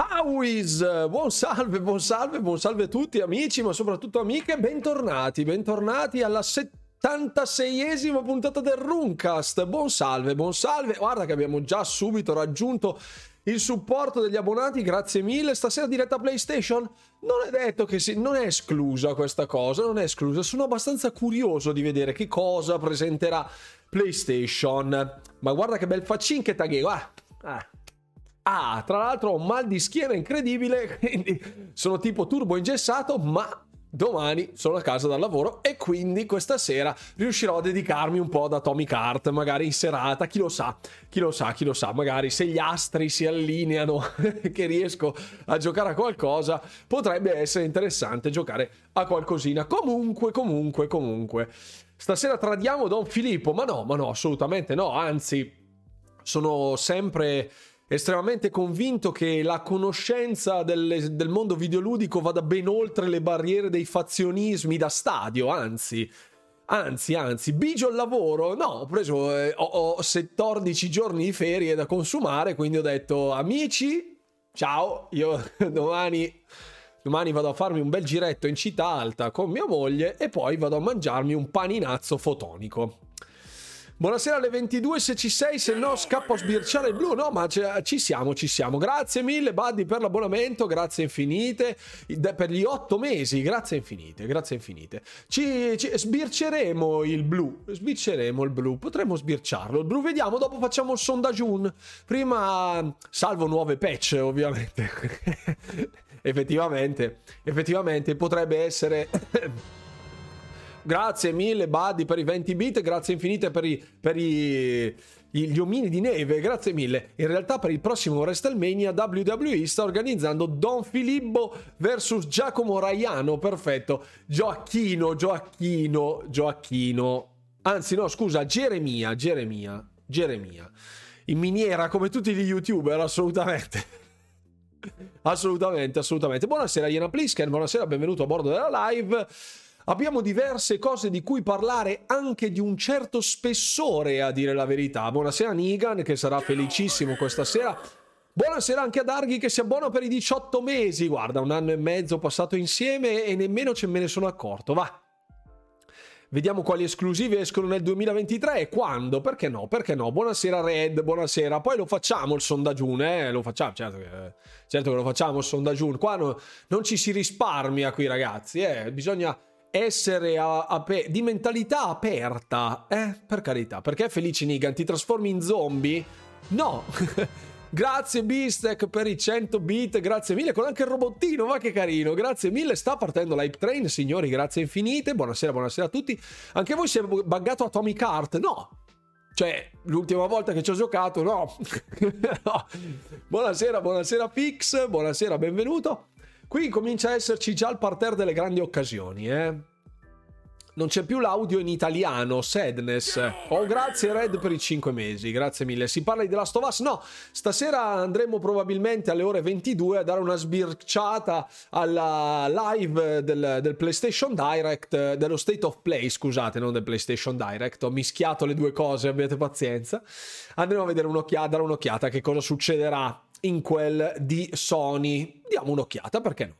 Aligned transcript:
Howis, 0.00 0.80
buon 1.08 1.30
salve, 1.30 1.82
buon 1.82 2.00
salve, 2.00 2.40
buon 2.40 2.58
salve 2.58 2.84
a 2.84 2.88
tutti 2.88 3.20
amici, 3.20 3.60
ma 3.60 3.74
soprattutto 3.74 4.20
amiche, 4.20 4.56
bentornati, 4.56 5.44
bentornati 5.44 6.22
alla 6.22 6.40
76esima 6.40 8.24
puntata 8.24 8.62
del 8.62 8.76
Runcast. 8.76 9.66
Buon 9.66 9.90
salve, 9.90 10.34
buon 10.34 10.54
salve. 10.54 10.94
Guarda 10.94 11.26
che 11.26 11.32
abbiamo 11.32 11.62
già 11.64 11.84
subito 11.84 12.32
raggiunto 12.32 12.98
il 13.42 13.60
supporto 13.60 14.22
degli 14.22 14.36
abbonati, 14.36 14.80
grazie 14.80 15.20
mille. 15.20 15.54
Stasera 15.54 15.86
diretta 15.86 16.18
PlayStation? 16.18 16.88
Non 17.20 17.46
è 17.46 17.50
detto 17.50 17.84
che 17.84 17.98
si... 17.98 18.18
non 18.18 18.36
è 18.36 18.46
esclusa 18.46 19.12
questa 19.12 19.44
cosa, 19.44 19.82
non 19.82 19.98
è 19.98 20.04
esclusa. 20.04 20.42
Sono 20.42 20.62
abbastanza 20.62 21.10
curioso 21.10 21.72
di 21.72 21.82
vedere 21.82 22.12
che 22.12 22.26
cosa 22.26 22.78
presenterà 22.78 23.46
PlayStation. 23.90 25.20
Ma 25.40 25.52
guarda 25.52 25.76
che 25.76 25.86
bel 25.86 26.06
faccin 26.06 26.40
che 26.40 26.54
taghe, 26.54 26.80
ah, 26.86 27.10
ah. 27.42 27.69
Ah, 28.42 28.82
tra 28.86 28.98
l'altro 28.98 29.30
ho 29.30 29.36
un 29.36 29.46
mal 29.46 29.66
di 29.66 29.78
schiena 29.78 30.14
incredibile, 30.14 30.96
quindi 31.00 31.70
sono 31.72 31.98
tipo 31.98 32.26
turbo 32.26 32.56
ingessato, 32.56 33.18
ma 33.18 33.64
domani 33.92 34.50
sono 34.54 34.76
a 34.76 34.82
casa 34.82 35.08
dal 35.08 35.18
lavoro 35.18 35.62
e 35.62 35.76
quindi 35.76 36.24
questa 36.24 36.58
sera 36.58 36.94
riuscirò 37.16 37.58
a 37.58 37.60
dedicarmi 37.60 38.20
un 38.20 38.28
po' 38.28 38.44
ad 38.44 38.52
Atomic 38.54 38.92
Heart, 38.92 39.30
magari 39.30 39.66
in 39.66 39.72
serata, 39.72 40.26
chi 40.26 40.38
lo 40.38 40.48
sa, 40.48 40.76
chi 41.08 41.18
lo 41.18 41.32
sa, 41.32 41.52
chi 41.52 41.64
lo 41.64 41.72
sa, 41.72 41.92
magari 41.92 42.30
se 42.30 42.46
gli 42.46 42.58
astri 42.58 43.08
si 43.08 43.26
allineano 43.26 44.00
che 44.52 44.66
riesco 44.66 45.14
a 45.46 45.56
giocare 45.58 45.90
a 45.90 45.94
qualcosa, 45.94 46.62
potrebbe 46.86 47.34
essere 47.34 47.64
interessante 47.64 48.30
giocare 48.30 48.70
a 48.92 49.04
qualcosina. 49.06 49.66
Comunque, 49.66 50.30
comunque, 50.30 50.86
comunque. 50.86 51.48
Stasera 51.96 52.38
tradiamo 52.38 52.88
Don 52.88 53.04
Filippo, 53.04 53.52
ma 53.52 53.64
no, 53.64 53.84
ma 53.84 53.96
no, 53.96 54.08
assolutamente 54.08 54.74
no, 54.74 54.90
anzi 54.90 55.58
sono 56.22 56.76
sempre 56.76 57.50
estremamente 57.92 58.50
convinto 58.50 59.10
che 59.10 59.42
la 59.42 59.62
conoscenza 59.62 60.62
del, 60.62 61.08
del 61.16 61.28
mondo 61.28 61.56
videoludico 61.56 62.20
vada 62.20 62.40
ben 62.40 62.68
oltre 62.68 63.08
le 63.08 63.20
barriere 63.20 63.68
dei 63.68 63.84
fazionismi 63.84 64.76
da 64.76 64.88
stadio, 64.88 65.48
anzi. 65.48 66.08
Anzi, 66.66 67.14
anzi, 67.14 67.52
bigio 67.52 67.88
al 67.88 67.96
lavoro. 67.96 68.54
No, 68.54 68.66
ho 68.66 68.86
preso 68.86 69.36
eh, 69.36 69.52
ho, 69.56 69.64
ho 69.64 69.94
14 69.96 70.88
giorni 70.88 71.24
di 71.24 71.32
ferie 71.32 71.74
da 71.74 71.86
consumare, 71.86 72.54
quindi 72.54 72.78
ho 72.78 72.82
detto 72.82 73.32
amici, 73.32 74.16
ciao, 74.52 75.08
io 75.10 75.42
domani 75.58 76.32
Domani 77.02 77.32
vado 77.32 77.48
a 77.48 77.54
farmi 77.54 77.80
un 77.80 77.88
bel 77.88 78.04
giretto 78.04 78.46
in 78.46 78.54
città 78.54 78.86
alta 78.86 79.30
con 79.30 79.50
mia 79.50 79.64
moglie 79.66 80.18
e 80.18 80.28
poi 80.28 80.58
vado 80.58 80.76
a 80.76 80.80
mangiarmi 80.80 81.32
un 81.32 81.50
paninazzo 81.50 82.18
fotonico. 82.18 82.98
Buonasera 84.00 84.36
alle 84.36 84.48
22 84.48 84.98
se 84.98 85.14
ci 85.14 85.28
sei, 85.28 85.58
se 85.58 85.74
no 85.74 85.94
scappo 85.94 86.32
a 86.32 86.38
sbirciare 86.38 86.88
il 86.88 86.94
blu. 86.94 87.12
No, 87.12 87.28
ma 87.28 87.46
ci 87.46 87.98
siamo, 87.98 88.34
ci 88.34 88.46
siamo. 88.46 88.78
Grazie 88.78 89.22
mille, 89.22 89.52
Buddy, 89.52 89.84
per 89.84 90.00
l'abbonamento. 90.00 90.64
Grazie 90.64 91.02
infinite. 91.02 91.76
Per 92.06 92.50
gli 92.50 92.62
otto 92.62 92.98
mesi, 92.98 93.42
grazie 93.42 93.76
infinite, 93.76 94.24
grazie 94.24 94.56
infinite. 94.56 95.02
Ci, 95.28 95.76
ci 95.76 95.90
sbirceremo 95.92 97.04
il 97.04 97.24
blu. 97.24 97.62
Sbirceremo 97.66 98.42
il 98.42 98.48
blu. 98.48 98.78
Potremmo 98.78 99.16
sbirciarlo. 99.16 99.80
Il 99.80 99.84
blu, 99.84 100.00
vediamo. 100.00 100.38
Dopo 100.38 100.58
facciamo 100.58 100.92
il 100.92 100.98
sondaggio. 100.98 101.74
Prima 102.06 102.96
salvo 103.10 103.46
nuove 103.46 103.76
patch, 103.76 104.18
ovviamente. 104.18 104.90
effettivamente, 106.22 107.18
effettivamente 107.42 108.16
potrebbe 108.16 108.64
essere. 108.64 109.08
Grazie 110.82 111.32
mille, 111.32 111.68
Buddy, 111.68 112.04
per 112.04 112.18
i 112.18 112.24
20 112.24 112.54
bit. 112.54 112.80
Grazie 112.80 113.14
infinite 113.14 113.50
per, 113.50 113.64
i, 113.64 113.82
per 114.00 114.16
i, 114.16 114.94
gli 115.30 115.58
omini 115.58 115.88
di 115.88 116.00
neve. 116.00 116.40
Grazie 116.40 116.72
mille. 116.72 117.10
In 117.16 117.26
realtà, 117.26 117.58
per 117.58 117.70
il 117.70 117.80
prossimo 117.80 118.20
WrestleMania, 118.20 118.94
WWE 118.96 119.66
sta 119.66 119.82
organizzando 119.82 120.46
Don 120.46 120.82
Filippo 120.82 121.54
vs 121.76 122.26
Giacomo 122.26 122.78
Raiano. 122.78 123.38
Perfetto. 123.38 124.04
Gioacchino, 124.26 125.14
Gioacchino, 125.14 126.24
Gioacchino. 126.28 127.28
Anzi, 127.62 127.94
no, 127.94 128.08
scusa, 128.08 128.46
Geremia, 128.46 129.14
Geremia, 129.14 129.86
Geremia. 130.06 130.70
In 131.26 131.38
miniera 131.38 131.88
come 131.88 132.08
tutti 132.08 132.34
gli 132.34 132.40
youtuber, 132.40 132.98
assolutamente. 133.00 133.84
assolutamente, 135.22 135.98
assolutamente. 135.98 136.46
Buonasera, 136.46 136.88
Iena 136.88 137.10
Plisken. 137.10 137.50
Buonasera, 137.50 137.86
benvenuto 137.86 138.22
a 138.22 138.26
bordo 138.26 138.48
della 138.48 138.88
live. 138.88 139.26
Abbiamo 139.90 140.20
diverse 140.20 140.78
cose 140.78 141.10
di 141.10 141.20
cui 141.24 141.42
parlare, 141.42 142.04
anche 142.06 142.52
di 142.52 142.60
un 142.60 142.76
certo 142.76 143.20
spessore, 143.20 144.22
a 144.22 144.30
dire 144.30 144.52
la 144.52 144.64
verità. 144.64 145.10
Buonasera 145.10 145.50
Nigan, 145.50 146.04
che 146.04 146.14
sarà 146.14 146.38
felicissimo 146.38 147.16
questa 147.16 147.42
sera. 147.42 147.76
Buonasera 148.32 148.80
anche 148.80 149.00
a 149.00 149.02
Darghi 149.02 149.38
che 149.38 149.48
si 149.48 149.58
abbona 149.58 149.90
per 149.90 150.04
i 150.04 150.08
18 150.08 150.62
mesi. 150.62 151.08
Guarda, 151.08 151.40
un 151.40 151.50
anno 151.50 151.72
e 151.72 151.76
mezzo 151.76 152.20
passato 152.20 152.54
insieme 152.54 153.24
e 153.24 153.34
nemmeno 153.34 153.74
ce 153.74 153.88
me 153.88 153.98
ne 153.98 154.06
sono 154.06 154.28
accorto. 154.28 154.74
Va. 154.74 155.02
Vediamo 156.28 156.62
quali 156.62 156.84
esclusive 156.84 157.40
escono 157.40 157.66
nel 157.66 157.82
2023 157.82 158.60
e 158.60 158.68
quando. 158.68 159.20
Perché 159.20 159.48
no? 159.48 159.66
Perché 159.66 159.96
no? 159.96 160.12
Buonasera 160.12 160.60
Red, 160.60 161.02
buonasera. 161.02 161.60
Poi 161.60 161.76
lo 161.76 161.86
facciamo 161.86 162.36
il 162.36 162.42
sondaggio, 162.42 162.96
eh? 163.00 163.32
Lo 163.32 163.42
facciamo, 163.42 163.72
certo 163.72 163.98
che, 163.98 164.34
certo 164.68 164.90
che 164.90 164.96
lo 164.96 165.02
facciamo 165.02 165.38
il 165.38 165.44
sondaggio. 165.44 165.88
Qua 165.98 166.14
no, 166.14 166.38
non 166.68 166.84
ci 166.84 166.96
si 166.96 167.10
risparmia 167.10 167.90
qui 167.90 168.06
ragazzi, 168.06 168.60
eh? 168.60 168.92
Bisogna 168.92 169.36
essere 169.70 170.38
a, 170.38 170.66
a, 170.66 170.84
di 171.08 171.22
mentalità 171.22 171.84
aperta, 171.88 172.86
eh, 172.88 173.14
per 173.26 173.40
carità, 173.40 173.80
perché 173.80 174.08
Felice 174.08 174.44
Nigan 174.44 174.74
ti 174.74 174.84
trasformi 174.84 175.30
in 175.30 175.40
zombie? 175.40 176.04
No! 176.48 176.84
grazie 177.70 178.24
Beastec 178.24 178.88
per 178.88 179.06
i 179.06 179.16
100 179.16 179.60
bit, 179.60 180.00
grazie 180.00 180.34
mille, 180.34 180.52
con 180.52 180.64
anche 180.64 180.82
il 180.82 180.88
robottino, 180.88 181.46
ma 181.46 181.58
che 181.58 181.72
carino, 181.72 182.14
grazie 182.14 182.50
mille, 182.50 182.74
sta 182.74 182.96
partendo 182.96 183.36
l'hype 183.36 183.58
train, 183.58 183.88
signori, 183.88 184.28
grazie 184.28 184.62
infinite, 184.62 185.14
buonasera, 185.14 185.52
buonasera 185.52 185.86
a 185.86 185.90
tutti, 185.90 186.20
anche 186.54 186.74
voi 186.74 186.88
siete 186.88 187.06
buggato 187.06 187.64
Atomic 187.64 188.00
Heart? 188.00 188.38
No! 188.38 188.70
Cioè, 189.32 189.70
l'ultima 189.84 190.26
volta 190.26 190.52
che 190.52 190.62
ci 190.62 190.70
ho 190.70 190.74
giocato, 190.74 191.22
no. 191.22 191.56
no. 192.44 192.66
Buonasera, 193.28 193.80
buonasera 193.80 194.28
Pix, 194.28 194.86
buonasera, 194.86 195.38
benvenuto. 195.38 196.08
Qui 196.50 196.68
comincia 196.68 197.10
a 197.10 197.14
esserci 197.14 197.54
già 197.54 197.70
il 197.70 197.78
parterre 197.78 198.16
delle 198.16 198.32
grandi 198.32 198.58
occasioni, 198.58 199.30
eh. 199.30 199.54
Non 200.74 200.88
c'è 200.88 201.04
più 201.04 201.20
l'audio 201.20 201.60
in 201.60 201.68
italiano, 201.68 202.42
Sadness. 202.42 203.32
Oh, 203.50 203.64
grazie 203.66 204.12
Red 204.12 204.40
per 204.40 204.50
i 204.50 204.58
5 204.58 204.90
mesi, 204.90 205.30
grazie 205.30 205.64
mille. 205.64 205.86
Si 205.86 206.02
parla 206.02 206.22
di 206.22 206.28
The 206.28 206.34
Last 206.34 206.56
of 206.56 206.66
Us? 206.66 206.80
No, 206.80 207.00
stasera 207.30 207.84
andremo 207.84 208.40
probabilmente 208.40 209.12
alle 209.12 209.22
ore 209.22 209.42
22 209.42 209.98
a 209.98 210.02
dare 210.02 210.18
una 210.18 210.34
sbirciata 210.34 211.48
alla 211.70 212.48
live 212.48 213.22
del, 213.22 213.60
del, 213.62 213.76
PlayStation 213.76 214.34
Direct, 214.34 215.14
dello 215.14 215.36
State 215.36 215.64
of 215.64 215.78
Play, 215.82 216.08
scusate, 216.08 216.58
non 216.58 216.72
del 216.72 216.82
PlayStation 216.82 217.36
Direct. 217.36 217.84
Ho 217.84 217.90
mischiato 217.90 218.44
le 218.44 218.54
due 218.54 218.72
cose, 218.72 219.06
abbiate 219.06 219.36
pazienza. 219.36 220.02
Andremo 220.56 220.82
a 220.82 220.86
vedere 220.86 221.06
un'occhiata, 221.06 221.46
dare 221.46 221.62
un'occhiata 221.62 222.08
a 222.08 222.10
che 222.10 222.20
cosa 222.20 222.40
succederà 222.40 223.22
in 223.40 223.62
quel 223.62 224.14
di 224.20 224.48
Sony. 224.52 225.42
Diamo 225.48 225.72
un'occhiata, 225.72 226.20
perché 226.20 226.46
no? 226.46 226.56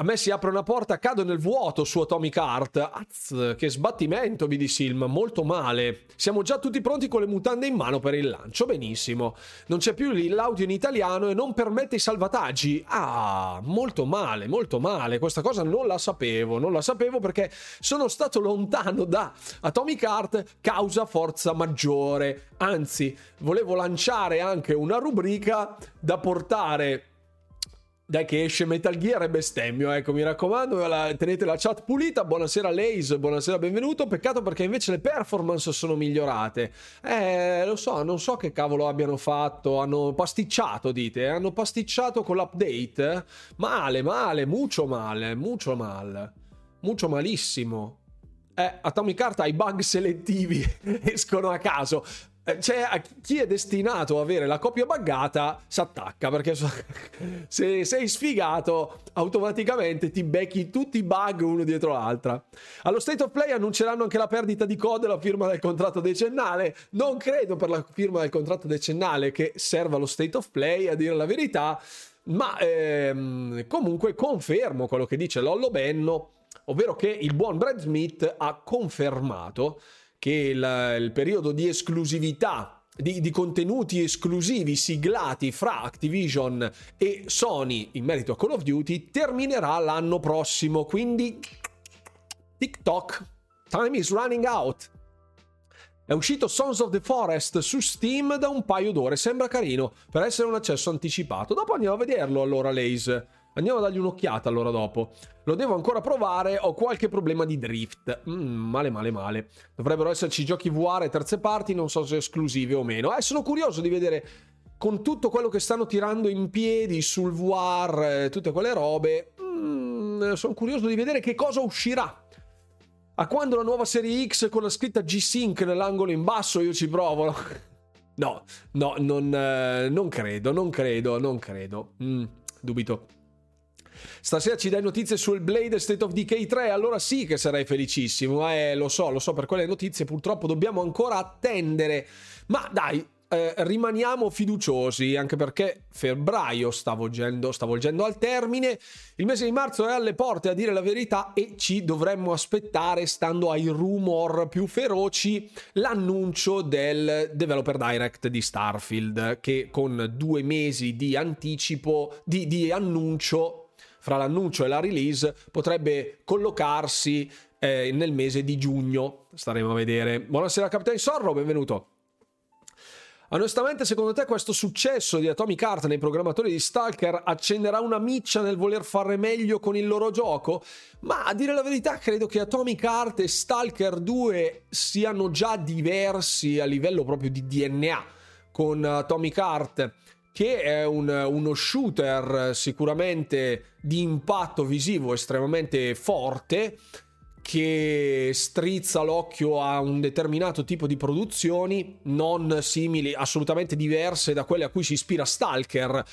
A 0.00 0.04
me 0.04 0.16
si 0.16 0.30
apre 0.30 0.50
una 0.50 0.62
porta, 0.62 1.00
cado 1.00 1.24
nel 1.24 1.40
vuoto 1.40 1.82
su 1.82 1.98
Atomic 1.98 2.36
Heart. 2.36 2.90
Az, 2.92 3.54
che 3.56 3.68
sbattimento, 3.68 4.46
BD 4.46 4.66
Silm, 4.66 5.06
molto 5.08 5.42
male. 5.42 6.02
Siamo 6.14 6.42
già 6.42 6.60
tutti 6.60 6.80
pronti 6.80 7.08
con 7.08 7.20
le 7.20 7.26
mutande 7.26 7.66
in 7.66 7.74
mano 7.74 7.98
per 7.98 8.14
il 8.14 8.28
lancio, 8.28 8.64
benissimo. 8.64 9.34
Non 9.66 9.80
c'è 9.80 9.94
più 9.94 10.12
l'audio 10.12 10.62
in 10.62 10.70
italiano 10.70 11.28
e 11.28 11.34
non 11.34 11.52
permette 11.52 11.96
i 11.96 11.98
salvataggi. 11.98 12.84
Ah, 12.86 13.58
molto 13.64 14.04
male, 14.04 14.46
molto 14.46 14.78
male. 14.78 15.18
Questa 15.18 15.42
cosa 15.42 15.64
non 15.64 15.88
la 15.88 15.98
sapevo, 15.98 16.60
non 16.60 16.72
la 16.72 16.80
sapevo 16.80 17.18
perché 17.18 17.50
sono 17.80 18.06
stato 18.06 18.38
lontano 18.38 19.02
da 19.02 19.32
Atomic 19.62 20.00
Heart 20.00 20.44
causa 20.60 21.06
forza 21.06 21.52
maggiore. 21.54 22.50
Anzi, 22.58 23.18
volevo 23.38 23.74
lanciare 23.74 24.38
anche 24.38 24.74
una 24.74 24.98
rubrica 24.98 25.76
da 25.98 26.18
portare 26.18 27.02
dai 28.10 28.24
che 28.24 28.44
esce 28.44 28.64
Metal 28.64 28.96
Gear 28.96 29.24
e 29.24 29.28
bestemmio, 29.28 29.90
ecco 29.90 30.14
mi 30.14 30.22
raccomando, 30.22 30.86
la, 30.86 31.14
tenete 31.14 31.44
la 31.44 31.56
chat 31.58 31.84
pulita, 31.84 32.24
buonasera 32.24 32.70
Lace, 32.70 33.18
buonasera 33.18 33.58
benvenuto, 33.58 34.06
peccato 34.06 34.40
perché 34.40 34.62
invece 34.62 34.92
le 34.92 34.98
performance 34.98 35.70
sono 35.72 35.94
migliorate, 35.94 36.72
eh 37.02 37.66
lo 37.66 37.76
so, 37.76 38.02
non 38.02 38.18
so 38.18 38.36
che 38.36 38.50
cavolo 38.50 38.88
abbiano 38.88 39.18
fatto, 39.18 39.80
hanno 39.80 40.14
pasticciato 40.14 40.90
dite, 40.90 41.24
eh? 41.24 41.26
hanno 41.26 41.52
pasticciato 41.52 42.22
con 42.22 42.36
l'update, 42.36 43.26
male, 43.56 44.00
male, 44.00 44.46
mucho 44.46 44.86
male, 44.86 45.34
mucho 45.34 45.76
male, 45.76 46.32
mucho 46.80 47.10
malissimo, 47.10 47.98
eh, 48.58 48.78
Atomic 48.80 49.20
Heart 49.20 49.40
ha 49.40 49.46
i 49.46 49.52
bug 49.52 49.80
selettivi, 49.80 50.64
escono 51.04 51.50
a 51.50 51.58
caso, 51.58 52.04
cioè, 52.60 53.02
chi 53.20 53.38
è 53.38 53.46
destinato 53.46 54.18
a 54.18 54.22
avere 54.22 54.46
la 54.46 54.58
coppia 54.58 54.86
buggata 54.86 55.60
si 55.66 55.80
attacca 55.80 56.30
perché 56.30 56.54
se 57.48 57.84
sei 57.84 58.08
sfigato 58.08 59.00
automaticamente 59.14 60.10
ti 60.10 60.24
becchi 60.24 60.70
tutti 60.70 60.98
i 60.98 61.02
bug 61.02 61.40
uno 61.42 61.64
dietro 61.64 61.92
l'altra. 61.92 62.42
Allo 62.82 63.00
State 63.00 63.22
of 63.22 63.30
Play 63.30 63.50
annunceranno 63.50 64.04
anche 64.04 64.16
la 64.16 64.26
perdita 64.26 64.64
di 64.64 64.76
code 64.76 65.06
e 65.06 65.08
la 65.08 65.20
firma 65.20 65.46
del 65.48 65.58
contratto 65.58 66.00
decennale. 66.00 66.74
Non 66.90 67.18
credo 67.18 67.56
per 67.56 67.68
la 67.68 67.84
firma 67.92 68.20
del 68.20 68.30
contratto 68.30 68.66
decennale 68.66 69.30
che 69.30 69.52
serva 69.56 69.98
lo 69.98 70.06
State 70.06 70.36
of 70.36 70.50
Play 70.50 70.88
a 70.88 70.94
dire 70.94 71.14
la 71.14 71.26
verità, 71.26 71.78
ma 72.24 72.58
ehm, 72.58 73.66
comunque 73.66 74.14
confermo 74.14 74.86
quello 74.86 75.04
che 75.04 75.16
dice 75.16 75.40
Lollo 75.40 75.70
Benno, 75.70 76.30
ovvero 76.66 76.94
che 76.96 77.08
il 77.08 77.34
buon 77.34 77.58
Brad 77.58 77.78
Smith 77.78 78.34
ha 78.38 78.54
confermato 78.54 79.80
che 80.18 80.30
il, 80.30 80.96
il 81.00 81.12
periodo 81.12 81.52
di 81.52 81.68
esclusività 81.68 82.78
di, 83.00 83.20
di, 83.20 83.30
contenuti 83.30 84.02
esclusivi 84.02 84.74
siglati 84.74 85.52
fra 85.52 85.82
Activision 85.82 86.68
e 86.96 87.24
Sony 87.26 87.90
in 87.92 88.04
merito 88.04 88.32
a 88.32 88.36
Call 88.36 88.50
of 88.50 88.62
Duty 88.62 89.10
terminerà 89.12 89.78
l'anno 89.78 90.18
prossimo. 90.18 90.84
Quindi 90.84 91.38
TikTok, 92.58 93.24
time 93.68 93.96
is 93.96 94.10
running 94.10 94.44
out. 94.46 94.90
È 96.04 96.12
uscito 96.12 96.48
Sons 96.48 96.80
of 96.80 96.90
the 96.90 97.00
Forest 97.00 97.58
su 97.58 97.78
Steam 97.80 98.36
da 98.36 98.48
un 98.48 98.64
paio 98.64 98.90
d'ore, 98.92 99.14
sembra 99.14 99.46
carino 99.46 99.92
per 100.10 100.22
essere 100.22 100.48
un 100.48 100.54
accesso 100.54 100.90
anticipato. 100.90 101.54
Dopo 101.54 101.74
andiamo 101.74 101.94
a 101.94 101.98
vederlo 101.98 102.42
allora, 102.42 102.72
Lace. 102.72 103.37
Andiamo 103.58 103.80
a 103.80 103.82
dargli 103.82 103.98
un'occhiata 103.98 104.48
allora 104.48 104.70
dopo. 104.70 105.10
Lo 105.42 105.56
devo 105.56 105.74
ancora 105.74 106.00
provare, 106.00 106.58
ho 106.60 106.74
qualche 106.74 107.08
problema 107.08 107.44
di 107.44 107.58
drift. 107.58 108.20
Mm, 108.30 108.54
male, 108.54 108.88
male, 108.88 109.10
male. 109.10 109.48
Dovrebbero 109.74 110.10
esserci 110.10 110.44
giochi 110.44 110.70
VR 110.70 111.02
e 111.02 111.08
terze 111.08 111.40
parti, 111.40 111.74
non 111.74 111.90
so 111.90 112.04
se 112.04 112.18
esclusive 112.18 112.74
o 112.74 112.84
meno. 112.84 113.16
Eh, 113.16 113.20
sono 113.20 113.42
curioso 113.42 113.80
di 113.80 113.88
vedere 113.88 114.24
con 114.78 115.02
tutto 115.02 115.28
quello 115.28 115.48
che 115.48 115.58
stanno 115.58 115.86
tirando 115.86 116.28
in 116.28 116.50
piedi 116.50 117.02
sul 117.02 117.32
VR, 117.32 118.02
eh, 118.02 118.28
tutte 118.30 118.52
quelle 118.52 118.72
robe. 118.72 119.32
Mm, 119.42 120.34
sono 120.34 120.54
curioso 120.54 120.86
di 120.86 120.94
vedere 120.94 121.18
che 121.18 121.34
cosa 121.34 121.60
uscirà. 121.60 122.26
A 123.16 123.26
quando 123.26 123.56
la 123.56 123.64
nuova 123.64 123.84
serie 123.84 124.24
X 124.24 124.48
con 124.50 124.62
la 124.62 124.68
scritta 124.68 125.00
G-Sync 125.00 125.62
nell'angolo 125.62 126.12
in 126.12 126.22
basso 126.22 126.60
io 126.60 126.72
ci 126.72 126.88
provo. 126.88 127.34
No, 128.18 128.42
no, 128.72 128.96
non, 128.98 129.32
eh, 129.32 129.88
non 129.88 130.08
credo, 130.08 130.50
non 130.50 130.70
credo, 130.70 131.20
non 131.20 131.38
credo. 131.38 131.92
Mm, 132.02 132.24
dubito. 132.60 133.06
Stasera 134.20 134.56
ci 134.56 134.68
dai 134.68 134.82
notizie 134.82 135.16
sul 135.16 135.40
Blade 135.40 135.78
State 135.78 136.04
of 136.04 136.12
Decay 136.12 136.46
3, 136.46 136.70
allora 136.70 136.98
sì 136.98 137.26
che 137.26 137.36
sarei 137.36 137.64
felicissimo. 137.64 138.48
Eh, 138.50 138.74
lo 138.74 138.88
so, 138.88 139.10
lo 139.10 139.18
so, 139.18 139.32
per 139.32 139.46
quelle 139.46 139.66
notizie 139.66 140.04
purtroppo 140.04 140.46
dobbiamo 140.46 140.80
ancora 140.80 141.16
attendere. 141.16 142.06
Ma 142.46 142.68
dai, 142.72 143.04
eh, 143.28 143.52
rimaniamo 143.58 144.30
fiduciosi, 144.30 145.14
anche 145.14 145.36
perché 145.36 145.82
febbraio 145.90 146.70
sta 146.70 146.94
volgendo, 146.94 147.52
sta 147.52 147.66
volgendo 147.66 148.04
al 148.04 148.16
termine, 148.16 148.78
il 149.16 149.26
mese 149.26 149.44
di 149.44 149.52
marzo 149.52 149.86
è 149.86 149.92
alle 149.92 150.14
porte 150.14 150.48
a 150.48 150.54
dire 150.54 150.72
la 150.72 150.80
verità 150.80 151.32
e 151.34 151.54
ci 151.56 151.84
dovremmo 151.84 152.32
aspettare, 152.32 153.06
stando 153.06 153.50
ai 153.50 153.68
rumor 153.68 154.48
più 154.48 154.66
feroci, 154.66 155.50
l'annuncio 155.74 156.62
del 156.62 157.30
Developer 157.34 157.76
Direct 157.76 158.28
di 158.28 158.40
Starfield, 158.40 159.40
che 159.40 159.68
con 159.70 160.14
due 160.16 160.42
mesi 160.42 160.96
di 160.96 161.14
anticipo, 161.14 162.20
di, 162.24 162.46
di 162.46 162.72
annuncio 162.72 163.67
fra 164.08 164.16
l'annuncio 164.16 164.64
e 164.64 164.68
la 164.68 164.80
release 164.80 165.34
potrebbe 165.50 166.20
collocarsi 166.24 167.30
eh, 167.58 167.90
nel 167.92 168.10
mese 168.10 168.42
di 168.42 168.56
giugno. 168.56 169.26
Staremo 169.34 169.72
a 169.72 169.74
vedere. 169.74 170.20
Buonasera 170.20 170.68
Captain 170.68 170.96
Sorro, 170.96 171.34
benvenuto. 171.34 171.88
Onestamente, 173.30 173.84
secondo 173.84 174.14
te 174.14 174.24
questo 174.24 174.54
successo 174.54 175.18
di 175.18 175.28
Atomic 175.28 175.60
Heart 175.60 175.86
nei 175.88 175.98
programmatori 175.98 176.50
di 176.50 176.58
Stalker 176.58 177.20
accenderà 177.22 177.80
una 177.80 177.98
miccia 177.98 178.40
nel 178.40 178.56
voler 178.56 178.82
fare 178.82 179.18
meglio 179.18 179.60
con 179.60 179.76
il 179.76 179.86
loro 179.86 180.10
gioco? 180.10 180.62
Ma 181.00 181.24
a 181.24 181.34
dire 181.34 181.52
la 181.52 181.62
verità, 181.62 181.98
credo 181.98 182.24
che 182.24 182.40
Atomic 182.40 182.82
Heart 182.82 183.20
e 183.20 183.28
Stalker 183.28 184.00
2 184.00 184.62
siano 184.70 185.30
già 185.30 185.58
diversi 185.58 186.58
a 186.58 186.64
livello 186.64 187.04
proprio 187.04 187.28
di 187.28 187.46
DNA. 187.46 188.04
Con 188.50 188.82
Atomic 188.82 189.36
Heart 189.36 189.92
che 190.38 190.62
è 190.62 190.86
un, 190.86 191.08
uno 191.08 191.52
shooter 191.52 192.54
sicuramente 192.54 193.74
di 193.80 194.02
impatto 194.02 194.64
visivo 194.64 195.12
estremamente 195.12 195.96
forte 195.96 196.78
che 197.42 198.30
strizza 198.32 199.02
l'occhio 199.02 199.60
a 199.60 199.80
un 199.80 200.00
determinato 200.00 200.62
tipo 200.62 200.86
di 200.86 200.96
produzioni 200.96 201.98
non 202.02 202.58
simili, 202.60 203.14
assolutamente 203.14 203.74
diverse 203.74 204.32
da 204.32 204.44
quelle 204.44 204.62
a 204.62 204.68
cui 204.68 204.84
si 204.84 204.92
ispira 204.92 205.24
Stalker 205.24 206.04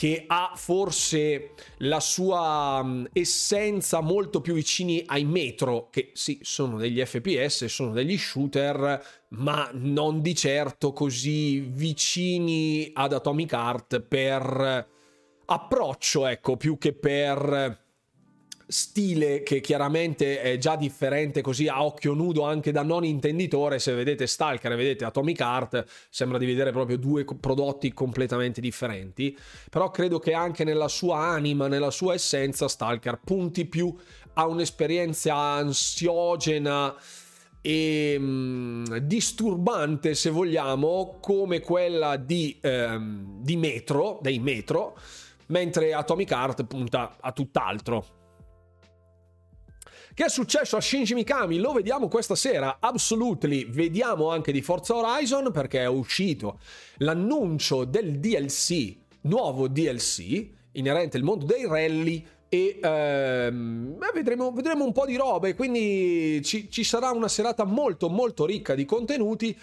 che 0.00 0.24
ha 0.26 0.52
forse 0.54 1.50
la 1.80 2.00
sua 2.00 2.82
mm, 2.82 3.04
essenza 3.12 4.00
molto 4.00 4.40
più 4.40 4.54
vicini 4.54 5.02
ai 5.04 5.26
metro, 5.26 5.88
che 5.90 6.12
sì, 6.14 6.38
sono 6.40 6.78
degli 6.78 7.04
FPS, 7.04 7.66
sono 7.66 7.92
degli 7.92 8.16
shooter, 8.16 9.26
ma 9.28 9.68
non 9.74 10.22
di 10.22 10.34
certo 10.34 10.94
così 10.94 11.60
vicini 11.60 12.90
ad 12.94 13.12
Atomic 13.12 13.52
Heart 13.52 14.00
per 14.00 14.88
approccio, 15.44 16.24
ecco, 16.24 16.56
più 16.56 16.78
che 16.78 16.94
per 16.94 17.89
stile 18.70 19.42
che 19.42 19.60
chiaramente 19.60 20.40
è 20.40 20.56
già 20.56 20.76
differente 20.76 21.40
così 21.40 21.66
a 21.66 21.84
occhio 21.84 22.14
nudo 22.14 22.44
anche 22.44 22.70
da 22.70 22.82
non 22.82 23.04
intenditore 23.04 23.80
se 23.80 23.92
vedete 23.92 24.28
Stalker 24.28 24.70
e 24.70 24.76
vedete 24.76 25.04
Atomic 25.04 25.40
Heart 25.40 25.84
sembra 26.08 26.38
di 26.38 26.46
vedere 26.46 26.70
proprio 26.70 26.96
due 26.96 27.24
prodotti 27.24 27.92
completamente 27.92 28.60
differenti 28.60 29.36
però 29.68 29.90
credo 29.90 30.20
che 30.20 30.34
anche 30.34 30.62
nella 30.62 30.86
sua 30.86 31.18
anima 31.18 31.66
nella 31.66 31.90
sua 31.90 32.14
essenza 32.14 32.68
Stalker 32.68 33.18
punti 33.24 33.66
più 33.66 33.92
a 34.34 34.46
un'esperienza 34.46 35.34
ansiogena 35.34 36.94
e 37.60 38.16
mh, 38.16 38.24
mm, 38.24 38.96
disturbante 38.98 40.14
se 40.14 40.30
vogliamo 40.30 41.18
come 41.20 41.58
quella 41.58 42.16
di, 42.16 42.56
ehm, 42.60 43.42
di 43.42 43.56
Metro 43.56 44.20
dei 44.22 44.38
Metro 44.38 44.96
mentre 45.46 45.92
Atomic 45.92 46.30
Heart 46.30 46.64
punta 46.64 47.16
a 47.20 47.32
tutt'altro 47.32 48.18
che 50.20 50.26
è 50.26 50.28
successo 50.28 50.76
a 50.76 50.82
Shinji 50.82 51.14
Mikami? 51.14 51.56
Lo 51.56 51.72
vediamo 51.72 52.06
questa 52.08 52.34
sera. 52.34 52.76
Absolutely. 52.78 53.70
Vediamo 53.70 54.28
anche 54.28 54.52
di 54.52 54.60
Forza 54.60 54.94
Horizon 54.94 55.50
perché 55.50 55.80
è 55.80 55.86
uscito 55.86 56.58
l'annuncio 56.98 57.86
del 57.86 58.18
DLC, 58.18 58.96
nuovo 59.22 59.66
DLC, 59.66 60.46
inerente 60.72 61.16
al 61.16 61.22
mondo 61.22 61.46
dei 61.46 61.66
rally 61.66 62.22
e 62.50 62.78
ehm, 62.82 63.96
vedremo, 64.12 64.52
vedremo, 64.52 64.84
un 64.84 64.92
po' 64.92 65.06
di 65.06 65.16
robe, 65.16 65.54
quindi 65.54 66.42
ci, 66.44 66.70
ci 66.70 66.84
sarà 66.84 67.12
una 67.12 67.28
serata 67.28 67.64
molto 67.64 68.10
molto 68.10 68.44
ricca 68.44 68.74
di 68.74 68.84
contenuti. 68.84 69.58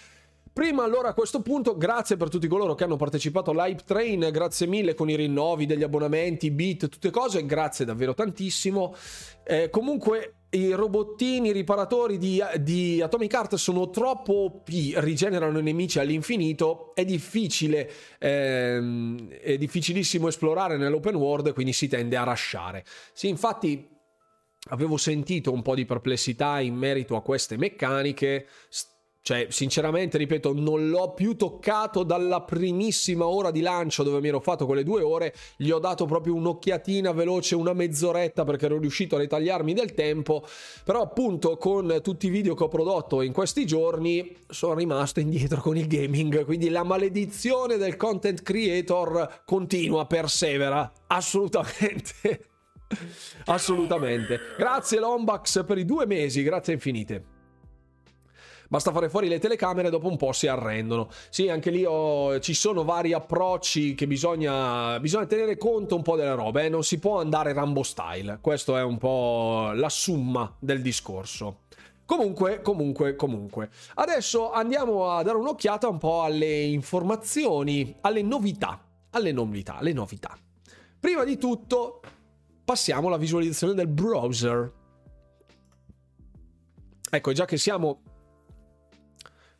Prima 0.52 0.82
allora 0.82 1.10
a 1.10 1.14
questo 1.14 1.40
punto 1.40 1.76
grazie 1.76 2.16
per 2.16 2.30
tutti 2.30 2.48
coloro 2.48 2.74
che 2.74 2.82
hanno 2.82 2.96
partecipato 2.96 3.52
all'Hype 3.52 3.84
Train, 3.84 4.28
grazie 4.32 4.66
mille 4.66 4.94
con 4.94 5.08
i 5.08 5.14
rinnovi 5.14 5.66
degli 5.66 5.84
abbonamenti, 5.84 6.50
beat, 6.50 6.88
tutte 6.88 7.10
cose, 7.10 7.46
grazie 7.46 7.84
davvero 7.84 8.12
tantissimo. 8.12 8.92
Eh, 9.44 9.70
comunque 9.70 10.37
i 10.50 10.72
robottini 10.72 11.52
riparatori 11.52 12.16
di, 12.16 12.42
di, 12.60 13.02
Atomic 13.02 13.32
Heart 13.32 13.54
sono 13.56 13.90
troppo 13.90 14.32
OP, 14.32 14.68
rigenerano 14.68 15.58
i 15.58 15.62
nemici 15.62 15.98
all'infinito, 15.98 16.94
è 16.94 17.04
difficile, 17.04 17.90
ehm, 18.18 19.28
è 19.30 19.58
difficilissimo 19.58 20.28
esplorare 20.28 20.78
nell'open 20.78 21.16
world, 21.16 21.52
quindi 21.52 21.72
si 21.72 21.88
tende 21.88 22.16
a 22.16 22.22
rasciare. 22.22 22.84
Sì, 23.12 23.28
infatti 23.28 23.86
avevo 24.70 24.96
sentito 24.96 25.52
un 25.52 25.62
po' 25.62 25.74
di 25.74 25.84
perplessità 25.84 26.60
in 26.60 26.74
merito 26.74 27.16
a 27.16 27.22
queste 27.22 27.56
meccaniche, 27.56 28.46
cioè, 29.28 29.48
sinceramente, 29.50 30.16
ripeto, 30.16 30.54
non 30.54 30.88
l'ho 30.88 31.12
più 31.12 31.36
toccato 31.36 32.02
dalla 32.02 32.40
primissima 32.40 33.26
ora 33.26 33.50
di 33.50 33.60
lancio 33.60 34.02
dove 34.02 34.22
mi 34.22 34.28
ero 34.28 34.40
fatto 34.40 34.64
quelle 34.64 34.82
due 34.82 35.02
ore. 35.02 35.34
Gli 35.58 35.68
ho 35.68 35.78
dato 35.78 36.06
proprio 36.06 36.34
un'occhiatina 36.36 37.12
veloce, 37.12 37.54
una 37.54 37.74
mezz'oretta 37.74 38.44
perché 38.44 38.64
ero 38.64 38.78
riuscito 38.78 39.16
a 39.16 39.18
ritagliarmi 39.18 39.74
del 39.74 39.92
tempo. 39.92 40.46
Però, 40.82 41.02
appunto, 41.02 41.58
con 41.58 42.00
tutti 42.02 42.28
i 42.28 42.30
video 42.30 42.54
che 42.54 42.64
ho 42.64 42.68
prodotto 42.68 43.20
in 43.20 43.34
questi 43.34 43.66
giorni, 43.66 44.34
sono 44.48 44.72
rimasto 44.72 45.20
indietro 45.20 45.60
con 45.60 45.76
il 45.76 45.88
gaming. 45.88 46.46
Quindi 46.46 46.70
la 46.70 46.82
maledizione 46.82 47.76
del 47.76 47.96
content 47.96 48.40
creator 48.40 49.42
continua, 49.44 50.06
persevera. 50.06 50.90
Assolutamente. 51.06 52.48
Assolutamente. 53.44 54.40
Grazie 54.56 54.98
Lombax 55.00 55.66
per 55.66 55.76
i 55.76 55.84
due 55.84 56.06
mesi, 56.06 56.42
grazie 56.42 56.72
infinite. 56.72 57.36
Basta 58.70 58.92
fare 58.92 59.08
fuori 59.08 59.28
le 59.28 59.38
telecamere, 59.38 59.88
dopo 59.88 60.08
un 60.08 60.18
po' 60.18 60.32
si 60.32 60.46
arrendono. 60.46 61.08
Sì, 61.30 61.48
anche 61.48 61.70
lì 61.70 61.86
ho, 61.86 62.38
ci 62.38 62.52
sono 62.52 62.84
vari 62.84 63.14
approcci 63.14 63.94
che 63.94 64.06
bisogna, 64.06 65.00
bisogna 65.00 65.24
tenere 65.24 65.56
conto 65.56 65.96
un 65.96 66.02
po' 66.02 66.16
delle 66.16 66.34
robe. 66.34 66.66
Eh? 66.66 66.68
Non 66.68 66.84
si 66.84 66.98
può 66.98 67.18
andare 67.18 67.54
Rambo 67.54 67.82
style. 67.82 68.38
Questo 68.42 68.76
è 68.76 68.82
un 68.82 68.98
po' 68.98 69.70
la 69.72 69.88
summa 69.88 70.54
del 70.58 70.82
discorso. 70.82 71.60
Comunque, 72.04 72.60
comunque, 72.60 73.16
comunque. 73.16 73.70
Adesso 73.94 74.52
andiamo 74.52 75.12
a 75.12 75.22
dare 75.22 75.38
un'occhiata 75.38 75.88
un 75.88 75.98
po' 75.98 76.22
alle 76.22 76.64
informazioni, 76.64 77.96
alle 78.02 78.20
novità, 78.20 78.82
alle 79.10 79.32
novità, 79.32 79.76
alle 79.76 79.94
novità. 79.94 80.36
Prima 81.00 81.24
di 81.24 81.38
tutto, 81.38 82.02
passiamo 82.64 83.08
alla 83.08 83.16
visualizzazione 83.16 83.72
del 83.72 83.88
browser. 83.88 84.72
Ecco, 87.10 87.32
già 87.32 87.46
che 87.46 87.56
siamo 87.56 88.02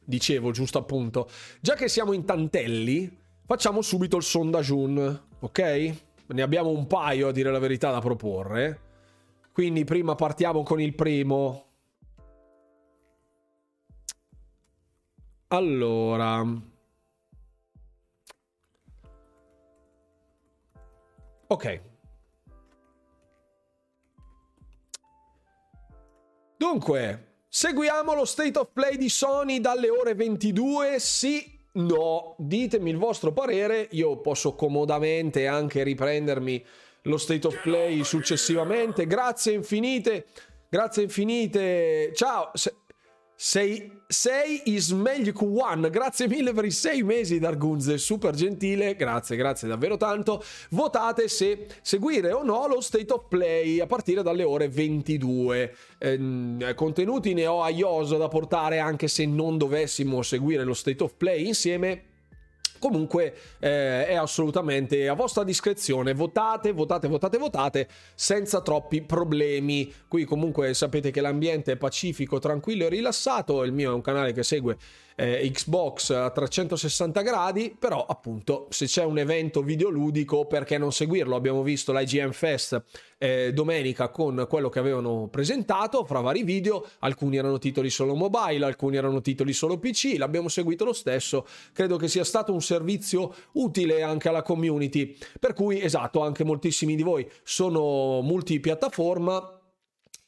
dicevo 0.09 0.53
giusto 0.53 0.79
appunto, 0.79 1.29
già 1.61 1.75
che 1.75 1.87
siamo 1.87 2.15
in 2.15 2.25
tantelli, 2.25 3.15
facciamo 3.45 3.83
subito 3.83 4.17
il 4.17 4.23
sondaggiun, 4.23 5.23
ok? 5.41 5.95
Ne 6.29 6.43
abbiamo 6.43 6.71
un 6.71 6.87
paio 6.87 7.29
a 7.29 7.33
dire 7.33 7.51
la 7.51 7.59
verità 7.59 7.91
da 7.91 8.01
proporre. 8.01 8.87
Quindi 9.53 9.85
prima 9.85 10.15
partiamo 10.15 10.63
con 10.63 10.81
il 10.81 10.95
primo. 10.95 11.65
Allora. 15.49 16.43
Ok. 21.49 21.81
Dunque, 26.57 27.28
seguiamo 27.49 28.15
lo 28.15 28.25
state 28.25 28.59
of 28.59 28.71
play 28.73 28.97
di 28.97 29.09
Sony 29.09 29.61
dalle 29.61 29.89
ore 29.89 30.15
22. 30.15 30.99
Sì, 30.99 31.59
no, 31.73 32.35
ditemi 32.39 32.91
il 32.91 32.97
vostro 32.97 33.33
parere. 33.33 33.89
Io 33.93 34.19
posso 34.19 34.55
comodamente 34.55 35.47
anche 35.47 35.83
riprendermi 35.83 36.65
lo 37.03 37.17
state 37.17 37.47
of 37.47 37.61
play 37.63 38.05
successivamente. 38.05 39.07
Grazie 39.07 39.53
infinite. 39.53 40.27
Grazie 40.69 41.05
infinite. 41.05 42.13
Ciao. 42.15 42.51
Sei, 43.41 44.01
sei 44.09 44.63
Ismail 44.65 45.33
One, 45.33 45.91
grazie 45.91 46.27
mille 46.27 46.53
per 46.53 46.65
i 46.65 46.73
sei 46.73 47.05
mesi 47.05 47.39
Dargunze, 47.39 47.97
super 47.97 48.35
gentile, 48.35 48.97
grazie, 48.97 49.37
grazie 49.37 49.69
davvero 49.69 49.97
tanto. 49.97 50.43
Votate 50.71 51.29
se 51.29 51.69
seguire 51.81 52.33
o 52.33 52.43
no 52.43 52.67
lo 52.67 52.81
State 52.81 53.13
of 53.13 53.29
Play 53.29 53.79
a 53.79 53.87
partire 53.87 54.25
dalle 54.25 54.43
ore 54.43 54.69
22. 54.69 55.75
Eh, 55.99 56.75
contenuti 56.75 57.33
ne 57.33 57.47
ho 57.47 57.63
a 57.63 57.69
ioso 57.69 58.17
da 58.17 58.27
portare 58.27 58.81
anche 58.81 59.07
se 59.07 59.25
non 59.25 59.57
dovessimo 59.57 60.21
seguire 60.23 60.65
lo 60.65 60.75
State 60.75 61.05
of 61.05 61.15
Play 61.17 61.47
insieme 61.47 62.03
Comunque 62.79 63.35
eh, 63.59 64.07
è 64.07 64.15
assolutamente 64.15 65.09
a 65.09 65.15
vostra 65.15 65.45
discrezione, 65.45 66.15
votate, 66.15 66.73
votate, 66.73 67.09
votate, 67.09 67.39
votate 67.39 67.89
senza 68.15 68.61
troppi 68.61 69.03
problemi. 69.03 69.93
Qui 70.07 70.25
comunque 70.25 70.75
sapete 70.75 71.11
che 71.11 71.21
l'ambiente 71.21 71.73
è 71.73 71.77
pacifico, 71.77 72.39
tranquillo 72.39 72.87
e 72.87 72.89
rilassato, 72.89 73.63
il 73.65 73.73
mio 73.73 73.91
è 73.91 73.95
un 73.95 74.01
canale 74.01 74.33
che 74.33 74.43
segue 74.43 74.77
eh, 75.19 75.51
Xbox 75.53 76.11
a 76.11 76.31
360 76.31 77.23
gradi, 77.23 77.75
però 77.77 78.07
appunto 78.07 78.69
se 78.71 78.87
c'è 78.87 79.03
un 79.03 79.19
evento 79.19 79.63
videoludico 79.63 80.47
perché 80.47 80.79
non 80.79 80.93
seguirlo? 80.93 81.35
Abbiamo 81.35 81.65
visto 81.65 81.93
l'IGN 81.93 82.33
Fest 82.33 82.81
eh, 83.19 83.53
domenica 83.53 84.11
con 84.11 84.47
quello 84.49 84.69
che 84.69 84.79
avevano 84.79 85.27
presentato 85.29 86.05
fra 86.05 86.21
vari 86.21 86.45
video, 86.45 86.87
alcuni 87.01 87.37
erano 87.37 87.59
titoli 87.59 87.91
solo 87.91 88.15
mobile, 88.15 88.65
alcuni 88.65 88.97
erano 88.97 89.21
titoli 89.21 89.53
solo 89.53 89.79
PC, 89.79 90.15
l'abbiamo 90.17 90.49
seguito 90.49 90.85
lo 90.85 90.93
stesso, 90.93 91.45
credo 91.73 91.97
che 91.97 92.07
sia 92.07 92.23
stato 92.23 92.53
un 92.53 92.63
servizio 92.63 93.35
utile 93.55 94.03
anche 94.03 94.29
alla 94.29 94.43
community, 94.43 95.17
per 95.41 95.53
cui 95.53 95.83
esatto, 95.83 96.23
anche 96.23 96.45
moltissimi 96.45 96.95
di 96.95 97.03
voi 97.03 97.29
sono 97.43 98.21
multipiattaforma 98.23 99.58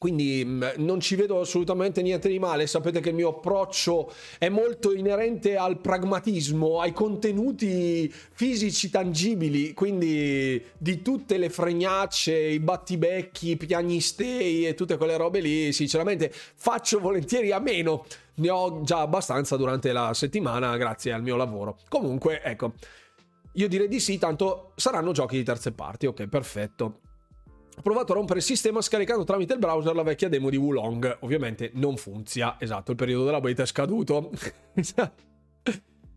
quindi 0.01 0.43
mm, 0.43 0.63
non 0.77 0.99
ci 0.99 1.13
vedo 1.13 1.41
assolutamente 1.41 2.01
niente 2.01 2.27
di 2.27 2.39
male. 2.39 2.65
Sapete 2.65 3.01
che 3.01 3.09
il 3.09 3.15
mio 3.15 3.29
approccio 3.29 4.11
è 4.39 4.49
molto 4.49 4.91
inerente 4.93 5.57
al 5.57 5.77
pragmatismo, 5.77 6.81
ai 6.81 6.91
contenuti 6.91 8.11
fisici 8.11 8.89
tangibili. 8.89 9.75
Quindi 9.75 10.59
di 10.75 11.03
tutte 11.03 11.37
le 11.37 11.51
fregnacce, 11.51 12.35
i 12.35 12.59
battibecchi, 12.59 13.51
i 13.51 13.57
piagnistei 13.57 14.65
e 14.65 14.73
tutte 14.73 14.97
quelle 14.97 15.17
robe 15.17 15.39
lì, 15.39 15.71
sinceramente 15.71 16.31
faccio 16.33 16.99
volentieri 16.99 17.51
a 17.51 17.59
meno. 17.59 18.07
Ne 18.35 18.49
ho 18.49 18.81
già 18.81 19.01
abbastanza 19.01 19.55
durante 19.55 19.91
la 19.91 20.15
settimana 20.15 20.77
grazie 20.77 21.11
al 21.13 21.21
mio 21.21 21.35
lavoro. 21.35 21.77
Comunque, 21.89 22.41
ecco, 22.41 22.73
io 23.53 23.67
direi 23.67 23.87
di 23.87 23.99
sì, 23.99 24.17
tanto 24.17 24.71
saranno 24.77 25.11
giochi 25.11 25.37
di 25.37 25.43
terze 25.43 25.73
parti. 25.73 26.07
Ok, 26.07 26.25
perfetto. 26.25 27.00
Ho 27.77 27.81
provato 27.81 28.11
a 28.11 28.15
rompere 28.15 28.39
il 28.39 28.45
sistema 28.45 28.81
scaricando 28.81 29.23
tramite 29.23 29.53
il 29.53 29.59
browser 29.59 29.95
la 29.95 30.03
vecchia 30.03 30.29
demo 30.29 30.49
di 30.49 30.57
Wulong. 30.57 31.17
Ovviamente 31.21 31.71
non 31.73 31.97
funziona. 31.97 32.57
Esatto, 32.59 32.91
il 32.91 32.97
periodo 32.97 33.25
della 33.25 33.41
beta 33.41 33.63
è 33.63 33.65
scaduto. 33.65 34.31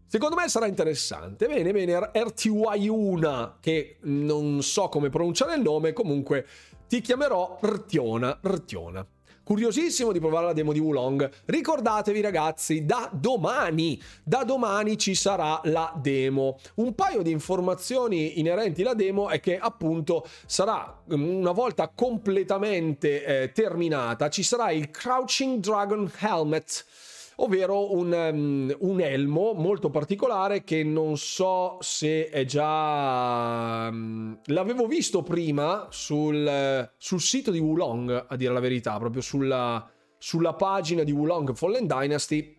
Secondo 0.07 0.37
me 0.37 0.49
sarà 0.49 0.67
interessante. 0.67 1.47
Bene, 1.47 1.73
bene, 1.73 1.99
RTY1, 1.99 3.55
che 3.61 3.97
non 4.03 4.63
so 4.63 4.89
come 4.89 5.11
pronunciare 5.11 5.57
il 5.57 5.63
nome, 5.63 5.93
comunque 5.93 6.47
ti 6.87 7.01
chiamerò 7.01 7.59
Rtiona, 7.61 8.39
Rtiona. 8.41 9.05
Curiosissimo 9.45 10.11
di 10.11 10.21
provare 10.21 10.47
la 10.47 10.53
demo 10.55 10.73
di 10.73 10.79
Wulong. 10.79 11.31
Ricordatevi 11.45 12.23
ragazzi, 12.23 12.87
da 12.87 13.11
domani, 13.13 14.01
da 14.23 14.43
domani 14.43 14.97
ci 14.97 15.15
sarà 15.15 15.61
la 15.65 15.93
demo. 16.01 16.59
Un 16.77 16.95
paio 16.95 17.21
di 17.21 17.31
informazioni 17.31 18.41
inerenti 18.41 18.81
alla 18.81 18.95
demo 18.95 19.29
è 19.29 19.41
che 19.41 19.59
appunto 19.59 20.27
sarà 20.47 21.03
mm, 21.15 21.41
una 21.41 21.53
volta 21.53 21.93
completamente 21.95 23.43
eh, 23.43 23.53
terminata, 23.53 24.31
ci 24.31 24.43
sarà 24.43 24.71
il 24.71 24.91
Crouching 24.91 25.61
Dragon 25.61 26.11
Helmet 26.21 26.87
ovvero 27.37 27.95
un, 27.95 28.13
um, 28.13 28.77
un, 28.81 29.01
elmo 29.01 29.53
molto 29.55 29.91
particolare 29.91 30.63
che 30.65 30.83
non 30.85 31.17
so 31.17 31.79
se 31.81 32.29
è 32.29 32.45
già... 32.45 33.89
Um, 33.91 34.39
l'avevo 34.47 34.87
visto 34.87 35.23
prima 35.23 35.89
sul, 35.91 36.91
sul, 36.97 37.21
sito 37.21 37.51
di 37.51 37.59
Wulong, 37.59 38.27
a 38.29 38.37
dire 38.37 38.53
la 38.53 38.61
verità, 38.61 38.99
proprio 38.99 39.23
sulla, 39.23 39.91
sulla 40.19 40.55
pagina 40.55 41.03
di 41.03 41.13
Wulong 41.13 41.55
Fallen 41.55 41.87
Dynasty. 41.87 42.57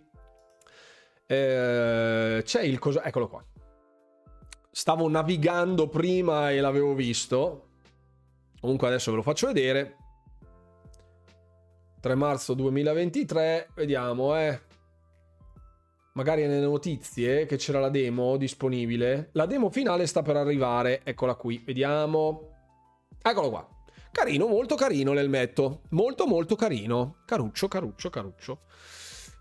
Eh, 1.28 2.42
c'è 2.44 2.62
il 2.62 2.80
coso... 2.80 3.02
Eccolo 3.02 3.28
qua. 3.28 3.44
Stavo 4.72 5.08
navigando 5.08 5.88
prima 5.88 6.52
e 6.52 6.60
l'avevo 6.60 6.94
visto. 6.94 7.70
Comunque 8.60 8.88
adesso 8.88 9.12
ve 9.12 9.18
lo 9.18 9.24
faccio 9.24 9.48
vedere. 9.48 9.98
3 12.06 12.14
marzo 12.14 12.54
2023, 12.54 13.70
vediamo, 13.74 14.38
eh. 14.38 14.65
Magari 16.16 16.48
nelle 16.48 16.66
notizie 16.66 17.46
che 17.46 17.58
c'era 17.58 17.82
la 17.82 17.90
demo 17.90 18.38
disponibile. 18.38 19.32
La 19.34 19.46
demo 19.46 19.70
finale 19.70 20.08
sta 20.08 20.22
per 20.22 20.38
arrivare, 20.38 21.02
eccola 21.04 21.36
qui, 21.36 21.62
vediamo. 21.66 22.52
Eccolo 23.22 23.50
qua. 23.50 23.68
Carino, 24.12 24.48
molto 24.48 24.76
carino 24.76 25.12
l'elmetto. 25.12 25.82
Molto 25.90 26.26
molto 26.26 26.56
carino. 26.56 27.18
Caruccio, 27.26 27.68
caruccio, 27.68 28.10
caruccio. 28.10 28.62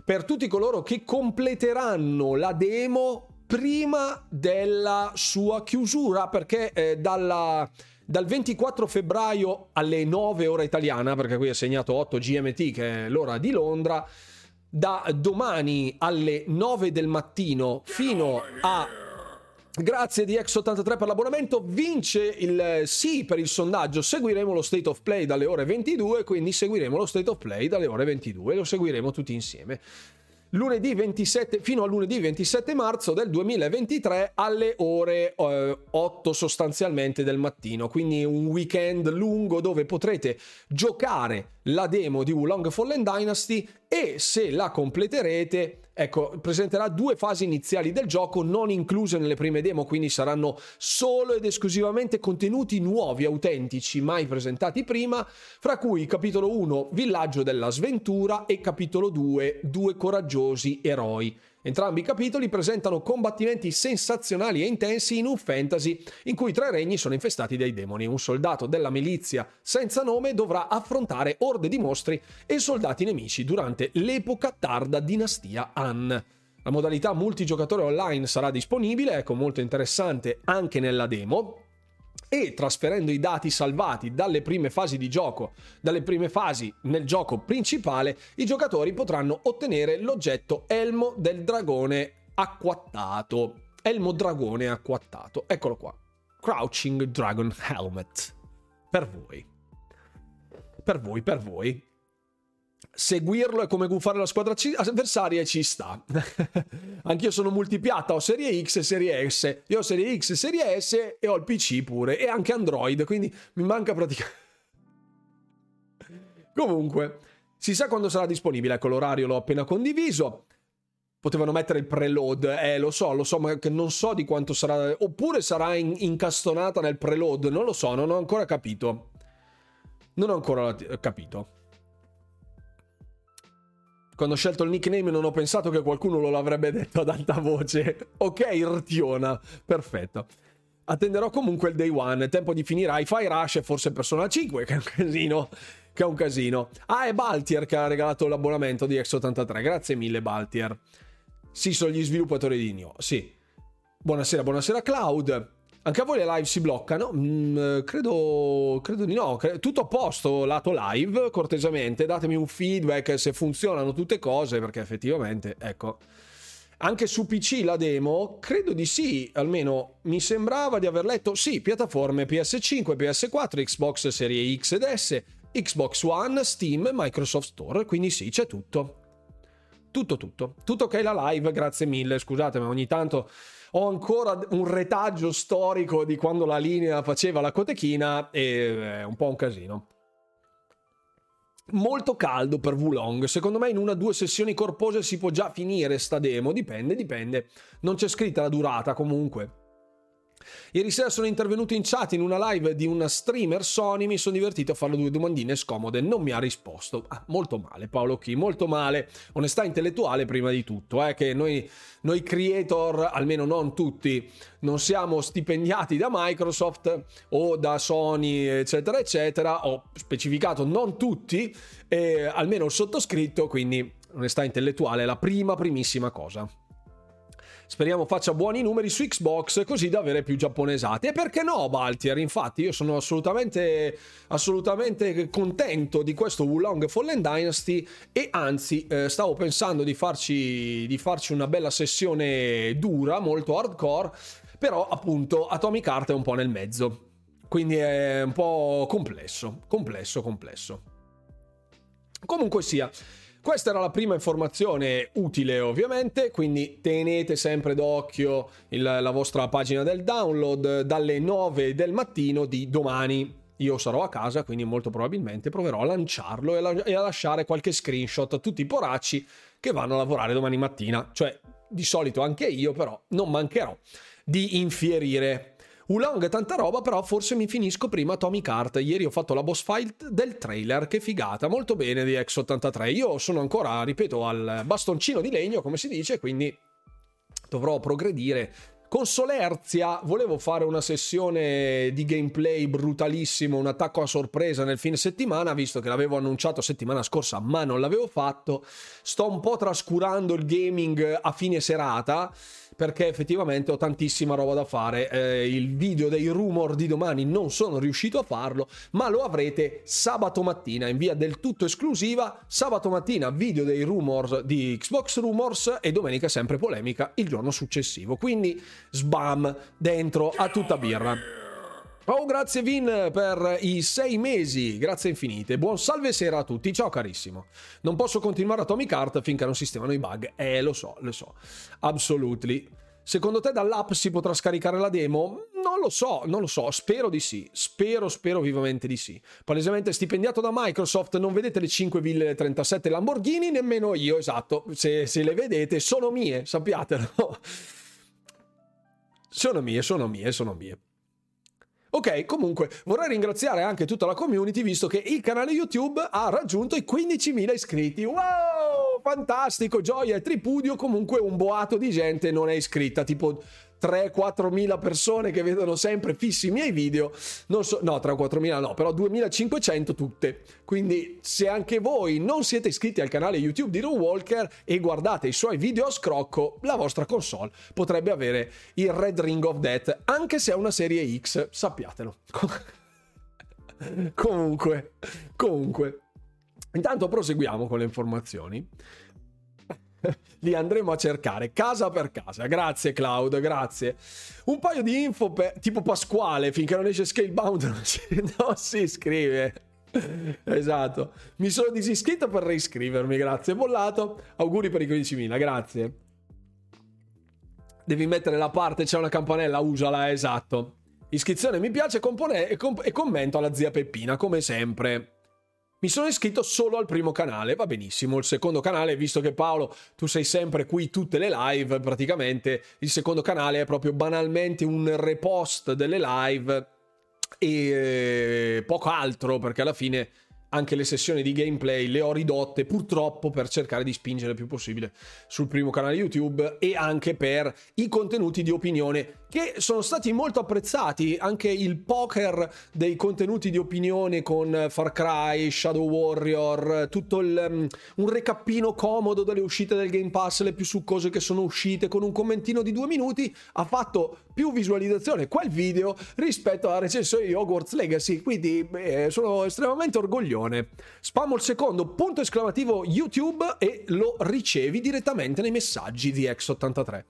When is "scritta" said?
198.07-198.43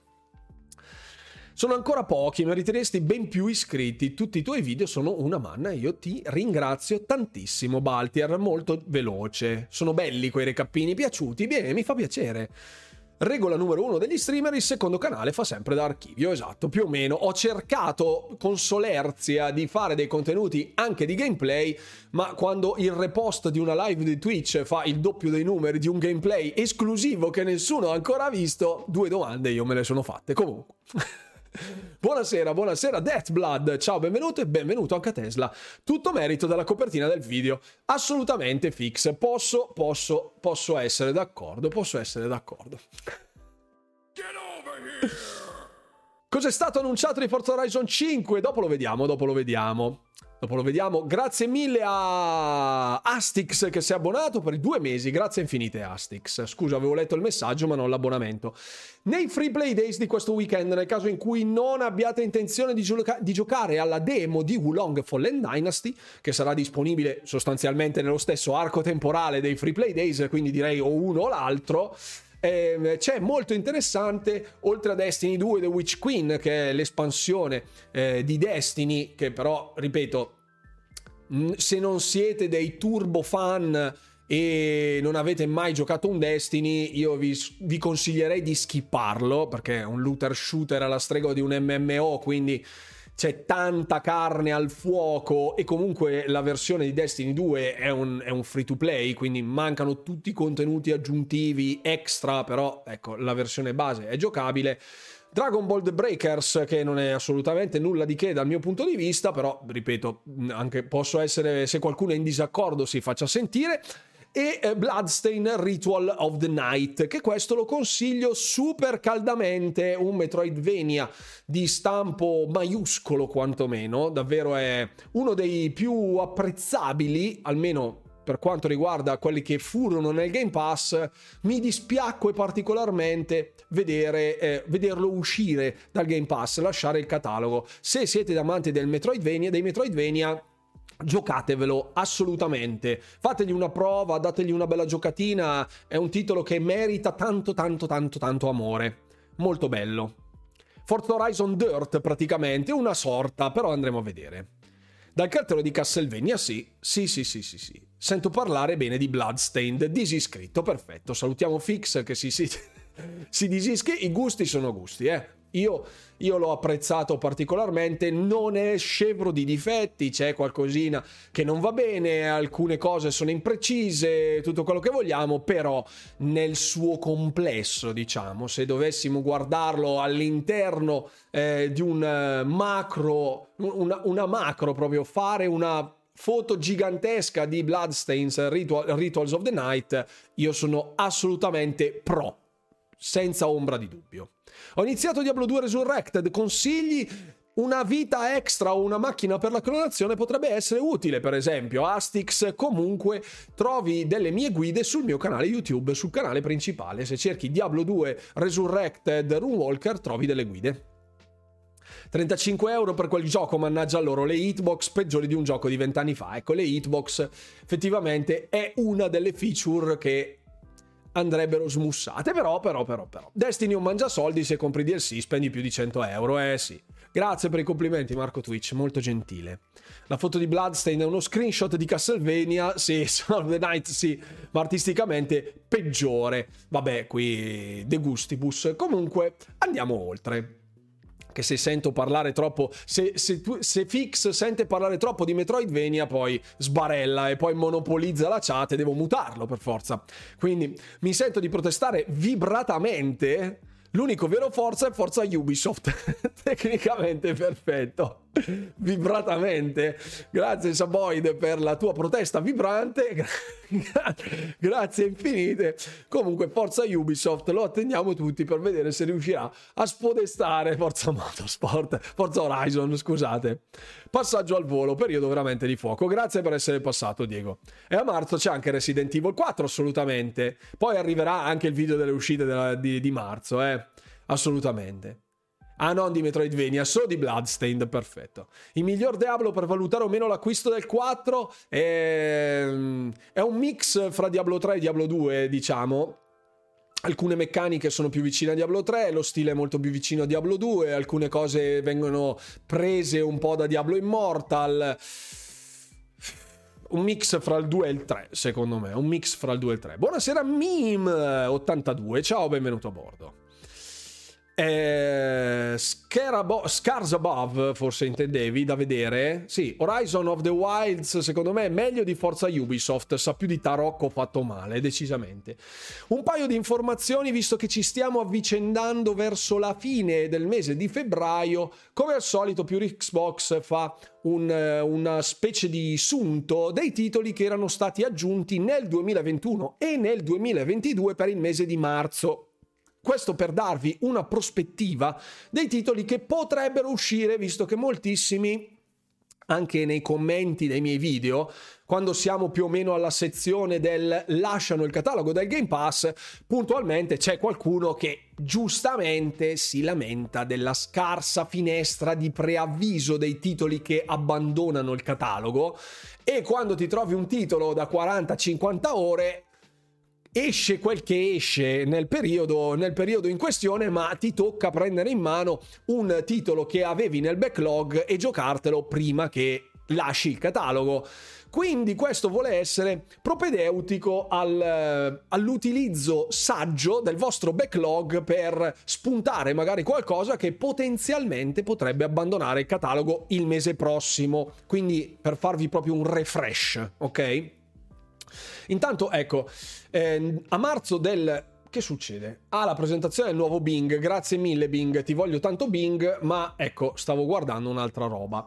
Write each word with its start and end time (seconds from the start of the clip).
Sono 1.57 1.73
ancora 1.73 2.03
pochi, 2.03 2.43
meriteresti 2.43 2.99
ben 2.99 3.29
più 3.29 3.47
iscritti. 3.47 4.13
Tutti 4.13 4.39
i 4.39 4.41
tuoi 4.41 4.61
video 4.61 4.85
sono 4.85 5.15
una 5.19 5.37
manna 5.37 5.69
e 5.69 5.75
io 5.75 5.95
ti 5.95 6.21
ringrazio 6.25 7.05
tantissimo, 7.05 7.79
Baltier. 7.79 8.37
Molto 8.37 8.83
veloce. 8.87 9.67
Sono 9.69 9.93
belli 9.93 10.29
quei 10.29 10.43
recappini, 10.43 10.95
piaciuti? 10.95 11.47
Bene, 11.47 11.71
mi 11.71 11.83
fa 11.83 11.95
piacere. 11.95 12.49
Regola 13.17 13.55
numero 13.55 13.83
uno 13.83 13.97
degli 13.97 14.17
streamer, 14.17 14.53
il 14.55 14.61
secondo 14.61 14.97
canale 14.97 15.31
fa 15.31 15.45
sempre 15.45 15.73
da 15.73 15.85
archivio, 15.85 16.31
esatto, 16.31 16.67
più 16.67 16.83
o 16.83 16.87
meno. 16.87 17.15
Ho 17.15 17.31
cercato 17.31 18.35
con 18.37 18.57
solerzia 18.57 19.51
di 19.51 19.67
fare 19.67 19.95
dei 19.95 20.07
contenuti 20.07 20.73
anche 20.75 21.05
di 21.05 21.15
gameplay, 21.15 21.77
ma 22.11 22.33
quando 22.33 22.75
il 22.77 22.91
repost 22.91 23.49
di 23.49 23.59
una 23.59 23.87
live 23.87 24.03
di 24.03 24.19
Twitch 24.19 24.63
fa 24.63 24.83
il 24.83 24.99
doppio 24.99 25.29
dei 25.29 25.43
numeri 25.43 25.79
di 25.79 25.87
un 25.87 25.97
gameplay 25.97 26.51
esclusivo 26.55 27.29
che 27.29 27.43
nessuno 27.43 27.91
ha 27.91 27.93
ancora 27.93 28.29
visto, 28.29 28.83
due 28.89 29.07
domande 29.07 29.49
io 29.49 29.63
me 29.63 29.75
le 29.75 29.85
sono 29.85 30.03
fatte. 30.03 30.33
Comunque. 30.33 30.75
Buonasera, 31.99 32.53
buonasera 32.53 32.99
Deathblood, 32.99 33.77
ciao, 33.77 33.99
benvenuto 33.99 34.41
e 34.41 34.47
benvenuto 34.47 34.95
anche 34.95 35.09
a 35.09 35.11
Tesla. 35.11 35.53
Tutto 35.83 36.11
merito 36.11 36.47
della 36.47 36.63
copertina 36.63 37.07
del 37.07 37.21
video, 37.21 37.59
assolutamente 37.85 38.71
fix. 38.71 39.15
Posso, 39.17 39.71
posso, 39.73 40.33
posso 40.39 40.77
essere 40.77 41.11
d'accordo, 41.11 41.69
posso 41.69 41.97
essere 41.97 42.27
d'accordo. 42.27 42.79
Cos'è 46.29 46.51
stato 46.51 46.79
annunciato 46.79 47.19
di 47.19 47.27
Forza 47.27 47.53
Horizon 47.53 47.87
5? 47.87 48.41
Dopo 48.41 48.59
lo 48.59 48.67
vediamo, 48.67 49.05
dopo 49.05 49.25
lo 49.25 49.33
vediamo. 49.33 50.04
Dopo 50.37 50.55
lo 50.55 50.63
vediamo. 50.63 51.05
Grazie 51.07 51.47
mille 51.47 51.79
a 51.83 53.01
Astix 53.01 53.69
che 53.69 53.79
si 53.79 53.93
è 53.93 53.95
abbonato 53.95 54.41
per 54.41 54.53
i 54.53 54.59
due 54.59 54.79
mesi. 54.79 55.09
Grazie 55.09 55.41
infinite 55.41 55.81
Astix. 55.81 56.45
Scusa, 56.45 56.75
avevo 56.75 56.93
letto 56.93 57.15
il 57.15 57.21
messaggio 57.21 57.67
ma 57.67 57.75
non 57.75 57.89
l'abbonamento. 57.89 58.53
Nei 59.03 59.27
free 59.27 59.51
play 59.51 59.73
days 59.73 59.97
di 59.97 60.07
questo 60.07 60.33
weekend, 60.33 60.73
nel 60.73 60.85
caso 60.85 61.07
in 61.07 61.17
cui 61.17 61.45
non 61.45 61.81
abbiate 61.81 62.21
intenzione 62.21 62.73
di, 62.73 62.81
gioca- 62.81 63.17
di 63.21 63.33
giocare 63.33 63.79
alla 63.79 63.99
demo 63.99 64.41
di 64.41 64.55
Wulong 64.57 65.03
Fallen 65.03 65.39
Dynasty, 65.39 65.95
che 66.21 66.33
sarà 66.33 66.53
disponibile 66.53 67.21
sostanzialmente 67.23 68.01
nello 68.01 68.17
stesso 68.17 68.55
arco 68.55 68.81
temporale 68.81 69.41
dei 69.41 69.55
free 69.55 69.73
play 69.73 69.93
days, 69.93 70.25
quindi 70.29 70.51
direi 70.51 70.79
o 70.79 70.89
uno 70.89 71.21
o 71.21 71.29
l'altro, 71.29 71.95
eh, 72.39 72.95
c'è 72.97 73.19
molto 73.19 73.53
interessante, 73.53 74.55
oltre 74.61 74.91
a 74.91 74.95
Destiny 74.95 75.37
2 75.37 75.61
The 75.61 75.65
Witch 75.67 75.99
Queen, 75.99 76.37
che 76.39 76.69
è 76.69 76.73
l'espansione 76.73 77.63
eh, 77.91 78.23
di 78.23 78.37
Destiny, 78.37 79.15
che 79.15 79.31
però, 79.31 79.73
ripeto, 79.75 80.33
se 81.57 81.79
non 81.79 81.99
siete 81.99 82.47
dei 82.47 82.77
turbo 82.77 83.21
fan 83.21 83.93
e 84.27 84.99
non 85.01 85.15
avete 85.15 85.45
mai 85.45 85.73
giocato 85.73 86.07
un 86.07 86.19
Destiny, 86.19 86.97
io 86.97 87.15
vi, 87.15 87.37
vi, 87.59 87.77
consiglierei 87.77 88.41
di 88.41 88.55
skipparlo 88.55 89.47
perché 89.47 89.79
è 89.79 89.85
un 89.85 90.01
looter 90.01 90.35
shooter 90.35 90.81
alla 90.81 90.99
strega 90.99 91.33
di 91.33 91.41
un 91.41 91.55
MMO, 91.59 92.19
quindi 92.19 92.63
c'è 93.15 93.45
tanta 93.45 94.01
carne 94.01 94.51
al 94.51 94.69
fuoco 94.69 95.55
e 95.55 95.63
comunque 95.63 96.25
la 96.27 96.41
versione 96.41 96.83
di 96.83 96.93
Destiny 96.93 97.31
2 97.31 97.75
è 97.75 97.89
un, 97.89 98.21
è 98.23 98.29
un 98.29 98.43
free 98.43 98.65
to 98.65 98.75
play, 98.75 99.13
quindi 99.13 99.41
mancano 99.41 100.03
tutti 100.03 100.29
i 100.29 100.33
contenuti 100.33 100.91
aggiuntivi 100.91 101.79
extra, 101.81 102.43
però 102.43 102.83
ecco, 102.85 103.15
la 103.15 103.33
versione 103.33 103.73
base 103.73 104.07
è 104.07 104.17
giocabile. 104.17 104.79
Dragon 105.31 105.65
Ball 105.65 105.81
The 105.81 105.91
Breakers, 105.91 106.63
che 106.65 106.83
non 106.83 106.97
è 106.97 107.09
assolutamente 107.09 107.77
nulla 107.77 108.05
di 108.05 108.15
che 108.15 108.31
dal 108.31 108.47
mio 108.47 108.59
punto 108.59 108.85
di 108.85 108.95
vista, 108.95 109.31
però 109.31 109.61
ripeto, 109.67 110.23
anche 110.49 110.83
posso 110.83 111.19
essere, 111.19 111.67
se 111.67 111.79
qualcuno 111.79 112.11
è 112.11 112.15
in 112.15 112.23
disaccordo, 112.23 112.85
si 112.85 113.01
faccia 113.01 113.27
sentire 113.27 113.81
e 114.35 114.59
eh, 114.61 114.75
Bloodstain 114.75 115.49
Ritual 115.63 116.13
of 116.17 116.35
the 116.39 116.49
Night, 116.49 117.07
che 117.07 117.21
questo 117.21 117.55
lo 117.55 117.63
consiglio 117.63 118.33
super 118.33 118.99
caldamente, 118.99 119.95
un 119.97 120.17
Metroidvania 120.17 121.09
di 121.45 121.65
stampo 121.67 122.45
maiuscolo 122.51 123.27
quantomeno, 123.27 124.09
davvero 124.09 124.57
è 124.57 124.89
uno 125.11 125.33
dei 125.35 125.69
più 125.69 126.17
apprezzabili, 126.17 127.39
almeno 127.43 128.01
per 128.25 128.37
quanto 128.37 128.67
riguarda 128.67 129.17
quelli 129.19 129.41
che 129.41 129.57
furono 129.57 130.11
nel 130.11 130.31
Game 130.31 130.49
Pass, 130.49 131.09
mi 131.43 131.61
dispiacque 131.61 132.33
particolarmente 132.33 133.53
vedere, 133.69 134.37
eh, 134.37 134.63
vederlo 134.67 135.11
uscire 135.11 135.77
dal 135.93 136.05
Game 136.05 136.25
Pass, 136.25 136.59
lasciare 136.59 136.99
il 136.99 137.05
catalogo. 137.05 137.65
Se 137.79 138.05
siete 138.05 138.37
amanti 138.37 138.73
del 138.73 138.87
Metroidvania, 138.87 139.49
dei 139.49 139.61
Metroidvania 139.61 140.43
giocatevelo 141.03 141.91
assolutamente. 141.93 143.01
Fategli 143.01 143.51
una 143.51 143.69
prova 143.69 144.17
dategli 144.17 144.51
una 144.51 144.67
bella 144.67 144.85
giocatina. 144.85 145.67
È 145.87 145.95
un 145.95 146.09
titolo 146.09 146.43
che 146.43 146.59
merita 146.59 147.11
tanto 147.11 147.53
tanto 147.53 147.87
tanto 147.87 148.19
tanto 148.19 148.49
amore. 148.49 149.03
Molto 149.37 149.67
bello. 149.67 150.15
Forza 150.85 151.15
Horizon 151.15 151.55
Dirt 151.57 151.99
praticamente 151.99 152.71
una 152.71 152.93
sorta 152.93 153.51
però 153.51 153.71
andremo 153.71 153.99
a 153.99 154.03
vedere. 154.03 154.47
Dal 155.13 155.29
cartello 155.29 155.61
di 155.61 155.71
Castlevania 155.71 156.37
sì. 156.37 156.67
Sì 156.79 157.07
sì 157.07 157.23
sì 157.23 157.41
sì 157.41 157.57
sì. 157.57 157.81
Sento 157.97 158.29
parlare 158.29 158.77
bene 158.77 158.97
di 158.97 159.07
Bloodstained 159.07 159.85
disiscritto 159.85 160.61
perfetto. 160.61 161.13
Salutiamo 161.13 161.57
Fix 161.59 162.03
che 162.03 162.15
si, 162.15 162.31
si, 162.31 162.47
si 163.29 163.47
disische 163.47 163.93
i 163.93 164.11
gusti 164.11 164.45
sono 164.45 164.73
gusti 164.73 165.05
eh 165.05 165.34
io, 165.59 165.85
io, 166.17 166.37
l'ho 166.37 166.51
apprezzato 166.51 167.17
particolarmente, 167.17 168.11
non 168.11 168.55
è 168.55 168.77
scevro 168.77 169.31
di 169.31 169.43
difetti, 169.43 170.09
c'è 170.09 170.33
qualcosina 170.33 171.03
che 171.31 171.43
non 171.43 171.59
va 171.59 171.71
bene, 171.71 172.29
alcune 172.29 172.77
cose 172.77 173.11
sono 173.11 173.29
imprecise, 173.29 174.41
tutto 174.41 174.63
quello 174.63 174.79
che 174.79 174.89
vogliamo, 174.89 175.39
però 175.39 175.83
nel 176.17 176.55
suo 176.55 176.97
complesso, 176.97 177.91
diciamo, 177.91 178.47
se 178.47 178.65
dovessimo 178.65 179.21
guardarlo 179.21 180.01
all'interno 180.01 181.09
eh, 181.31 181.71
di 181.73 181.81
un 181.81 182.43
macro, 182.45 183.49
una, 183.57 184.01
una 184.03 184.25
macro 184.25 184.73
proprio, 184.73 185.03
fare 185.03 185.45
una 185.45 185.93
foto 186.15 186.57
gigantesca 186.57 187.45
di 187.45 187.63
Bloodstains 187.63 188.47
Ritual, 188.49 188.87
Rituals 188.97 189.33
of 189.33 189.43
the 189.43 189.51
Night, 189.51 190.05
io 190.35 190.53
sono 190.53 190.93
assolutamente 190.95 191.91
pro, 191.91 192.37
senza 192.97 193.47
ombra 193.47 193.77
di 193.77 193.87
dubbio. 193.87 194.29
Ho 194.77 194.83
iniziato 194.83 195.21
Diablo 195.21 195.45
2 195.45 195.61
Resurrected, 195.61 196.29
consigli? 196.31 197.07
Una 197.53 197.83
vita 197.83 198.35
extra 198.35 198.73
o 198.73 198.83
una 198.83 198.97
macchina 198.97 199.37
per 199.37 199.53
la 199.53 199.61
clonazione 199.61 200.15
potrebbe 200.15 200.49
essere 200.49 200.81
utile, 200.81 201.21
per 201.21 201.33
esempio. 201.33 201.85
Astix, 201.85 202.53
comunque 202.57 203.23
trovi 203.55 204.05
delle 204.05 204.31
mie 204.31 204.51
guide 204.51 204.83
sul 204.83 205.05
mio 205.05 205.15
canale 205.15 205.45
YouTube, 205.45 205.93
sul 205.93 206.09
canale 206.09 206.41
principale, 206.41 207.05
se 207.05 207.15
cerchi 207.15 207.51
Diablo 207.51 207.83
2 207.83 208.19
Resurrected 208.33 209.31
Runewalker 209.31 210.01
trovi 210.01 210.25
delle 210.25 210.43
guide. 210.43 210.85
35 212.09 212.73
euro 212.73 212.93
per 212.93 213.07
quel 213.07 213.23
gioco, 213.23 213.57
mannaggia 213.57 214.01
loro, 214.01 214.25
le 214.25 214.35
hitbox 214.35 214.89
peggiori 214.89 215.27
di 215.27 215.35
un 215.35 215.45
gioco 215.45 215.69
di 215.69 215.77
vent'anni 215.77 216.15
fa. 216.15 216.35
Ecco, 216.35 216.51
le 216.51 216.63
hitbox 216.63 217.29
effettivamente 217.63 218.49
è 218.49 218.73
una 218.75 219.07
delle 219.07 219.31
feature 219.31 219.97
che 219.97 220.39
andrebbero 221.15 221.67
smussate, 221.67 222.31
però, 222.31 222.59
però, 222.59 222.83
però, 222.83 223.05
però. 223.05 223.29
Destiny 223.33 223.73
non 223.73 223.83
mangia 223.83 224.07
soldi, 224.07 224.43
se 224.43 224.57
compri 224.57 224.83
DLC 224.83 225.19
spendi 225.19 225.49
più 225.49 225.61
di 225.61 225.71
100 225.71 226.03
euro, 226.05 226.39
eh 226.39 226.57
sì. 226.57 226.81
Grazie 227.11 227.47
per 227.49 227.59
i 227.59 227.63
complimenti 227.63 228.13
Marco 228.13 228.41
Twitch, 228.41 228.73
molto 228.73 228.99
gentile. 228.99 229.61
La 230.07 230.17
foto 230.17 230.37
di 230.37 230.47
Bloodstain 230.47 230.99
è 230.99 231.05
uno 231.05 231.21
screenshot 231.21 231.75
di 231.77 231.85
Castlevania, 231.85 232.77
sì, 232.77 233.05
Son 233.07 233.45
of 233.45 233.49
the 233.49 233.57
Night 233.57 233.87
sì, 233.87 234.21
ma 234.51 234.59
artisticamente 234.59 235.53
peggiore. 235.67 236.49
Vabbè, 236.67 237.07
qui 237.07 237.85
de 237.87 237.97
gustibus. 237.97 238.73
Comunque, 238.75 239.35
andiamo 239.59 239.95
oltre 239.95 240.64
che 241.35 241.41
se 241.41 241.57
sento 241.57 241.91
parlare 241.91 242.31
troppo, 242.31 242.71
se, 242.85 243.11
se, 243.15 243.41
se, 243.59 243.85
Fix 243.85 244.29
sente 244.29 244.65
parlare 244.65 244.95
troppo 244.95 245.25
di 245.25 245.33
Metroidvania, 245.33 246.07
poi 246.07 246.41
sbarella 246.59 247.27
e 247.29 247.35
poi 247.35 247.53
monopolizza 247.53 248.29
la 248.29 248.39
chat 248.39 248.71
e 248.71 248.77
devo 248.77 248.93
mutarlo 248.93 249.45
per 249.45 249.57
forza. 249.57 250.01
Quindi 250.39 250.73
mi 251.01 251.11
sento 251.11 251.41
di 251.41 251.49
protestare 251.49 252.05
vibratamente 252.07 253.59
L'unico 253.91 254.27
vero 254.27 254.49
forza 254.49 254.89
è 254.89 254.91
forza 254.91 255.23
Ubisoft. 255.23 255.89
Tecnicamente 256.43 257.33
perfetto. 257.33 258.24
Vibratamente. 258.75 259.97
Grazie 260.29 260.73
Saboid 260.73 261.35
per 261.35 261.59
la 261.59 261.75
tua 261.75 261.93
protesta 261.93 262.39
vibrante. 262.39 263.25
Grazie 264.59 265.05
infinite. 265.05 265.75
Comunque 266.07 266.49
forza 266.49 266.83
Ubisoft, 266.83 267.49
lo 267.49 267.63
attendiamo 267.63 268.13
tutti 268.13 268.43
per 268.43 268.59
vedere 268.59 268.91
se 268.91 269.05
riuscirà 269.05 269.51
a 269.73 269.85
spodestare 269.85 270.75
Forza 270.75 271.11
Motorsport, 271.11 271.99
Forza 271.99 272.41
Horizon, 272.41 272.95
scusate. 272.95 273.61
Passaggio 274.09 274.55
al 274.55 274.65
volo, 274.65 274.95
periodo 274.95 275.27
veramente 275.27 275.65
di 275.67 275.75
fuoco. 275.75 276.05
Grazie 276.07 276.41
per 276.41 276.53
essere 276.53 276.81
passato 276.81 277.25
Diego. 277.25 277.59
E 277.87 277.95
a 277.95 278.03
marzo 278.03 278.37
c'è 278.37 278.51
anche 278.51 278.71
Resident 278.71 279.13
Evil 279.15 279.33
4 279.33 279.65
assolutamente. 279.65 280.57
Poi 280.77 280.97
arriverà 280.97 281.43
anche 281.43 281.67
il 281.67 281.73
video 281.73 281.95
delle 281.95 282.11
uscite 282.11 282.45
della, 282.45 282.75
di, 282.75 282.99
di 282.99 283.11
marzo, 283.11 283.61
eh 283.61 283.85
assolutamente. 284.27 285.24
Ah, 285.77 285.91
non 285.91 286.13
di 286.13 286.21
Metroidvania, 286.21 286.85
solo 286.85 287.05
di 287.05 287.17
Bloodstained, 287.17 287.87
perfetto. 287.89 288.47
Il 288.73 288.83
miglior 288.85 289.17
Diablo 289.17 289.51
per 289.51 289.65
valutare 289.65 290.03
o 290.03 290.07
meno 290.07 290.27
l'acquisto 290.27 290.69
del 290.69 290.85
4 290.85 291.53
è, 291.67 292.65
è 293.33 293.41
un 293.41 293.57
mix 293.57 294.09
fra 294.11 294.29
Diablo 294.29 294.57
3 294.57 294.75
e 294.75 294.79
Diablo 294.79 295.05
2, 295.05 295.49
diciamo. 295.49 296.19
Alcune 297.01 297.35
meccaniche 297.35 297.89
sono 297.89 298.09
più 298.09 298.21
vicine 298.21 298.51
a 298.51 298.55
Diablo 298.55 298.81
3, 298.81 299.11
lo 299.11 299.21
stile 299.21 299.51
è 299.51 299.53
molto 299.53 299.79
più 299.79 299.91
vicino 299.91 300.23
a 300.23 300.25
Diablo 300.25 300.55
2, 300.55 300.93
alcune 300.93 301.27
cose 301.27 301.81
vengono 301.81 302.39
prese 302.65 303.19
un 303.19 303.37
po' 303.37 303.55
da 303.55 303.67
Diablo 303.67 303.95
Immortal. 303.95 304.97
Un 306.87 307.01
mix 307.01 307.39
fra 307.41 307.57
il 307.57 307.67
2 307.67 307.87
e 307.87 307.91
il 307.91 308.05
3, 308.05 308.29
secondo 308.31 308.79
me. 308.79 308.93
Un 308.93 309.05
mix 309.05 309.35
fra 309.35 309.51
il 309.51 309.59
2 309.59 309.71
e 309.71 309.73
il 309.73 309.79
3. 309.81 309.97
Buonasera, 309.97 310.41
Meme82. 310.43 312.23
Ciao, 312.23 312.47
benvenuto 312.47 312.87
a 312.87 312.91
bordo. 312.91 313.33
Eh, 314.57 315.75
Scars 315.77 317.11
Above, 317.11 317.73
forse 317.75 318.05
intendevi, 318.05 318.63
da 318.63 318.75
vedere. 318.75 319.43
Sì, 319.47 319.75
Horizon 319.77 320.27
of 320.27 320.41
the 320.41 320.49
Wilds, 320.49 321.17
secondo 321.17 321.51
me, 321.51 321.65
è 321.65 321.69
meglio 321.69 322.05
di 322.05 322.15
Forza 322.15 322.47
Ubisoft. 322.47 323.15
Sa 323.15 323.33
più 323.33 323.47
di 323.47 323.59
tarocco 323.59 324.07
fatto 324.07 324.43
male, 324.43 324.79
decisamente. 324.79 325.57
Un 326.07 326.23
paio 326.23 326.47
di 326.47 326.55
informazioni, 326.55 327.31
visto 327.31 327.57
che 327.57 327.67
ci 327.67 327.83
stiamo 327.83 328.21
avvicendando 328.21 329.13
verso 329.13 329.57
la 329.57 329.75
fine 329.77 330.29
del 330.29 330.47
mese 330.47 330.77
di 330.77 330.87
febbraio. 330.87 331.71
Come 331.91 332.13
al 332.13 332.21
solito, 332.21 332.63
più 332.63 332.77
Xbox 332.77 333.61
fa 333.61 333.93
un, 334.21 334.49
una 334.83 335.21
specie 335.21 335.67
di 335.67 335.97
sunto 335.97 336.71
dei 336.71 336.93
titoli 336.93 337.33
che 337.33 337.43
erano 337.43 337.67
stati 337.67 338.03
aggiunti 338.03 338.59
nel 338.59 338.87
2021 338.87 339.75
e 339.79 339.97
nel 339.97 340.23
2022 340.23 341.13
per 341.13 341.27
il 341.27 341.37
mese 341.37 341.65
di 341.65 341.75
marzo. 341.75 342.51
Questo 343.05 343.35
per 343.35 343.51
darvi 343.51 343.99
una 344.01 344.23
prospettiva 344.23 345.21
dei 345.51 345.67
titoli 345.67 346.05
che 346.05 346.17
potrebbero 346.17 346.89
uscire, 346.89 347.37
visto 347.37 347.63
che 347.65 347.75
moltissimi 347.75 348.75
anche 349.45 349.85
nei 349.85 350.01
commenti 350.01 350.65
dei 350.65 350.81
miei 350.81 350.97
video, 350.97 351.51
quando 351.85 352.13
siamo 352.13 352.49
più 352.49 352.65
o 352.65 352.67
meno 352.67 352.95
alla 352.95 353.11
sezione 353.11 353.79
del 353.79 354.23
lasciano 354.29 354.85
il 354.85 354.91
catalogo 354.91 355.33
del 355.33 355.45
Game 355.45 355.67
Pass, 355.67 356.11
puntualmente 356.47 357.17
c'è 357.17 357.37
qualcuno 357.37 357.93
che 357.93 358.29
giustamente 358.35 359.55
si 359.55 359.83
lamenta 359.83 360.43
della 360.43 360.73
scarsa 360.73 361.45
finestra 361.45 362.15
di 362.15 362.31
preavviso 362.31 363.17
dei 363.17 363.37
titoli 363.37 363.83
che 363.83 364.01
abbandonano 364.03 364.93
il 364.93 365.03
catalogo. 365.03 365.77
E 366.23 366.41
quando 366.41 366.73
ti 366.73 366.87
trovi 366.87 367.13
un 367.13 367.27
titolo 367.27 367.73
da 367.73 367.87
40-50 367.87 368.79
ore 368.93 369.44
esce 370.37 370.79
quel 370.79 371.01
che 371.01 371.35
esce 371.35 371.85
nel 371.85 372.09
periodo, 372.09 372.75
nel 372.75 372.91
periodo 372.91 373.29
in 373.29 373.37
questione, 373.37 373.89
ma 373.89 374.13
ti 374.19 374.33
tocca 374.33 374.69
prendere 374.69 375.09
in 375.09 375.19
mano 375.19 375.61
un 375.85 376.23
titolo 376.25 376.65
che 376.65 376.83
avevi 376.83 377.21
nel 377.21 377.37
backlog 377.37 378.03
e 378.05 378.17
giocartelo 378.17 378.83
prima 378.83 379.29
che 379.29 379.69
lasci 379.87 380.31
il 380.31 380.37
catalogo. 380.37 381.07
Quindi 381.49 381.95
questo 381.95 382.27
vuole 382.27 382.49
essere 382.49 383.05
propedeutico 383.21 384.27
al, 384.27 385.21
all'utilizzo 385.29 386.27
saggio 386.27 386.99
del 386.99 387.15
vostro 387.15 387.53
backlog 387.53 388.21
per 388.23 388.75
spuntare 388.83 389.53
magari 389.53 389.83
qualcosa 389.83 390.35
che 390.35 390.51
potenzialmente 390.51 391.63
potrebbe 391.63 392.03
abbandonare 392.03 392.59
il 392.59 392.65
catalogo 392.65 393.27
il 393.29 393.45
mese 393.45 393.75
prossimo. 393.75 394.51
Quindi 394.67 395.17
per 395.21 395.37
farvi 395.37 395.69
proprio 395.69 395.93
un 395.93 396.03
refresh, 396.03 396.89
ok? 396.97 397.51
Intanto, 398.67 399.11
ecco, 399.11 399.47
eh, 399.95 400.41
a 400.49 400.57
marzo 400.57 400.97
del 400.97 401.45
che 401.69 401.79
succede? 401.79 402.41
Ah, 402.49 402.65
la 402.65 402.73
presentazione 402.73 403.29
del 403.29 403.37
nuovo 403.37 403.59
Bing. 403.59 403.97
Grazie 403.97 404.37
mille, 404.37 404.69
Bing. 404.69 405.03
Ti 405.03 405.13
voglio 405.13 405.39
tanto, 405.39 405.69
Bing. 405.69 406.19
Ma 406.21 406.53
ecco, 406.57 406.93
stavo 406.95 407.25
guardando 407.25 407.69
un'altra 407.69 408.05
roba. 408.05 408.45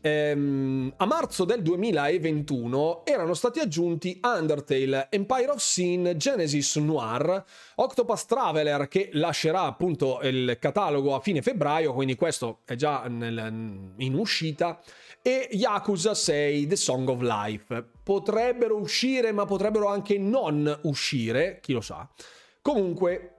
Ehm, 0.00 0.92
a 0.98 1.06
marzo 1.06 1.46
del 1.46 1.62
2021 1.62 3.06
erano 3.06 3.32
stati 3.32 3.60
aggiunti 3.60 4.20
Undertale, 4.22 5.06
Empire 5.10 5.50
of 5.50 5.60
Sin, 5.62 6.12
Genesis 6.16 6.76
Noir, 6.76 7.42
Octopath 7.76 8.26
Traveler 8.26 8.86
che 8.86 9.08
lascerà 9.12 9.62
appunto 9.62 10.20
il 10.22 10.58
catalogo 10.60 11.14
a 11.14 11.20
fine 11.20 11.40
febbraio, 11.40 11.94
quindi 11.94 12.16
questo 12.16 12.60
è 12.66 12.74
già 12.74 13.04
nel, 13.08 13.94
in 13.96 14.14
uscita, 14.14 14.78
e 15.26 15.48
Yakuza 15.52 16.14
6 16.14 16.66
The 16.66 16.76
Song 16.76 17.08
of 17.08 17.22
Life. 17.22 17.82
Potrebbero 18.02 18.76
uscire, 18.76 19.32
ma 19.32 19.46
potrebbero 19.46 19.88
anche 19.88 20.18
non 20.18 20.80
uscire, 20.82 21.60
chi 21.62 21.72
lo 21.72 21.80
sa. 21.80 22.06
Comunque, 22.60 23.30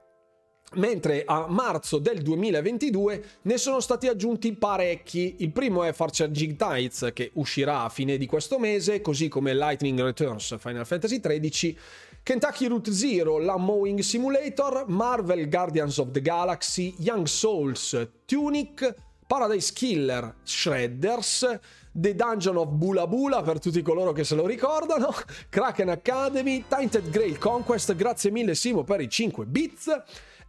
mentre 0.73 1.25
a 1.27 1.45
marzo 1.47 1.99
del 1.99 2.23
2022 2.23 3.23
ne 3.43 3.57
sono 3.59 3.79
stati 3.81 4.07
aggiunti 4.07 4.53
parecchi. 4.53 5.35
Il 5.39 5.51
primo 5.51 5.83
è 5.83 5.93
Far 5.93 6.09
Charging 6.11 6.55
Tides 6.55 7.11
che 7.13 7.29
uscirà 7.35 7.83
a 7.83 7.89
fine 7.89 8.17
di 8.17 8.25
questo 8.25 8.57
mese, 8.57 9.01
così 9.01 9.27
come 9.27 9.53
Lightning 9.53 10.01
Returns 10.01 10.57
Final 10.57 10.87
Fantasy 10.87 11.19
XIII, 11.19 11.77
Kentucky 12.23 12.65
Route 12.65 12.91
Zero, 12.91 13.37
la 13.37 13.57
Mowing 13.57 13.99
Simulator, 13.99 14.85
Marvel 14.87 15.47
Guardians 15.47 15.99
of 15.99 16.09
the 16.09 16.21
Galaxy, 16.21 16.95
Young 16.97 17.27
Souls, 17.27 18.07
Tunic, 18.25 18.95
Paradise 19.27 19.73
Killer 19.73 20.35
Shredders, 20.43 21.59
The 21.91 22.13
Dungeon 22.13 22.57
of 22.57 22.69
Bula 22.69 23.07
Bula 23.07 23.41
per 23.41 23.59
tutti 23.59 23.81
coloro 23.81 24.11
che 24.11 24.23
se 24.23 24.35
lo 24.35 24.45
ricordano, 24.45 25.13
Kraken 25.49 25.89
Academy, 25.89 26.65
Tainted 26.67 27.09
Grail 27.09 27.37
Conquest, 27.37 27.95
grazie 27.95 28.29
mille 28.31 28.53
Simo 28.53 28.83
per 28.83 29.01
i 29.01 29.09
5 29.09 29.45
bits, 29.45 30.01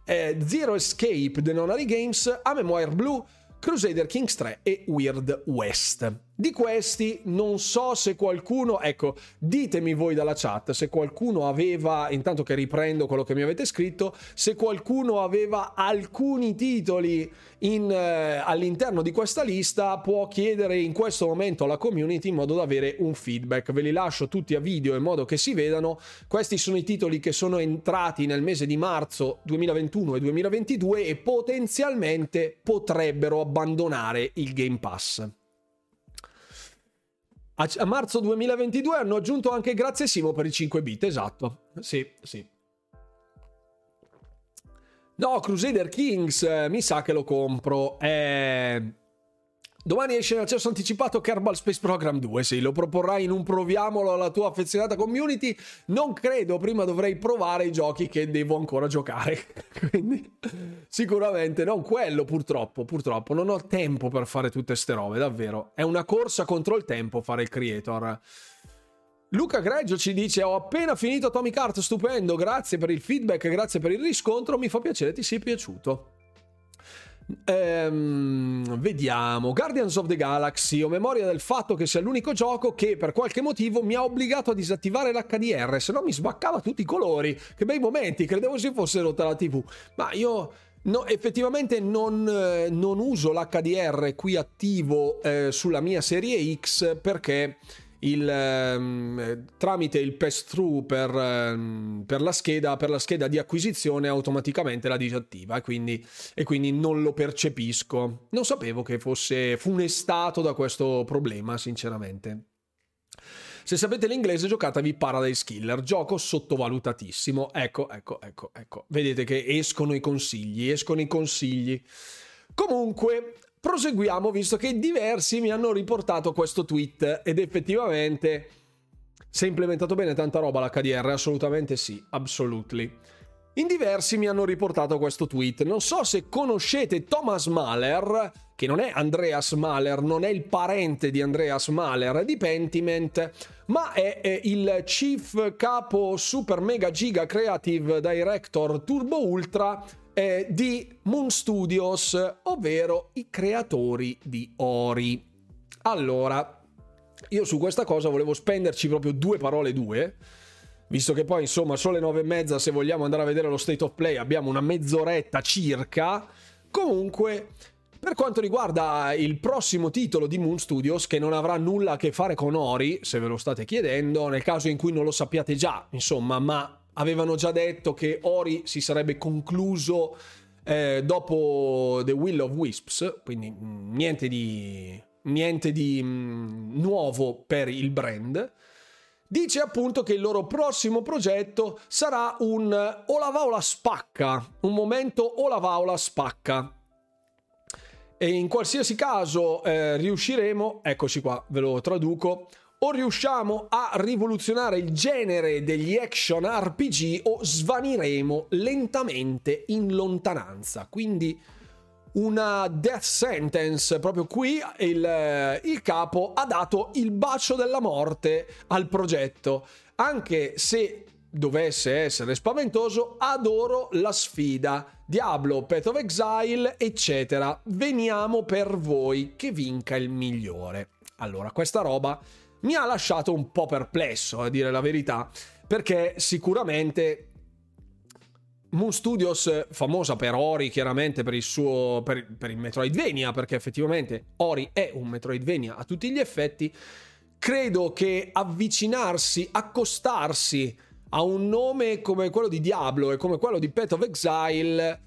eh, 0.05 0.37
Zero 0.45 0.75
Escape 0.75 1.41
The 1.41 1.53
Nonary 1.53 1.85
Games, 1.85 2.39
A 2.43 2.53
Memoir 2.53 2.93
Blue, 2.93 3.23
Crusader 3.59 4.05
Kings 4.05 4.35
3 4.35 4.59
e 4.61 4.83
Weird 4.87 5.43
West. 5.45 6.26
Di 6.39 6.51
questi 6.51 7.21
non 7.23 7.57
so 7.57 7.95
se 7.95 8.15
qualcuno, 8.15 8.79
ecco, 8.79 9.15
ditemi 9.39 9.95
voi 9.95 10.13
dalla 10.13 10.35
chat 10.35 10.69
se 10.69 10.87
qualcuno 10.87 11.47
aveva, 11.47 12.11
intanto 12.11 12.43
che 12.43 12.53
riprendo 12.53 13.07
quello 13.07 13.23
che 13.23 13.33
mi 13.33 13.41
avete 13.41 13.65
scritto, 13.65 14.15
se 14.35 14.53
qualcuno 14.53 15.23
aveva 15.23 15.73
alcuni 15.73 16.53
titoli 16.53 17.27
in, 17.61 17.89
eh, 17.89 18.35
all'interno 18.37 19.01
di 19.01 19.11
questa 19.11 19.41
lista 19.41 19.97
può 19.97 20.27
chiedere 20.27 20.77
in 20.77 20.93
questo 20.93 21.25
momento 21.25 21.63
alla 21.63 21.77
community 21.77 22.29
in 22.29 22.35
modo 22.35 22.53
da 22.53 22.61
avere 22.61 22.97
un 22.99 23.15
feedback. 23.15 23.71
Ve 23.71 23.81
li 23.81 23.91
lascio 23.91 24.27
tutti 24.27 24.53
a 24.53 24.59
video 24.59 24.95
in 24.95 25.01
modo 25.01 25.25
che 25.25 25.37
si 25.37 25.55
vedano. 25.55 25.99
Questi 26.27 26.59
sono 26.59 26.77
i 26.77 26.83
titoli 26.83 27.19
che 27.19 27.31
sono 27.31 27.57
entrati 27.57 28.27
nel 28.27 28.43
mese 28.43 28.67
di 28.67 28.77
marzo 28.77 29.39
2021 29.41 30.17
e 30.17 30.19
2022 30.19 31.03
e 31.03 31.15
potenzialmente 31.15 32.55
potrebbero 32.61 33.41
abbandonare 33.41 34.29
il 34.35 34.53
Game 34.53 34.77
Pass. 34.77 35.27
A, 37.59 37.85
marzo 37.85 38.19
2022 38.19 38.97
hanno 38.97 39.15
aggiunto 39.15 39.49
anche 39.49 39.73
grazie 39.73 40.05
Simo 40.05 40.31
per 40.31 40.45
i 40.45 40.51
5 40.51 40.81
bit, 40.83 41.03
esatto. 41.03 41.69
Sì, 41.79 42.07
sì. 42.21 42.47
No, 45.15 45.39
Crusader 45.39 45.89
Kings, 45.89 46.43
eh, 46.43 46.67
mi 46.69 46.81
sa 46.81 47.01
che 47.01 47.13
lo 47.13 47.23
compro. 47.23 47.99
Eh, 47.99 48.93
Domani 49.87 50.17
esce 50.17 50.35
l'accesso 50.35 50.67
anticipato 50.67 51.21
Kerbal 51.21 51.55
Space 51.55 51.79
Program 51.79 52.19
2, 52.19 52.43
sì, 52.43 52.59
lo 52.59 52.73
proporrai 52.73 53.23
in 53.23 53.31
un 53.31 53.43
proviamolo 53.43 54.11
alla 54.11 54.31
tua 54.31 54.49
affezionata 54.49 54.97
community. 54.97 55.55
Non 55.85 56.11
credo, 56.11 56.57
prima 56.57 56.83
dovrei 56.83 57.15
provare 57.15 57.67
i 57.67 57.71
giochi 57.71 58.09
che 58.09 58.29
devo 58.29 58.57
ancora 58.57 58.87
giocare. 58.87 59.39
Quindi 59.89 60.29
sicuramente 60.89 61.63
non 61.63 61.83
quello 61.83 62.25
purtroppo, 62.25 62.83
purtroppo 62.83 63.33
non 63.33 63.47
ho 63.47 63.65
tempo 63.65 64.09
per 64.09 64.27
fare 64.27 64.49
tutte 64.49 64.75
ste 64.75 64.93
robe, 64.93 65.19
davvero. 65.19 65.71
È 65.73 65.83
una 65.83 66.03
corsa 66.03 66.43
contro 66.43 66.75
il 66.75 66.83
tempo 66.83 67.21
fare 67.21 67.43
il 67.43 67.47
creator. 67.47 68.19
Luca 69.29 69.61
Greggio 69.61 69.95
ci 69.95 70.13
dice: 70.13 70.43
Ho 70.43 70.55
appena 70.55 70.97
finito 70.97 71.27
Atomic 71.27 71.55
Heart, 71.55 71.79
stupendo. 71.79 72.35
Grazie 72.35 72.77
per 72.77 72.89
il 72.89 72.99
feedback, 72.99 73.47
grazie 73.47 73.79
per 73.79 73.93
il 73.93 74.01
riscontro. 74.01 74.57
Mi 74.57 74.67
fa 74.67 74.79
piacere, 74.79 75.13
ti 75.13 75.23
sia 75.23 75.39
piaciuto. 75.39 76.16
Ehm, 77.43 78.79
vediamo. 78.79 79.51
Guardians 79.51 79.95
of 79.97 80.07
the 80.07 80.15
Galaxy 80.15 80.81
ho 80.81 80.87
memoria 80.87 81.25
del 81.25 81.41
fatto 81.41 81.75
che 81.75 81.85
sia 81.85 81.99
l'unico 81.99 82.31
gioco 82.31 82.73
che 82.73 82.95
per 82.95 83.11
qualche 83.11 83.41
motivo 83.41 83.83
mi 83.83 83.95
ha 83.95 84.03
obbligato 84.03 84.51
a 84.51 84.53
disattivare 84.53 85.11
l'HDR 85.11 85.81
se 85.81 85.91
no 85.91 86.01
mi 86.01 86.13
sbaccava 86.13 86.61
tutti 86.61 86.81
i 86.81 86.85
colori. 86.85 87.37
Che 87.55 87.65
bei 87.65 87.79
momenti 87.79 88.25
credevo 88.25 88.57
si 88.57 88.71
fosse 88.73 89.01
rotta 89.01 89.25
la 89.25 89.35
tv 89.35 89.61
ma 89.95 90.11
io 90.13 90.51
No, 90.87 91.05
effettivamente 91.05 91.81
non, 91.81 92.25
eh, 92.29 92.69
non, 92.69 92.99
uso 92.99 93.33
l'HDR 93.33 94.15
qui 94.15 94.37
attivo 94.37 95.21
eh, 95.21 95.49
sulla 95.51 95.81
mia 95.81 95.99
serie 95.99 96.57
X 96.61 96.95
perché 97.01 97.57
il, 97.99 98.27
ehm, 98.27 99.45
tramite 99.57 99.99
il 99.99 100.15
pass-through 100.15 100.85
per, 100.85 101.09
ehm, 101.09 102.03
per, 102.05 102.21
la 102.21 102.31
scheda, 102.31 102.77
per 102.77 102.89
la 102.89 102.99
scheda 102.99 103.27
di 103.27 103.37
acquisizione 103.37 104.07
automaticamente 104.07 104.87
la 104.87 104.97
disattiva 104.97 105.57
e 105.57 105.61
quindi, 105.61 106.05
e 106.33 106.43
quindi 106.43 106.71
non 106.71 107.01
lo 107.01 107.13
percepisco. 107.13 108.27
Non 108.29 108.45
sapevo 108.45 108.83
che 108.83 108.99
fosse 108.99 109.57
funestato 109.57 110.41
da 110.41 110.53
questo 110.53 111.03
problema, 111.05 111.57
sinceramente. 111.57 112.43
Se 113.67 113.75
sapete 113.75 114.07
l'inglese 114.07 114.47
giocatevi 114.47 114.93
Paradise 114.93 115.43
Killer, 115.43 115.81
gioco 115.81 116.17
sottovalutatissimo. 116.17 117.51
Ecco, 117.51 117.89
ecco, 117.89 118.21
ecco, 118.21 118.51
ecco. 118.53 118.85
Vedete 118.87 119.25
che 119.25 119.43
escono 119.45 119.93
i 119.93 119.99
consigli, 119.99 120.69
escono 120.69 121.01
i 121.01 121.07
consigli. 121.07 121.81
Comunque, 122.53 123.33
proseguiamo 123.67 124.31
visto 124.31 124.55
che 124.55 124.79
diversi 124.79 125.41
mi 125.41 125.51
hanno 125.51 125.73
riportato 125.73 126.31
questo 126.31 126.63
tweet 126.63 127.19
ed 127.25 127.37
effettivamente 127.37 128.47
si 129.29 129.43
è 129.43 129.47
implementato 129.49 129.93
bene 129.93 130.13
tanta 130.13 130.39
roba 130.39 130.65
l'HDR, 130.65 131.05
assolutamente 131.09 131.75
sì, 131.75 132.01
absolutely. 132.11 132.89
In 133.55 133.67
diversi 133.67 134.17
mi 134.17 134.29
hanno 134.29 134.45
riportato 134.45 134.97
questo 134.97 135.27
tweet. 135.27 135.63
Non 135.63 135.81
so 135.81 136.05
se 136.05 136.29
conoscete 136.29 137.03
Thomas 137.03 137.47
Mahler, 137.47 138.31
che 138.55 138.67
non 138.67 138.79
è 138.79 138.89
Andreas 138.93 139.51
Mahler, 139.51 140.01
non 140.01 140.23
è 140.23 140.29
il 140.29 140.43
parente 140.43 141.11
di 141.11 141.21
Andreas 141.21 141.67
Mahler 141.67 142.23
di 142.23 142.37
Pentiment, 142.37 143.31
ma 143.65 143.91
è, 143.91 144.39
il 144.43 144.81
chief 144.85 145.57
capo 145.57 146.15
super 146.15 146.61
mega 146.61 146.89
giga 146.89 147.25
creative 147.25 147.99
director 147.99 148.79
Turbo 148.83 149.27
Ultra 149.27 149.83
eh, 150.17 150.47
di 150.49 150.97
Moon 151.03 151.29
Studios, 151.29 152.17
ovvero 152.45 153.11
i 153.13 153.27
creatori 153.29 154.17
di 154.23 154.51
Ori. 154.55 155.23
Allora, 155.83 156.59
io 157.29 157.45
su 157.45 157.59
questa 157.59 157.85
cosa 157.85 158.09
volevo 158.09 158.33
spenderci 158.33 158.87
proprio 158.87 159.11
due 159.11 159.37
parole 159.37 159.73
due, 159.73 160.15
visto 160.87 161.13
che 161.13 161.23
poi 161.23 161.41
insomma 161.41 161.75
sono 161.75 161.93
le 161.93 161.99
nove 161.99 162.21
e 162.21 162.23
mezza, 162.23 162.57
se 162.57 162.71
vogliamo 162.71 163.03
andare 163.03 163.21
a 163.21 163.25
vedere 163.27 163.47
lo 163.47 163.57
state 163.57 163.83
of 163.83 163.93
play 163.93 164.15
abbiamo 164.15 164.49
una 164.49 164.59
mezz'oretta 164.59 165.41
circa. 165.41 166.25
Comunque, 166.71 167.49
per 167.99 168.15
quanto 168.15 168.41
riguarda 168.41 169.13
il 169.13 169.39
prossimo 169.39 169.91
titolo 169.91 170.25
di 170.25 170.39
Moon 170.39 170.57
Studios, 170.57 171.05
che 171.05 171.19
non 171.19 171.33
avrà 171.33 171.57
nulla 171.57 171.91
a 171.91 171.97
che 171.97 172.11
fare 172.11 172.33
con 172.33 172.55
Ori, 172.55 173.01
se 173.03 173.19
ve 173.19 173.27
lo 173.27 173.37
state 173.37 173.65
chiedendo, 173.65 174.29
nel 174.29 174.41
caso 174.41 174.67
in 174.67 174.77
cui 174.77 174.91
non 174.91 175.03
lo 175.03 175.11
sappiate 175.11 175.53
già, 175.53 175.85
insomma, 175.91 176.39
ma 176.39 176.76
avevano 176.97 177.35
già 177.35 177.51
detto 177.51 177.93
che 177.93 178.19
Ori 178.23 178.63
si 178.65 178.81
sarebbe 178.81 179.17
concluso 179.17 180.17
eh, 180.63 181.01
dopo 181.03 182.01
The 182.03 182.11
Will 182.11 182.39
of 182.39 182.51
Wisps, 182.51 183.21
quindi 183.23 183.49
mm, 183.49 183.95
niente 183.95 184.27
di, 184.27 185.01
niente 185.23 185.71
di 185.71 186.01
mm, 186.03 186.79
nuovo 186.79 187.43
per 187.47 187.69
il 187.69 187.89
brand. 187.89 188.51
Dice 189.29 189.59
appunto 189.59 190.03
che 190.03 190.13
il 190.13 190.21
loro 190.21 190.45
prossimo 190.45 191.01
progetto 191.01 191.79
sarà 191.87 192.35
un 192.39 192.71
o 192.71 193.19
la 193.19 193.29
va 193.29 193.43
o 193.43 193.49
la 193.49 193.61
spacca, 193.61 194.45
un 194.61 194.73
momento 194.73 195.23
o 195.23 195.47
la 195.49 195.57
va 195.57 195.79
o 195.79 195.85
la 195.85 195.97
spacca. 195.97 196.71
E 198.17 198.29
in 198.29 198.47
qualsiasi 198.47 198.95
caso 198.95 199.63
eh, 199.63 199.97
riusciremo, 199.97 200.79
eccoci 200.81 201.21
qua, 201.21 201.43
ve 201.49 201.59
lo 201.59 201.81
traduco, 201.81 202.47
o 202.79 202.91
riusciamo 202.91 203.65
a 203.69 203.91
rivoluzionare 203.95 204.77
il 204.77 204.91
genere 204.91 205.63
degli 205.63 205.95
action 205.95 206.45
RPG 206.45 207.21
o 207.23 207.39
svaniremo 207.41 208.47
lentamente 208.49 209.63
in 209.67 209.93
lontananza. 209.93 210.87
Quindi 210.89 211.39
una 212.13 212.67
death 212.67 213.01
sentence 213.01 213.99
proprio 213.99 214.25
qui 214.25 214.59
il, 214.79 215.61
il 215.63 215.81
capo 215.81 216.33
ha 216.33 216.45
dato 216.45 216.89
il 216.93 217.11
bacio 217.11 217.55
della 217.55 217.79
morte 217.79 218.47
al 218.67 218.87
progetto 218.87 219.67
anche 219.95 220.53
se 220.57 221.05
dovesse 221.29 221.95
essere 221.95 222.33
spaventoso 222.33 223.15
adoro 223.17 223.89
la 223.93 224.11
sfida. 224.11 224.85
Diablo, 225.05 225.63
Path 225.63 225.87
of 225.87 225.97
Exile 225.97 226.75
eccetera. 226.77 227.59
Veniamo 227.65 228.43
per 228.43 228.77
voi 228.77 229.33
che 229.35 229.51
vinca 229.51 229.95
il 229.95 230.09
migliore. 230.09 230.89
Allora 231.17 231.51
questa 231.51 231.81
roba 231.81 232.19
mi 232.61 232.75
ha 232.75 232.85
lasciato 232.85 233.33
un 233.33 233.51
po' 233.51 233.65
perplesso, 233.65 234.41
a 234.41 234.49
dire 234.49 234.71
la 234.71 234.81
verità, 234.81 235.29
perché 235.67 236.15
sicuramente 236.17 237.27
Moon 238.69 238.91
Studios, 238.91 239.67
famosa 239.71 240.15
per 240.15 240.33
Ori, 240.33 240.69
chiaramente 240.69 241.23
per 241.23 241.33
il 241.33 241.41
suo 241.41 242.01
per, 242.03 242.35
per, 242.37 242.51
il 242.51 242.57
Metroidvania, 242.57 243.31
perché 243.31 243.55
effettivamente 243.55 244.25
Ori 244.37 244.69
è 244.73 244.91
un 244.93 245.07
Metroidvania 245.07 245.75
a 245.77 245.83
tutti 245.83 246.11
gli 246.11 246.19
effetti. 246.19 246.73
Credo 247.39 247.93
che 247.93 248.29
avvicinarsi, 248.31 249.47
accostarsi 249.51 250.77
a 251.09 251.21
un 251.21 251.47
nome 251.47 252.01
come 252.01 252.29
quello 252.29 252.49
di 252.49 252.59
Diablo 252.59 253.11
e 253.11 253.17
come 253.17 253.37
quello 253.37 253.59
di 253.59 253.69
Path 253.69 253.93
of 253.93 254.01
Exile 254.01 255.01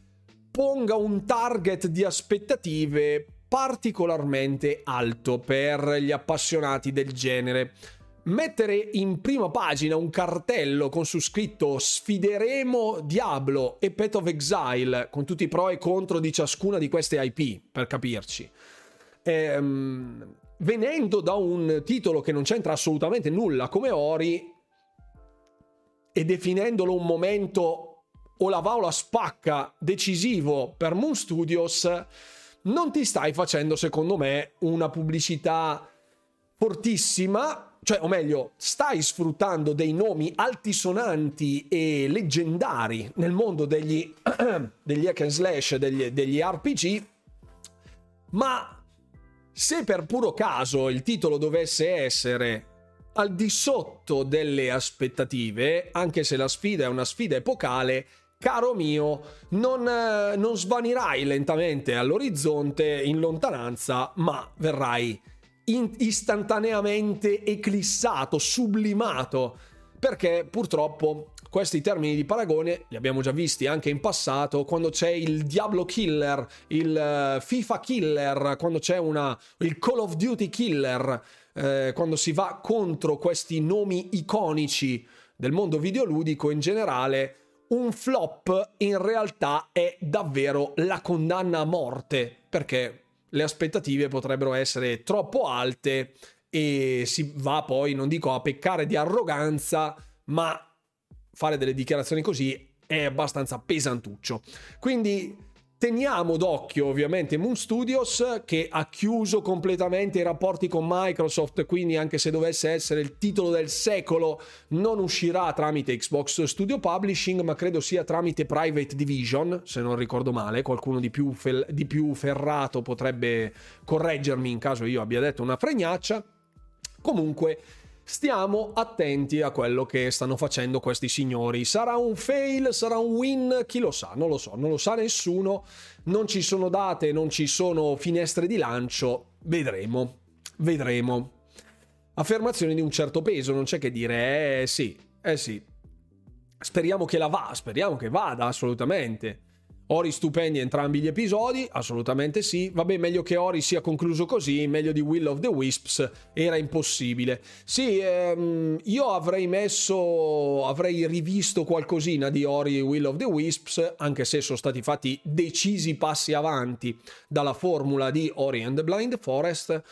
ponga 0.50 0.96
un 0.96 1.26
target 1.26 1.86
di 1.88 2.02
aspettative 2.02 3.26
particolarmente 3.50 4.82
alto 4.84 5.40
per 5.40 5.96
gli 6.00 6.12
appassionati 6.12 6.92
del 6.92 7.12
genere. 7.12 7.72
Mettere 8.22 8.76
in 8.92 9.20
prima 9.20 9.50
pagina 9.50 9.96
un 9.96 10.08
cartello 10.08 10.88
con 10.88 11.04
su 11.04 11.18
scritto 11.18 11.80
sfideremo 11.80 13.00
Diablo 13.00 13.80
e 13.80 13.90
Path 13.90 14.14
of 14.14 14.26
Exile 14.28 15.08
con 15.10 15.24
tutti 15.24 15.42
i 15.42 15.48
pro 15.48 15.68
e 15.68 15.78
contro 15.78 16.20
di 16.20 16.32
ciascuna 16.32 16.78
di 16.78 16.88
queste 16.88 17.20
IP, 17.20 17.60
per 17.72 17.88
capirci. 17.88 18.48
Ehm, 19.24 20.32
venendo 20.58 21.20
da 21.20 21.34
un 21.34 21.82
titolo 21.84 22.20
che 22.20 22.30
non 22.30 22.44
c'entra 22.44 22.70
assolutamente 22.70 23.30
nulla 23.30 23.68
come 23.68 23.90
Ori 23.90 24.54
e 26.12 26.24
definendolo 26.24 26.94
un 26.94 27.04
momento 27.04 28.04
o 28.38 28.48
la 28.48 28.60
va 28.60 28.76
o 28.76 28.80
la 28.80 28.92
spacca 28.92 29.74
decisivo 29.76 30.72
per 30.76 30.94
Moon 30.94 31.16
Studios, 31.16 32.06
non 32.62 32.92
ti 32.92 33.04
stai 33.04 33.32
facendo, 33.32 33.76
secondo 33.76 34.16
me, 34.16 34.52
una 34.60 34.88
pubblicità 34.88 35.88
fortissima, 36.56 37.78
cioè, 37.82 37.98
o 38.02 38.08
meglio, 38.08 38.52
stai 38.56 39.00
sfruttando 39.02 39.72
dei 39.72 39.92
nomi 39.92 40.32
altisonanti 40.34 41.66
e 41.68 42.06
leggendari 42.08 43.10
nel 43.16 43.32
mondo 43.32 43.64
degli, 43.64 44.12
degli 44.82 45.06
hack 45.06 45.20
and 45.22 45.30
slash, 45.30 45.76
degli, 45.76 46.10
degli 46.10 46.40
RPG, 46.40 47.04
ma 48.30 48.74
Se 49.52 49.84
per 49.84 50.06
puro 50.06 50.32
caso 50.32 50.88
il 50.88 51.02
titolo 51.02 51.36
dovesse 51.36 51.90
essere 51.90 52.66
al 53.14 53.34
di 53.34 53.50
sotto 53.50 54.22
delle 54.22 54.70
aspettative, 54.70 55.88
anche 55.92 56.22
se 56.22 56.36
la 56.36 56.48
sfida 56.48 56.84
è 56.84 56.88
una 56.88 57.04
sfida 57.04 57.36
epocale, 57.36 58.06
caro 58.40 58.72
mio, 58.72 59.20
non, 59.50 59.86
eh, 59.86 60.34
non 60.34 60.56
svanirai 60.56 61.24
lentamente 61.24 61.94
all'orizzonte 61.94 63.02
in 63.02 63.20
lontananza, 63.20 64.12
ma 64.16 64.50
verrai 64.56 65.20
istantaneamente 65.66 67.44
eclissato, 67.44 68.38
sublimato, 68.38 69.58
perché 69.98 70.46
purtroppo 70.48 71.32
questi 71.50 71.82
termini 71.82 72.14
di 72.14 72.24
paragone 72.24 72.86
li 72.88 72.96
abbiamo 72.96 73.20
già 73.20 73.30
visti 73.30 73.66
anche 73.66 73.90
in 73.90 74.00
passato, 74.00 74.64
quando 74.64 74.88
c'è 74.88 75.10
il 75.10 75.42
Diablo 75.42 75.84
Killer, 75.84 76.46
il 76.68 77.36
uh, 77.36 77.40
FIFA 77.42 77.80
Killer, 77.80 78.56
quando 78.58 78.78
c'è 78.78 78.96
una, 78.96 79.38
il 79.58 79.78
Call 79.78 79.98
of 79.98 80.14
Duty 80.14 80.48
Killer, 80.48 81.22
eh, 81.52 81.92
quando 81.94 82.16
si 82.16 82.32
va 82.32 82.58
contro 82.62 83.18
questi 83.18 83.60
nomi 83.60 84.08
iconici 84.12 85.06
del 85.36 85.52
mondo 85.52 85.78
videoludico 85.78 86.50
in 86.50 86.60
generale, 86.60 87.39
un 87.70 87.92
flop 87.92 88.72
in 88.78 89.00
realtà 89.00 89.68
è 89.72 89.96
davvero 90.00 90.72
la 90.76 91.00
condanna 91.00 91.60
a 91.60 91.64
morte, 91.64 92.34
perché 92.48 93.02
le 93.28 93.42
aspettative 93.42 94.08
potrebbero 94.08 94.54
essere 94.54 95.02
troppo 95.02 95.44
alte 95.46 96.14
e 96.48 97.04
si 97.06 97.32
va 97.36 97.62
poi, 97.62 97.94
non 97.94 98.08
dico 98.08 98.32
a 98.32 98.40
peccare 98.40 98.86
di 98.86 98.96
arroganza, 98.96 99.94
ma 100.24 100.58
fare 101.32 101.56
delle 101.56 101.74
dichiarazioni 101.74 102.22
così 102.22 102.68
è 102.86 103.04
abbastanza 103.04 103.58
pesantuccio. 103.58 104.42
Quindi 104.80 105.36
Teniamo 105.80 106.36
d'occhio 106.36 106.88
ovviamente 106.88 107.38
Moon 107.38 107.56
Studios 107.56 108.42
che 108.44 108.68
ha 108.70 108.86
chiuso 108.90 109.40
completamente 109.40 110.18
i 110.18 110.22
rapporti 110.22 110.68
con 110.68 110.84
Microsoft, 110.86 111.64
quindi 111.64 111.96
anche 111.96 112.18
se 112.18 112.30
dovesse 112.30 112.68
essere 112.68 113.00
il 113.00 113.16
titolo 113.16 113.48
del 113.48 113.70
secolo 113.70 114.42
non 114.68 114.98
uscirà 114.98 115.50
tramite 115.54 115.96
Xbox 115.96 116.42
Studio 116.42 116.78
Publishing, 116.80 117.40
ma 117.40 117.54
credo 117.54 117.80
sia 117.80 118.04
tramite 118.04 118.44
Private 118.44 118.94
Division, 118.94 119.62
se 119.64 119.80
non 119.80 119.96
ricordo 119.96 120.32
male, 120.32 120.60
qualcuno 120.60 121.00
di 121.00 121.08
più, 121.08 121.32
fel- 121.32 121.64
di 121.70 121.86
più 121.86 122.12
ferrato 122.14 122.82
potrebbe 122.82 123.50
correggermi 123.82 124.50
in 124.50 124.58
caso 124.58 124.84
io 124.84 125.00
abbia 125.00 125.20
detto 125.20 125.40
una 125.40 125.56
fregnaccia. 125.56 126.22
Comunque 127.00 127.58
Stiamo 128.10 128.72
attenti 128.74 129.40
a 129.40 129.52
quello 129.52 129.86
che 129.86 130.10
stanno 130.10 130.36
facendo 130.36 130.80
questi 130.80 131.08
signori. 131.08 131.64
Sarà 131.64 131.96
un 131.96 132.16
fail, 132.16 132.74
sarà 132.74 132.98
un 132.98 133.14
win, 133.14 133.64
chi 133.68 133.78
lo 133.78 133.92
sa, 133.92 134.14
non 134.16 134.28
lo 134.28 134.36
so, 134.36 134.56
non 134.56 134.68
lo 134.68 134.78
sa 134.78 134.96
nessuno. 134.96 135.64
Non 136.06 136.26
ci 136.26 136.42
sono 136.42 136.68
date, 136.68 137.12
non 137.12 137.30
ci 137.30 137.46
sono 137.46 137.94
finestre 137.94 138.48
di 138.48 138.56
lancio. 138.56 139.34
Vedremo, 139.44 140.22
vedremo. 140.56 141.30
Affermazioni 142.14 142.74
di 142.74 142.80
un 142.80 142.90
certo 142.90 143.22
peso, 143.22 143.54
non 143.54 143.62
c'è 143.62 143.78
che 143.78 143.92
dire, 143.92 144.62
eh 144.62 144.66
sì, 144.66 144.98
eh 145.22 145.36
sì. 145.36 145.64
Speriamo 146.58 147.04
che 147.04 147.16
la 147.16 147.28
va, 147.28 147.52
speriamo 147.54 147.94
che 147.94 148.08
vada 148.08 148.46
assolutamente. 148.46 149.49
Ori 149.92 150.12
stupendi 150.12 150.60
entrambi 150.60 151.00
gli 151.00 151.08
episodi, 151.08 151.66
assolutamente 151.68 152.42
sì. 152.42 152.70
Vabbè, 152.72 152.96
meglio 152.96 153.22
che 153.22 153.36
Ori 153.36 153.60
sia 153.60 153.80
concluso 153.80 154.24
così, 154.24 154.68
meglio 154.68 154.92
di 154.92 155.00
Will 155.00 155.26
of 155.26 155.40
the 155.40 155.48
Wisps, 155.48 156.10
era 156.32 156.56
impossibile. 156.56 157.40
Sì, 157.64 157.98
ehm, 157.98 158.78
io 158.84 159.10
avrei 159.10 159.48
messo, 159.48 160.64
avrei 160.64 161.08
rivisto 161.08 161.64
qualcosina 161.64 162.30
di 162.30 162.44
Ori 162.44 162.78
e 162.78 162.82
Will 162.82 163.06
of 163.06 163.16
the 163.16 163.24
Wisps, 163.24 163.94
anche 163.96 164.24
se 164.24 164.40
sono 164.40 164.58
stati 164.58 164.80
fatti 164.80 165.18
decisi 165.24 165.96
passi 165.96 166.34
avanti 166.34 166.96
dalla 167.26 167.52
formula 167.52 168.12
di 168.12 168.30
Ori 168.32 168.62
and 168.62 168.76
the 168.76 168.84
Blind 168.84 169.18
Forest 169.20 169.82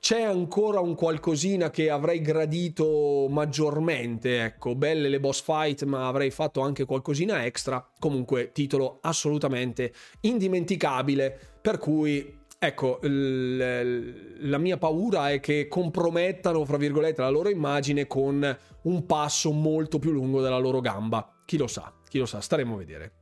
c'è 0.00 0.22
ancora 0.22 0.80
un 0.80 0.94
qualcosina 0.94 1.70
che 1.70 1.90
avrei 1.90 2.20
gradito 2.20 3.26
maggiormente, 3.28 4.44
ecco, 4.44 4.74
belle 4.74 5.08
le 5.08 5.20
boss 5.20 5.42
fight, 5.42 5.84
ma 5.84 6.08
avrei 6.08 6.30
fatto 6.30 6.60
anche 6.60 6.84
qualcosina 6.84 7.44
extra. 7.44 7.86
Comunque, 7.98 8.52
titolo 8.52 8.98
assolutamente 9.02 9.92
indimenticabile, 10.20 11.38
per 11.60 11.78
cui 11.78 12.36
Ecco, 12.60 12.98
l- 13.02 14.40
la 14.48 14.58
mia 14.58 14.76
paura 14.78 15.30
è 15.30 15.38
che 15.38 15.68
compromettano, 15.68 16.64
fra 16.64 16.76
virgolette, 16.76 17.20
la 17.20 17.28
loro 17.28 17.50
immagine 17.50 18.08
con 18.08 18.58
un 18.82 19.06
passo 19.06 19.52
molto 19.52 20.00
più 20.00 20.10
lungo 20.10 20.42
della 20.42 20.58
loro 20.58 20.80
gamba. 20.80 21.36
Chi 21.44 21.56
lo 21.56 21.68
sa, 21.68 21.92
chi 22.08 22.18
lo 22.18 22.26
sa, 22.26 22.40
staremo 22.40 22.74
a 22.74 22.78
vedere. 22.78 23.12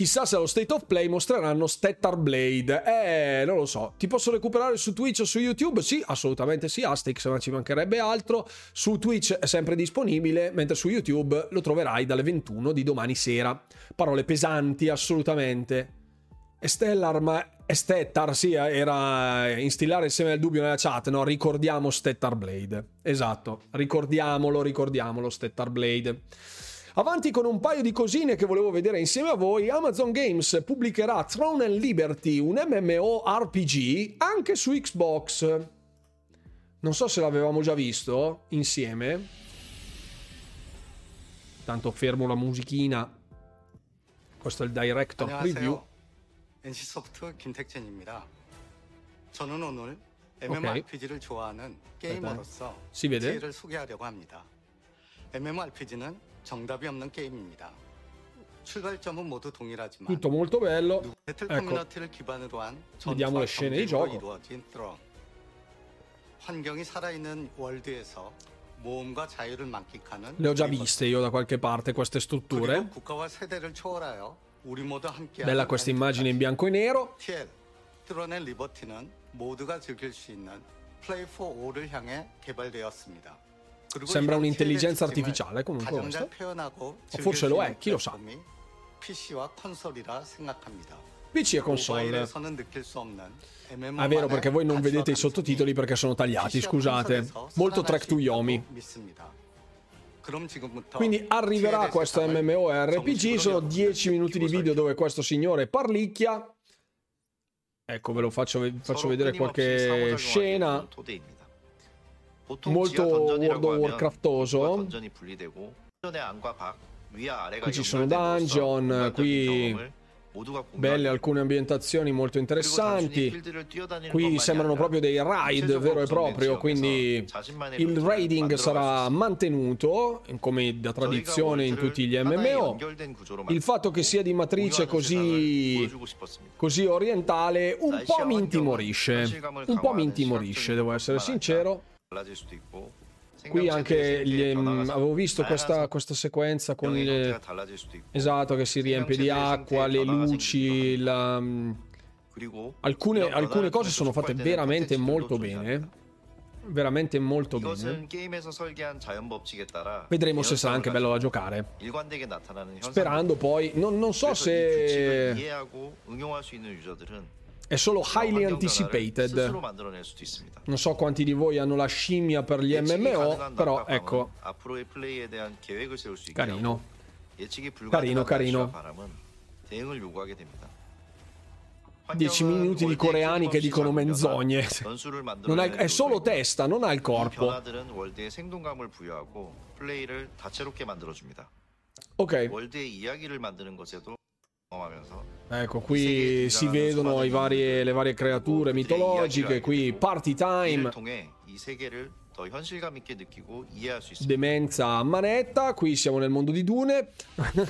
Chissà 0.00 0.24
se 0.24 0.34
allo 0.36 0.46
State 0.46 0.72
of 0.72 0.86
Play 0.86 1.08
mostreranno 1.08 1.66
Stettar 1.66 2.16
Blade. 2.16 2.82
Eh, 2.86 3.44
non 3.44 3.56
lo 3.56 3.66
so. 3.66 3.92
Ti 3.98 4.06
posso 4.06 4.30
recuperare 4.30 4.78
su 4.78 4.94
Twitch 4.94 5.20
o 5.20 5.24
su 5.26 5.40
YouTube? 5.40 5.82
Sì, 5.82 6.02
assolutamente 6.02 6.70
sì. 6.70 6.80
Astix, 6.80 7.28
ma 7.28 7.38
ci 7.38 7.50
mancherebbe 7.50 7.98
altro. 7.98 8.48
Su 8.72 8.98
Twitch 8.98 9.34
è 9.34 9.44
sempre 9.44 9.76
disponibile, 9.76 10.52
mentre 10.52 10.74
su 10.74 10.88
YouTube 10.88 11.48
lo 11.50 11.60
troverai 11.60 12.06
dalle 12.06 12.22
21 12.22 12.72
di 12.72 12.82
domani 12.82 13.14
sera. 13.14 13.62
Parole 13.94 14.24
pesanti, 14.24 14.88
assolutamente. 14.88 15.92
Stellar, 16.58 17.20
ma 17.20 17.46
Stettar, 17.66 18.34
sì, 18.34 18.54
era 18.54 19.50
instillare 19.58 20.04
insieme 20.04 20.32
al 20.32 20.38
dubbio 20.38 20.62
nella 20.62 20.76
chat, 20.78 21.10
no? 21.10 21.24
Ricordiamo 21.24 21.90
Stettar 21.90 22.36
Blade. 22.36 22.84
Esatto, 23.02 23.64
ricordiamolo, 23.72 24.62
ricordiamolo, 24.62 25.28
Stettar 25.28 25.68
Blade. 25.68 26.22
Avanti 26.95 27.29
con 27.31 27.45
un 27.45 27.59
paio 27.59 27.81
di 27.81 27.91
cosine 27.91 28.35
che 28.35 28.45
volevo 28.45 28.71
vedere 28.71 28.99
insieme 28.99 29.29
a 29.29 29.35
voi, 29.35 29.69
Amazon 29.69 30.11
Games 30.11 30.61
pubblicherà 30.65 31.23
Throne 31.25 31.65
and 31.65 31.79
Liberty, 31.79 32.39
un 32.39 32.55
MMORPG, 32.55 34.15
anche 34.17 34.55
su 34.55 34.71
Xbox. 34.71 35.67
Non 36.79 36.93
so 36.93 37.07
se 37.07 37.19
l'avevamo 37.19 37.61
già 37.61 37.73
visto 37.73 38.45
insieme. 38.49 39.27
Tanto 41.65 41.91
fermo 41.91 42.27
la 42.27 42.35
musichina. 42.35 43.11
Questo 44.37 44.63
è 44.63 44.65
il 44.67 44.71
director 44.71 45.27
안녕하세요. 45.27 45.53
preview. 45.53 45.81
NC소프트 46.63 47.35
김택진입니다. 47.37 48.25
저는 49.31 49.61
오늘 49.63 49.97
MMORPG를 50.41 51.19
좋아하는 51.19 51.75
게이머로서 51.99 52.75
Si 52.93 53.07
vede? 53.09 53.31
지혜를 53.31 53.51
소개하려고 53.51 54.05
합니다. 54.05 54.43
MMORPG는 55.33 56.15
정답이 56.50 56.84
없는 56.88 57.12
게임입니다. 57.12 57.70
출발점은 58.64 59.24
모두 59.24 59.52
동일하지만 59.52 60.08
Tutto 60.08 60.28
molto 60.28 60.58
bello. 60.58 61.00
배틀 61.24 61.46
ecco. 61.48 61.64
커뮤니티를 61.64 62.10
기반으로 62.10 62.60
한 62.60 62.76
Vediamo 62.98 63.38
전투와 63.38 63.40
le 63.40 63.46
scene 63.46 63.76
di 63.76 63.86
경쟁으로 63.86 63.86
gioco. 63.86 64.16
이루어진 64.16 64.64
드론. 64.72 64.96
환경이 66.40 66.82
살아있는 66.82 67.50
월드에서 67.56 68.32
모험과 68.82 69.28
자유를 69.28 69.66
만끽하는 69.66 70.34
Le 70.40 70.48
ho 70.48 70.54
già 70.54 70.66
우리 70.66 70.76
viste 70.76 71.06
io 71.06 71.20
da 71.20 71.30
qualche 71.30 71.56
parte 71.60 71.92
queste 71.92 72.18
그리고 72.18 72.18
strutture. 72.18 72.88
국가와 72.90 73.28
세대를 73.28 73.72
초월하여 73.72 74.36
우리 74.64 74.82
모두 74.82 75.06
함께 75.06 75.44
Bella 75.44 75.68
questa 75.68 75.92
immagine 75.92 76.30
in 76.30 76.38
bianco 76.38 76.66
e 76.66 76.70
nero. 76.70 77.14
TL 77.18 77.46
뚫어낸 78.06 78.44
리버티는 78.44 79.08
모두가 79.38 79.78
즐길 79.78 80.12
수 80.12 80.32
있는 80.32 80.60
플레이 81.02 81.24
포 81.26 81.54
5를 81.54 81.88
향해 81.90 82.28
개발되었습니다. 82.42 83.38
Sembra 84.04 84.36
un'intelligenza 84.36 85.04
artificiale 85.04 85.62
comunque 85.62 85.98
questa. 85.98 86.28
O 86.78 86.96
forse 87.08 87.48
lo 87.48 87.62
è, 87.62 87.76
chi 87.78 87.90
lo 87.90 87.98
sa. 87.98 88.16
PC 91.32 91.54
e 91.54 91.58
console. 91.60 92.28
È 93.68 94.08
vero 94.08 94.26
perché 94.26 94.50
voi 94.50 94.64
non 94.64 94.80
vedete 94.80 95.12
i 95.12 95.16
sottotitoli 95.16 95.72
perché 95.72 95.96
sono 95.96 96.14
tagliati, 96.14 96.60
scusate. 96.60 97.30
Molto 97.54 97.82
track 97.82 98.06
to 98.06 98.18
Yomi. 98.18 98.64
Quindi 100.92 101.24
arriverà 101.26 101.88
questo 101.88 102.24
MMORPG, 102.26 103.36
sono 103.36 103.60
10 103.60 104.10
minuti 104.10 104.38
di 104.38 104.46
video 104.46 104.74
dove 104.74 104.94
questo 104.94 105.22
signore 105.22 105.66
parlicchia. 105.66 106.54
Ecco, 107.84 108.12
ve 108.12 108.20
lo 108.20 108.30
faccio, 108.30 108.70
faccio 108.82 109.08
vedere 109.08 109.32
qualche 109.32 110.14
scena 110.16 110.86
molto 112.64 113.02
World 113.02 113.64
of 113.64 113.76
Warcraftoso. 113.76 114.86
Qui 117.60 117.72
ci 117.72 117.82
sono 117.82 118.06
dungeon, 118.06 119.12
qui 119.14 119.76
belle 120.74 121.08
alcune 121.08 121.40
ambientazioni 121.40 122.12
molto 122.12 122.38
interessanti. 122.38 123.42
Qui 124.10 124.38
sembrano 124.38 124.74
proprio 124.74 125.00
dei 125.00 125.16
raid 125.16 125.76
vero 125.78 126.00
e 126.02 126.06
proprio, 126.06 126.56
quindi 126.56 127.26
il 127.76 127.98
raiding 127.98 128.54
sarà 128.54 129.08
mantenuto 129.08 130.22
come 130.38 130.78
da 130.78 130.92
tradizione 130.92 131.66
in 131.66 131.76
tutti 131.76 132.06
gli 132.06 132.16
MMO. 132.16 132.78
Il 133.48 133.60
fatto 133.60 133.90
che 133.90 134.04
sia 134.04 134.22
di 134.22 134.32
matrice 134.32 134.86
così, 134.86 135.90
così 136.56 136.86
orientale 136.86 137.76
un 137.80 138.02
po' 138.06 138.24
mi 138.24 138.34
intimorisce. 138.34 139.40
Un 139.66 139.80
po' 139.80 139.92
mi 139.92 140.04
intimorisce, 140.04 140.74
devo 140.74 140.92
essere 140.92 141.18
sincero. 141.18 141.82
Qui 143.48 143.68
anche 143.68 144.22
gli, 144.26 144.42
ehm, 144.42 144.90
avevo 144.90 145.14
visto 145.14 145.44
questa, 145.44 145.86
questa 145.86 146.12
sequenza 146.12 146.74
con 146.74 146.96
il, 146.96 147.40
esatto 148.10 148.56
che 148.56 148.64
si 148.64 148.80
riempie 148.80 149.16
di 149.16 149.30
acqua, 149.30 149.86
le 149.86 150.02
luci, 150.02 150.96
la, 150.96 151.40
Alcune, 152.80 153.20
alcune 153.30 153.70
cose 153.70 153.90
sono 153.90 154.10
fatte 154.10 154.34
veramente 154.34 154.96
molto 154.96 155.38
bene. 155.38 155.88
Veramente 156.62 157.18
molto 157.20 157.58
bene. 157.60 157.74
Vedremo 160.08 160.42
se 160.42 160.56
sarà 160.56 160.74
anche 160.74 160.90
bello 160.90 161.10
da 161.10 161.18
giocare. 161.18 161.64
Sperando 162.90 163.36
poi. 163.36 163.70
Non, 163.74 164.00
non 164.00 164.12
so 164.12 164.34
se. 164.34 165.32
È 167.70 167.76
solo 167.76 168.02
highly 168.16 168.42
anticipated. 168.54 169.32
Non 170.64 170.76
so 170.76 170.94
quanti 170.96 171.22
di 171.22 171.32
voi 171.32 171.56
hanno 171.58 171.76
la 171.76 171.86
scimmia 171.86 172.42
per 172.42 172.58
gli 172.64 172.76
MMO, 172.76 173.52
però 173.54 173.86
ecco. 173.86 174.30
Carino. 176.32 176.82
Carino, 177.90 178.24
carino. 178.24 178.70
10 182.12 182.42
minuti 182.42 182.86
di 182.86 182.96
coreani 182.96 183.48
che 183.48 183.60
dicono 183.60 183.92
menzogne. 183.92 184.66
Ha, 185.60 185.64
è 185.76 185.86
solo 185.86 186.20
testa, 186.20 186.66
non 186.66 186.82
ha 186.82 186.92
il 186.92 187.00
corpo. 187.00 187.46
Ok. 192.16 192.48
Ecco, 195.48 195.80
qui 195.80 196.48
si 196.48 196.68
vedono 196.68 197.28
varie, 197.28 197.82
le 197.82 197.90
varie 197.90 198.14
creature 198.14 198.72
mitologiche, 198.72 199.60
qui 199.60 199.92
party 199.92 200.34
time. 200.34 200.92
Demenza 204.20 204.86
a 204.86 205.02
manetta, 205.02 205.74
qui 205.74 205.96
siamo 205.96 206.18
nel 206.18 206.30
mondo 206.30 206.52
di 206.52 206.62
Dune. 206.62 207.08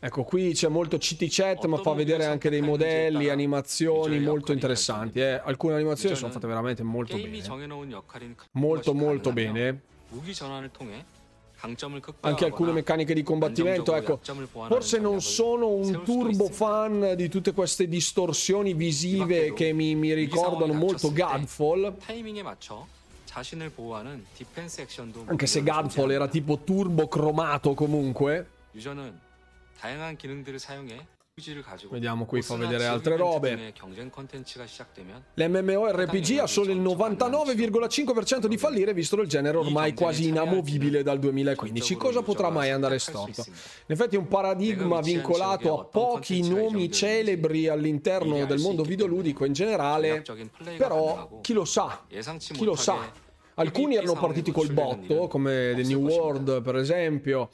ecco, 0.00 0.24
qui 0.24 0.54
c'è 0.54 0.66
molto 0.66 0.98
CT 0.98 1.26
chat, 1.28 1.64
ma 1.66 1.76
fa 1.76 1.92
vedere 1.92 2.24
anche 2.24 2.50
dei 2.50 2.62
modelli, 2.62 3.28
animazioni 3.28 4.18
molto 4.18 4.50
interessanti. 4.50 5.20
Eh. 5.20 5.40
Alcune 5.44 5.74
animazioni 5.74 6.16
sono 6.16 6.32
fatte 6.32 6.48
veramente 6.48 6.82
molto 6.82 7.14
bene. 7.14 7.28
Molto, 8.50 8.92
molto 8.92 9.32
bene 9.32 9.94
anche 12.20 12.44
alcune 12.44 12.72
meccaniche 12.72 13.14
di 13.14 13.22
combattimento. 13.22 13.94
Ecco, 13.94 14.20
forse 14.68 14.98
non 14.98 15.20
sono 15.20 15.68
un 15.68 16.02
turbo 16.04 16.48
fan 16.48 17.14
di 17.16 17.28
tutte 17.28 17.52
queste 17.52 17.88
distorsioni 17.88 18.74
visive 18.74 19.52
che 19.52 19.72
mi, 19.72 19.94
mi 19.94 20.12
ricordano 20.14 20.72
molto 20.72 21.12
Godfall. 21.12 21.94
Anche 25.26 25.46
se 25.46 25.62
Godfall 25.62 26.10
era 26.10 26.28
tipo 26.28 26.58
turbo 26.58 27.08
cromato 27.08 27.74
comunque. 27.74 28.48
Vediamo 31.90 32.24
qui 32.24 32.40
fa 32.40 32.56
vedere 32.56 32.86
altre 32.86 33.14
robe. 33.14 33.74
L'MMORPG 35.34 36.38
ha 36.38 36.46
solo 36.46 36.72
il 36.72 36.80
99,5% 36.80 38.46
di 38.46 38.56
fallire 38.56 38.94
visto 38.94 39.20
il 39.20 39.28
genere 39.28 39.58
ormai 39.58 39.92
quasi 39.92 40.28
inamovibile 40.28 41.02
dal 41.02 41.18
2015. 41.18 41.94
Cosa 41.96 42.22
potrà 42.22 42.48
mai 42.48 42.70
andare 42.70 42.98
storto? 42.98 43.44
In 43.46 43.54
effetti 43.88 44.16
è 44.16 44.18
un 44.18 44.28
paradigma 44.28 45.02
vincolato 45.02 45.78
a 45.78 45.84
pochi 45.84 46.40
nomi 46.48 46.90
celebri 46.90 47.68
all'interno 47.68 48.46
del 48.46 48.60
mondo 48.60 48.82
videoludico 48.82 49.44
in 49.44 49.52
generale, 49.52 50.24
però 50.78 51.40
chi 51.42 51.52
lo 51.52 51.66
sa? 51.66 52.02
Chi 52.08 52.64
lo 52.64 52.76
sa? 52.76 53.24
Alcuni 53.58 53.96
erano 53.96 54.12
partiti 54.12 54.52
col 54.52 54.70
botto, 54.70 55.28
come 55.28 55.72
The 55.74 55.82
New 55.84 56.00
World 56.00 56.60
per 56.60 56.76
esempio, 56.76 57.50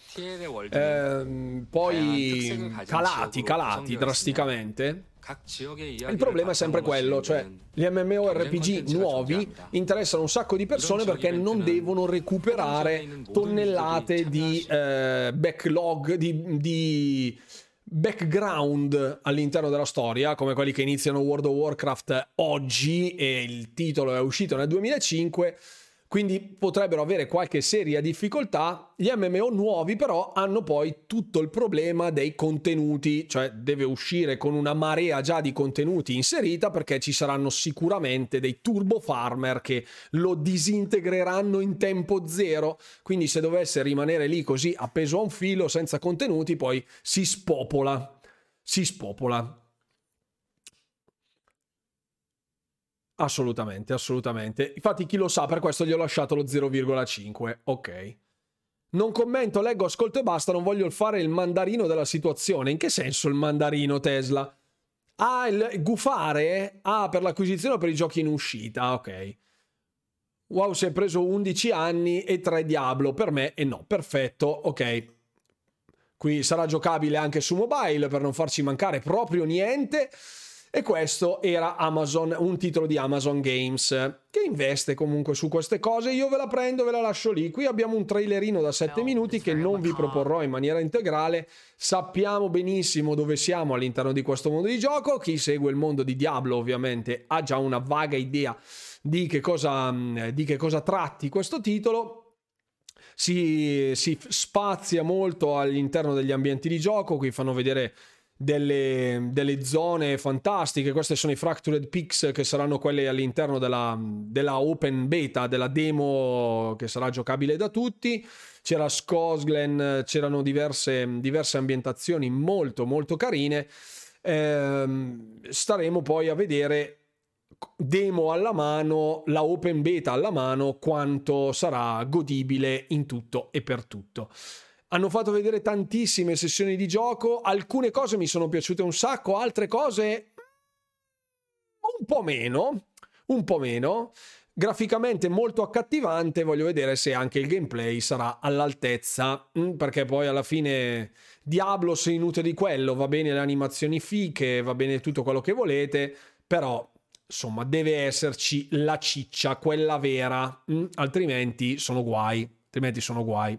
eh, 0.70 1.64
poi 1.70 2.74
calati, 2.86 3.42
calati 3.44 3.96
drasticamente. 3.96 5.04
Il 6.08 6.16
problema 6.16 6.50
è 6.50 6.54
sempre 6.54 6.82
quello, 6.82 7.22
cioè 7.22 7.46
gli 7.72 7.86
MMORPG 7.86 8.88
nuovi 8.88 9.48
interessano 9.70 10.22
un 10.22 10.28
sacco 10.28 10.56
di 10.56 10.66
persone 10.66 11.04
perché 11.04 11.30
non 11.30 11.62
devono 11.62 12.06
recuperare 12.06 13.22
tonnellate 13.32 14.28
di 14.28 14.66
eh, 14.68 15.30
backlog, 15.32 16.14
di, 16.14 16.58
di 16.58 17.40
background 17.84 19.20
all'interno 19.22 19.68
della 19.70 19.84
storia, 19.84 20.34
come 20.34 20.54
quelli 20.54 20.72
che 20.72 20.82
iniziano 20.82 21.20
World 21.20 21.44
of 21.44 21.54
Warcraft 21.54 22.30
oggi 22.36 23.14
e 23.14 23.44
il 23.44 23.72
titolo 23.74 24.16
è 24.16 24.20
uscito 24.20 24.56
nel 24.56 24.66
2005 24.66 25.56
quindi 26.12 26.40
potrebbero 26.40 27.00
avere 27.00 27.26
qualche 27.26 27.62
seria 27.62 28.02
difficoltà. 28.02 28.92
Gli 28.98 29.10
MMO 29.16 29.48
nuovi 29.48 29.96
però 29.96 30.32
hanno 30.34 30.62
poi 30.62 31.04
tutto 31.06 31.40
il 31.40 31.48
problema 31.48 32.10
dei 32.10 32.34
contenuti, 32.34 33.26
cioè 33.26 33.50
deve 33.52 33.84
uscire 33.84 34.36
con 34.36 34.52
una 34.52 34.74
marea 34.74 35.22
già 35.22 35.40
di 35.40 35.54
contenuti 35.54 36.14
inserita 36.14 36.68
perché 36.68 37.00
ci 37.00 37.12
saranno 37.12 37.48
sicuramente 37.48 38.40
dei 38.40 38.58
turbo 38.60 39.00
farmer 39.00 39.62
che 39.62 39.86
lo 40.10 40.34
disintegreranno 40.34 41.60
in 41.60 41.78
tempo 41.78 42.26
zero. 42.26 42.78
Quindi 43.02 43.26
se 43.26 43.40
dovesse 43.40 43.82
rimanere 43.82 44.26
lì 44.26 44.42
così 44.42 44.74
appeso 44.76 45.18
a 45.18 45.22
un 45.22 45.30
filo 45.30 45.66
senza 45.66 45.98
contenuti 45.98 46.56
poi 46.56 46.84
si 47.00 47.24
spopola. 47.24 48.20
Si 48.60 48.84
spopola. 48.84 49.61
Assolutamente, 53.22 53.92
assolutamente. 53.92 54.72
Infatti, 54.74 55.06
chi 55.06 55.16
lo 55.16 55.28
sa, 55.28 55.46
per 55.46 55.60
questo 55.60 55.86
gli 55.86 55.92
ho 55.92 55.96
lasciato 55.96 56.34
lo 56.34 56.42
0,5. 56.42 57.60
Ok. 57.64 58.16
Non 58.90 59.12
commento, 59.12 59.62
leggo, 59.62 59.84
ascolto 59.84 60.18
e 60.18 60.24
basta. 60.24 60.50
Non 60.50 60.64
voglio 60.64 60.90
fare 60.90 61.20
il 61.20 61.28
mandarino 61.28 61.86
della 61.86 62.04
situazione. 62.04 62.72
In 62.72 62.78
che 62.78 62.88
senso 62.88 63.28
il 63.28 63.34
mandarino 63.34 64.00
Tesla? 64.00 64.58
Ah, 65.16 65.46
il 65.46 65.80
gufare? 65.82 66.80
Ah, 66.82 67.08
per 67.08 67.22
l'acquisizione 67.22 67.76
o 67.76 67.78
per 67.78 67.90
i 67.90 67.94
giochi 67.94 68.18
in 68.20 68.26
uscita? 68.26 68.92
Ok. 68.92 69.36
Wow, 70.48 70.72
si 70.72 70.86
è 70.86 70.90
preso 70.90 71.24
11 71.24 71.70
anni 71.70 72.24
e 72.24 72.40
3 72.40 72.64
Diablo. 72.64 73.14
Per 73.14 73.30
me 73.30 73.54
e 73.54 73.62
no. 73.62 73.84
Perfetto, 73.86 74.46
ok. 74.48 75.04
Qui 76.16 76.42
sarà 76.42 76.66
giocabile 76.66 77.18
anche 77.18 77.40
su 77.40 77.54
mobile 77.54 78.08
per 78.08 78.20
non 78.20 78.34
farci 78.34 78.62
mancare 78.62 78.98
proprio 78.98 79.44
niente. 79.44 80.10
E 80.74 80.80
questo 80.80 81.42
era 81.42 81.76
Amazon, 81.76 82.34
un 82.38 82.56
titolo 82.56 82.86
di 82.86 82.96
Amazon 82.96 83.42
Games 83.42 83.88
che 84.30 84.42
investe 84.42 84.94
comunque 84.94 85.34
su 85.34 85.48
queste 85.48 85.78
cose. 85.78 86.12
Io 86.12 86.30
ve 86.30 86.38
la 86.38 86.46
prendo, 86.46 86.82
ve 86.82 86.92
la 86.92 87.02
lascio 87.02 87.30
lì. 87.30 87.50
Qui 87.50 87.66
abbiamo 87.66 87.94
un 87.94 88.06
trailerino 88.06 88.62
da 88.62 88.72
7 88.72 89.02
minuti 89.02 89.42
che 89.42 89.52
non 89.52 89.82
vi 89.82 89.92
proporrò 89.92 90.42
in 90.42 90.48
maniera 90.48 90.80
integrale. 90.80 91.46
Sappiamo 91.76 92.48
benissimo 92.48 93.14
dove 93.14 93.36
siamo 93.36 93.74
all'interno 93.74 94.12
di 94.12 94.22
questo 94.22 94.48
mondo 94.48 94.66
di 94.66 94.78
gioco. 94.78 95.18
Chi 95.18 95.36
segue 95.36 95.70
il 95.70 95.76
mondo 95.76 96.02
di 96.02 96.16
Diablo 96.16 96.56
ovviamente 96.56 97.24
ha 97.26 97.42
già 97.42 97.58
una 97.58 97.76
vaga 97.76 98.16
idea 98.16 98.56
di 99.02 99.26
che 99.26 99.40
cosa, 99.40 99.94
di 100.32 100.44
che 100.44 100.56
cosa 100.56 100.80
tratti 100.80 101.28
questo 101.28 101.60
titolo. 101.60 102.36
Si, 103.14 103.92
si, 103.94 104.18
spazia 104.26 105.02
molto 105.02 105.58
all'interno 105.58 106.14
degli 106.14 106.32
ambienti 106.32 106.70
di 106.70 106.80
gioco, 106.80 107.18
qui 107.18 107.30
fanno 107.30 107.52
vedere 107.52 107.92
delle, 108.42 109.28
delle, 109.30 109.64
zone 109.64 110.18
fantastiche. 110.18 110.92
Queste 110.92 111.16
sono 111.16 111.32
i 111.32 111.36
Fractured 111.36 111.88
Peaks 111.88 112.30
che 112.32 112.44
saranno 112.44 112.78
quelle 112.78 113.08
all'interno 113.08 113.58
della, 113.58 113.98
della, 114.00 114.58
open 114.58 115.08
beta, 115.08 115.46
della 115.46 115.68
demo 115.68 116.74
che 116.76 116.88
sarà 116.88 117.10
giocabile 117.10 117.56
da 117.56 117.68
tutti. 117.68 118.26
C'era 118.62 118.88
Skosglen, 118.88 120.02
c'erano 120.04 120.42
diverse, 120.42 121.20
diverse 121.20 121.58
ambientazioni 121.58 122.30
molto 122.30 122.84
molto 122.84 123.16
carine. 123.16 123.66
Eh, 124.20 124.84
staremo 125.48 126.02
poi 126.02 126.28
a 126.28 126.34
vedere 126.34 126.98
demo 127.76 128.32
alla 128.32 128.52
mano, 128.52 129.22
la 129.26 129.44
open 129.44 129.82
beta 129.82 130.12
alla 130.12 130.30
mano, 130.30 130.78
quanto 130.80 131.52
sarà 131.52 132.02
godibile 132.04 132.86
in 132.88 133.06
tutto 133.06 133.52
e 133.52 133.62
per 133.62 133.84
tutto 133.84 134.30
hanno 134.92 135.08
fatto 135.08 135.30
vedere 135.30 135.62
tantissime 135.62 136.36
sessioni 136.36 136.76
di 136.76 136.86
gioco, 136.86 137.40
alcune 137.40 137.90
cose 137.90 138.18
mi 138.18 138.26
sono 138.26 138.48
piaciute 138.48 138.82
un 138.82 138.92
sacco, 138.92 139.38
altre 139.38 139.66
cose 139.66 140.32
un 141.98 142.04
po' 142.04 142.22
meno, 142.22 142.88
un 143.26 143.44
po' 143.44 143.58
meno. 143.58 144.12
Graficamente 144.54 145.30
molto 145.30 145.62
accattivante, 145.62 146.42
voglio 146.42 146.66
vedere 146.66 146.94
se 146.96 147.14
anche 147.14 147.38
il 147.38 147.46
gameplay 147.46 148.00
sarà 148.00 148.38
all'altezza, 148.38 149.48
mm, 149.58 149.76
perché 149.76 150.04
poi 150.04 150.26
alla 150.26 150.42
fine 150.42 151.12
Diablo 151.42 151.94
se 151.94 152.14
nutre 152.18 152.42
di 152.42 152.52
quello, 152.52 152.94
va 152.94 153.08
bene 153.08 153.32
le 153.32 153.38
animazioni 153.38 153.98
fiche, 153.98 154.60
va 154.60 154.74
bene 154.74 155.00
tutto 155.00 155.22
quello 155.22 155.40
che 155.40 155.52
volete, 155.52 156.14
però 156.46 156.86
insomma 157.26 157.64
deve 157.64 157.96
esserci 157.96 158.68
la 158.72 158.98
ciccia, 158.98 159.56
quella 159.56 159.96
vera, 159.96 160.64
mm, 160.70 160.84
altrimenti 160.96 161.78
sono 161.78 162.02
guai, 162.02 162.46
altrimenti 162.66 163.00
sono 163.00 163.24
guai. 163.24 163.58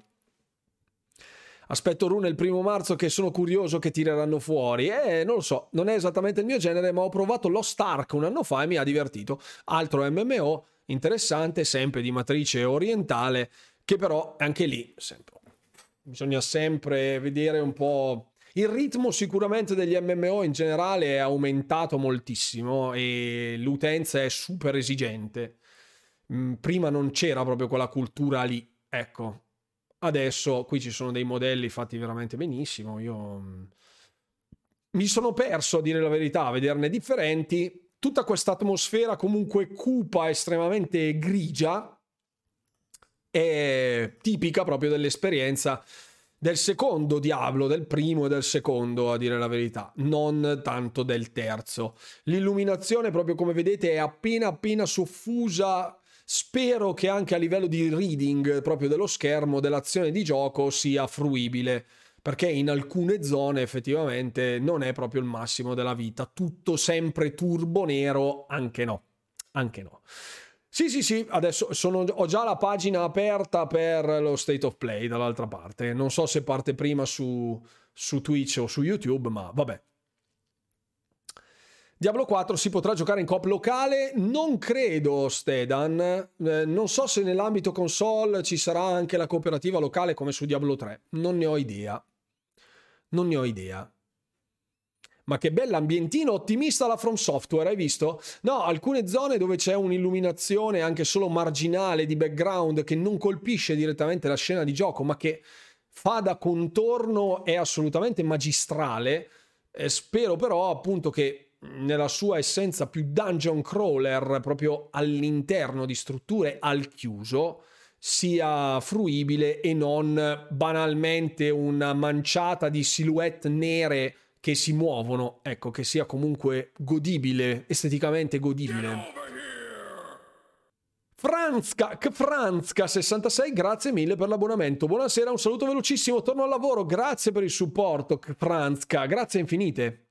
Aspetto 1.73 2.07
Rune 2.07 2.27
il 2.27 2.35
primo 2.35 2.61
marzo 2.61 2.95
che 2.95 3.09
sono 3.09 3.31
curioso 3.31 3.79
che 3.79 3.89
tireranno 3.89 4.37
fuori. 4.37 4.89
Eh, 4.89 5.23
non 5.23 5.35
lo 5.35 5.41
so, 5.41 5.69
non 5.71 5.89
è 5.89 5.95
esattamente 5.95 6.41
il 6.41 6.45
mio 6.45 6.57
genere, 6.57 6.91
ma 6.91 7.01
ho 7.01 7.09
provato 7.09 7.49
Lost 7.49 7.79
Ark 7.79 8.13
un 8.13 8.25
anno 8.25 8.43
fa 8.43 8.61
e 8.61 8.67
mi 8.67 8.77
ha 8.77 8.83
divertito. 8.83 9.41
Altro 9.65 10.09
MMO 10.09 10.65
interessante, 10.85 11.63
sempre 11.63 12.03
di 12.03 12.11
matrice 12.11 12.63
orientale, 12.63 13.49
che 13.83 13.95
però 13.95 14.35
anche 14.37 14.67
lì 14.67 14.93
sempre, 14.97 15.39
bisogna 16.03 16.41
sempre 16.41 17.19
vedere 17.19 17.59
un 17.59 17.73
po' 17.73 18.33
Il 18.53 18.67
ritmo 18.67 19.09
sicuramente 19.09 19.73
degli 19.73 19.97
MMO 19.99 20.43
in 20.43 20.51
generale 20.51 21.15
è 21.15 21.17
aumentato 21.17 21.97
moltissimo 21.97 22.93
e 22.93 23.55
l'utenza 23.57 24.21
è 24.21 24.29
super 24.29 24.75
esigente. 24.75 25.57
Mm, 26.31 26.53
prima 26.55 26.91
non 26.91 27.09
c'era 27.09 27.43
proprio 27.43 27.67
quella 27.67 27.87
cultura 27.87 28.43
lì, 28.43 28.71
ecco. 28.87 29.42
Adesso 30.03 30.65
qui 30.65 30.81
ci 30.81 30.91
sono 30.91 31.11
dei 31.11 31.23
modelli 31.23 31.69
fatti 31.69 31.97
veramente 31.97 32.35
benissimo. 32.35 32.99
Io 32.99 33.39
mm, 33.39 33.63
mi 34.91 35.07
sono 35.07 35.31
perso 35.31 35.77
a 35.77 35.81
dire 35.81 36.01
la 36.01 36.09
verità, 36.09 36.45
a 36.45 36.51
vederne 36.51 36.89
differenti. 36.89 37.91
Tutta 37.99 38.25
questa 38.25 38.51
atmosfera 38.51 39.15
comunque 39.15 39.67
cupa, 39.67 40.29
estremamente 40.29 41.17
grigia, 41.17 41.97
è 43.29 44.17
tipica 44.21 44.65
proprio 44.65 44.89
dell'esperienza 44.89 45.81
del 46.37 46.57
secondo 46.57 47.19
Diablo, 47.19 47.67
del 47.67 47.87
primo 47.87 48.25
e 48.25 48.29
del 48.29 48.43
secondo, 48.43 49.13
a 49.13 49.17
dire 49.17 49.37
la 49.37 49.47
verità, 49.47 49.93
non 49.95 50.59
tanto 50.61 51.03
del 51.03 51.31
terzo. 51.31 51.95
L'illuminazione, 52.23 53.09
proprio 53.09 53.35
come 53.35 53.53
vedete, 53.53 53.91
è 53.91 53.97
appena 53.97 54.47
appena 54.47 54.85
soffusa. 54.85 55.97
Spero 56.35 56.95
che 56.95 57.09
anche 57.09 57.35
a 57.35 57.37
livello 57.37 57.67
di 57.67 57.93
reading 57.93 58.63
proprio 58.63 58.89
dello 58.89 59.05
schermo 59.05 59.59
dell'azione 59.59 60.09
di 60.09 60.23
gioco 60.23 60.71
sia 60.71 61.05
fruibile 61.05 61.85
perché 62.19 62.49
in 62.49 62.71
alcune 62.71 63.21
zone 63.21 63.61
effettivamente 63.61 64.57
non 64.57 64.81
è 64.81 64.93
proprio 64.93 65.21
il 65.21 65.27
massimo 65.27 65.75
della 65.75 65.93
vita, 65.93 66.25
tutto 66.25 66.75
sempre 66.75 67.35
turbo 67.35 67.85
nero, 67.85 68.47
anche 68.47 68.83
no, 68.83 69.03
anche 69.51 69.83
no. 69.83 70.01
Sì, 70.67 70.89
sì, 70.89 71.03
sì, 71.03 71.23
adesso 71.29 71.71
sono, 71.71 71.99
ho 71.99 72.25
già 72.25 72.43
la 72.43 72.57
pagina 72.57 73.03
aperta 73.03 73.67
per 73.67 74.19
lo 74.19 74.35
State 74.35 74.65
of 74.65 74.77
Play 74.77 75.07
dall'altra 75.07 75.45
parte. 75.45 75.93
Non 75.93 76.09
so 76.09 76.25
se 76.25 76.41
parte 76.41 76.73
prima 76.73 77.05
su, 77.05 77.63
su 77.93 78.21
Twitch 78.21 78.57
o 78.57 78.65
su 78.65 78.81
YouTube, 78.81 79.29
ma 79.29 79.51
vabbè. 79.53 79.79
Diablo 82.03 82.25
4 82.25 82.57
si 82.57 82.69
potrà 82.69 82.93
giocare 82.95 83.21
in 83.21 83.25
coop 83.25 83.45
locale? 83.45 84.11
Non 84.15 84.57
credo, 84.57 85.29
Stedan. 85.29 86.01
Eh, 86.37 86.65
non 86.65 86.89
so 86.89 87.07
se 87.07 87.23
nell'ambito 87.23 87.71
console 87.71 88.43
ci 88.43 88.57
sarà 88.57 88.81
anche 88.81 89.15
la 89.15 89.25
cooperativa 89.25 89.79
locale 89.79 90.13
come 90.13 90.33
su 90.33 90.43
Diablo 90.43 90.75
3. 90.75 91.03
Non 91.11 91.37
ne 91.37 91.45
ho 91.45 91.55
idea. 91.55 92.05
Non 93.11 93.29
ne 93.29 93.37
ho 93.37 93.45
idea. 93.45 93.89
Ma 95.23 95.37
che 95.37 95.53
bell'ambientino 95.53 96.33
ottimista 96.33 96.87
la 96.87 96.97
From 96.97 97.13
Software, 97.13 97.69
hai 97.69 97.77
visto? 97.77 98.21
No, 98.41 98.63
alcune 98.63 99.07
zone 99.07 99.37
dove 99.37 99.55
c'è 99.55 99.73
un'illuminazione 99.73 100.81
anche 100.81 101.05
solo 101.05 101.29
marginale 101.29 102.05
di 102.05 102.17
background 102.17 102.83
che 102.83 102.95
non 102.95 103.17
colpisce 103.17 103.77
direttamente 103.77 104.27
la 104.27 104.35
scena 104.35 104.65
di 104.65 104.73
gioco, 104.73 105.05
ma 105.05 105.15
che 105.15 105.41
fa 105.87 106.19
da 106.19 106.35
contorno 106.35 107.45
è 107.45 107.55
assolutamente 107.55 108.23
magistrale. 108.23 109.29
Eh, 109.71 109.87
spero 109.87 110.35
però 110.35 110.69
appunto 110.69 111.09
che 111.09 111.47
nella 111.79 112.07
sua 112.07 112.37
essenza 112.37 112.87
più 112.87 113.05
dungeon 113.07 113.61
crawler, 113.61 114.39
proprio 114.41 114.89
all'interno 114.91 115.85
di 115.85 115.95
strutture 115.95 116.57
al 116.59 116.87
chiuso, 116.89 117.63
sia 117.97 118.79
fruibile 118.81 119.61
e 119.61 119.73
non 119.73 120.47
banalmente 120.49 121.49
una 121.49 121.93
manciata 121.93 122.69
di 122.69 122.83
silhouette 122.83 123.47
nere 123.47 124.15
che 124.39 124.55
si 124.55 124.73
muovono, 124.73 125.39
ecco, 125.41 125.71
che 125.71 125.85
sia 125.85 126.05
comunque 126.05 126.73
godibile, 126.77 127.63
esteticamente 127.67 128.39
godibile. 128.39 129.21
Franzka, 131.15 131.97
Franzka 132.11 132.85
66, 132.85 133.53
grazie 133.53 133.93
mille 133.93 134.17
per 134.17 134.27
l'abbonamento. 134.27 134.87
Buonasera, 134.87 135.31
un 135.31 135.39
saluto 135.39 135.65
velocissimo, 135.65 136.21
torno 136.21 136.43
al 136.43 136.49
lavoro. 136.49 136.85
Grazie 136.85 137.31
per 137.31 137.43
il 137.43 137.49
supporto, 137.49 138.19
Franzka, 138.35 139.05
grazie 139.05 139.39
infinite. 139.39 140.07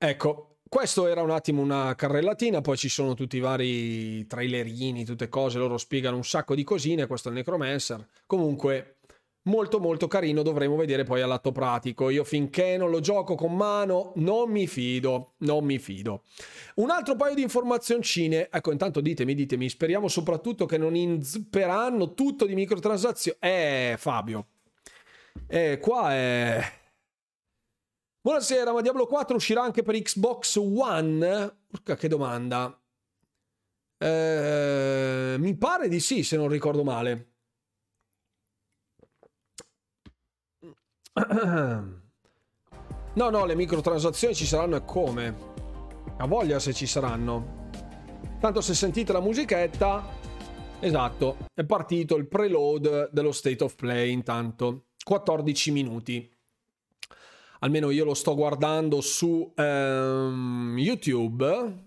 Ecco, 0.00 0.58
questo 0.68 1.08
era 1.08 1.22
un 1.22 1.30
attimo 1.30 1.60
una 1.60 1.94
carrellatina, 1.96 2.60
poi 2.60 2.76
ci 2.76 2.88
sono 2.88 3.14
tutti 3.14 3.36
i 3.36 3.40
vari 3.40 4.26
trailerini, 4.28 5.04
tutte 5.04 5.28
cose, 5.28 5.58
loro 5.58 5.76
spiegano 5.76 6.16
un 6.16 6.24
sacco 6.24 6.54
di 6.54 6.62
cosine, 6.62 7.06
questo 7.08 7.28
è 7.28 7.32
il 7.32 7.38
Necromancer. 7.38 8.06
Comunque, 8.24 8.98
molto 9.48 9.80
molto 9.80 10.06
carino 10.06 10.42
dovremo 10.42 10.76
vedere 10.76 11.02
poi 11.02 11.20
all'atto 11.20 11.50
pratico. 11.50 12.10
Io 12.10 12.22
finché 12.22 12.76
non 12.76 12.90
lo 12.90 13.00
gioco 13.00 13.34
con 13.34 13.56
mano 13.56 14.12
non 14.16 14.50
mi 14.50 14.66
fido 14.66 15.34
non 15.38 15.64
mi 15.64 15.78
fido. 15.78 16.22
Un 16.76 16.90
altro 16.90 17.16
paio 17.16 17.34
di 17.34 17.42
informazioncine. 17.42 18.48
Ecco 18.52 18.70
intanto 18.70 19.00
ditemi 19.00 19.34
ditemi 19.34 19.68
speriamo 19.68 20.06
soprattutto 20.08 20.66
che 20.66 20.78
non 20.78 20.94
inzperanno 20.94 22.14
tutto 22.14 22.46
di 22.46 22.54
microtransazioni. 22.54 23.38
Eh 23.40 23.94
Fabio. 23.98 24.46
Eh 25.48 25.78
qua 25.80 26.12
è 26.12 26.72
buonasera 28.20 28.72
ma 28.72 28.80
Diablo 28.80 29.06
4 29.06 29.36
uscirà 29.36 29.62
anche 29.62 29.82
per 29.82 30.00
Xbox 30.00 30.56
One 30.56 31.56
Porca 31.66 31.96
che 31.96 32.08
domanda 32.08 32.80
eh, 33.98 35.36
mi 35.38 35.56
pare 35.56 35.88
di 35.88 36.00
sì 36.00 36.22
se 36.22 36.36
non 36.36 36.48
ricordo 36.48 36.84
male 36.84 37.32
No, 43.18 43.30
no, 43.30 43.46
le 43.46 43.56
microtransazioni 43.56 44.32
ci 44.32 44.46
saranno 44.46 44.76
e 44.76 44.84
come? 44.84 45.34
A 46.18 46.26
voglia 46.28 46.60
se 46.60 46.72
ci 46.72 46.86
saranno. 46.86 47.66
Tanto 48.38 48.60
se 48.60 48.74
sentite 48.74 49.12
la 49.12 49.20
musichetta, 49.20 50.06
esatto, 50.78 51.38
è 51.52 51.64
partito 51.64 52.14
il 52.14 52.28
preload 52.28 53.10
dello 53.10 53.32
State 53.32 53.64
of 53.64 53.74
Play 53.74 54.12
intanto. 54.12 54.90
14 55.02 55.72
minuti. 55.72 56.30
Almeno 57.60 57.90
io 57.90 58.04
lo 58.04 58.14
sto 58.14 58.34
guardando 58.34 59.00
su 59.00 59.52
um, 59.56 60.74
YouTube. 60.78 61.86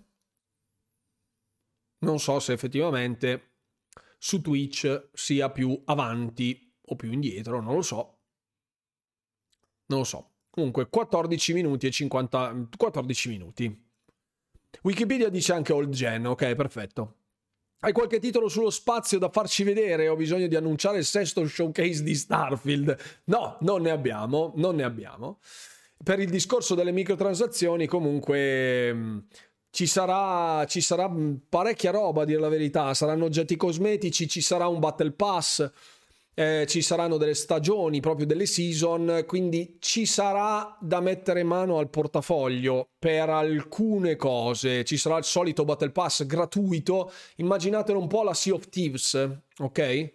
Non 1.98 2.18
so 2.18 2.40
se 2.40 2.52
effettivamente 2.52 3.50
su 4.18 4.40
Twitch 4.40 5.10
sia 5.12 5.50
più 5.50 5.80
avanti 5.86 6.74
o 6.86 6.96
più 6.96 7.10
indietro, 7.10 7.60
non 7.60 7.74
lo 7.74 7.82
so. 7.82 8.18
Non 9.86 10.00
lo 10.00 10.04
so. 10.04 10.30
Comunque 10.50 10.88
14 10.88 11.52
minuti 11.54 11.86
e 11.86 11.90
50... 11.90 12.68
14 12.76 13.28
minuti. 13.28 13.90
Wikipedia 14.82 15.28
dice 15.28 15.52
anche 15.52 15.72
old 15.72 15.92
gen, 15.92 16.26
ok, 16.26 16.54
perfetto. 16.54 17.21
Hai 17.84 17.90
qualche 17.90 18.20
titolo 18.20 18.46
sullo 18.46 18.70
spazio 18.70 19.18
da 19.18 19.28
farci 19.28 19.64
vedere? 19.64 20.06
Ho 20.06 20.14
bisogno 20.14 20.46
di 20.46 20.54
annunciare 20.54 20.98
il 20.98 21.04
sesto 21.04 21.44
showcase 21.44 22.04
di 22.04 22.14
Starfield. 22.14 22.96
No, 23.24 23.56
non 23.62 23.82
ne 23.82 23.90
abbiamo, 23.90 24.52
non 24.54 24.76
ne 24.76 24.84
abbiamo. 24.84 25.40
Per 26.00 26.20
il 26.20 26.30
discorso 26.30 26.76
delle 26.76 26.92
microtransazioni, 26.92 27.88
comunque 27.88 28.94
mm, 28.94 29.18
ci 29.70 29.86
sarà, 29.86 30.64
ci 30.66 30.80
sarà 30.80 31.10
parecchia 31.48 31.90
roba, 31.90 32.22
a 32.22 32.24
dire 32.24 32.38
la 32.38 32.48
verità. 32.48 32.94
Saranno 32.94 33.24
oggetti 33.24 33.56
cosmetici, 33.56 34.28
ci 34.28 34.42
sarà 34.42 34.68
un 34.68 34.78
Battle 34.78 35.10
Pass 35.10 35.68
eh, 36.34 36.64
ci 36.66 36.80
saranno 36.80 37.18
delle 37.18 37.34
stagioni, 37.34 38.00
proprio 38.00 38.26
delle 38.26 38.46
season, 38.46 39.24
quindi 39.26 39.76
ci 39.80 40.06
sarà 40.06 40.76
da 40.80 41.00
mettere 41.00 41.42
mano 41.42 41.78
al 41.78 41.90
portafoglio 41.90 42.88
per 42.98 43.28
alcune 43.28 44.16
cose. 44.16 44.84
Ci 44.84 44.96
sarà 44.96 45.18
il 45.18 45.24
solito 45.24 45.64
Battle 45.64 45.90
Pass 45.90 46.24
gratuito, 46.24 47.12
immaginatelo 47.36 47.98
un 47.98 48.08
po' 48.08 48.22
la 48.22 48.34
Sea 48.34 48.54
of 48.54 48.68
Thieves, 48.68 49.30
ok? 49.58 50.12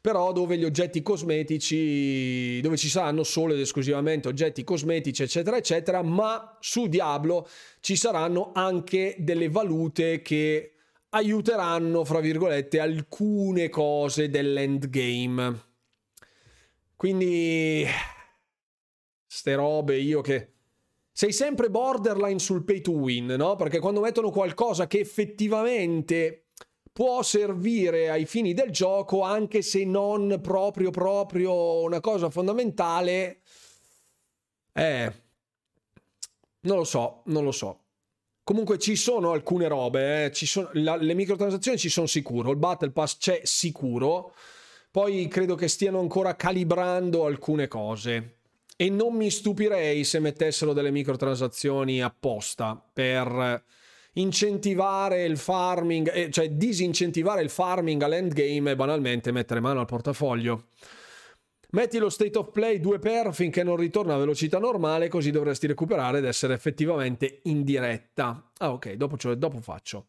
Però 0.00 0.32
dove 0.32 0.56
gli 0.56 0.64
oggetti 0.64 1.02
cosmetici, 1.02 2.58
dove 2.62 2.78
ci 2.78 2.88
saranno 2.88 3.22
solo 3.22 3.52
ed 3.52 3.60
esclusivamente 3.60 4.28
oggetti 4.28 4.64
cosmetici, 4.64 5.22
eccetera, 5.22 5.58
eccetera, 5.58 6.02
ma 6.02 6.56
su 6.58 6.86
Diablo 6.86 7.46
ci 7.80 7.96
saranno 7.96 8.52
anche 8.54 9.14
delle 9.18 9.50
valute 9.50 10.22
che 10.22 10.76
aiuteranno, 11.10 12.04
fra 12.04 12.20
virgolette, 12.20 12.80
alcune 12.80 13.68
cose 13.68 14.28
dell'endgame. 14.28 15.68
Quindi, 16.96 17.86
ste 19.26 19.54
robe, 19.54 19.96
io 19.96 20.20
che... 20.20 20.52
Sei 21.12 21.32
sempre 21.32 21.68
borderline 21.68 22.38
sul 22.38 22.64
pay 22.64 22.80
to 22.80 22.92
win, 22.92 23.26
no? 23.26 23.54
Perché 23.56 23.78
quando 23.78 24.00
mettono 24.00 24.30
qualcosa 24.30 24.86
che 24.86 25.00
effettivamente 25.00 26.46
può 26.92 27.22
servire 27.22 28.10
ai 28.10 28.24
fini 28.24 28.54
del 28.54 28.70
gioco, 28.70 29.22
anche 29.22 29.60
se 29.60 29.84
non 29.84 30.38
proprio 30.42 30.90
proprio 30.90 31.82
una 31.82 32.00
cosa 32.00 32.30
fondamentale, 32.30 33.40
eh, 34.72 35.12
non 36.60 36.76
lo 36.78 36.84
so, 36.84 37.22
non 37.26 37.44
lo 37.44 37.52
so. 37.52 37.79
Comunque 38.50 38.78
ci 38.78 38.96
sono 38.96 39.30
alcune 39.30 39.68
robe, 39.68 40.24
eh. 40.24 40.34
sono, 40.34 40.70
la, 40.72 40.96
le 40.96 41.14
microtransazioni 41.14 41.78
ci 41.78 41.88
sono 41.88 42.08
sicuro, 42.08 42.50
il 42.50 42.56
Battle 42.56 42.90
Pass 42.90 43.16
c'è 43.16 43.42
sicuro, 43.44 44.34
poi 44.90 45.28
credo 45.28 45.54
che 45.54 45.68
stiano 45.68 46.00
ancora 46.00 46.34
calibrando 46.34 47.26
alcune 47.26 47.68
cose 47.68 48.38
e 48.74 48.90
non 48.90 49.14
mi 49.14 49.30
stupirei 49.30 50.02
se 50.02 50.18
mettessero 50.18 50.72
delle 50.72 50.90
microtransazioni 50.90 52.02
apposta 52.02 52.84
per 52.92 53.62
incentivare 54.14 55.22
il 55.22 55.38
farming, 55.38 56.10
eh, 56.12 56.30
cioè 56.32 56.50
disincentivare 56.50 57.42
il 57.42 57.50
farming 57.50 58.02
all'endgame 58.02 58.72
e 58.72 58.74
banalmente 58.74 59.30
mettere 59.30 59.60
mano 59.60 59.78
al 59.78 59.86
portafoglio. 59.86 60.64
Metti 61.72 61.98
lo 61.98 62.08
state 62.08 62.36
of 62.36 62.50
play 62.50 62.80
2 62.80 62.98
per 62.98 63.32
finché 63.32 63.62
non 63.62 63.76
ritorna 63.76 64.14
a 64.14 64.18
velocità 64.18 64.58
normale, 64.58 65.08
così 65.08 65.30
dovresti 65.30 65.68
recuperare 65.68 66.18
ed 66.18 66.24
essere 66.24 66.54
effettivamente 66.54 67.40
in 67.44 67.62
diretta. 67.62 68.50
Ah, 68.58 68.72
ok, 68.72 68.92
dopo, 68.94 69.16
cioè, 69.16 69.36
dopo 69.36 69.60
faccio. 69.60 70.06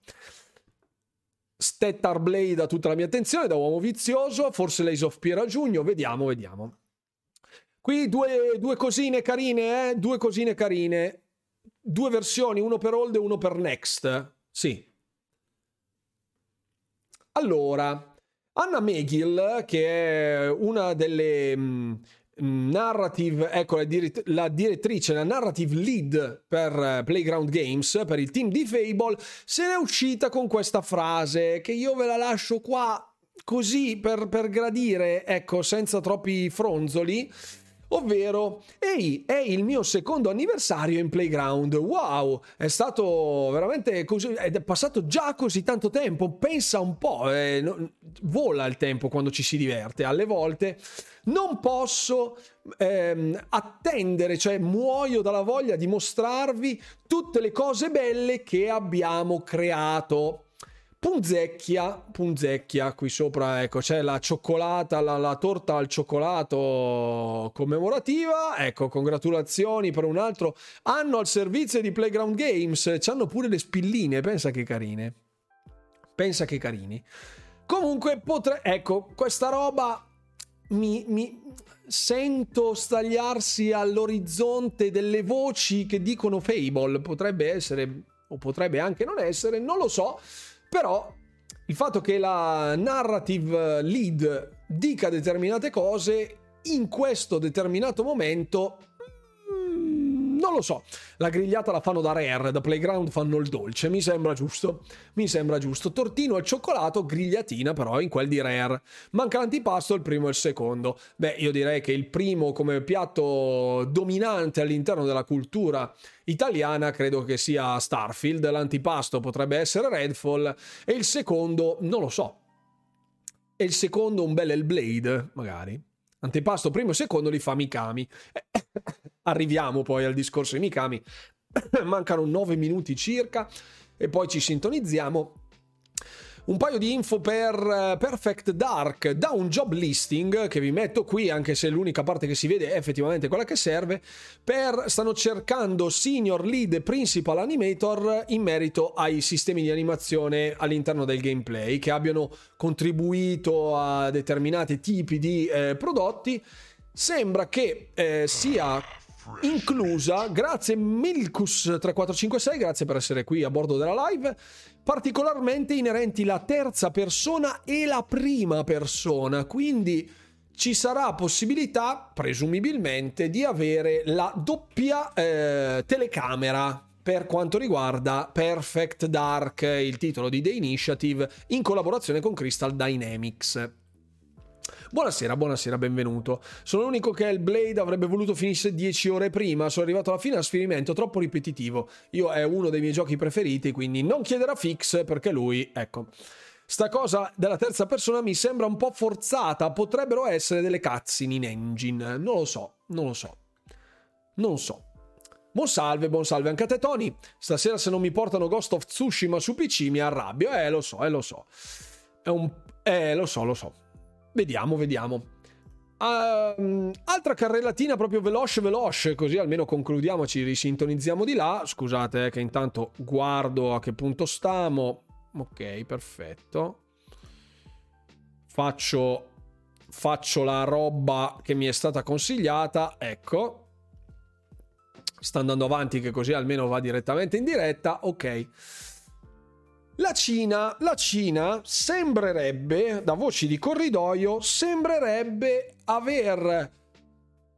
Stettar 1.56 2.20
Blade 2.20 2.60
ha 2.64 2.66
tutta 2.66 2.90
la 2.90 2.96
mia 2.96 3.06
attenzione 3.06 3.48
da 3.48 3.56
uomo 3.56 3.80
vizioso, 3.80 4.52
forse 4.52 4.82
l'Ace 4.84 5.06
of 5.06 5.20
Piera 5.20 5.46
giugno, 5.46 5.84
vediamo, 5.84 6.26
vediamo. 6.26 6.78
Qui 7.80 8.10
due, 8.10 8.58
due 8.58 8.76
cosine 8.76 9.22
carine, 9.22 9.92
eh? 9.92 9.96
Due 9.96 10.18
cosine 10.18 10.56
carine. 10.56 11.26
Due 11.80 12.10
versioni, 12.10 12.60
uno 12.60 12.78
per 12.80 12.94
old 12.94 13.16
e 13.16 13.20
uno 13.20 13.38
per 13.38 13.56
next. 13.56 14.36
Sì. 14.50 14.88
Allora, 17.34 18.11
Anna 18.54 18.82
McGill, 18.82 19.64
che 19.66 20.46
è 20.46 20.52
una 20.52 20.94
delle 20.94 21.56
mh, 21.56 22.00
mm, 22.44 22.70
narrative, 22.70 23.50
ecco 23.50 23.78
la, 23.78 23.84
dir- 23.86 24.22
la, 24.26 24.50
direttrice, 24.50 25.14
la 25.14 25.24
narrative 25.24 25.76
lead 25.76 26.44
per 26.50 26.74
uh, 26.74 27.04
Playground 27.06 27.50
Games, 27.50 28.04
per 28.06 28.20
il 28.20 28.30
team 28.30 28.50
di 28.50 28.66
Fable, 28.66 29.16
se 29.46 29.68
n'è 29.68 29.76
uscita 29.76 30.30
con 30.30 30.48
questa 30.48 30.82
frase 30.82 31.62
che 31.62 31.72
io 31.72 31.96
ve 31.96 32.06
la 32.06 32.18
lascio 32.18 32.60
qua 32.60 33.06
così 33.46 33.98
per, 33.98 34.28
per 34.28 34.50
gradire, 34.50 35.26
ecco, 35.26 35.62
senza 35.62 36.02
troppi 36.02 36.50
fronzoli 36.50 37.32
ovvero 37.92 38.64
ehi, 38.80 39.24
è 39.26 39.38
il 39.38 39.64
mio 39.64 39.84
secondo 39.84 40.30
anniversario 40.30 41.00
in 41.00 41.10
Playground. 41.10 41.74
Wow, 41.76 42.42
è 42.58 42.68
stato 42.68 43.50
veramente 43.52 44.04
così, 44.04 44.34
ed 44.34 44.56
è 44.56 44.62
passato 44.62 45.06
già 45.06 45.34
così 45.36 45.64
tanto 45.64 45.90
tempo. 45.90 46.32
Pensa 46.34 46.80
un 46.80 46.98
po', 46.98 47.32
eh, 47.32 47.62
no, 47.62 47.92
vola 48.24 48.66
il 48.66 48.78
tempo 48.78 49.08
quando 49.10 49.32
ci 49.32 49.44
si 49.44 49.58
diverte. 49.58 50.04
Alle 50.04 50.26
volte 50.26 50.78
non 51.24 51.60
posso 51.60 52.38
ehm, 52.78 53.46
attendere, 53.50 54.38
cioè 54.38 54.58
muoio 54.58 55.22
dalla 55.22 55.42
voglia 55.42 55.76
di 55.76 55.88
mostrarvi 55.88 56.82
tutte 57.08 57.40
le 57.40 57.52
cose 57.52 57.90
belle 57.90 58.44
che 58.44 58.70
abbiamo 58.70 59.42
creato 59.42 60.46
punzecchia, 61.02 62.00
punzecchia, 62.12 62.94
qui 62.94 63.10
sopra 63.10 63.64
ecco 63.64 63.80
c'è 63.80 64.04
la 64.04 64.20
cioccolata, 64.20 65.02
la, 65.02 65.18
la, 65.18 65.36
torta 65.36 65.76
al 65.76 65.88
cioccolato 65.88 67.50
commemorativa, 67.56 68.56
ecco 68.60 68.88
congratulazioni 68.88 69.90
per 69.90 70.04
un 70.04 70.20
altro 70.20 70.56
anno 70.84 71.18
al 71.18 71.26
servizio 71.26 71.82
di 71.82 71.92
Playground 71.92 72.36
Games, 72.36 72.98
c'hanno 73.00 73.26
pure 73.26 73.48
le 73.48 73.58
spilline, 73.58 74.22
pensa 74.22 74.52
che 74.52 74.62
carine, 74.62 75.12
pensa 76.14 76.46
che 76.46 76.60
carini. 76.60 77.04
Comunque 77.66 78.20
potrei, 78.24 78.60
ecco 78.62 79.10
questa 79.16 79.50
roba 79.50 80.06
mi, 80.70 81.04
mi 81.08 81.42
sento 81.88 82.76
stagliarsi 82.76 83.72
all'orizzonte 83.72 84.92
delle 84.92 85.24
voci 85.24 85.88
che 85.88 86.00
dicono 86.04 86.40
Fable, 86.40 87.02
potrebbe 87.02 87.52
essere 87.52 88.04
o 88.28 88.38
potrebbe 88.38 88.80
anche 88.80 89.04
non 89.04 89.20
essere, 89.20 89.58
non 89.58 89.80
lo 89.80 89.88
so 89.88 90.20
però 90.72 91.14
il 91.66 91.76
fatto 91.76 92.00
che 92.00 92.18
la 92.18 92.78
narrative 92.78 93.82
lead 93.82 94.50
dica 94.70 95.10
determinate 95.10 95.70
cose 95.70 96.38
in 96.64 96.88
questo 96.88 97.40
determinato 97.40 98.04
momento 98.04 98.78
non 100.42 100.54
lo 100.56 100.62
so. 100.62 100.84
La 101.18 101.30
grigliata 101.30 101.72
la 101.72 101.80
fanno 101.80 102.02
da 102.02 102.12
Rare, 102.12 102.52
da 102.52 102.60
Playground 102.60 103.10
fanno 103.10 103.38
il 103.38 103.48
dolce, 103.48 103.88
mi 103.88 104.02
sembra 104.02 104.34
giusto. 104.34 104.84
Mi 105.14 105.28
sembra 105.28 105.60
giusto. 105.60 105.94
Tortino 105.94 106.36
al 106.36 106.44
cioccolato, 106.44 107.06
grigliatina 107.06 107.74
però 107.74 108.02
in 108.02 108.10
quel 108.10 108.28
di 108.28 108.42
Rare. 108.42 108.82
Manca 109.12 109.38
l'antipasto, 109.38 109.94
il 109.94 110.02
primo 110.02 110.26
e 110.26 110.30
il 110.30 110.36
secondo. 110.36 110.98
Beh, 111.16 111.36
io 111.38 111.52
direi 111.52 111.80
che 111.80 111.94
il 111.94 112.10
primo 112.10 112.52
come 112.52 112.82
piatto 112.82 113.86
dominante 113.90 114.62
all'interno 114.62 115.06
della 115.06 115.24
cultura 115.24 115.94
italiana 116.26 116.92
credo 116.92 117.24
che 117.24 117.38
sia 117.38 117.78
Starfield, 117.80 118.50
l'antipasto 118.50 119.20
potrebbe 119.20 119.58
essere 119.58 119.90
Redfall 119.90 120.56
e 120.86 120.94
il 120.94 121.04
secondo 121.04 121.78
non 121.82 122.02
lo 122.02 122.10
so. 122.10 122.38
E 123.56 123.64
il 123.64 123.74
secondo 123.74 124.24
un 124.24 124.34
bel 124.34 124.50
Hellblade, 124.50 125.30
magari. 125.34 125.91
Antipasto 126.24 126.70
primo 126.70 126.92
e 126.92 126.94
secondo 126.94 127.30
li 127.30 127.40
fa 127.40 127.56
Mikami. 127.56 128.08
Arriviamo 129.24 129.82
poi 129.82 130.06
al 130.06 130.14
discorso 130.14 130.56
di 130.56 130.62
Mikami. 130.62 131.02
Mancano 131.84 132.26
9 132.26 132.56
minuti 132.56 132.96
circa 132.96 133.48
e 133.98 134.10
poi 134.10 134.28
ci 134.28 134.40
sintonizziamo. 134.40 135.34
Un 136.44 136.58
paio 136.58 136.80
di 136.80 136.92
info 136.92 137.20
per 137.20 137.54
eh, 137.54 137.98
Perfect 138.00 138.50
Dark 138.50 139.12
da 139.12 139.30
un 139.30 139.48
job 139.50 139.74
listing 139.74 140.48
che 140.48 140.60
vi 140.60 140.72
metto 140.72 141.04
qui, 141.04 141.30
anche 141.30 141.54
se 141.54 141.70
l'unica 141.70 142.02
parte 142.02 142.26
che 142.26 142.34
si 142.34 142.48
vede 142.48 142.72
è 142.72 142.78
effettivamente 142.78 143.28
quella 143.28 143.44
che 143.44 143.56
serve. 143.56 144.02
Per, 144.44 144.86
stanno 144.88 145.14
cercando 145.14 145.90
senior 145.90 146.44
lead 146.44 146.82
principal 146.82 147.38
animator 147.38 148.26
in 148.30 148.42
merito 148.42 148.94
ai 148.94 149.22
sistemi 149.22 149.62
di 149.62 149.70
animazione 149.70 150.56
all'interno 150.58 151.06
del 151.06 151.22
gameplay 151.22 151.78
che 151.78 151.92
abbiano 151.92 152.32
contribuito 152.58 153.78
a 153.78 154.10
determinati 154.10 154.80
tipi 154.80 155.20
di 155.20 155.46
eh, 155.46 155.76
prodotti. 155.78 156.44
Sembra 156.92 157.48
che 157.50 157.90
eh, 157.94 158.26
sia 158.28 158.84
inclusa, 159.42 160.28
grazie 160.28 160.76
Milkus3456, 160.76 162.58
grazie 162.58 162.86
per 162.86 162.96
essere 162.96 163.24
qui 163.24 163.44
a 163.44 163.50
bordo 163.50 163.78
della 163.78 164.08
live, 164.10 164.36
particolarmente 164.84 165.74
inerenti 165.74 166.24
la 166.24 166.40
terza 166.40 166.92
persona 166.92 167.62
e 167.64 167.86
la 167.86 168.04
prima 168.08 168.64
persona, 168.64 169.46
quindi 169.46 170.10
ci 170.54 170.74
sarà 170.74 171.14
possibilità, 171.14 172.12
presumibilmente, 172.14 173.30
di 173.30 173.44
avere 173.44 174.04
la 174.06 174.32
doppia 174.36 175.12
eh, 175.14 175.84
telecamera 175.86 176.86
per 177.02 177.26
quanto 177.26 177.58
riguarda 177.58 178.30
Perfect 178.32 179.08
Dark, 179.08 179.64
il 179.64 179.98
titolo 179.98 180.30
di 180.30 180.42
The 180.42 180.52
Initiative, 180.52 181.30
in 181.48 181.64
collaborazione 181.64 182.20
con 182.20 182.34
Crystal 182.34 182.76
Dynamics. 182.76 183.81
Buonasera, 184.94 185.38
buonasera, 185.38 185.78
benvenuto. 185.78 186.42
Sono 186.64 186.84
l'unico 186.84 187.12
che 187.12 187.30
Hellblade 187.30 187.80
avrebbe 187.80 188.08
voluto 188.08 188.36
finisse 188.36 188.74
10 188.74 189.08
ore 189.08 189.30
prima. 189.30 189.70
Sono 189.70 189.86
arrivato 189.86 190.10
alla 190.10 190.20
fine 190.20 190.36
a 190.36 190.42
sfinimento 190.42 190.92
troppo 190.92 191.22
ripetitivo. 191.22 191.88
Io 192.10 192.30
è 192.30 192.44
uno 192.44 192.70
dei 192.70 192.82
miei 192.82 192.92
giochi 192.92 193.16
preferiti, 193.16 193.72
quindi 193.72 194.04
non 194.04 194.22
chiederà 194.22 194.54
fix 194.54 195.06
perché 195.06 195.32
lui, 195.32 195.72
ecco. 195.74 196.08
Sta 196.66 196.90
cosa 196.90 197.32
della 197.38 197.56
terza 197.56 197.86
persona 197.86 198.22
mi 198.22 198.34
sembra 198.34 198.66
un 198.66 198.76
po' 198.76 198.92
forzata. 198.92 199.72
Potrebbero 199.72 200.26
essere 200.26 200.60
delle 200.60 200.82
cutscene 200.82 201.36
in 201.36 201.46
engine. 201.46 202.18
Non 202.18 202.40
lo 202.40 202.46
so, 202.46 202.74
non 202.88 203.06
lo 203.06 203.14
so. 203.14 203.38
Non 204.36 204.58
so. 204.58 204.84
Buon 205.54 205.70
salve, 205.70 206.10
buon 206.10 206.26
salve 206.26 206.50
anche 206.50 206.64
a 206.64 206.68
te 206.68 206.80
Tony. 206.80 207.16
Stasera 207.38 207.78
se 207.78 207.90
non 207.90 208.02
mi 208.02 208.12
portano 208.12 208.50
Ghost 208.50 208.74
of 208.74 208.84
Tsushima 208.84 209.40
su 209.40 209.56
PC 209.56 209.88
mi 209.90 210.00
arrabbio. 210.00 210.52
Eh, 210.52 210.70
lo 210.70 210.82
so, 210.82 211.02
eh, 211.06 211.10
lo 211.10 211.22
so. 211.22 211.46
È 212.22 212.28
un... 212.28 212.52
Eh, 212.84 213.16
lo 213.16 213.26
so, 213.26 213.46
lo 213.46 213.54
so. 213.54 213.72
Vediamo, 214.34 214.76
vediamo. 214.76 215.24
Uh, 216.02 216.90
altra 217.04 217.36
carrellatina 217.36 217.96
proprio 217.96 218.22
veloce 218.22 218.60
veloce, 218.60 219.14
così 219.14 219.38
almeno 219.38 219.66
concludiamo, 219.66 220.26
ci 220.26 220.42
risintonizziamo 220.42 221.24
di 221.24 221.36
là. 221.36 221.62
Scusate 221.64 222.26
eh, 222.26 222.30
che 222.32 222.40
intanto 222.40 222.92
guardo 222.98 223.76
a 223.76 223.80
che 223.80 223.94
punto 223.94 224.26
stiamo. 224.26 225.04
Ok, 225.38 225.84
perfetto. 225.86 226.80
Faccio, 228.48 229.28
faccio 229.90 230.44
la 230.44 230.64
roba 230.64 231.38
che 231.42 231.54
mi 231.54 231.68
è 231.68 231.72
stata 231.72 232.02
consigliata. 232.04 232.96
Ecco. 232.98 233.68
Sta 235.20 235.40
andando 235.40 235.66
avanti 235.66 236.00
che 236.00 236.10
così 236.10 236.34
almeno 236.34 236.68
va 236.68 236.80
direttamente 236.80 237.38
in 237.38 237.44
diretta. 237.44 238.00
Ok. 238.02 238.48
La 239.96 240.14
Cina, 240.14 240.76
la 240.80 240.96
Cina 240.96 241.60
sembrerebbe, 241.64 243.02
da 243.04 243.14
voci 243.14 243.46
di 243.46 243.60
corridoio, 243.60 244.40
sembrerebbe 244.40 245.76
aver 245.84 246.72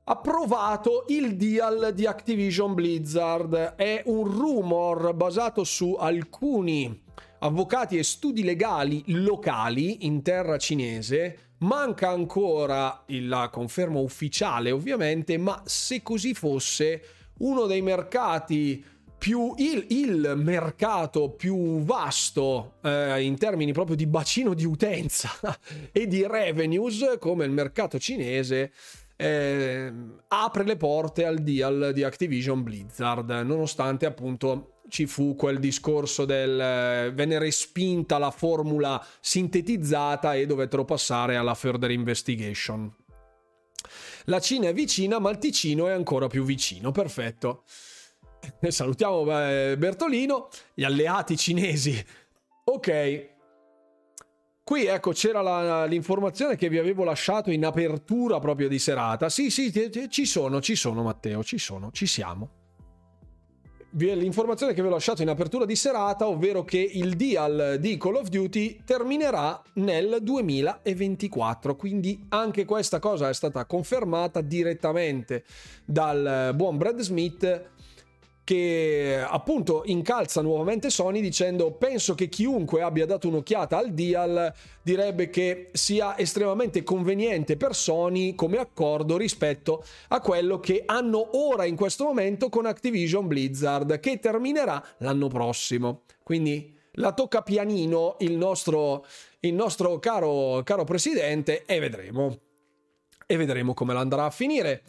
approvato 0.06 1.06
il 1.10 1.36
deal 1.38 1.92
di 1.94 2.08
Activision 2.08 2.74
Blizzard. 2.74 3.76
È 3.76 4.02
un 4.06 4.24
rumor 4.24 5.14
basato 5.14 5.64
su 5.64 5.96
alcuni 5.98 7.02
avvocati 7.40 7.98
e 7.98 8.04
studi 8.04 8.44
legali 8.44 9.04
locali 9.08 10.06
in 10.08 10.24
terra 10.24 10.58
cinese. 10.58 11.52
Manca 11.60 12.10
ancora 12.10 13.04
la 13.08 13.50
conferma 13.50 14.00
ufficiale, 14.00 14.72
ovviamente, 14.72 15.38
ma 15.38 15.62
se 15.66 16.02
così 16.02 16.34
fosse, 16.34 17.04
uno 17.38 17.68
dei 17.68 17.84
mercati 17.84 18.84
più 19.24 19.54
il, 19.56 19.86
il, 19.92 20.34
mercato 20.36 21.30
più 21.30 21.82
vasto 21.84 22.74
eh, 22.84 23.24
in 23.24 23.38
termini 23.38 23.72
proprio 23.72 23.96
di 23.96 24.06
bacino 24.06 24.54
di 24.54 24.66
utenza 24.66 25.30
e 25.94 26.08
di 26.08 26.28
revenues 26.28 27.16
come 27.20 27.46
il 27.46 27.52
mercato 27.52 27.98
cinese 28.00 28.74
eh, 29.16 29.94
apre 30.28 30.66
le 30.66 30.76
porte 30.76 31.24
al 31.24 31.38
deal 31.38 31.92
di 31.94 32.04
Activision 32.04 32.64
Blizzard 32.64 33.30
nonostante 33.30 34.06
appunto 34.06 34.80
ci 34.90 35.06
fu 35.06 35.38
quel 35.38 35.58
discorso 35.58 36.26
del 36.26 36.60
eh, 36.60 37.12
venne 37.14 37.40
respinta 37.40 38.18
la 38.18 38.30
formula 38.30 39.02
sintetizzata 39.22 40.36
e 40.36 40.46
dovettero 40.46 40.84
passare 40.84 41.38
alla 41.38 41.54
further 41.54 41.92
investigation 41.92 42.94
La 44.26 44.42
Cina 44.42 44.68
è 44.68 44.74
vicina, 44.74 45.20
ma 45.20 45.30
il 45.30 45.38
Ticino 45.38 45.88
è 45.88 45.92
ancora 45.92 46.28
più 46.28 46.44
vicino. 46.44 46.92
Perfetto. 46.92 47.64
Salutiamo 48.68 49.24
eh, 49.39 49.76
Bertolino, 49.78 50.50
gli 50.74 50.84
alleati 50.84 51.38
cinesi. 51.38 52.04
Ok. 52.66 53.32
Qui 54.64 54.86
ecco 54.86 55.12
c'era 55.12 55.41
la, 55.41 55.86
l'informazione 55.86 56.56
che 56.56 56.70
vi 56.70 56.78
avevo 56.78 57.04
lasciato 57.04 57.52
in 57.52 57.66
apertura 57.66 58.39
proprio 58.39 58.70
di 58.70 58.80
serata. 58.80 59.28
Sì, 59.28 59.50
sì, 59.50 59.72
ci 60.10 60.26
sono, 60.26 60.62
ci 60.62 60.76
sono 60.76 61.04
Matteo, 61.04 61.44
ci 61.44 61.58
sono, 61.58 61.91
ci 61.91 62.06
siamo 62.06 62.62
l'informazione 63.96 64.74
che 64.74 64.82
vi 64.82 64.88
ho 64.88 64.91
lasciato 64.91 65.22
in 65.22 65.30
apertura 65.30 65.66
di 65.66 65.76
serata, 65.76 66.28
ovvero 66.28 66.64
che 66.64 66.80
il 66.80 67.16
deal 67.16 67.78
di 67.80 67.98
Call 67.98 68.16
of 68.16 68.30
Duty 68.30 68.82
terminerà 68.84 69.62
nel 69.76 70.18
2024. 70.22 71.76
Quindi 71.76 72.26
anche 72.30 72.66
questa 72.66 73.00
cosa 73.00 73.30
è 73.30 73.34
stata 73.34 73.66
confermata 73.66 74.41
direttamente 74.41 75.44
dal 75.86 76.54
buon 76.56 76.78
Brad 76.78 77.00
Smith 77.02 77.72
che 78.44 79.24
appunto 79.26 79.84
incalza 79.86 80.41
nuovamente 80.41 80.89
Sony 80.89 81.22
dicendo 81.22 81.72
penso 81.72 82.14
che 82.14 82.28
chiunque 82.28 82.82
abbia 82.82 83.06
dato 83.06 83.30
un'occhiata 83.30 83.78
al 83.78 83.94
deal 83.94 84.54
direbbe 84.82 85.30
che 85.30 85.70
sia 85.72 86.18
estremamente 86.18 86.84
conveniente 86.84 87.56
per 87.56 87.74
Sony 87.74 88.36
come 88.36 88.58
accordo 88.58 89.16
rispetto 89.16 89.84
a 90.10 90.20
quello 90.20 90.60
che 90.60 90.84
hanno 90.86 91.38
ora 91.38 91.66
in 91.66 91.76
questo 91.76 92.04
momento 92.04 92.50
con 92.50 92.66
Activision 92.66 93.28
Blizzard 93.28 94.00
che 94.00 94.20
terminerà 94.20 94.84
l'anno 94.98 95.28
prossimo. 95.28 96.02
Quindi 96.22 96.74
la 96.98 97.14
tocca 97.14 97.41
pianino 97.41 98.18
il 98.20 98.36
nostro, 98.38 99.06
il 99.39 99.54
nostro 99.54 100.00
caro, 100.00 100.62
caro 100.64 100.84
presidente 100.84 101.64
e 101.66 101.80
vedremo. 101.80 102.38
E 103.26 103.38
vedremo 103.38 103.74
come 103.74 103.94
andrà 103.94 104.26
a 104.26 104.30
finire. 104.30 104.84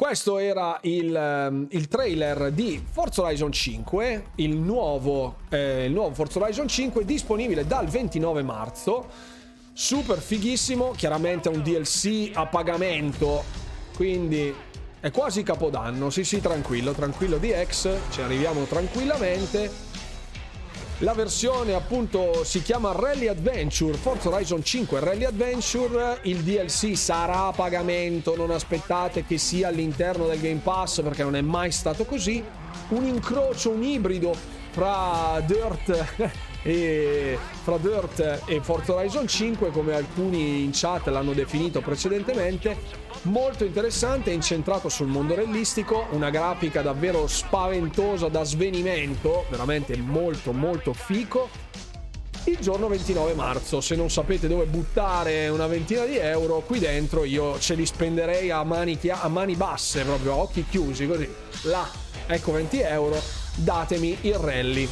Questo 0.00 0.38
era 0.38 0.78
il, 0.84 1.14
ehm, 1.14 1.66
il, 1.72 1.86
trailer 1.86 2.52
di 2.52 2.82
Forza 2.90 3.20
Horizon 3.20 3.52
5, 3.52 4.28
il 4.36 4.56
nuovo, 4.56 5.40
eh, 5.50 5.84
il 5.84 5.92
nuovo 5.92 6.14
Forza 6.14 6.38
Horizon 6.38 6.66
5 6.66 7.04
disponibile 7.04 7.66
dal 7.66 7.86
29 7.86 8.42
marzo. 8.42 9.08
Super 9.74 10.16
fighissimo, 10.16 10.92
chiaramente 10.92 11.50
un 11.50 11.62
DLC 11.62 12.30
a 12.32 12.46
pagamento, 12.46 13.44
quindi 13.94 14.50
è 15.00 15.10
quasi 15.10 15.42
capodanno. 15.42 16.08
Sì, 16.08 16.24
sì, 16.24 16.40
tranquillo, 16.40 16.92
tranquillo 16.92 17.36
di 17.36 17.52
X, 17.62 17.94
ci 18.10 18.22
arriviamo 18.22 18.64
tranquillamente. 18.64 19.89
La 21.02 21.14
versione 21.14 21.72
appunto 21.72 22.44
si 22.44 22.60
chiama 22.60 22.92
Rally 22.92 23.26
Adventure, 23.26 23.96
Forza 23.96 24.28
Horizon 24.28 24.62
5 24.62 25.00
Rally 25.00 25.24
Adventure, 25.24 26.18
il 26.24 26.42
DLC 26.42 26.94
sarà 26.94 27.46
a 27.46 27.52
pagamento, 27.52 28.36
non 28.36 28.50
aspettate 28.50 29.24
che 29.24 29.38
sia 29.38 29.68
all'interno 29.68 30.26
del 30.26 30.38
Game 30.38 30.60
Pass 30.62 31.00
perché 31.00 31.22
non 31.22 31.36
è 31.36 31.40
mai 31.40 31.72
stato 31.72 32.04
così, 32.04 32.44
un 32.88 33.06
incrocio, 33.06 33.70
un 33.70 33.82
ibrido 33.82 34.34
fra 34.72 35.42
Dirt 35.46 36.49
e, 36.62 37.38
fra 37.62 37.78
Dirt 37.78 38.42
e 38.46 38.60
Forza 38.60 38.94
Horizon 38.94 39.26
5 39.26 39.70
come 39.70 39.94
alcuni 39.94 40.62
in 40.62 40.70
chat 40.72 41.06
l'hanno 41.08 41.32
definito 41.32 41.80
precedentemente 41.80 43.08
molto 43.22 43.64
interessante, 43.64 44.30
incentrato 44.30 44.88
sul 44.88 45.08
mondo 45.08 45.34
realistico, 45.34 46.06
una 46.12 46.30
grafica 46.30 46.82
davvero 46.82 47.26
spaventosa 47.26 48.28
da 48.28 48.44
svenimento, 48.44 49.44
veramente 49.50 49.96
molto 49.96 50.52
molto 50.52 50.92
fico. 50.92 51.48
Il 52.44 52.56
giorno 52.58 52.88
29 52.88 53.34
marzo, 53.34 53.82
se 53.82 53.94
non 53.96 54.08
sapete 54.08 54.48
dove 54.48 54.64
buttare 54.64 55.48
una 55.48 55.66
ventina 55.66 56.06
di 56.06 56.16
euro, 56.16 56.60
qui 56.60 56.78
dentro 56.78 57.24
io 57.24 57.58
ce 57.58 57.74
li 57.74 57.84
spenderei 57.84 58.50
a 58.50 58.64
mani, 58.64 58.98
a 59.10 59.28
mani 59.28 59.56
basse, 59.56 60.04
proprio 60.04 60.32
a 60.32 60.36
occhi 60.36 60.64
chiusi, 60.68 61.06
così. 61.06 61.28
Là, 61.62 61.86
ecco 62.26 62.52
20 62.52 62.80
euro, 62.80 63.20
datemi 63.56 64.16
il 64.22 64.34
rally. 64.34 64.88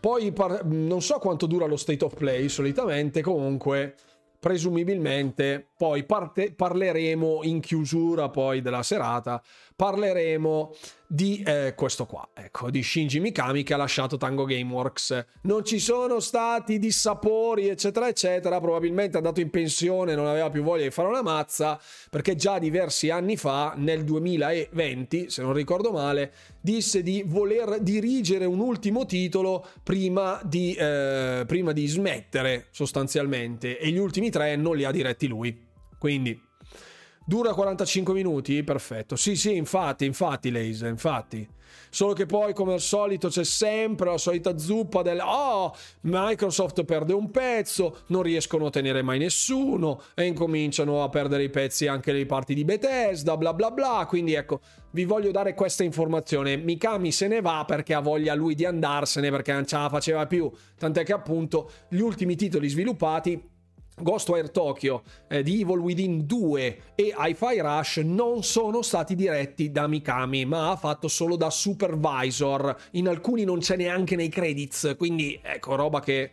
Poi 0.00 0.32
par- 0.32 0.64
non 0.64 1.02
so 1.02 1.18
quanto 1.18 1.46
dura 1.46 1.66
lo 1.66 1.76
state 1.76 2.04
of 2.04 2.14
play 2.14 2.48
solitamente, 2.48 3.20
comunque 3.20 3.94
presumibilmente 4.38 5.69
poi 5.80 6.04
parte, 6.04 6.52
parleremo 6.52 7.40
in 7.44 7.60
chiusura 7.60 8.28
poi 8.28 8.60
della 8.60 8.82
serata 8.82 9.42
parleremo 9.80 10.74
di 11.06 11.42
eh, 11.42 11.72
questo 11.74 12.04
qua, 12.04 12.28
ecco, 12.34 12.68
di 12.68 12.82
Shinji 12.82 13.18
Mikami 13.18 13.62
che 13.62 13.72
ha 13.72 13.78
lasciato 13.78 14.18
Tango 14.18 14.44
Gameworks. 14.44 15.24
Non 15.44 15.64
ci 15.64 15.78
sono 15.78 16.20
stati 16.20 16.78
dissapori, 16.78 17.68
eccetera, 17.68 18.06
eccetera. 18.06 18.60
Probabilmente 18.60 19.14
è 19.14 19.16
andato 19.16 19.40
in 19.40 19.48
pensione, 19.48 20.14
non 20.14 20.26
aveva 20.26 20.50
più 20.50 20.62
voglia 20.62 20.82
di 20.82 20.90
fare 20.90 21.08
una 21.08 21.22
mazza, 21.22 21.80
perché 22.10 22.36
già 22.36 22.58
diversi 22.58 23.08
anni 23.08 23.38
fa, 23.38 23.72
nel 23.74 24.04
2020, 24.04 25.30
se 25.30 25.40
non 25.40 25.54
ricordo 25.54 25.92
male, 25.92 26.34
disse 26.60 27.02
di 27.02 27.24
voler 27.26 27.80
dirigere 27.80 28.44
un 28.44 28.60
ultimo 28.60 29.06
titolo 29.06 29.66
prima 29.82 30.38
di, 30.44 30.74
eh, 30.74 31.44
prima 31.46 31.72
di 31.72 31.86
smettere, 31.86 32.66
sostanzialmente. 32.70 33.78
E 33.78 33.88
gli 33.88 33.98
ultimi 33.98 34.28
tre 34.28 34.56
non 34.56 34.76
li 34.76 34.84
ha 34.84 34.90
diretti 34.90 35.26
lui. 35.26 35.68
Quindi 36.00 36.48
Dura 37.30 37.54
45 37.54 38.12
minuti? 38.12 38.64
Perfetto. 38.64 39.14
Sì, 39.14 39.36
sì, 39.36 39.54
infatti, 39.54 40.04
infatti, 40.04 40.50
Laser, 40.50 40.88
infatti. 40.88 41.46
Solo 41.88 42.12
che 42.12 42.26
poi, 42.26 42.52
come 42.52 42.72
al 42.72 42.80
solito, 42.80 43.28
c'è 43.28 43.44
sempre 43.44 44.10
la 44.10 44.18
solita 44.18 44.58
zuppa 44.58 45.02
del 45.02 45.20
oh, 45.20 45.72
Microsoft 46.00 46.82
perde 46.84 47.12
un 47.12 47.30
pezzo, 47.30 47.98
non 48.06 48.22
riescono 48.22 48.66
a 48.66 48.70
tenere 48.70 49.02
mai 49.02 49.20
nessuno 49.20 50.02
e 50.14 50.24
incominciano 50.24 51.04
a 51.04 51.08
perdere 51.08 51.44
i 51.44 51.50
pezzi 51.50 51.86
anche 51.86 52.10
le 52.10 52.26
parti 52.26 52.52
di 52.52 52.64
Bethesda, 52.64 53.36
bla 53.36 53.54
bla 53.54 53.70
bla. 53.70 54.06
Quindi 54.08 54.34
ecco, 54.34 54.60
vi 54.90 55.04
voglio 55.04 55.30
dare 55.30 55.54
questa 55.54 55.84
informazione. 55.84 56.56
Mikami 56.56 57.12
se 57.12 57.28
ne 57.28 57.40
va 57.40 57.64
perché 57.64 57.94
ha 57.94 58.00
voglia 58.00 58.34
lui 58.34 58.56
di 58.56 58.64
andarsene 58.64 59.30
perché 59.30 59.52
non 59.52 59.66
ce 59.66 59.76
la 59.76 59.88
faceva 59.88 60.26
più. 60.26 60.50
Tant'è 60.76 61.04
che 61.04 61.12
appunto 61.12 61.70
gli 61.88 62.00
ultimi 62.00 62.34
titoli 62.34 62.68
sviluppati 62.68 63.58
Ghostwire 64.02 64.50
Tokyo, 64.50 65.02
eh, 65.28 65.42
di 65.42 65.60
Evil 65.60 65.78
Within 65.78 66.26
2 66.26 66.78
e 66.94 67.14
Hi-Fi 67.16 67.60
Rush 67.60 67.96
non 67.98 68.42
sono 68.42 68.82
stati 68.82 69.14
diretti 69.14 69.70
da 69.70 69.86
Mikami, 69.86 70.44
ma 70.44 70.70
ha 70.70 70.76
fatto 70.76 71.08
solo 71.08 71.36
da 71.36 71.50
supervisor. 71.50 72.76
In 72.92 73.08
alcuni 73.08 73.44
non 73.44 73.60
c'è 73.60 73.76
neanche 73.76 74.16
nei 74.16 74.28
credits, 74.28 74.94
quindi 74.96 75.38
ecco, 75.42 75.74
roba 75.74 76.00
che 76.00 76.32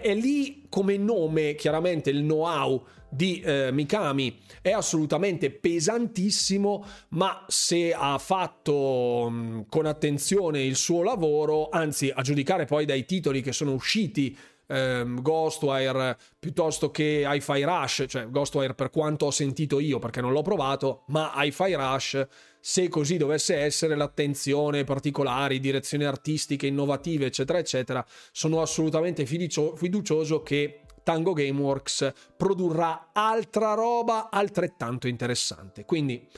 è 0.00 0.14
lì 0.14 0.66
come 0.68 0.96
nome, 0.96 1.54
chiaramente 1.54 2.08
il 2.10 2.20
know-how 2.20 2.82
di 3.10 3.40
eh, 3.40 3.70
Mikami 3.72 4.38
è 4.60 4.70
assolutamente 4.70 5.50
pesantissimo, 5.50 6.84
ma 7.10 7.44
se 7.48 7.92
ha 7.92 8.18
fatto 8.18 9.28
mh, 9.30 9.66
con 9.68 9.86
attenzione 9.86 10.62
il 10.62 10.76
suo 10.76 11.02
lavoro, 11.02 11.68
anzi 11.70 12.12
a 12.14 12.22
giudicare 12.22 12.64
poi 12.66 12.84
dai 12.84 13.04
titoli 13.04 13.40
che 13.40 13.52
sono 13.52 13.72
usciti 13.72 14.36
ehm, 14.68 15.20
Ghostwire 15.20 16.16
piuttosto 16.38 16.90
che 16.90 17.24
Hi-Fi 17.26 17.62
Rush, 17.62 18.04
cioè 18.08 18.28
Ghostwire 18.28 18.74
per 18.74 18.90
quanto 18.90 19.26
ho 19.26 19.30
sentito 19.30 19.80
io 19.80 19.98
perché 19.98 20.20
non 20.20 20.32
l'ho 20.32 20.42
provato, 20.42 21.02
ma 21.08 21.32
Hi-Fi 21.34 21.74
Rush, 21.74 22.26
se 22.60 22.88
così 22.88 23.16
dovesse 23.16 23.56
essere, 23.56 23.96
l'attenzione 23.96 24.84
particolari, 24.84 25.58
direzioni 25.58 26.04
artistiche 26.04 26.66
innovative, 26.66 27.26
eccetera, 27.26 27.58
eccetera, 27.58 28.04
sono 28.30 28.60
assolutamente 28.60 29.26
fiducioso 29.26 30.42
che 30.42 30.82
Tango 31.02 31.32
Gameworks 31.32 32.12
produrrà 32.36 33.10
altra 33.12 33.72
roba 33.72 34.28
altrettanto 34.30 35.08
interessante. 35.08 35.86
Quindi 35.86 36.28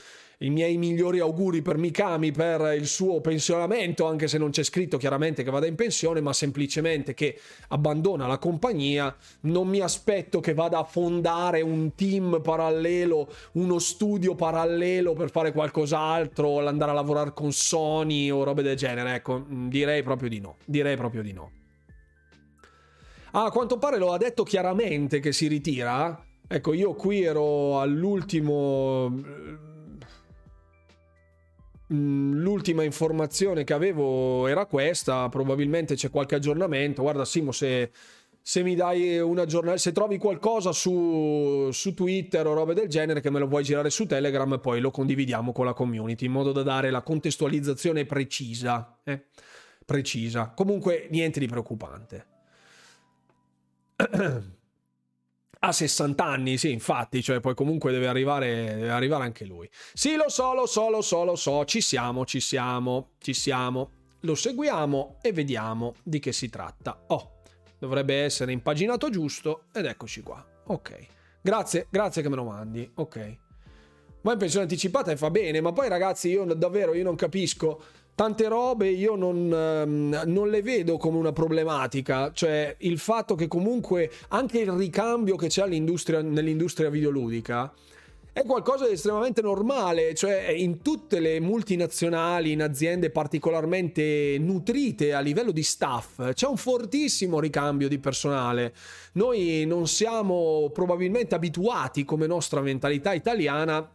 i 0.41 0.49
miei 0.49 0.77
migliori 0.77 1.19
auguri 1.19 1.61
per 1.61 1.77
Mikami 1.77 2.31
per 2.31 2.73
il 2.75 2.87
suo 2.87 3.21
pensionamento, 3.21 4.07
anche 4.07 4.27
se 4.27 4.37
non 4.37 4.49
c'è 4.49 4.63
scritto 4.63 4.97
chiaramente 4.97 5.43
che 5.43 5.51
vada 5.51 5.67
in 5.67 5.75
pensione, 5.75 6.21
ma 6.21 6.33
semplicemente 6.33 7.13
che 7.13 7.39
abbandona 7.69 8.27
la 8.27 8.37
compagnia. 8.37 9.15
Non 9.41 9.67
mi 9.67 9.79
aspetto 9.79 10.39
che 10.39 10.53
vada 10.53 10.79
a 10.79 10.83
fondare 10.83 11.61
un 11.61 11.93
team 11.93 12.41
parallelo, 12.41 13.31
uno 13.53 13.77
studio 13.79 14.33
parallelo 14.33 15.13
per 15.13 15.29
fare 15.29 15.51
qualcos'altro, 15.51 16.65
andare 16.65 16.91
a 16.91 16.95
lavorare 16.95 17.33
con 17.33 17.51
Sony 17.51 18.31
o 18.31 18.43
robe 18.43 18.63
del 18.63 18.75
genere. 18.75 19.15
Ecco, 19.15 19.45
direi 19.47 20.01
proprio 20.01 20.29
di 20.29 20.39
no. 20.39 20.55
Direi 20.65 20.97
proprio 20.97 21.21
di 21.21 21.33
no. 21.33 21.51
Ah, 23.33 23.45
a 23.45 23.51
quanto 23.51 23.77
pare 23.77 23.97
lo 23.97 24.11
ha 24.11 24.17
detto 24.17 24.43
chiaramente 24.43 25.19
che 25.19 25.31
si 25.31 25.47
ritira. 25.47 26.25
Ecco, 26.47 26.73
io 26.73 26.95
qui 26.95 27.21
ero 27.23 27.79
all'ultimo 27.79 29.09
Mm, 29.09 29.70
l'ultima 31.91 32.83
informazione 32.83 33.63
che 33.63 33.73
avevo 33.73 34.47
era 34.47 34.65
questa, 34.65 35.27
probabilmente 35.29 35.95
c'è 35.95 36.09
qualche 36.09 36.35
aggiornamento. 36.35 37.01
Guarda 37.01 37.25
Simo, 37.25 37.51
se, 37.51 37.91
se 38.41 38.63
mi 38.63 38.75
dai 38.75 39.19
un 39.19 39.39
aggiornamento, 39.39 39.81
se 39.81 39.91
trovi 39.91 40.17
qualcosa 40.17 40.71
su, 40.71 41.69
su, 41.71 41.93
Twitter 41.93 42.47
o 42.47 42.53
robe 42.53 42.73
del 42.73 42.87
genere 42.87 43.19
che 43.19 43.29
me 43.29 43.39
lo 43.39 43.47
vuoi 43.47 43.63
girare 43.63 43.89
su 43.89 44.05
Telegram, 44.05 44.59
poi 44.59 44.79
lo 44.79 44.91
condividiamo 44.91 45.51
con 45.51 45.65
la 45.65 45.73
community 45.73 46.25
in 46.25 46.31
modo 46.31 46.51
da 46.51 46.63
dare 46.63 46.91
la 46.91 47.01
contestualizzazione 47.01 48.05
precisa. 48.05 48.99
Eh? 49.03 49.25
Precisa. 49.85 50.53
Comunque 50.55 51.07
niente 51.11 51.39
di 51.39 51.47
preoccupante. 51.47 52.25
A 55.63 55.71
60 55.71 56.23
anni, 56.25 56.57
sì, 56.57 56.71
infatti, 56.71 57.21
cioè 57.21 57.39
poi 57.39 57.53
comunque 57.53 57.91
deve 57.91 58.07
arrivare, 58.07 58.73
deve 58.73 58.89
arrivare 58.89 59.25
anche 59.25 59.45
lui. 59.45 59.69
Sì, 59.93 60.15
lo 60.15 60.27
so, 60.27 60.55
lo 60.55 60.65
so, 60.65 60.89
lo 60.89 61.01
so, 61.01 61.23
lo 61.23 61.35
so, 61.35 61.65
ci 61.65 61.81
siamo, 61.81 62.25
ci 62.25 62.39
siamo, 62.39 63.11
ci 63.19 63.35
siamo. 63.35 63.91
Lo 64.21 64.33
seguiamo 64.33 65.17
e 65.21 65.31
vediamo 65.31 65.93
di 66.01 66.17
che 66.17 66.31
si 66.31 66.49
tratta. 66.49 67.03
Oh, 67.07 67.41
dovrebbe 67.77 68.23
essere 68.23 68.51
impaginato 68.51 69.11
giusto 69.11 69.65
ed 69.71 69.85
eccoci 69.85 70.21
qua. 70.21 70.43
Ok. 70.65 71.07
Grazie, 71.43 71.85
grazie 71.91 72.23
che 72.23 72.29
me 72.29 72.37
lo 72.37 72.45
mandi. 72.45 72.89
Ok. 72.95 73.37
Ma 74.21 74.33
in 74.33 74.39
pensione 74.39 74.63
anticipata 74.63 75.11
e 75.11 75.17
fa 75.17 75.29
bene, 75.29 75.61
ma 75.61 75.71
poi 75.73 75.89
ragazzi 75.89 76.29
io 76.29 76.43
davvero 76.55 76.95
io 76.95 77.03
non 77.03 77.15
capisco 77.15 77.83
tante 78.15 78.47
robe 78.47 78.89
io 78.89 79.15
non, 79.15 79.51
ehm, 79.51 80.23
non, 80.25 80.49
le 80.49 80.61
vedo 80.61 80.97
come 80.97 81.17
una 81.17 81.31
problematica, 81.31 82.31
cioè 82.33 82.75
il 82.79 82.99
fatto 82.99 83.35
che 83.35 83.47
comunque 83.47 84.11
anche 84.29 84.59
il 84.59 84.71
ricambio 84.71 85.35
che 85.35 85.47
c'è 85.47 85.67
nell'industria 85.67 86.89
videoludica 86.89 87.73
è 88.33 88.45
qualcosa 88.45 88.87
di 88.87 88.93
estremamente 88.93 89.41
normale, 89.41 90.13
cioè 90.13 90.51
in 90.51 90.81
tutte 90.81 91.19
le 91.19 91.41
multinazionali, 91.41 92.53
in 92.53 92.61
aziende 92.61 93.09
particolarmente 93.09 94.37
nutrite 94.39 95.13
a 95.13 95.19
livello 95.19 95.51
di 95.51 95.63
staff, 95.63 96.31
c'è 96.31 96.47
un 96.47 96.55
fortissimo 96.55 97.41
ricambio 97.41 97.89
di 97.89 97.99
personale. 97.99 98.73
Noi 99.13 99.65
non 99.67 99.85
siamo 99.87 100.69
probabilmente 100.73 101.35
abituati 101.35 102.05
come 102.05 102.25
nostra 102.25 102.61
mentalità 102.61 103.11
italiana 103.11 103.85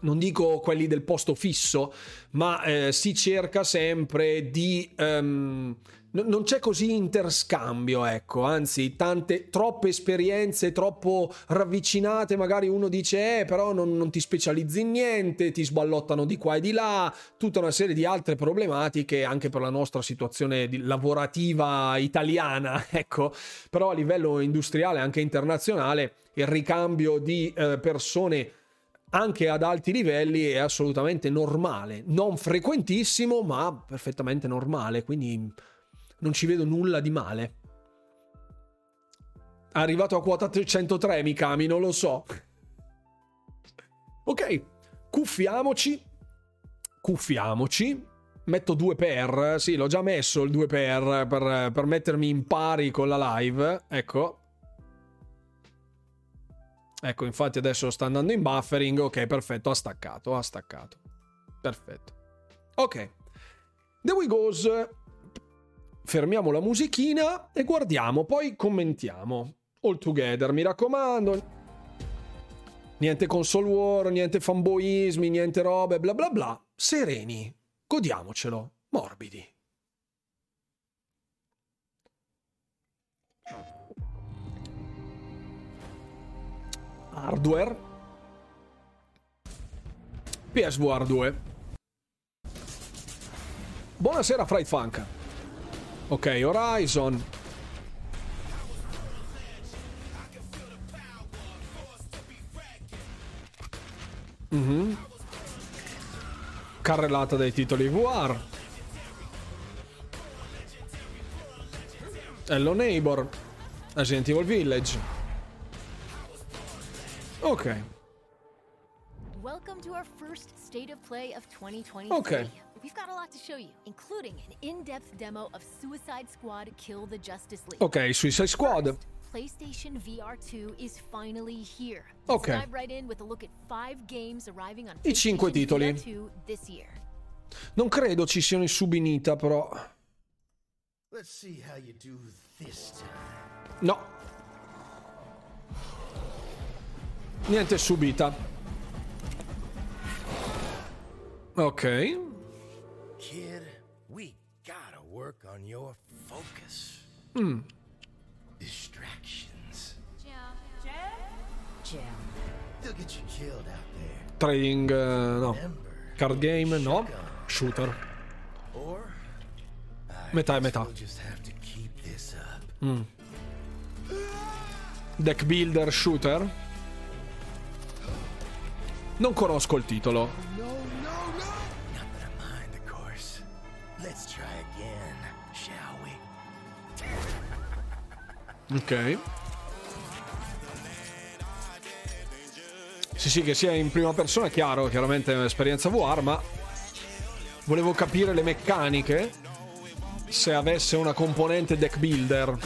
non 0.00 0.18
dico 0.18 0.60
quelli 0.60 0.86
del 0.86 1.02
posto 1.02 1.34
fisso, 1.34 1.92
ma 2.32 2.62
eh, 2.62 2.92
si 2.92 3.14
cerca 3.14 3.64
sempre 3.64 4.50
di... 4.50 4.90
Um, 4.98 5.76
non 6.14 6.42
c'è 6.42 6.58
così 6.58 6.94
interscambio, 6.94 8.04
ecco, 8.04 8.42
anzi, 8.42 8.96
tante, 8.96 9.48
troppe 9.48 9.88
esperienze, 9.88 10.70
troppo 10.70 11.32
ravvicinate, 11.46 12.36
magari 12.36 12.68
uno 12.68 12.88
dice, 12.88 13.40
eh, 13.40 13.44
però 13.46 13.72
non, 13.72 13.96
non, 13.96 14.10
ti 14.10 14.20
specializzi 14.20 14.80
in 14.80 14.90
niente, 14.90 15.52
ti 15.52 15.64
sballottano 15.64 16.26
di 16.26 16.36
qua 16.36 16.56
e 16.56 16.60
di 16.60 16.72
là, 16.72 17.12
tutta 17.38 17.60
una 17.60 17.70
serie 17.70 17.94
di 17.94 18.04
altre 18.04 18.34
problematiche 18.34 19.24
anche 19.24 19.48
per 19.48 19.62
la 19.62 19.70
nostra 19.70 20.02
situazione 20.02 20.68
lavorativa 20.80 21.96
italiana, 21.96 22.84
ecco, 22.90 23.32
però 23.70 23.90
a 23.90 23.94
livello 23.94 24.40
industriale, 24.40 24.98
anche 24.98 25.22
internazionale, 25.22 26.16
il 26.34 26.46
ricambio 26.46 27.18
di 27.18 27.52
eh, 27.56 27.78
persone 27.78 28.50
anche 29.14 29.48
ad 29.48 29.62
alti 29.62 29.92
livelli 29.92 30.46
è 30.46 30.58
assolutamente 30.58 31.28
normale, 31.28 32.02
non 32.06 32.36
frequentissimo, 32.36 33.42
ma 33.42 33.84
perfettamente 33.86 34.48
normale, 34.48 35.04
quindi 35.04 35.52
non 36.18 36.32
ci 36.32 36.46
vedo 36.46 36.64
nulla 36.64 37.00
di 37.00 37.10
male. 37.10 37.54
Arrivato 39.72 40.16
a 40.16 40.22
quota 40.22 40.50
103 40.50 41.22
Mikami, 41.22 41.66
non 41.66 41.80
lo 41.80 41.92
so. 41.92 42.24
Ok, 44.24 44.62
cuffiamoci. 45.10 46.02
Cuffiamoci. 47.00 48.06
Metto 48.44 48.74
2 48.74 48.94
per, 48.94 49.54
sì, 49.58 49.76
l'ho 49.76 49.86
già 49.86 50.02
messo 50.02 50.42
il 50.42 50.50
2 50.50 50.66
per, 50.66 51.26
per 51.28 51.70
per 51.72 51.86
mettermi 51.86 52.28
in 52.28 52.46
pari 52.46 52.90
con 52.90 53.08
la 53.08 53.38
live. 53.38 53.84
Ecco, 53.88 54.41
Ecco, 57.04 57.24
infatti 57.24 57.58
adesso 57.58 57.90
sta 57.90 58.04
andando 58.04 58.32
in 58.32 58.42
buffering. 58.42 58.96
Ok, 59.00 59.26
perfetto, 59.26 59.70
ha 59.70 59.74
staccato, 59.74 60.36
ha 60.36 60.42
staccato. 60.42 60.98
Perfetto. 61.60 62.14
Ok. 62.76 63.10
The 64.02 64.12
We 64.12 64.26
Goes. 64.28 64.68
Fermiamo 66.04 66.52
la 66.52 66.60
musichina 66.60 67.50
e 67.52 67.64
guardiamo, 67.64 68.24
poi 68.24 68.54
commentiamo. 68.54 69.54
All 69.80 69.98
together, 69.98 70.52
mi 70.52 70.62
raccomando. 70.62 71.60
Niente 72.98 73.26
console 73.26 73.68
war, 73.68 74.10
niente 74.12 74.38
fanboismi, 74.38 75.28
niente 75.28 75.60
robe, 75.60 75.98
bla 75.98 76.14
bla 76.14 76.30
bla. 76.30 76.64
Sereni. 76.72 77.52
Godiamocelo. 77.84 78.74
Morbidi. 78.90 79.51
Hardware. 87.14 87.76
PSVR 90.52 91.06
2 91.06 91.34
buonasera 94.02 94.44
Fright 94.44 94.66
Funk. 94.66 95.00
Ok 96.08 96.42
Horizon. 96.44 97.24
Mm-hmm. 104.54 104.96
carrellata 106.82 107.36
dei 107.36 107.52
titoli 107.52 107.88
VR 107.88 108.36
Hello 112.48 112.74
Neighbor 112.74 113.28
Resident 113.94 114.28
Evil 114.28 114.44
Village 114.44 115.11
Okay. 117.42 117.76
Welcome 119.42 119.80
to 119.82 119.94
our 119.94 120.04
first 120.04 120.56
state 120.64 120.90
of 120.90 121.02
play 121.02 121.32
of 121.32 121.48
2023. 121.48 122.16
Okay. 122.18 122.48
We've 122.82 122.94
got 122.94 123.08
a 123.08 123.12
lot 123.12 123.32
to 123.32 123.38
show 123.38 123.56
you, 123.56 123.70
including 123.84 124.34
an 124.46 124.54
in-depth 124.62 125.18
demo 125.18 125.48
of 125.52 125.60
Suicide 125.80 126.30
Squad 126.30 126.70
Kill 126.76 127.06
the 127.06 127.18
Justice 127.18 127.62
League. 127.68 127.82
Ok, 127.82 128.12
Suicide 128.12 128.48
Squad. 128.48 128.84
First, 128.86 129.06
PlayStation 129.32 129.98
VR 129.98 130.36
2 130.38 130.76
is 130.78 131.00
finally 131.10 131.56
here. 131.56 132.04
Ok. 132.28 132.52
Let's 132.52 132.64
dive 132.66 132.72
right 132.72 132.90
in 132.90 133.08
with 133.08 133.20
a 133.20 133.24
look 133.24 133.42
at 133.42 133.50
five 133.68 134.06
games 134.06 134.46
arriving 134.46 134.88
on 134.88 134.96
I 135.04 135.12
cinque 135.12 135.50
titoli. 135.52 135.94
VR 135.94 136.00
2 136.00 136.30
this 136.46 136.68
year. 136.68 136.86
Non 137.74 137.88
credo 137.88 138.24
ci 138.24 138.40
siano 138.40 138.62
i 138.62 138.68
subinita, 138.68 139.34
però. 139.34 139.68
Let's 141.10 141.28
see 141.28 141.60
how 141.60 141.76
you 141.76 141.92
do 141.94 142.18
this 142.58 142.92
time. 142.92 143.80
No, 143.80 143.98
Niente 147.48 147.78
subita. 147.78 148.34
Ok. 151.56 151.82
Kid, 153.18 153.62
we 154.08 154.34
gotta 154.64 155.00
work 155.10 155.44
on 155.52 155.66
your 155.66 155.94
focus. 156.26 157.02
Mm. 157.34 157.62
Distractions. 158.58 159.96
Jam. 160.22 160.56
Jam. 161.84 162.00
They'll 162.80 162.92
get 162.94 163.14
you 163.16 163.22
killed 163.28 163.66
out 163.68 163.86
there. 163.96 164.38
Trading, 164.38 164.90
uh, 164.90 165.40
no. 165.40 165.52
Remember, 165.52 165.80
Card 166.16 166.40
game, 166.40 166.78
no. 166.82 167.06
Shooter. 167.48 167.94
Or 168.74 169.12
Metà 170.32 170.56
e 170.56 170.60
metà. 170.60 170.86
Mm. 172.80 173.06
Deck 175.16 175.44
builder 175.44 175.92
shooter. 175.92 176.61
Non 179.22 179.34
conosco 179.34 179.76
il 179.76 179.84
titolo. 179.84 180.30
No, 180.56 180.64
no, 181.00 181.10
no. 181.36 181.44
Again? 184.74 185.16
Ok. 188.74 189.18
Sì, 193.14 193.30
sì, 193.30 193.42
che 193.42 193.54
sia 193.54 193.70
in 193.74 193.92
prima 193.92 194.12
persona, 194.12 194.48
chiaro, 194.48 194.88
chiaramente 194.88 195.32
è 195.32 195.36
un'esperienza 195.36 195.88
VR, 195.88 196.20
ma 196.22 196.42
volevo 197.66 197.92
capire 197.92 198.34
le 198.34 198.42
meccaniche 198.42 199.30
se 200.26 200.52
avesse 200.52 200.96
una 200.96 201.12
componente 201.12 201.78
deck 201.78 201.96
builder. 201.98 202.58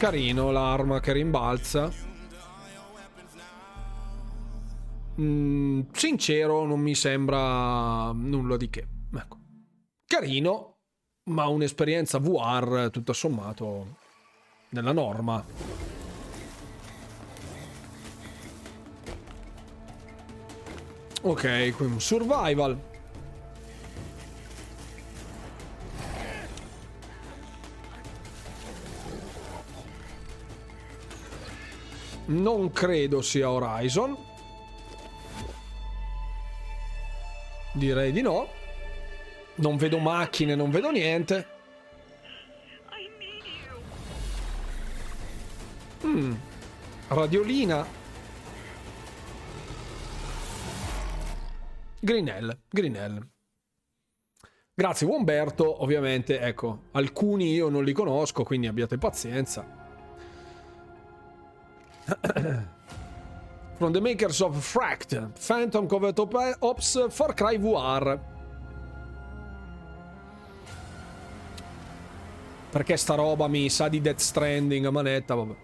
Carino 0.00 0.50
l'arma 0.50 0.98
che 0.98 1.12
rimbalza. 1.12 1.92
Mm, 5.20 5.82
sincero, 5.92 6.64
non 6.64 6.80
mi 6.80 6.94
sembra 6.94 8.10
nulla 8.12 8.56
di 8.56 8.70
che. 8.70 8.88
Ecco. 9.14 9.38
Carino, 10.06 10.78
ma 11.24 11.48
un'esperienza 11.48 12.18
VR 12.18 12.88
tutto 12.90 13.12
sommato 13.12 13.98
nella 14.70 14.92
norma. 14.92 15.44
Ok, 21.20 21.74
qui 21.76 21.84
un 21.84 22.00
survival. 22.00 22.89
non 32.30 32.70
credo 32.72 33.22
sia 33.22 33.50
Horizon. 33.50 34.16
Direi 37.72 38.12
di 38.12 38.20
no. 38.20 38.48
Non 39.56 39.76
vedo 39.76 39.98
macchine, 39.98 40.54
non 40.54 40.70
vedo 40.70 40.90
niente. 40.90 41.46
Mm. 46.04 46.32
Radiolina. 47.08 47.86
Grinell, 52.00 52.58
Grinell. 52.70 53.28
Grazie 54.72 55.06
Umberto, 55.06 55.82
ovviamente, 55.82 56.40
ecco, 56.40 56.84
alcuni 56.92 57.52
io 57.52 57.68
non 57.68 57.84
li 57.84 57.92
conosco, 57.92 58.44
quindi 58.44 58.66
abbiate 58.66 58.96
pazienza. 58.96 59.79
From 63.78 63.92
the 63.92 64.00
makers 64.00 64.40
of 64.42 64.56
Fract, 64.56 65.32
Phantom 65.38 65.86
Covert 65.86 66.18
Op- 66.18 66.56
Ops, 66.60 67.06
Far 67.08 67.34
Cry 67.34 67.58
VR. 67.58 68.18
Perché 72.70 72.96
sta 72.96 73.14
roba 73.14 73.48
mi 73.48 73.68
sa 73.68 73.88
di 73.88 74.00
Death 74.00 74.20
Stranding 74.20 74.88
manetta, 74.88 75.34
vabbè. 75.34 75.54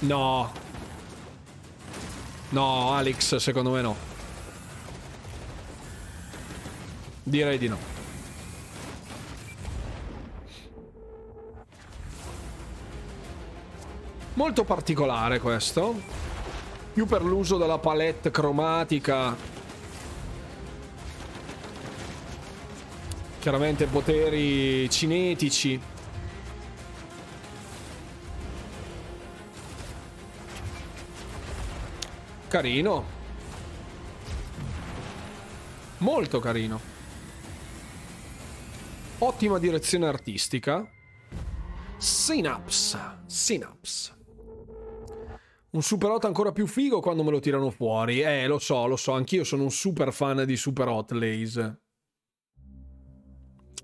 No. 0.00 0.52
No, 2.50 2.92
Alex, 2.92 3.36
secondo 3.36 3.70
me 3.70 3.80
no. 3.80 3.96
Direi 7.22 7.58
di 7.58 7.68
no. 7.68 7.91
Molto 14.34 14.64
particolare 14.64 15.40
questo. 15.40 15.94
Più 16.92 17.06
per 17.06 17.22
l'uso 17.22 17.58
della 17.58 17.78
palette 17.78 18.30
cromatica. 18.30 19.36
Chiaramente 23.38 23.86
poteri 23.86 24.88
cinetici. 24.88 25.80
Carino. 32.48 33.04
Molto 35.98 36.40
carino. 36.40 36.80
Ottima 39.18 39.58
direzione 39.58 40.06
artistica. 40.06 40.86
Synapse. 41.96 42.98
Synapse. 43.26 44.20
Un 45.74 45.80
Super 45.80 46.10
Hot 46.10 46.24
ancora 46.26 46.52
più 46.52 46.66
figo 46.66 47.00
quando 47.00 47.22
me 47.22 47.30
lo 47.30 47.40
tirano 47.40 47.70
fuori. 47.70 48.20
Eh, 48.20 48.46
lo 48.46 48.58
so, 48.58 48.86
lo 48.86 48.96
so, 48.96 49.12
anch'io 49.12 49.42
sono 49.42 49.62
un 49.62 49.70
super 49.70 50.12
fan 50.12 50.44
di 50.44 50.54
Super 50.54 50.88
Hot 50.88 51.12
Lays. 51.12 51.76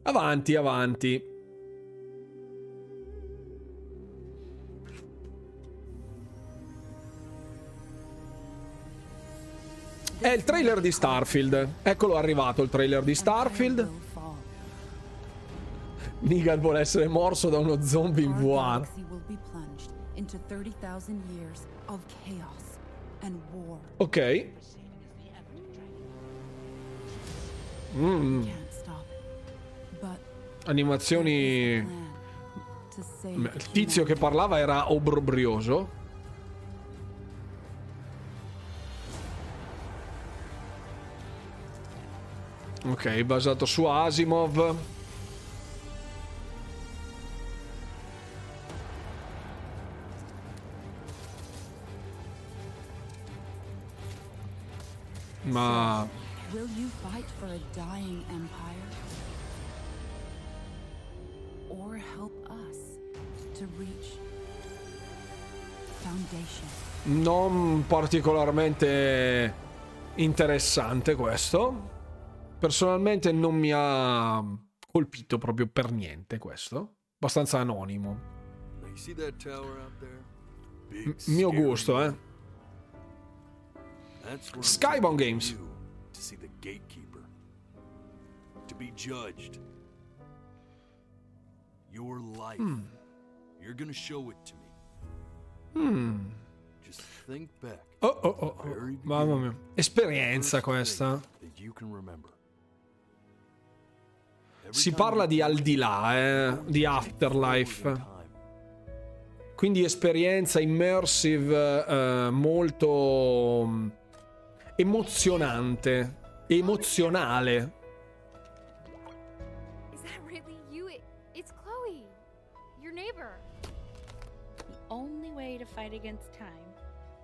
Avanti, 0.03 0.55
avanti. 0.55 1.23
È 10.19 10.29
il 10.29 10.45
trailer 10.45 10.81
di 10.81 10.93
Starfield. 10.93 11.69
Eccolo 11.81 12.17
arrivato 12.17 12.63
il 12.63 12.69
trailer 12.69 13.03
di 13.03 13.15
Starfield. 13.15 13.89
Negan 16.21 16.61
vuole 16.61 16.81
essere 16.81 17.09
morso 17.09 17.49
da 17.49 17.57
uno 17.57 17.81
zombie 17.81 18.25
in 18.25 18.35
VR. 18.35 18.87
Ok. 23.97 24.47
Mm, 27.97 28.43
animazioni. 30.67 32.07
Il 33.23 33.71
tizio 33.73 34.05
che 34.05 34.15
parlava 34.15 34.59
era 34.59 34.93
obbrobrioso. 34.93 35.97
Ok, 42.85 43.23
basato 43.23 43.67
su 43.67 43.85
Asimov. 43.85 44.98
Foundation? 66.01 66.67
non 67.05 67.85
particolarmente 67.87 69.55
interessante 70.17 71.15
questo. 71.15 71.97
Personalmente 72.59 73.31
non 73.33 73.55
mi 73.55 73.71
ha 73.73 74.43
colpito 74.91 75.39
proprio 75.39 75.69
per 75.69 75.93
niente 75.93 76.39
questo. 76.39 76.97
Abbastanza 77.15 77.59
anonimo. 77.59 78.37
M- 80.91 81.15
mio 81.27 81.53
gusto, 81.53 82.03
eh. 82.03 82.28
Skybound 84.61 85.19
Games. 85.19 85.51
you 85.51 85.69
To 86.13 86.21
see 86.21 86.37
the 86.37 86.49
gatekeeper. 86.61 87.25
To 88.67 88.75
be 88.75 88.93
judged. 88.95 89.59
Your 91.93 92.21
life. 92.21 92.61
You're 93.63 93.75
gonna 93.75 93.93
show 93.93 94.31
it 94.31 94.37
to 94.47 94.55
me. 94.55 96.21
Just 96.85 97.01
think 97.27 97.49
back. 97.61 97.85
Oh, 98.01 98.19
oh, 98.23 98.37
oh, 98.41 98.55
oh. 98.65 98.97
Mamma 99.03 99.37
mia. 99.37 99.55
Esperienza 99.75 100.61
questa. 100.61 101.21
Si 104.71 104.93
parla 104.93 105.27
di 105.27 105.41
al 105.41 105.57
di 105.59 105.77
là, 105.77 106.17
eh, 106.17 106.59
di 106.67 106.85
afterlife. 106.85 108.17
Quindi 109.55 109.83
esperienza 109.83 110.61
immersive 110.61 111.85
eh, 111.87 112.31
molto 112.31 113.65
mm, 113.67 113.89
emozionante, 114.79 116.15
emozionale. 116.49 117.71
Is 119.93 120.01
that 120.03 120.21
really 120.27 120.57
you? 120.71 120.89
It, 120.89 121.03
it's 121.35 121.53
Chloe, 121.63 122.05
your 122.83 122.93
neighbor. 122.93 123.33
The 123.63 124.79
only 124.91 125.31
way 125.31 125.59
to 125.59 125.65
fight 125.65 125.93
against 125.93 126.33
time 126.35 126.65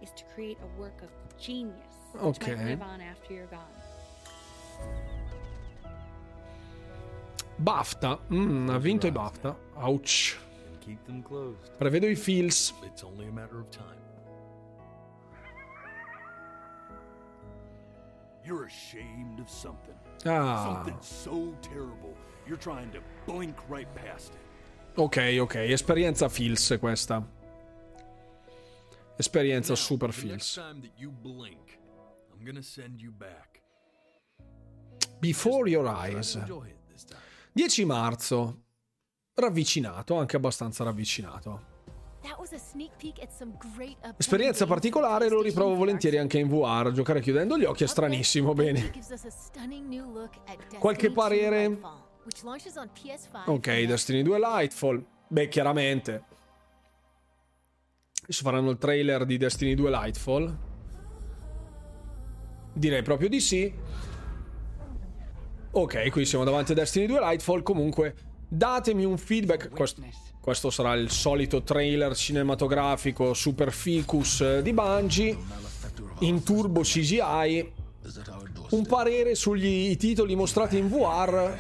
is 0.03 0.11
to 0.17 0.25
create 0.35 0.59
a 0.63 0.81
work 0.81 1.01
of 1.03 1.09
genius 1.39 1.75
Okay. 2.21 2.55
live 2.57 2.83
on 2.83 3.01
after 3.01 3.35
you're 3.35 3.47
gone. 3.47 3.75
BAFTA, 7.57 8.19
Mm, 8.31 8.69
ha 8.71 8.79
vinto 8.79 9.07
i 9.07 9.11
BAFTA. 9.11 9.55
Ouch. 9.77 10.37
Prevedo 11.79 12.07
i 12.07 12.15
feels. 12.15 12.75
It's 12.85 13.03
only 13.05 13.27
a 13.29 13.33
matter 13.33 13.59
of 13.59 13.71
time. 13.71 14.04
You're 18.45 18.67
ashamed 18.67 19.41
of 19.41 19.49
something. 19.49 19.95
Ah, 20.27 20.75
Something 20.75 20.99
so 21.01 21.55
terrible. 21.63 22.15
You're 22.47 22.59
trying 22.61 22.91
to 22.93 23.01
blink 23.27 23.57
right 23.69 23.89
past 23.95 24.33
it. 24.35 24.99
ok, 24.99 25.41
ok. 25.41 25.73
Esperienza 25.73 26.29
feels 26.29 26.77
questa. 26.79 27.27
Esperienza 29.17 29.73
Now, 29.73 29.77
super 29.79 30.13
that 30.83 30.93
you 30.97 31.11
blink, 31.11 31.79
I'm 32.33 32.45
gonna 32.45 32.63
send 32.63 33.01
you 33.01 33.13
back. 33.13 33.63
Before 35.21 35.69
your 35.69 35.87
eyes. 35.89 36.35
enjoy 36.35 36.67
it 36.67 36.77
this 36.93 37.05
time. 37.05 37.21
10 37.55 37.85
marzo. 37.87 38.63
Ravvicinato, 39.37 40.19
anche 40.19 40.37
abbastanza 40.37 40.85
ravvicinato. 40.85 41.73
Esperienza 44.17 44.67
particolare, 44.67 45.29
lo 45.29 45.43
riprovo 45.43 45.75
volentieri 45.75 46.17
anche 46.17 46.39
in 46.39 46.49
VR. 46.49 46.91
Giocare 46.93 47.21
chiudendo 47.21 47.59
gli 47.59 47.65
occhi 47.65 47.85
è 47.85 47.87
stranissimo, 47.87 48.55
bene. 48.55 48.91
Qualche 50.79 51.07
2 51.09 51.15
parere? 51.15 51.69
Lightfall, 51.69 52.03
which 52.25 52.43
launches 52.43 52.77
on 52.77 52.91
PS5 52.95 53.51
Ok, 53.51 53.83
Destiny 53.83 54.23
2 54.23 54.39
Lightfall. 54.39 55.05
Beh, 55.29 55.49
chiaramente. 55.49 56.25
Adesso 58.23 58.43
faranno 58.43 58.71
il 58.71 58.79
trailer 58.79 59.27
di 59.27 59.37
Destiny 59.37 59.75
2 59.75 59.91
Lightfall. 59.91 60.59
Direi 62.73 63.03
proprio 63.03 63.29
di 63.29 63.41
sì. 63.41 63.73
Ok, 65.73 66.11
qui 66.11 66.25
siamo 66.25 66.45
davanti 66.45 66.73
a 66.73 66.75
Destiny 66.75 67.07
2 67.07 67.21
Lightfall. 67.21 67.63
Comunque, 67.63 68.15
datemi 68.55 69.05
un 69.05 69.19
feedback. 69.19 69.71
Questo, 69.71 70.03
questo 70.41 70.71
sarà 70.71 70.95
il 70.95 71.11
solito 71.11 71.63
trailer 71.63 72.15
cinematografico 72.15 73.35
super 73.35 73.73
ficus 73.73 74.41
eh, 74.41 74.63
di 74.63 74.73
Bungie. 74.73 75.37
in 76.21 76.43
turbo 76.43 76.83
CGI. 76.83 77.73
Un 78.71 78.87
parere 78.87 79.35
sugli 79.35 79.97
titoli 79.97 80.35
mostrati 80.35 80.77
in 80.77 80.89
VR 80.89 81.57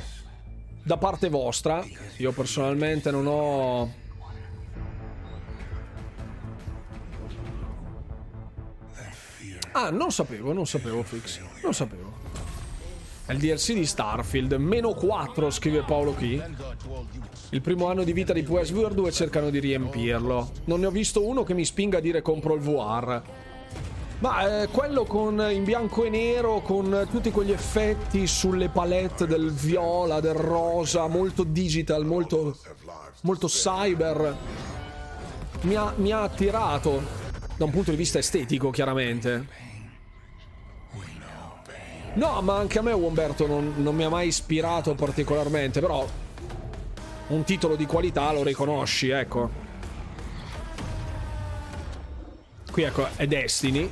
da 0.83 0.97
parte 0.97 1.29
vostra. 1.29 1.85
Io 2.19 2.33
personalmente 2.33 3.11
non 3.11 3.27
ho 3.27 4.03
Ah, 9.77 9.91
non 9.91 10.13
sapevo, 10.13 10.53
non 10.53 10.67
sapevo, 10.67 11.03
Fix. 11.03 11.41
Non 11.63 11.75
sapevo. 11.75 12.04
È 13.27 13.33
il 13.33 13.39
DLC 13.39 13.73
di 13.73 13.87
Starfield. 13.87 14.53
Meno 14.53 14.93
4, 14.93 15.51
scrive 15.51 15.83
Paolo 15.83 16.15
Key. 16.15 16.43
Il 17.51 17.63
primo 17.63 17.89
anno 17.89 18.05
di 18.05 18.13
vita 18.13 18.35
di 18.35 18.43
PSVR 18.43 18.93
2 18.93 19.13
cercano 19.13 19.49
di 19.49 19.61
riempirlo. 19.61 20.51
Non 20.65 20.81
ne 20.81 20.87
ho 20.87 20.91
visto 20.91 21.27
uno 21.27 21.43
che 21.43 21.55
mi 21.55 21.65
spinga 21.65 21.99
a 21.99 22.01
dire 22.03 22.21
compro 22.21 22.55
il 22.55 22.61
VR. 22.61 23.23
Ma 24.19 24.63
eh, 24.63 24.69
quello 24.69 25.05
con 25.05 25.43
in 25.51 25.65
bianco 25.65 26.05
e 26.05 26.11
nero, 26.11 26.61
con 26.61 27.09
tutti 27.11 27.31
quegli 27.31 27.53
effetti 27.53 28.27
sulle 28.27 28.69
palette 28.69 29.27
del 29.27 29.51
viola, 29.51 30.21
del 30.21 30.35
rosa, 30.35 31.07
molto 31.07 31.45
digital, 31.45 32.05
molto, 32.05 32.59
molto 33.23 33.47
cyber, 33.47 34.37
mi 35.63 35.75
ha, 35.77 35.95
mi 35.97 36.13
ha 36.13 36.23
attirato. 36.23 37.23
Da 37.57 37.65
un 37.65 37.71
punto 37.71 37.91
di 37.91 37.97
vista 37.97 38.19
estetico, 38.19 38.69
chiaramente. 38.69 39.64
No, 42.15 42.41
ma 42.43 42.57
anche 42.57 42.79
a 42.79 42.83
me 42.83 42.93
Umberto 42.93 43.47
non, 43.47 43.75
non 43.79 43.95
mi 43.95 44.05
ha 44.05 44.09
mai 44.09 44.29
ispirato 44.29 44.95
particolarmente, 44.95 45.81
però 45.81 46.07
un 47.29 47.45
titolo 47.45 47.75
di 47.75 47.87
qualità 47.87 48.33
lo 48.33 48.43
riconosci, 48.45 49.09
ecco. 49.09 49.63
Qui 52.71 52.83
ecco, 52.83 53.09
è 53.17 53.27
Destiny. 53.27 53.91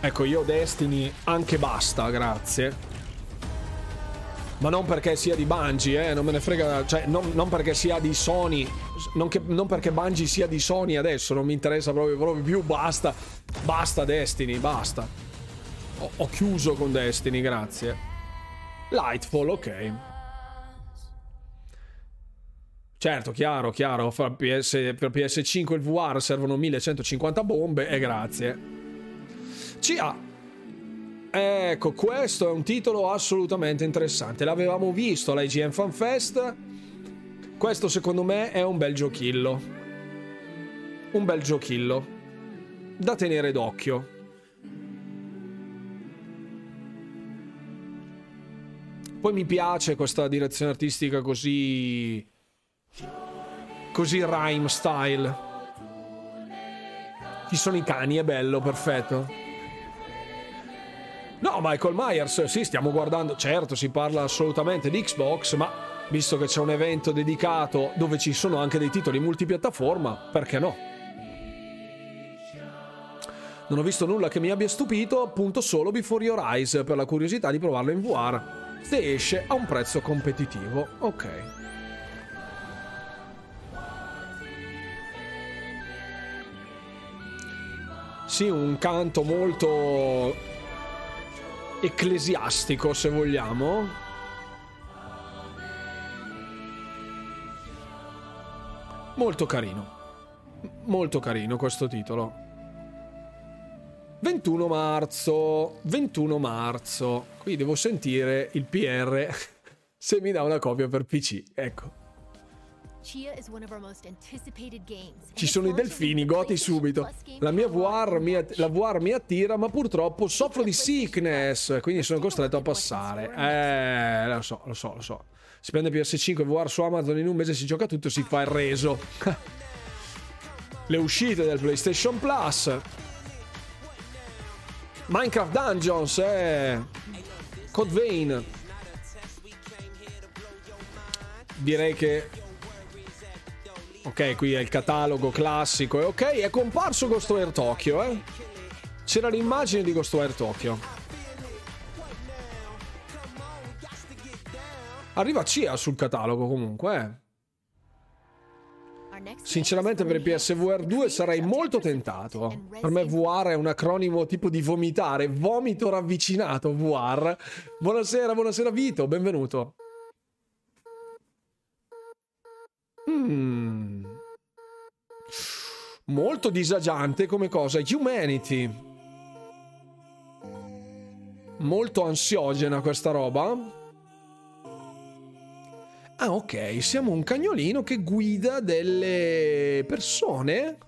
Ecco, 0.00 0.24
io 0.24 0.42
Destiny 0.42 1.10
anche 1.24 1.58
basta, 1.58 2.10
grazie. 2.10 2.92
Ma 4.58 4.68
non 4.68 4.84
perché 4.84 5.16
sia 5.16 5.34
di 5.34 5.46
Bungie, 5.46 6.10
eh, 6.10 6.14
non 6.14 6.24
me 6.24 6.32
ne 6.32 6.40
frega, 6.40 6.84
cioè 6.86 7.06
non, 7.06 7.32
non 7.34 7.48
perché 7.48 7.74
sia 7.74 7.98
di 7.98 8.12
Sony, 8.12 8.70
non, 9.14 9.28
che, 9.28 9.40
non, 9.44 9.66
perché 9.66 9.90
Bungie 9.90 10.26
sia 10.26 10.46
di 10.46 10.58
Sony 10.58 10.96
adesso, 10.96 11.34
non 11.34 11.44
mi 11.44 11.52
interessa 11.52 11.92
proprio, 11.92 12.16
proprio 12.16 12.42
più, 12.42 12.62
basta, 12.62 13.14
basta 13.64 14.04
Destiny, 14.04 14.58
basta. 14.58 15.06
Ho, 15.98 16.10
ho 16.16 16.28
chiuso 16.28 16.74
con 16.74 16.92
Destiny, 16.92 17.40
grazie. 17.40 17.96
Lightfall, 18.90 19.48
ok. 19.48 19.92
Certo, 22.96 23.32
chiaro, 23.32 23.70
chiaro, 23.70 24.10
per, 24.10 24.34
PS, 24.36 24.94
per 24.98 25.10
PS5 25.10 25.74
il 25.74 25.80
VR 25.80 26.20
servono 26.22 26.56
1150 26.56 27.44
bombe 27.44 27.88
e 27.88 27.98
grazie. 27.98 28.58
CA 29.80 30.32
Ecco, 31.36 31.90
questo 31.94 32.48
è 32.48 32.52
un 32.52 32.62
titolo 32.62 33.10
assolutamente 33.10 33.82
interessante. 33.82 34.44
L'avevamo 34.44 34.92
visto 34.92 35.32
all'IGN 35.32 35.72
Fan 35.72 35.90
Fest. 35.90 36.54
Questo 37.56 37.88
secondo 37.88 38.22
me 38.22 38.50
è 38.50 38.62
un 38.62 38.76
bel 38.76 38.94
giochillo. 38.94 39.60
Un 41.12 41.24
bel 41.24 41.42
giochillo. 41.42 42.06
Da 42.96 43.14
tenere 43.14 43.52
d'occhio. 43.52 44.08
Poi 49.20 49.32
mi 49.32 49.46
piace 49.46 49.96
questa 49.96 50.28
direzione 50.28 50.72
artistica 50.72 51.22
così... 51.22 52.26
Così 53.92 54.24
rhyme 54.24 54.68
style. 54.68 55.34
Ci 57.48 57.56
sono 57.56 57.76
i 57.76 57.82
cani, 57.82 58.16
è 58.16 58.24
bello, 58.24 58.60
perfetto. 58.60 59.26
No, 61.38 61.58
Michael 61.62 61.94
Myers, 61.96 62.44
sì, 62.44 62.64
stiamo 62.64 62.90
guardando, 62.90 63.36
certo, 63.36 63.74
si 63.74 63.88
parla 63.90 64.22
assolutamente 64.22 64.90
di 64.90 65.00
Xbox, 65.02 65.54
ma 65.54 65.93
visto 66.10 66.36
che 66.38 66.46
c'è 66.46 66.60
un 66.60 66.70
evento 66.70 67.12
dedicato 67.12 67.92
dove 67.96 68.18
ci 68.18 68.32
sono 68.32 68.58
anche 68.58 68.78
dei 68.78 68.90
titoli 68.90 69.18
multipiattaforma, 69.18 70.28
perché 70.32 70.58
no? 70.58 70.76
Non 73.66 73.78
ho 73.78 73.82
visto 73.82 74.04
nulla 74.04 74.28
che 74.28 74.40
mi 74.40 74.50
abbia 74.50 74.68
stupito, 74.68 75.22
appunto 75.22 75.60
solo 75.62 75.90
Before 75.90 76.22
Your 76.22 76.38
Eyes 76.38 76.82
per 76.84 76.96
la 76.96 77.06
curiosità 77.06 77.50
di 77.50 77.58
provarlo 77.58 77.90
in 77.90 78.02
VR. 78.02 78.40
Se 78.82 79.14
esce 79.14 79.44
a 79.46 79.54
un 79.54 79.64
prezzo 79.64 80.00
competitivo, 80.00 80.86
ok. 80.98 81.28
Sì, 88.26 88.48
un 88.48 88.76
canto 88.78 89.22
molto 89.22 90.34
ecclesiastico, 91.80 92.92
se 92.92 93.08
vogliamo. 93.08 94.03
Molto 99.16 99.46
carino. 99.46 100.02
Molto 100.86 101.20
carino 101.20 101.56
questo 101.56 101.86
titolo. 101.86 102.32
21 104.20 104.66
marzo. 104.66 105.78
21 105.82 106.38
marzo. 106.38 107.26
Qui 107.38 107.54
devo 107.54 107.76
sentire 107.76 108.48
il 108.52 108.64
PR 108.64 109.28
se 109.96 110.20
mi 110.20 110.32
dà 110.32 110.42
una 110.42 110.58
copia 110.58 110.88
per 110.88 111.04
PC. 111.04 111.42
Ecco. 111.54 112.02
Ci 115.34 115.46
sono 115.46 115.68
i 115.68 115.74
delfini, 115.74 116.24
goti 116.24 116.56
subito. 116.56 117.08
La 117.38 117.50
mia 117.50 117.68
VR 117.68 118.18
mi, 118.18 118.32
la 118.32 118.68
VR 118.68 118.98
mi 118.98 119.12
attira, 119.12 119.58
ma 119.58 119.68
purtroppo 119.68 120.26
soffro 120.26 120.62
di 120.62 120.72
sickness, 120.72 121.80
quindi 121.82 122.02
sono 122.02 122.18
costretto 122.18 122.56
a 122.56 122.62
passare. 122.62 123.30
Eh, 123.36 124.26
lo 124.26 124.40
so, 124.40 124.62
lo 124.64 124.74
so, 124.74 124.94
lo 124.94 125.02
so. 125.02 125.24
Si 125.64 125.70
prende 125.70 125.88
PS5 125.88 126.44
VR 126.44 126.68
su 126.68 126.82
Amazon 126.82 127.16
in 127.16 127.26
un 127.26 127.36
mese, 127.36 127.54
si 127.54 127.64
gioca 127.64 127.86
tutto, 127.86 128.10
si 128.10 128.22
fa 128.22 128.42
il 128.42 128.48
reso. 128.48 129.00
Le 130.88 130.96
uscite 130.98 131.46
del 131.46 131.58
PlayStation 131.58 132.18
Plus. 132.18 132.70
Minecraft 135.06 135.50
Dungeons, 135.52 136.18
eh. 136.18 136.82
Code 137.70 137.90
Vein. 137.94 138.44
Direi 141.56 141.94
che 141.94 142.28
Ok, 144.02 144.36
qui 144.36 144.52
è 144.52 144.60
il 144.60 144.68
catalogo 144.68 145.30
classico. 145.30 145.98
E 145.98 146.04
ok, 146.04 146.22
è 146.40 146.50
comparso 146.50 147.08
Ghostwire 147.08 147.52
Tokyo, 147.52 148.02
eh. 148.02 148.20
C'era 149.06 149.30
l'immagine 149.30 149.82
di 149.82 149.94
Ghostwire 149.94 150.34
Tokyo. 150.34 151.03
Arriva 155.14 155.44
CIA 155.44 155.76
sul 155.76 155.94
catalogo 155.94 156.48
comunque, 156.48 156.96
eh. 156.96 157.22
Sinceramente 159.42 160.04
per 160.04 160.16
il 160.16 160.22
PSVR 160.22 160.84
2 160.84 161.08
sarei 161.08 161.40
molto 161.40 161.78
tentato. 161.78 162.66
Per 162.80 162.90
me 162.90 163.04
VR 163.04 163.48
è 163.48 163.54
un 163.54 163.66
acronimo 163.66 164.26
tipo 164.26 164.50
di 164.50 164.60
vomitare, 164.60 165.28
vomito 165.28 165.88
ravvicinato 165.88 166.74
VR. 166.74 167.34
Buonasera, 167.78 168.34
buonasera 168.34 168.70
Vito, 168.70 169.06
benvenuto. 169.06 169.76
Mm. 173.08 174.04
Molto 176.06 176.50
disagiante 176.50 177.26
come 177.26 177.48
cosa. 177.48 177.80
Humanity. 177.88 178.70
Molto 181.58 182.04
ansiogena 182.04 182.80
questa 182.80 183.10
roba. 183.10 183.82
Ah, 186.24 186.32
ok, 186.32 186.78
siamo 186.80 187.10
un 187.10 187.22
cagnolino 187.22 187.82
che 187.82 187.98
guida 187.98 188.60
delle 188.60 189.84
persone. 189.86 190.78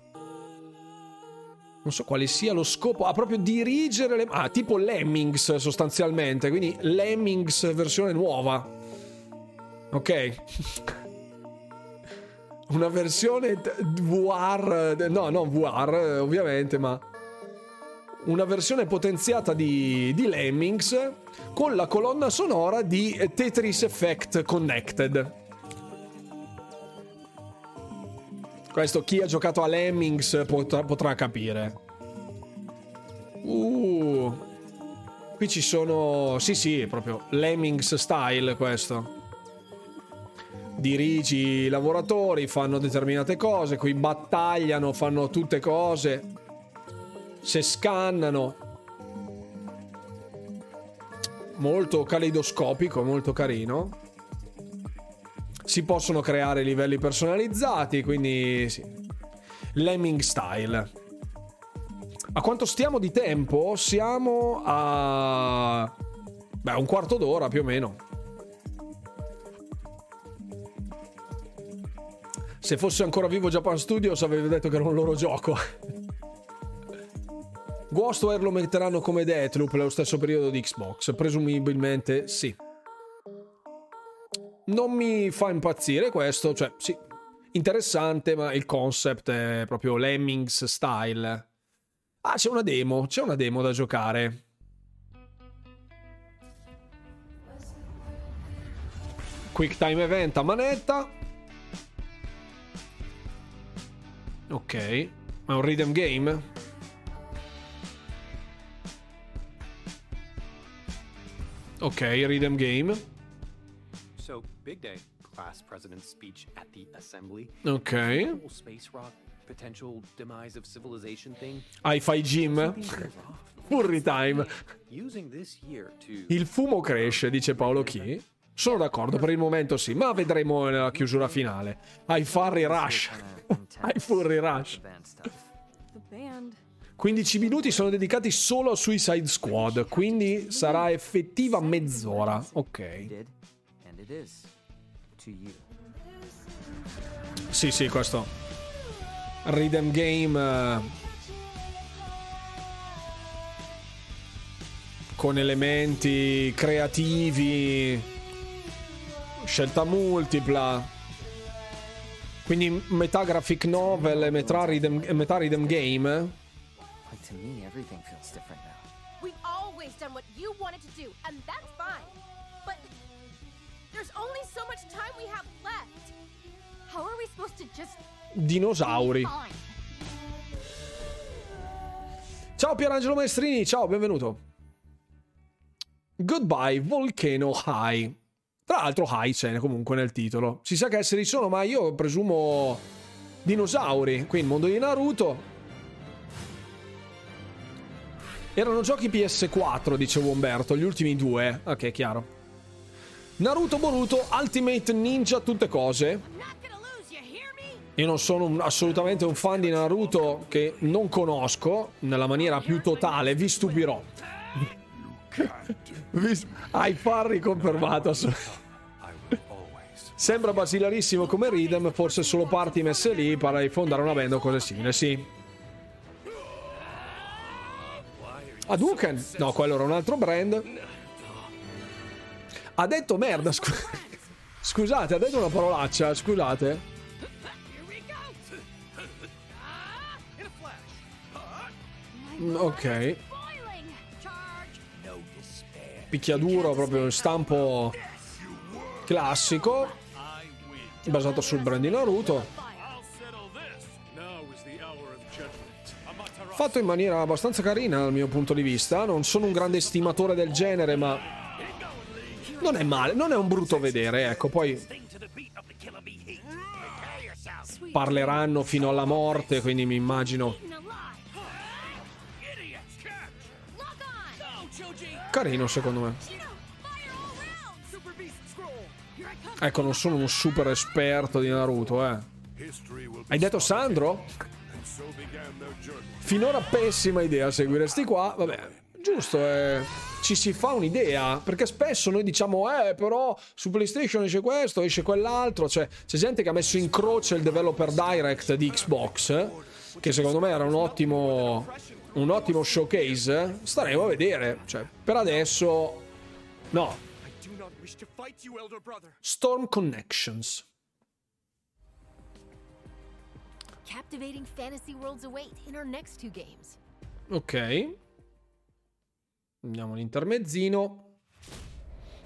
Non 1.83 1.93
so 1.93 2.03
quale 2.05 2.25
sia 2.25 2.53
lo 2.53 2.63
scopo. 2.63 3.05
Ah, 3.05 3.13
proprio 3.13 3.37
dirigere 3.37 4.17
le. 4.17 4.25
Ah, 4.29 4.49
tipo 4.49 4.77
Lemmings 4.77 5.57
sostanzialmente. 5.57 6.49
Quindi 6.49 6.75
Lemmings 6.79 7.71
versione 7.75 8.13
nuova. 8.13 8.67
Ok. 9.91 10.35
una 12.69 12.87
versione 12.87 13.61
VR, 14.01 15.05
no, 15.07 15.29
non 15.29 15.51
VR 15.51 16.19
ovviamente, 16.19 16.79
ma 16.79 16.99
una 18.27 18.45
versione 18.45 18.85
potenziata 18.85 19.53
di, 19.53 20.13
di 20.13 20.27
Lemmings 20.27 21.11
con 21.53 21.75
la 21.75 21.87
colonna 21.87 22.29
sonora 22.29 22.81
di 22.81 23.17
Tetris 23.33 23.83
Effect 23.83 24.43
Connected. 24.43 25.33
Questo 28.71 29.01
chi 29.01 29.19
ha 29.19 29.25
giocato 29.25 29.63
a 29.63 29.67
Lemmings 29.67 30.43
potrà, 30.45 30.83
potrà 30.83 31.15
capire. 31.15 31.73
Uh, 33.41 34.37
qui 35.35 35.47
ci 35.47 35.61
sono... 35.61 36.37
Sì, 36.39 36.53
sì, 36.53 36.85
proprio 36.85 37.25
Lemmings 37.29 37.95
style 37.95 38.55
questo. 38.55 39.15
dirigi 40.75 41.37
i 41.37 41.69
lavoratori, 41.69 42.45
fanno 42.47 42.77
determinate 42.77 43.35
cose, 43.35 43.77
qui 43.77 43.93
battagliano, 43.93 44.93
fanno 44.93 45.29
tutte 45.29 45.59
cose, 45.59 46.21
se 47.47 47.61
scannano. 47.61 48.55
Molto 51.55 52.03
caleidoscopico, 52.03 53.03
molto 53.03 53.31
carino. 53.31 54.01
Si 55.63 55.83
possono 55.83 56.19
creare 56.19 56.61
livelli 56.61 56.97
personalizzati, 56.97 58.03
quindi 58.03 58.67
sì. 58.67 58.83
Lemming 59.75 60.19
style. 60.19 60.91
A 62.33 62.41
quanto 62.41 62.65
stiamo 62.65 62.99
di 62.99 63.11
tempo? 63.11 63.77
Siamo 63.77 64.61
a... 64.65 65.89
Beh, 66.51 66.73
un 66.73 66.85
quarto 66.85 67.15
d'ora 67.15 67.47
più 67.47 67.61
o 67.61 67.63
meno. 67.63 67.95
Se 72.59 72.75
fosse 72.75 73.03
ancora 73.03 73.27
vivo 73.27 73.47
Japan 73.47 73.77
Studios 73.77 74.21
avevo 74.21 74.49
detto 74.49 74.67
che 74.67 74.75
era 74.75 74.83
un 74.83 74.93
loro 74.93 75.15
gioco. 75.15 75.55
Ghostwire 77.89 78.43
lo 78.43 78.51
metteranno 78.51 78.99
come 78.99 79.23
Deathloop 79.23 79.71
nello 79.73 79.89
stesso 79.89 80.17
periodo 80.17 80.49
di 80.49 80.61
Xbox? 80.61 81.15
Presumibilmente 81.15 82.27
sì. 82.27 82.53
Non 84.65 84.91
mi 84.91 85.31
fa 85.31 85.49
impazzire 85.49 86.11
questo, 86.11 86.53
cioè 86.53 86.73
sì, 86.77 86.95
interessante, 87.53 88.35
ma 88.35 88.51
il 88.53 88.65
concept 88.65 89.29
è 89.29 89.63
proprio 89.65 89.95
Lemmings 89.95 90.65
style. 90.65 91.49
Ah, 92.21 92.33
c'è 92.35 92.49
una 92.49 92.61
demo, 92.61 93.07
c'è 93.07 93.21
una 93.21 93.35
demo 93.35 93.61
da 93.61 93.71
giocare. 93.71 94.43
Quick 99.53 99.77
time 99.77 100.03
event 100.03 100.35
a 100.35 100.43
manetta. 100.43 101.09
Ok, 104.49 104.73
è 104.75 105.09
un 105.47 105.61
rhythm 105.61 105.93
game. 105.93 106.66
Ok, 111.79 112.01
rhythm 112.01 112.55
game. 112.55 112.95
So, 114.15 114.41
big 114.63 114.79
day. 114.79 114.97
Class 115.21 115.61
president's 115.61 116.09
speech 116.09 116.47
at 116.55 116.65
the 116.71 116.87
assembly. 116.95 117.47
Ok. 117.65 118.39
Space 118.47 118.89
rock 118.91 119.11
potential 119.47 120.01
demise 120.15 120.57
of 120.57 120.65
civilization 120.65 121.33
thing. 121.33 121.63
Hi-Fi 121.83 122.21
Gym. 122.21 122.73
Furry 123.69 124.01
time. 124.01 124.45
Using 124.89 125.29
this 125.29 125.59
year 125.61 125.91
to 126.05 126.25
Il 126.27 126.45
fumo 126.45 126.81
cresce, 126.81 127.29
dice 127.29 127.55
Paolo 127.55 127.83
Chi. 127.83 128.21
Sono 128.53 128.77
d'accordo, 128.77 129.17
per 129.17 129.29
il 129.29 129.37
momento 129.37 129.77
sì, 129.77 129.93
ma 129.93 130.11
vedremo 130.13 130.65
nella 130.65 130.91
chiusura 130.91 131.27
finale. 131.27 131.77
Ai 132.07 132.23
Furry 132.23 132.65
Rush. 132.65 133.09
Ai 133.81 133.99
Furry 133.99 134.39
Rush. 134.39 134.79
The 134.81 136.01
band. 136.09 136.55
15 136.97 137.37
minuti 137.37 137.69
sono 137.69 137.89
dedicati 137.91 138.31
solo 138.31 138.71
a 138.71 138.75
Suicide 138.75 139.27
Squad, 139.27 139.87
quindi 139.87 140.47
sarà 140.49 140.89
effettiva 140.89 141.61
mezz'ora. 141.61 142.43
Ok. 142.53 142.79
Sì, 147.49 147.69
sì, 147.69 147.87
questo. 147.87 148.25
Rhythm 149.43 149.91
game. 149.91 150.39
eh, 150.39 151.05
Con 155.15 155.37
elementi 155.37 156.51
creativi. 156.55 158.01
Scelta 159.45 159.83
multipla. 159.83 160.83
Quindi 162.43 162.81
metà 162.87 163.23
graphic 163.23 163.65
novel 163.65 164.23
e 164.23 164.29
metà 164.31 164.65
rhythm, 164.65 165.11
metà 165.11 165.37
rhythm 165.37 165.67
game. 165.67 166.45
To 167.27 167.33
me, 167.33 167.63
everything 167.65 168.01
feels 168.09 168.31
different 168.31 168.61
now. 168.63 168.89
We've 169.21 169.41
always 169.43 169.93
done 169.95 170.13
what 170.13 170.23
you 170.37 170.53
wanted 170.59 170.81
to 170.81 170.87
do, 170.95 171.11
and 171.25 171.35
that's 171.45 171.67
fine. 171.77 172.07
But 172.65 172.77
there's 173.91 174.11
only 174.15 174.39
so 174.55 174.65
much 174.65 174.87
time 174.89 175.11
we 175.17 175.27
have 175.27 175.45
left. 175.61 176.13
How 176.87 177.01
are 177.03 177.17
we 177.17 177.25
supposed 177.27 177.57
to 177.57 177.65
just 177.75 177.97
Dinosauri. 178.33 179.25
Ciao 182.55 182.75
Pierangelo 182.75 183.15
Maestrini, 183.15 183.65
ciao, 183.65 183.87
benvenuto. 183.87 184.39
Goodbye 186.15 186.79
Volcano 186.79 187.51
High. 187.51 188.15
Tra 188.63 188.83
l'altro 188.83 189.05
High 189.05 189.33
c'è 189.33 189.57
comunque 189.57 189.95
nel 189.95 190.11
titolo. 190.11 190.59
Si 190.63 190.75
sa 190.75 190.87
che 190.87 190.99
esseri 190.99 191.25
sono, 191.25 191.49
ma 191.49 191.63
io 191.63 191.93
presumo 191.93 192.79
dinosauri. 193.43 194.25
Qui 194.27 194.39
il 194.39 194.45
mondo 194.45 194.67
di 194.67 194.77
Naruto. 194.77 195.56
Erano 198.59 198.81
giochi 198.81 199.07
PS4, 199.07 199.93
dicevo 199.97 200.31
Umberto, 200.31 200.75
gli 200.75 200.81
ultimi 200.81 201.15
due. 201.15 201.59
Ok, 201.63 201.91
chiaro. 201.91 202.25
Naruto 203.35 203.77
Boruto 203.77 204.25
Ultimate 204.31 204.93
Ninja 204.93 205.39
tutte 205.41 205.67
cose. 205.67 206.19
Io 207.93 208.05
non 208.07 208.17
sono 208.17 208.45
un- 208.45 208.59
assolutamente 208.59 209.25
un 209.25 209.35
fan 209.35 209.61
di 209.61 209.69
Naruto 209.69 210.45
che 210.47 210.73
non 210.79 211.07
conosco 211.07 211.91
nella 211.99 212.25
maniera 212.25 212.59
più 212.59 212.81
totale, 212.81 213.35
vi 213.35 213.47
stupirò. 213.47 214.01
Hai 216.71 216.95
farri 216.95 217.39
confermato. 217.39 218.11
Sembra 220.15 220.51
basilarissimo 220.51 221.27
come 221.27 221.51
Rhythm, 221.51 221.91
forse 221.91 222.23
solo 222.23 222.47
parti 222.47 222.81
messe 222.81 223.13
lì 223.13 223.37
di 223.37 223.69
fondare 223.69 224.01
una 224.01 224.13
band 224.13 224.33
o 224.33 224.39
cose 224.39 224.59
simili, 224.59 224.91
sì. 224.91 225.35
Hadouken? 228.67 229.25
No, 229.37 229.51
quello 229.53 229.75
era 229.75 229.83
un 229.83 229.91
altro 229.93 230.17
brand. 230.17 230.61
Ha 232.75 232.85
detto 232.87 233.17
merda, 233.17 233.51
scu- 233.51 233.89
scusate, 234.61 235.15
ha 235.15 235.17
detto 235.17 235.37
una 235.37 235.47
parolaccia, 235.47 236.13
scusate. 236.13 236.95
Ok. 242.39 243.15
Picchiaduro, 246.09 246.73
proprio 246.73 247.05
in 247.05 247.11
stampo 247.11 247.93
classico. 249.05 249.87
Basato 251.05 251.41
sul 251.41 251.59
brand 251.59 251.81
di 251.81 251.89
Naruto. 251.89 252.45
Fatto 256.57 256.79
in 256.79 256.85
maniera 256.85 257.21
abbastanza 257.21 257.61
carina 257.61 257.99
dal 257.99 258.11
mio 258.11 258.25
punto 258.25 258.55
di 258.55 258.63
vista. 258.63 259.05
Non 259.05 259.23
sono 259.23 259.45
un 259.45 259.51
grande 259.51 259.79
stimatore 259.79 260.33
del 260.33 260.51
genere, 260.51 260.95
ma. 260.95 261.15
Non 262.61 262.75
è 262.75 262.81
male, 262.81 263.13
non 263.13 263.31
è 263.31 263.35
un 263.35 263.47
brutto 263.47 263.79
vedere, 263.79 264.27
ecco. 264.27 264.49
Poi. 264.49 264.87
Parleranno 267.91 268.63
fino 268.63 268.89
alla 268.89 269.05
morte, 269.05 269.61
quindi 269.61 269.85
mi 269.85 269.93
immagino. 269.93 270.57
Carino, 275.29 275.67
secondo 275.67 275.99
me. 275.99 276.15
Ecco, 279.59 279.81
non 279.83 279.93
sono 279.93 280.15
un 280.15 280.27
super 280.27 280.69
esperto 280.69 281.39
di 281.39 281.49
Naruto, 281.49 282.03
eh. 282.03 282.17
Hai 283.27 283.37
detto 283.37 283.59
Sandro? 283.59 284.25
Finora 286.27 286.59
pessima 286.59 287.21
idea 287.21 287.49
seguire 287.51 287.87
sti 287.87 288.03
qua. 288.03 288.35
Vabbè, 288.37 288.59
giusto, 289.01 289.37
eh. 289.39 289.81
Ci 290.21 290.35
si 290.35 290.51
fa 290.51 290.73
un'idea. 290.73 291.39
Perché 291.41 291.65
spesso 291.65 292.11
noi 292.11 292.23
diciamo, 292.23 292.69
eh, 292.69 292.95
però 292.95 293.33
su 293.55 293.69
PlayStation 293.69 294.23
esce 294.25 294.41
questo, 294.41 294.81
esce 294.81 295.03
quell'altro. 295.03 295.69
Cioè, 295.69 295.87
c'è 296.05 296.17
gente 296.17 296.43
che 296.43 296.49
ha 296.49 296.51
messo 296.51 296.77
in 296.77 296.89
croce 296.89 297.35
il 297.35 297.43
developer 297.43 297.93
direct 297.93 298.55
di 298.55 298.69
Xbox. 298.69 299.29
eh, 299.29 299.49
Che 300.01 300.11
secondo 300.11 300.41
me 300.41 300.49
era 300.49 300.65
un 300.65 300.73
ottimo. 300.73 301.65
Un 302.15 302.29
ottimo 302.29 302.61
showcase. 302.61 303.59
Staremo 303.63 304.03
a 304.03 304.07
vedere. 304.07 304.59
Cioè, 304.65 304.85
per 305.01 305.15
adesso. 305.15 306.01
No. 306.71 306.93
Storm 309.21 309.69
Connections. 309.69 310.66
Captivating 313.87 314.43
fantasy 314.43 314.93
worlds 314.93 315.23
await 315.23 315.53
in 315.65 315.75
our 315.75 315.85
next 315.85 316.19
two 316.19 316.29
games. 316.29 316.77
Ok. 317.29 317.95
Andiamo 319.63 319.93
all'intermezzino. 319.93 321.05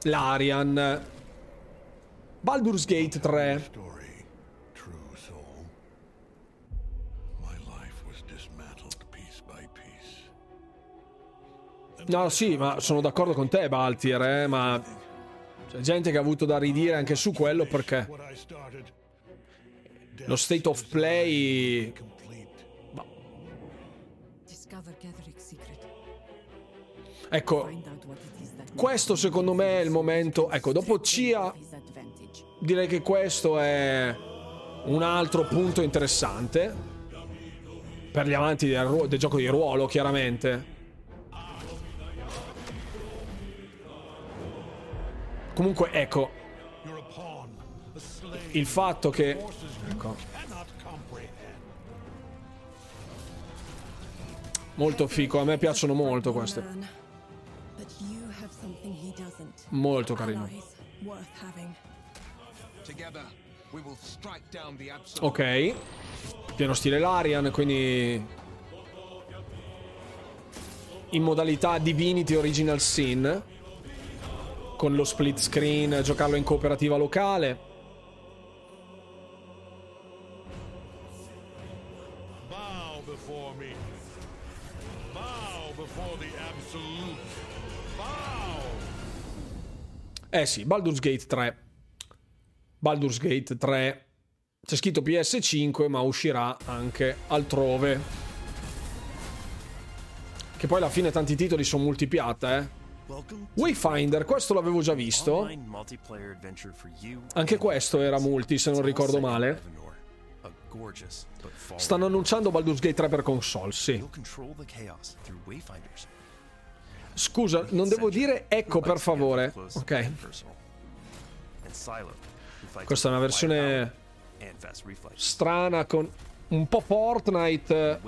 L'Arian. 0.04 1.06
Baldur's 2.42 2.86
Gate 2.86 3.20
3. 3.20 3.60
Story, 3.60 4.26
true 4.74 5.16
soul. 5.16 5.68
My 7.40 7.56
life 7.66 8.04
was 8.08 8.24
dismantled 8.26 8.96
piece 9.12 9.44
by 9.46 9.68
piece. 9.72 10.30
No, 12.08 12.30
sì, 12.30 12.58
ma 12.58 12.80
sono 12.80 13.02
d'accordo 13.02 13.34
con 13.34 13.48
te, 13.48 13.70
Baltier, 13.70 14.22
eh, 14.22 14.48
ma 14.48 14.82
C'è 15.72 15.80
gente 15.80 16.12
che 16.12 16.18
ha 16.18 16.20
avuto 16.22 16.46
da 16.46 16.58
ridire 16.58 16.96
anche 16.96 17.16
su 17.16 17.32
quello 17.32 17.66
perché 17.66 18.06
lo 20.26 20.36
state 20.36 20.68
of 20.68 20.84
play 20.88 21.94
secret. 25.36 25.80
ecco 27.30 27.70
questo 28.76 29.16
secondo 29.16 29.54
me 29.54 29.80
è 29.80 29.84
il 29.84 29.90
momento 29.90 30.50
ecco 30.50 30.72
dopo 30.72 31.00
CIA 31.00 31.54
direi 32.60 32.88
che 32.88 33.02
questo 33.02 33.60
è 33.60 34.16
un 34.86 35.02
altro 35.04 35.46
punto 35.46 35.82
interessante 35.82 36.90
per 38.12 38.28
gli 38.28 38.34
amanti 38.34 38.68
del, 38.68 38.86
ruo- 38.86 39.08
del 39.08 39.18
gioco 39.18 39.38
di 39.38 39.48
ruolo 39.48 39.86
chiaramente. 39.86 40.80
Comunque 45.54 45.92
ecco 45.92 46.32
il 48.54 48.66
fatto 48.66 49.10
che 49.10 49.38
ecco, 49.90 50.16
molto 54.76 55.08
fico 55.08 55.40
a 55.40 55.44
me 55.44 55.58
piacciono 55.58 55.94
molto 55.94 56.32
queste 56.34 57.00
molto 59.70 60.14
carino. 60.14 60.50
Ok. 65.22 65.74
Pieno 66.56 66.74
stile 66.74 67.00
Larian, 67.00 67.50
quindi 67.52 68.24
in 71.12 71.24
modalità 71.24 71.78
Divinity 71.78 72.36
Original 72.36 72.80
Sin 72.80 73.44
con 74.78 74.96
lo 74.96 75.04
split 75.04 75.38
screen, 75.40 76.02
giocarlo 76.04 76.36
in 76.36 76.44
cooperativa 76.44 76.98
locale. 76.98 77.70
Eh 90.34 90.46
sì, 90.46 90.64
Baldur's 90.64 91.00
Gate 91.00 91.26
3. 91.26 91.58
Baldur's 92.80 93.18
Gate 93.18 93.58
3. 93.58 94.06
C'è 94.66 94.76
scritto 94.78 95.02
PS5, 95.02 95.90
ma 95.90 96.00
uscirà 96.00 96.58
anche 96.66 97.18
altrove. 97.28 98.00
Che 100.56 100.68
poi 100.68 100.78
alla 100.78 100.90
fine 100.90 101.12
tanti 101.12 101.36
titoli 101.36 101.66
sono 101.66 101.84
multipiatta, 101.84 102.60
eh. 102.60 102.68
Wayfinder, 103.56 104.24
questo 104.24 104.54
l'avevo 104.54 104.80
già 104.80 104.94
visto. 104.94 105.44
Anche 107.34 107.58
questo 107.58 108.00
era 108.00 108.18
multi, 108.18 108.58
se 108.58 108.72
non 108.72 108.84
ricordo 108.84 109.20
male. 109.20 109.62
Stanno 111.76 112.06
annunciando 112.06 112.52
Baldur's 112.52 112.80
Gate 112.80 112.94
3 112.94 113.10
per 113.10 113.22
console, 113.22 113.74
sì. 113.74 113.98
Scusa, 117.22 117.66
non 117.70 117.88
devo 117.88 118.10
dire 118.10 118.46
ecco 118.48 118.80
per 118.80 118.98
favore. 118.98 119.54
Ok. 119.76 120.12
Questa 122.86 123.08
è 123.08 123.12
una 123.12 123.20
versione 123.20 123.94
strana 125.14 125.86
con 125.86 126.10
un 126.48 126.68
po' 126.68 126.80
Fortnite, 126.80 128.00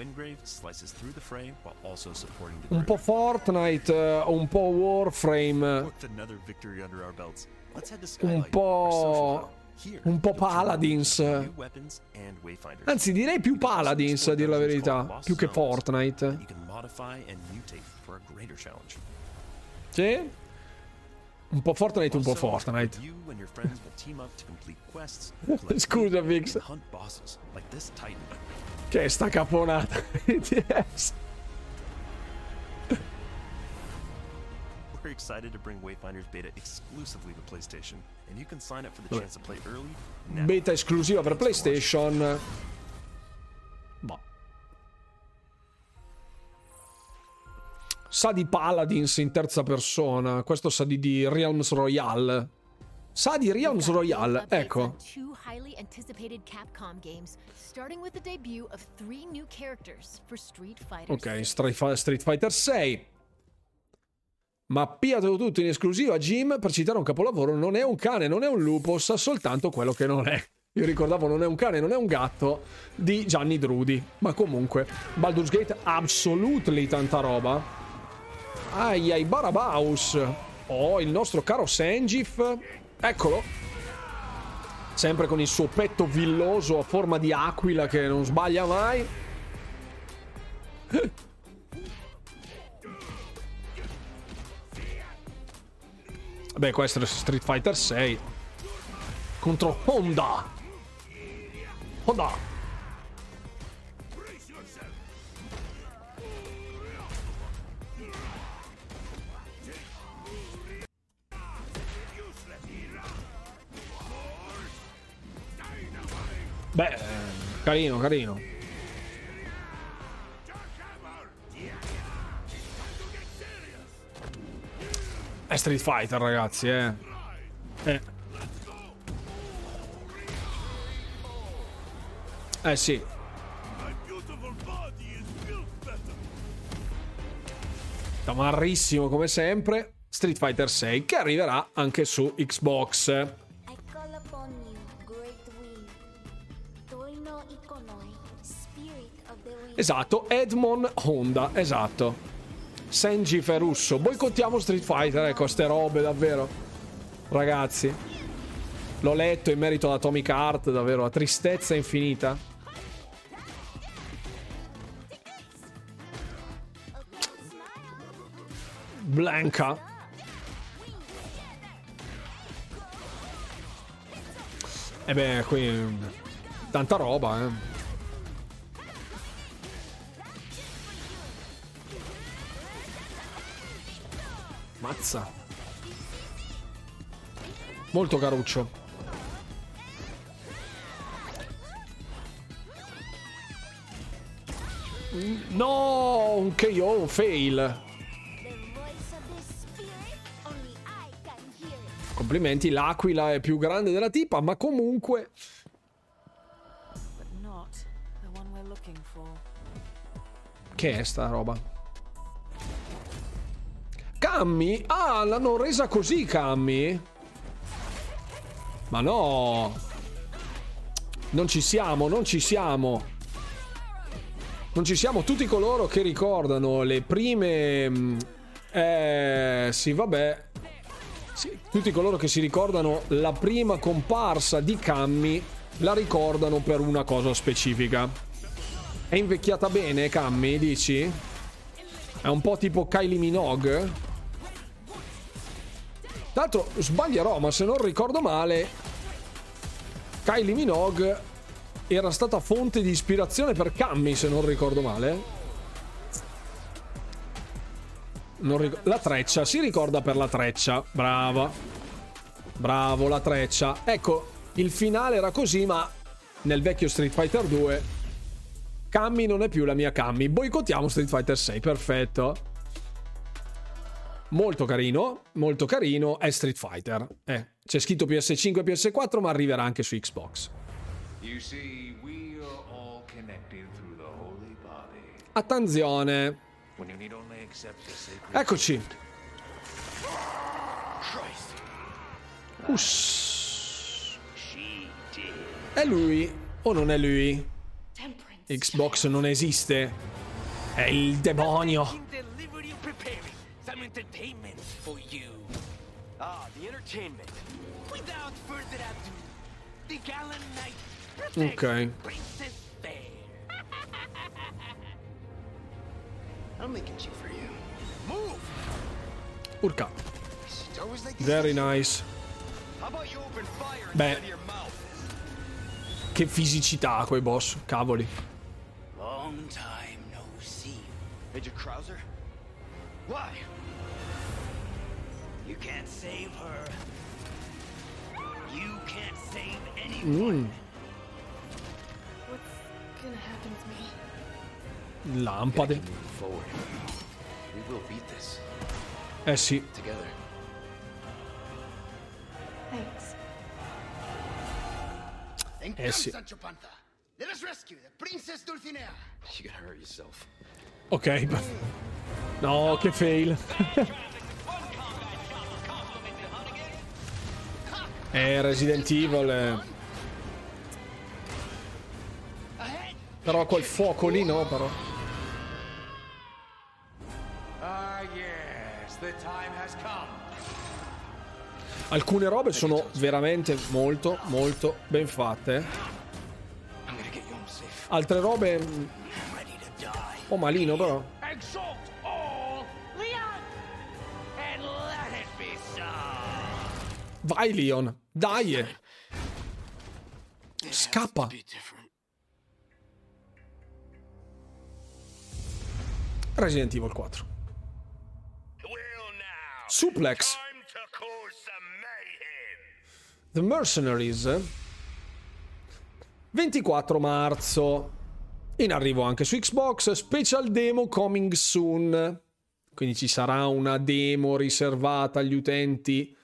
un 2.69 2.83
po' 2.83 2.97
Fortnite, 2.97 3.93
eh, 3.93 4.23
un 4.25 4.47
po' 4.47 4.59
Warframe, 4.59 5.91
un 8.21 8.49
po' 8.49 9.49
un 10.03 10.19
po' 10.19 10.33
Paladins. 10.33 11.19
Anzi, 12.85 13.11
direi 13.11 13.39
più 13.39 13.57
Paladins 13.59 14.27
a 14.27 14.35
dire 14.35 14.49
la 14.49 14.57
verità, 14.57 15.19
più 15.23 15.35
che 15.35 15.47
Fortnite. 15.47 16.37
Sì? 19.89 20.29
Un 21.49 21.61
po' 21.61 21.73
Fortnite, 21.75 22.17
un 22.17 22.23
po' 22.23 22.33
Fortnite. 22.35 22.99
Scusa, 25.77 26.21
Vix. 26.21 26.57
Che 28.89 29.09
sta 29.09 29.29
caponata. 29.29 30.01
Yes. 30.25 31.13
We're 35.03 35.11
excited 35.11 35.51
to 35.51 35.59
bring 35.59 35.81
Wayfinder's 35.81 36.25
beta 36.31 36.49
exclusively 36.55 37.33
to 37.33 37.41
PlayStation, 37.53 37.97
and 38.29 38.39
you 38.39 38.45
can 38.45 38.61
sign 38.61 38.85
up 38.85 38.95
for 38.95 39.01
the 39.01 39.19
chance 39.19 39.33
to 39.33 39.39
play 39.39 39.57
early 39.67 39.93
now. 40.33 40.45
Beta 40.45 40.71
esclusiva 40.71 41.21
per 41.21 41.35
PlayStation. 41.35 42.39
Sa 48.13 48.31
di 48.31 48.45
Paladins 48.45 49.17
in 49.17 49.31
terza 49.31 49.63
persona. 49.63 50.43
Questo 50.43 50.69
sa 50.69 50.83
di, 50.83 50.99
di 50.99 51.27
Realms 51.27 51.71
Royale. 51.71 52.47
Sa 53.11 53.39
di 53.39 53.51
Realms 53.51 53.87
Royale, 53.87 54.45
ecco. 54.49 54.97
Ok, 61.11 61.43
Street 61.43 61.73
Fi- 61.73 61.95
Street 61.95 62.21
Fighter 62.21 62.51
6. 62.51 63.05
Ma 64.67 64.85
piatelo 64.85 65.35
tutto 65.35 65.61
in 65.61 65.69
esclusiva, 65.69 66.19
Jim, 66.19 66.59
per 66.59 66.71
citare 66.71 66.99
un 66.99 67.03
capolavoro, 67.03 67.55
non 67.55 67.75
è 67.75 67.81
un 67.81 67.95
cane, 67.95 68.27
non 68.27 68.43
è 68.43 68.47
un 68.47 68.61
lupo, 68.61 68.99
sa 68.99 69.17
soltanto 69.17 69.71
quello 69.71 69.91
che 69.91 70.05
non 70.05 70.27
è. 70.27 70.39
Io 70.73 70.85
ricordavo 70.85 71.27
non 71.27 71.41
è 71.41 71.47
un 71.47 71.55
cane, 71.55 71.79
non 71.79 71.91
è 71.91 71.95
un 71.95 72.05
gatto 72.05 72.61
di 72.93 73.25
Gianni 73.25 73.57
Drudi. 73.57 74.01
Ma 74.19 74.33
comunque, 74.33 74.85
Baldur's 75.15 75.49
Gate, 75.49 75.75
absolutely 75.81 76.85
tanta 76.85 77.19
roba. 77.19 77.82
Ai 78.73 79.11
ai 79.11 79.25
Barabaus. 79.25 80.17
Oh, 80.67 80.99
il 80.99 81.09
nostro 81.09 81.41
caro 81.43 81.65
Sengif. 81.65 82.57
Eccolo. 82.99 83.41
Sempre 84.93 85.27
con 85.27 85.39
il 85.41 85.47
suo 85.47 85.67
petto 85.67 86.05
villoso 86.05 86.79
a 86.79 86.83
forma 86.83 87.17
di 87.17 87.33
aquila 87.33 87.87
che 87.87 88.07
non 88.07 88.23
sbaglia 88.23 88.65
mai. 88.65 89.07
Beh, 96.55 96.71
questo 96.71 96.99
è 96.99 97.05
Street 97.05 97.43
Fighter 97.43 97.75
6 97.75 98.19
contro 99.43 99.77
Honda. 99.83 100.45
Honda. 102.05 102.52
Beh, 116.73 116.97
carino, 117.63 117.99
carino. 117.99 118.39
È 125.45 125.55
Street 125.55 125.79
Fighter, 125.79 126.19
ragazzi, 126.19 126.67
eh. 126.67 126.93
Eh. 127.83 128.01
Eh 132.63 132.75
sì. 132.75 132.99
Tamarrissimo 138.23 139.09
come 139.09 139.27
sempre. 139.27 139.93
Street 140.09 140.37
Fighter 140.37 140.69
6 140.69 141.05
che 141.05 141.17
arriverà 141.17 141.69
anche 141.73 142.03
su 142.03 142.33
Xbox. 142.35 143.42
Esatto, 149.75 150.29
Edmond 150.29 150.91
Honda, 151.05 151.49
esatto. 151.53 152.31
Senji 152.87 153.41
Ferusso. 153.41 153.97
Boicottiamo 153.97 154.59
Street 154.59 154.83
Fighter, 154.83 155.25
ecco, 155.25 155.47
ste 155.47 155.65
robe 155.65 156.01
davvero. 156.01 156.47
Ragazzi. 157.29 157.93
L'ho 158.99 159.13
letto 159.13 159.49
in 159.49 159.57
merito 159.57 159.87
ad 159.87 159.95
Atomic 159.95 160.29
Heart, 160.29 160.71
davvero, 160.71 161.01
la 161.01 161.09
tristezza 161.09 161.73
infinita. 161.73 162.37
Blanca. 168.99 169.91
E 175.05 175.13
beh, 175.13 175.43
qui 175.47 175.97
tanta 176.71 176.95
roba, 176.95 177.41
eh. 177.41 177.72
Mazza. 184.83 185.25
Molto 187.91 188.17
caruccio. 188.17 188.69
No, 195.51 196.33
un 196.33 196.53
KO, 196.53 196.99
un 196.99 197.07
fail. 197.07 197.81
Complimenti, 202.13 202.69
l'aquila 202.69 203.31
è 203.31 203.39
più 203.39 203.57
grande 203.57 203.93
della 203.93 204.09
tipa, 204.09 204.41
ma 204.41 204.57
comunque... 204.57 205.31
Che 210.75 210.91
è 210.91 211.03
sta 211.03 211.27
roba? 211.27 211.72
Cammi? 214.23 214.81
Ah, 214.87 215.25
l'hanno 215.25 215.57
resa 215.57 215.89
così, 215.89 216.23
Cammi? 216.23 216.97
Ma 218.87 219.01
no! 219.01 219.75
Non 221.31 221.45
ci 221.49 221.59
siamo, 221.59 222.07
non 222.07 222.23
ci 222.23 222.39
siamo. 222.39 223.03
Non 224.71 224.85
ci 224.85 224.95
siamo 224.95 225.23
tutti 225.23 225.45
coloro 225.45 225.87
che 225.87 226.01
ricordano 226.01 226.83
le 226.83 227.01
prime... 227.01 227.89
mm, 227.89 228.17
Eh, 228.71 229.69
sì, 229.73 229.91
vabbè. 229.91 230.43
Sì, 231.33 231.59
tutti 231.69 231.91
coloro 231.91 232.15
che 232.15 232.29
si 232.29 232.39
ricordano 232.39 233.01
la 233.07 233.33
prima 233.33 233.77
comparsa 233.77 234.61
di 234.61 234.77
Cammi 234.77 235.43
la 235.79 235.93
ricordano 235.93 236.59
per 236.59 236.79
una 236.79 237.03
cosa 237.03 237.33
specifica. 237.33 238.09
È 239.09 239.17
invecchiata 239.17 239.67
bene, 239.67 240.07
Cammi, 240.07 240.57
dici? 240.57 241.11
È 242.21 242.27
un 242.27 242.39
po' 242.39 242.55
tipo 242.55 242.87
Kylie 242.87 243.17
Minogue? 243.17 244.11
Tra 246.33 246.41
l'altro, 246.41 246.67
sbaglierò, 246.77 247.37
ma 247.37 247.51
se 247.51 247.63
non 247.63 247.77
ricordo 247.77 248.19
male, 248.19 248.67
Kylie 250.23 250.55
Minogue 250.55 251.31
era 251.87 252.09
stata 252.09 252.39
fonte 252.39 252.81
di 252.81 252.89
ispirazione 252.89 253.53
per 253.53 253.71
Cammi, 253.71 254.15
se 254.15 254.29
non 254.29 254.43
ricordo 254.43 254.81
male. 254.81 255.41
Non 258.37 258.57
ric- 258.57 258.79
la 258.83 258.97
treccia, 258.97 259.45
si 259.45 259.59
ricorda 259.59 260.01
per 260.01 260.15
la 260.15 260.27
treccia. 260.27 260.83
Brava. 260.91 261.51
Bravo, 262.57 263.07
la 263.07 263.19
treccia. 263.19 263.81
Ecco, 263.83 264.27
il 264.53 264.71
finale 264.71 265.17
era 265.17 265.29
così, 265.29 265.65
ma 265.67 265.87
nel 266.43 266.61
vecchio 266.61 266.89
Street 266.89 267.13
Fighter 267.13 267.43
2 267.43 268.01
Cammi 268.89 269.25
non 269.25 269.41
è 269.41 269.49
più 269.49 269.65
la 269.65 269.73
mia 269.73 269.91
Cammi. 269.91 270.29
Boicottiamo 270.29 270.87
Street 270.87 271.09
Fighter 271.09 271.37
6, 271.37 271.59
perfetto. 271.59 272.35
Molto 274.33 274.65
carino, 274.65 275.25
molto 275.33 275.67
carino, 275.67 276.17
è 276.17 276.31
Street 276.31 276.57
Fighter. 276.57 277.07
Eh, 277.23 277.49
c'è 277.63 277.77
scritto 277.77 278.05
PS5 278.05 278.57
e 278.57 278.63
PS4, 278.63 279.19
ma 279.19 279.29
arriverà 279.29 279.61
anche 279.61 279.83
su 279.83 279.95
Xbox. 279.95 280.49
Attenzione. 285.33 286.39
Eccoci. 288.31 288.81
Uss. 292.65 294.17
È 295.73 295.85
lui 295.85 296.33
o 296.63 296.73
non 296.73 296.89
è 296.89 296.97
lui? 296.97 297.49
Xbox 298.47 299.05
non 299.05 299.27
esiste. 299.27 299.91
È 300.73 300.85
il 300.85 301.17
demonio. 301.17 302.02
Some 303.73 303.83
entertainment 303.83 304.59
for 304.59 304.97
you. 305.09 305.29
Ah, 306.21 306.47
the 306.59 306.67
entertainment. 306.67 307.31
Without 307.91 308.31
further 308.47 308.75
ado, 308.75 309.11
the 309.87 309.97
gallant 310.05 310.43
knight 310.55 310.73
Ok. 311.37 311.89
Princess 312.03 312.53
Fair. 312.81 312.91
I'm 316.59 316.71
making 316.71 316.99
you 316.99 317.09
for 317.21 317.29
you. 317.29 317.49
Move! 318.07 318.39
Urca. 319.63 319.89
Very 321.19 321.53
nice. 321.53 322.03
Beh. 323.93 324.17
Che 326.13 326.25
fisicità 326.27 327.05
quei 327.07 327.21
boss. 327.21 327.57
Cavoli. 327.65 328.05
Long 328.97 329.47
time 329.47 329.97
no 330.11 330.21
see. 330.39 330.79
Major 331.33 331.53
Krauser? 331.55 331.97
Why? 333.07 333.31
You 335.83 335.89
can't 335.89 335.89
save 335.89 336.31
her. 336.35 336.65
You 338.55 338.79
can't 338.87 339.17
save 339.33 339.57
anyone. 339.83 340.45
Mm. 340.45 340.49
What's 342.29 342.53
gonna 343.01 343.17
happen 343.17 343.51
to 343.61 343.67
me? 345.15 345.25
Lampade. 345.25 345.81
Forward. 346.19 346.45
We 347.53 347.73
will 347.73 347.81
beat 347.89 348.07
this. 348.07 348.39
Eh 349.25 349.35
sì. 349.35 349.61
Together. 349.73 350.07
Thanks. 352.71 353.15
Then 355.59 355.73
Eh 355.77 355.91
sì. 355.91 356.11
Sancho 356.11 356.37
Panza. 356.37 356.69
Let 357.19 357.29
us 357.29 357.43
rescue 357.43 357.77
the 357.83 357.89
Princess 357.97 358.43
Dulcinea. 358.43 358.89
You 359.37 359.49
gotta 359.49 359.65
hurt 359.65 359.77
yourself. 359.79 360.25
Ok. 360.91 361.27
No, 362.41 362.77
che 362.77 362.91
fail. 362.91 363.37
Eh, 368.13 368.41
Resident 368.41 368.87
Evil. 368.91 369.29
eh. 369.29 369.71
Però 373.23 373.45
quel 373.47 373.63
fuoco 373.63 374.07
lì 374.07 374.23
no, 374.23 374.45
però. 374.45 374.69
Ah. 377.59 378.01
Alcune 381.89 382.27
robe 382.27 382.51
sono 382.51 382.89
veramente 382.97 383.57
molto, 383.69 384.19
molto 384.25 384.75
ben 384.87 385.07
fatte. 385.07 385.65
Altre 387.87 388.19
robe. 388.19 388.59
po' 390.27 390.37
malino, 390.37 390.75
però. 390.75 391.03
Vai, 397.21 397.53
Leon. 397.53 398.02
Dai. 398.15 398.63
Scappa. 400.69 401.27
Resident 406.35 406.75
Evil 406.75 406.93
4. 406.93 407.25
Suplex. 409.67 410.35
The 413.31 413.41
Mercenaries. 413.41 414.41
24 416.29 416.99
marzo. 416.99 417.91
In 418.57 418.73
arrivo 418.73 419.01
anche 419.01 419.23
su 419.23 419.39
Xbox. 419.39 419.89
Special 419.89 420.51
demo 420.51 420.87
coming 420.87 421.33
soon. 421.33 422.21
Quindi 422.75 422.95
ci 422.95 423.07
sarà 423.07 423.47
una 423.47 423.79
demo 423.79 424.37
riservata 424.37 425.19
agli 425.19 425.33
utenti 425.33 426.15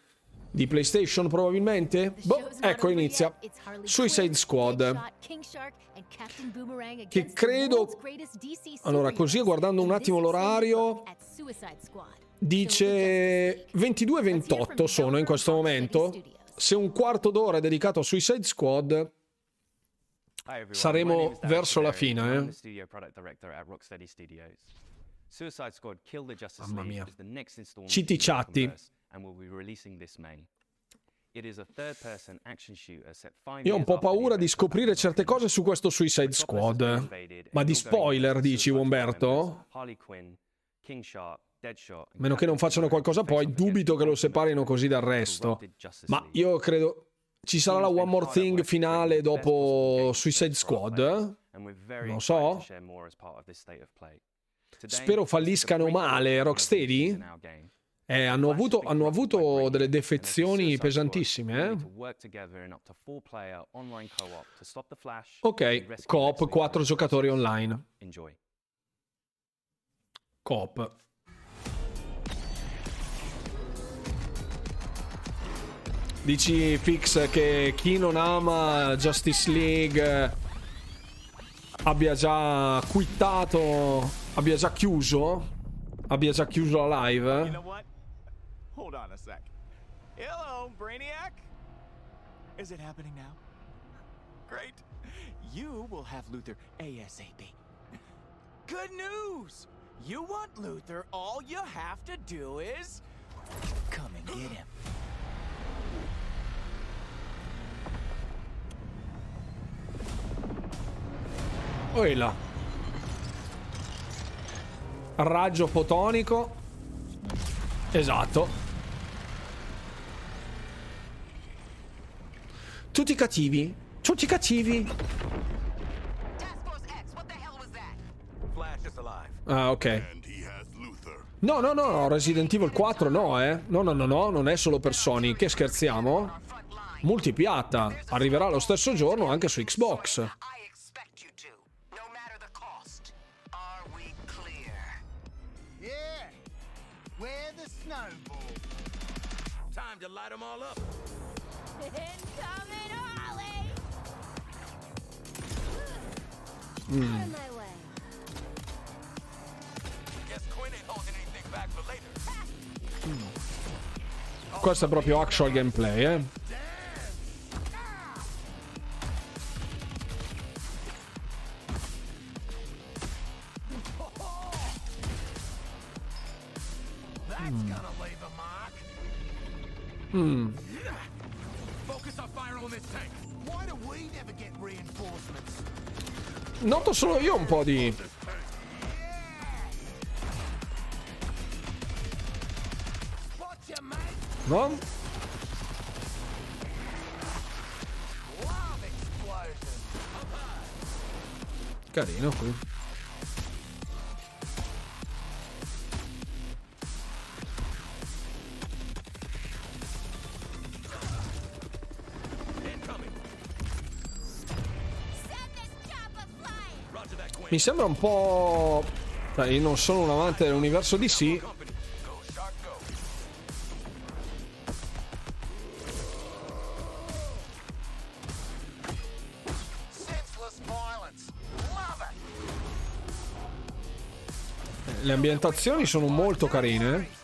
di 0.52 0.68
PlayStation 0.68 1.28
probabilmente? 1.28 2.14
Boh, 2.24 2.50
ecco 2.62 2.90
inizia. 2.90 3.38
Suicide 3.84 4.34
Squad. 4.34 5.00
Che 7.08 7.26
credo... 7.34 8.00
Allora, 8.84 9.12
così 9.12 9.40
guardando 9.42 9.82
un 9.82 9.92
attimo 9.92 10.20
l'orario, 10.20 11.04
dice 12.38 13.66
22 13.74 14.20
e 14.20 14.24
28 14.24 14.88
sono 14.88 15.18
in 15.18 15.26
questo 15.26 15.52
momento. 15.52 16.14
Se 16.56 16.76
un 16.76 16.92
quarto 16.92 17.30
d'ora 17.30 17.58
è 17.58 17.62
dedicato 17.62 18.00
a 18.00 18.04
Suicide 18.04 18.44
Squad. 18.44 19.12
Saremo 20.72 21.40
verso 21.44 21.80
la 21.80 21.92
fine, 21.92 22.22
eh. 22.22 22.50
Mamma 26.66 26.84
mia. 26.84 27.06
Citi 27.86 28.18
chatti. 28.18 28.72
And 29.12 29.24
will 29.24 29.36
be 29.36 29.48
releasing 29.48 29.98
this 29.98 30.18
May. 30.18 30.46
Io 33.64 33.74
ho 33.74 33.78
un 33.78 33.84
po' 33.84 34.00
paura 34.00 34.36
di 34.36 34.48
scoprire 34.48 34.96
certe 34.96 35.24
cose 35.24 35.48
su 35.48 35.62
questo 35.62 35.90
Suicide 35.90 36.32
Squad. 36.32 37.10
Ma 37.52 37.64
di 37.64 37.76
spoiler, 37.76 38.40
dici, 38.40 38.70
Umberto? 38.72 39.68
Meno 42.14 42.36
che 42.36 42.46
non 42.46 42.58
facciano 42.58 42.88
qualcosa 42.88 43.24
poi, 43.24 43.54
dubito 43.54 43.96
che 43.96 44.06
lo 44.06 44.16
separino 44.16 44.64
così 44.64 44.88
dal 44.88 45.04
resto. 45.04 45.60
Ma 46.08 46.28
io 46.32 46.58
credo... 46.58 47.06
Ci 47.42 47.60
sarà 47.60 47.80
la 47.80 47.88
One 47.88 48.06
More 48.06 48.28
Thing 48.28 48.64
finale 48.64 49.22
dopo 49.22 50.12
Suicide 50.14 50.54
Squad? 50.54 50.98
Non 51.52 51.70
excited 51.70 52.20
so. 52.20 52.62
Spero 54.88 55.26
falliscano 55.26 55.88
male 55.90 56.44
Rocksteady. 56.44 57.18
Eh, 58.12 58.26
hanno 58.26 58.50
avuto, 58.50 58.82
hanno 58.84 59.06
avuto 59.06 59.70
delle 59.70 59.88
defezioni 59.88 60.80
pesantissime, 60.80 61.70
eh? 61.70 61.76
Ok, 65.42 66.06
coop, 66.08 66.40
Lex 66.40 66.50
4 66.50 66.58
Luthor. 66.80 66.82
giocatori 66.82 67.30
online. 67.30 67.84
Coop. 70.42 70.92
Dici 76.24 76.78
Fix 76.78 77.30
che 77.30 77.74
chi 77.76 78.00
non 78.00 78.16
ama 78.16 78.96
Justice 78.96 79.52
League 79.52 80.24
eh, 80.26 80.32
abbia 81.84 82.16
già 82.16 82.82
quittato, 82.90 84.10
abbia 84.34 84.56
già 84.56 84.74
chiuso, 84.74 85.48
abbia 86.08 86.32
già 86.32 86.48
chiuso 86.48 86.88
la 86.88 87.08
live? 87.08 87.88
Hold 88.80 88.96
on 88.96 89.12
a 89.12 89.18
sec. 89.18 89.42
Hello, 90.16 90.72
Brainiac. 90.80 91.34
Is 92.58 92.72
it 92.72 92.80
happening 92.80 93.12
now? 93.14 93.34
Great. 94.48 94.74
You 95.54 95.86
will 95.90 96.04
have 96.04 96.24
Luther 96.32 96.56
ASAP. 96.80 97.52
Good 98.68 98.92
news! 98.92 99.68
You 100.06 100.24
want 100.24 100.58
Luther, 100.58 101.06
all 101.12 101.42
you 101.46 101.58
have 101.58 102.02
to 102.06 102.16
do 102.26 102.60
is 102.60 103.02
come 103.90 104.12
and 104.16 104.26
get 104.28 104.50
him. 104.50 104.68
Poi 111.94 112.16
là. 112.16 112.34
Raggio 115.18 115.68
fotonico. 115.68 116.50
Esatto. 117.92 118.69
Tutti 122.92 123.16
cattivi. 123.16 123.74
Tutti 124.02 124.26
cattivi. 124.26 124.88
Ah, 129.46 129.72
ok. 129.72 130.18
No, 131.40 131.62
no, 131.62 131.74
no, 131.74 131.90
no, 131.90 132.08
Resident 132.10 132.54
Evil 132.54 132.72
4 132.72 133.10
no, 133.10 133.42
eh. 133.42 133.62
No, 133.68 133.82
no, 133.82 133.94
no, 133.94 134.06
no, 134.06 134.30
non 134.30 134.50
è 134.50 134.56
solo 134.58 134.80
per 134.80 134.94
Sony. 134.94 135.34
Che 135.34 135.48
scherziamo? 135.48 136.40
Multipiatta. 137.02 137.96
Arriverà 138.10 138.50
lo 138.50 138.60
stesso 138.60 138.94
giorno 138.94 139.28
anche 139.28 139.48
su 139.48 139.64
Xbox. 139.64 140.28
Time 149.74 149.98
to 150.00 150.10
light 150.10 150.30
them 150.30 150.44
all 150.44 150.62
up. 150.62 150.78
Incoming 151.84 152.79
later. 156.90 157.40
Questo 164.60 164.86
è 164.86 164.88
proprio 164.90 165.22
actual 165.22 165.52
gameplay, 165.52 166.06
eh. 166.06 166.24
Hmm. 177.50 177.68
gonna 177.68 177.90
leave 178.00 178.22
a 178.22 178.30
mark. 178.38 178.74
Mm. 180.14 180.54
Focus 181.88 182.20
our 182.20 182.28
fire 182.36 182.58
on 182.58 182.70
this 182.70 182.84
tank. 182.92 183.10
Why 183.46 183.66
do 183.66 183.76
we 183.90 184.10
never 184.14 184.34
get 184.34 184.52
reinforcements? 184.60 185.69
Noto 186.62 186.92
solo 186.92 187.20
io 187.20 187.36
un 187.36 187.46
po' 187.46 187.64
di... 187.64 187.96
No? 194.46 194.78
Carino 201.92 202.30
qui. 202.38 202.79
Mi 217.50 217.58
sembra 217.58 217.86
un 217.86 217.98
po'... 217.98 218.84
Io 219.48 219.62
non 219.62 219.78
sono 219.78 220.02
un 220.02 220.10
amante 220.10 220.44
dell'universo 220.44 220.98
DC. 220.98 221.22
It. 221.22 221.44
Le 235.02 235.14
ambientazioni 235.14 235.86
sono 235.86 236.08
molto 236.08 236.48
carine. 236.48 237.19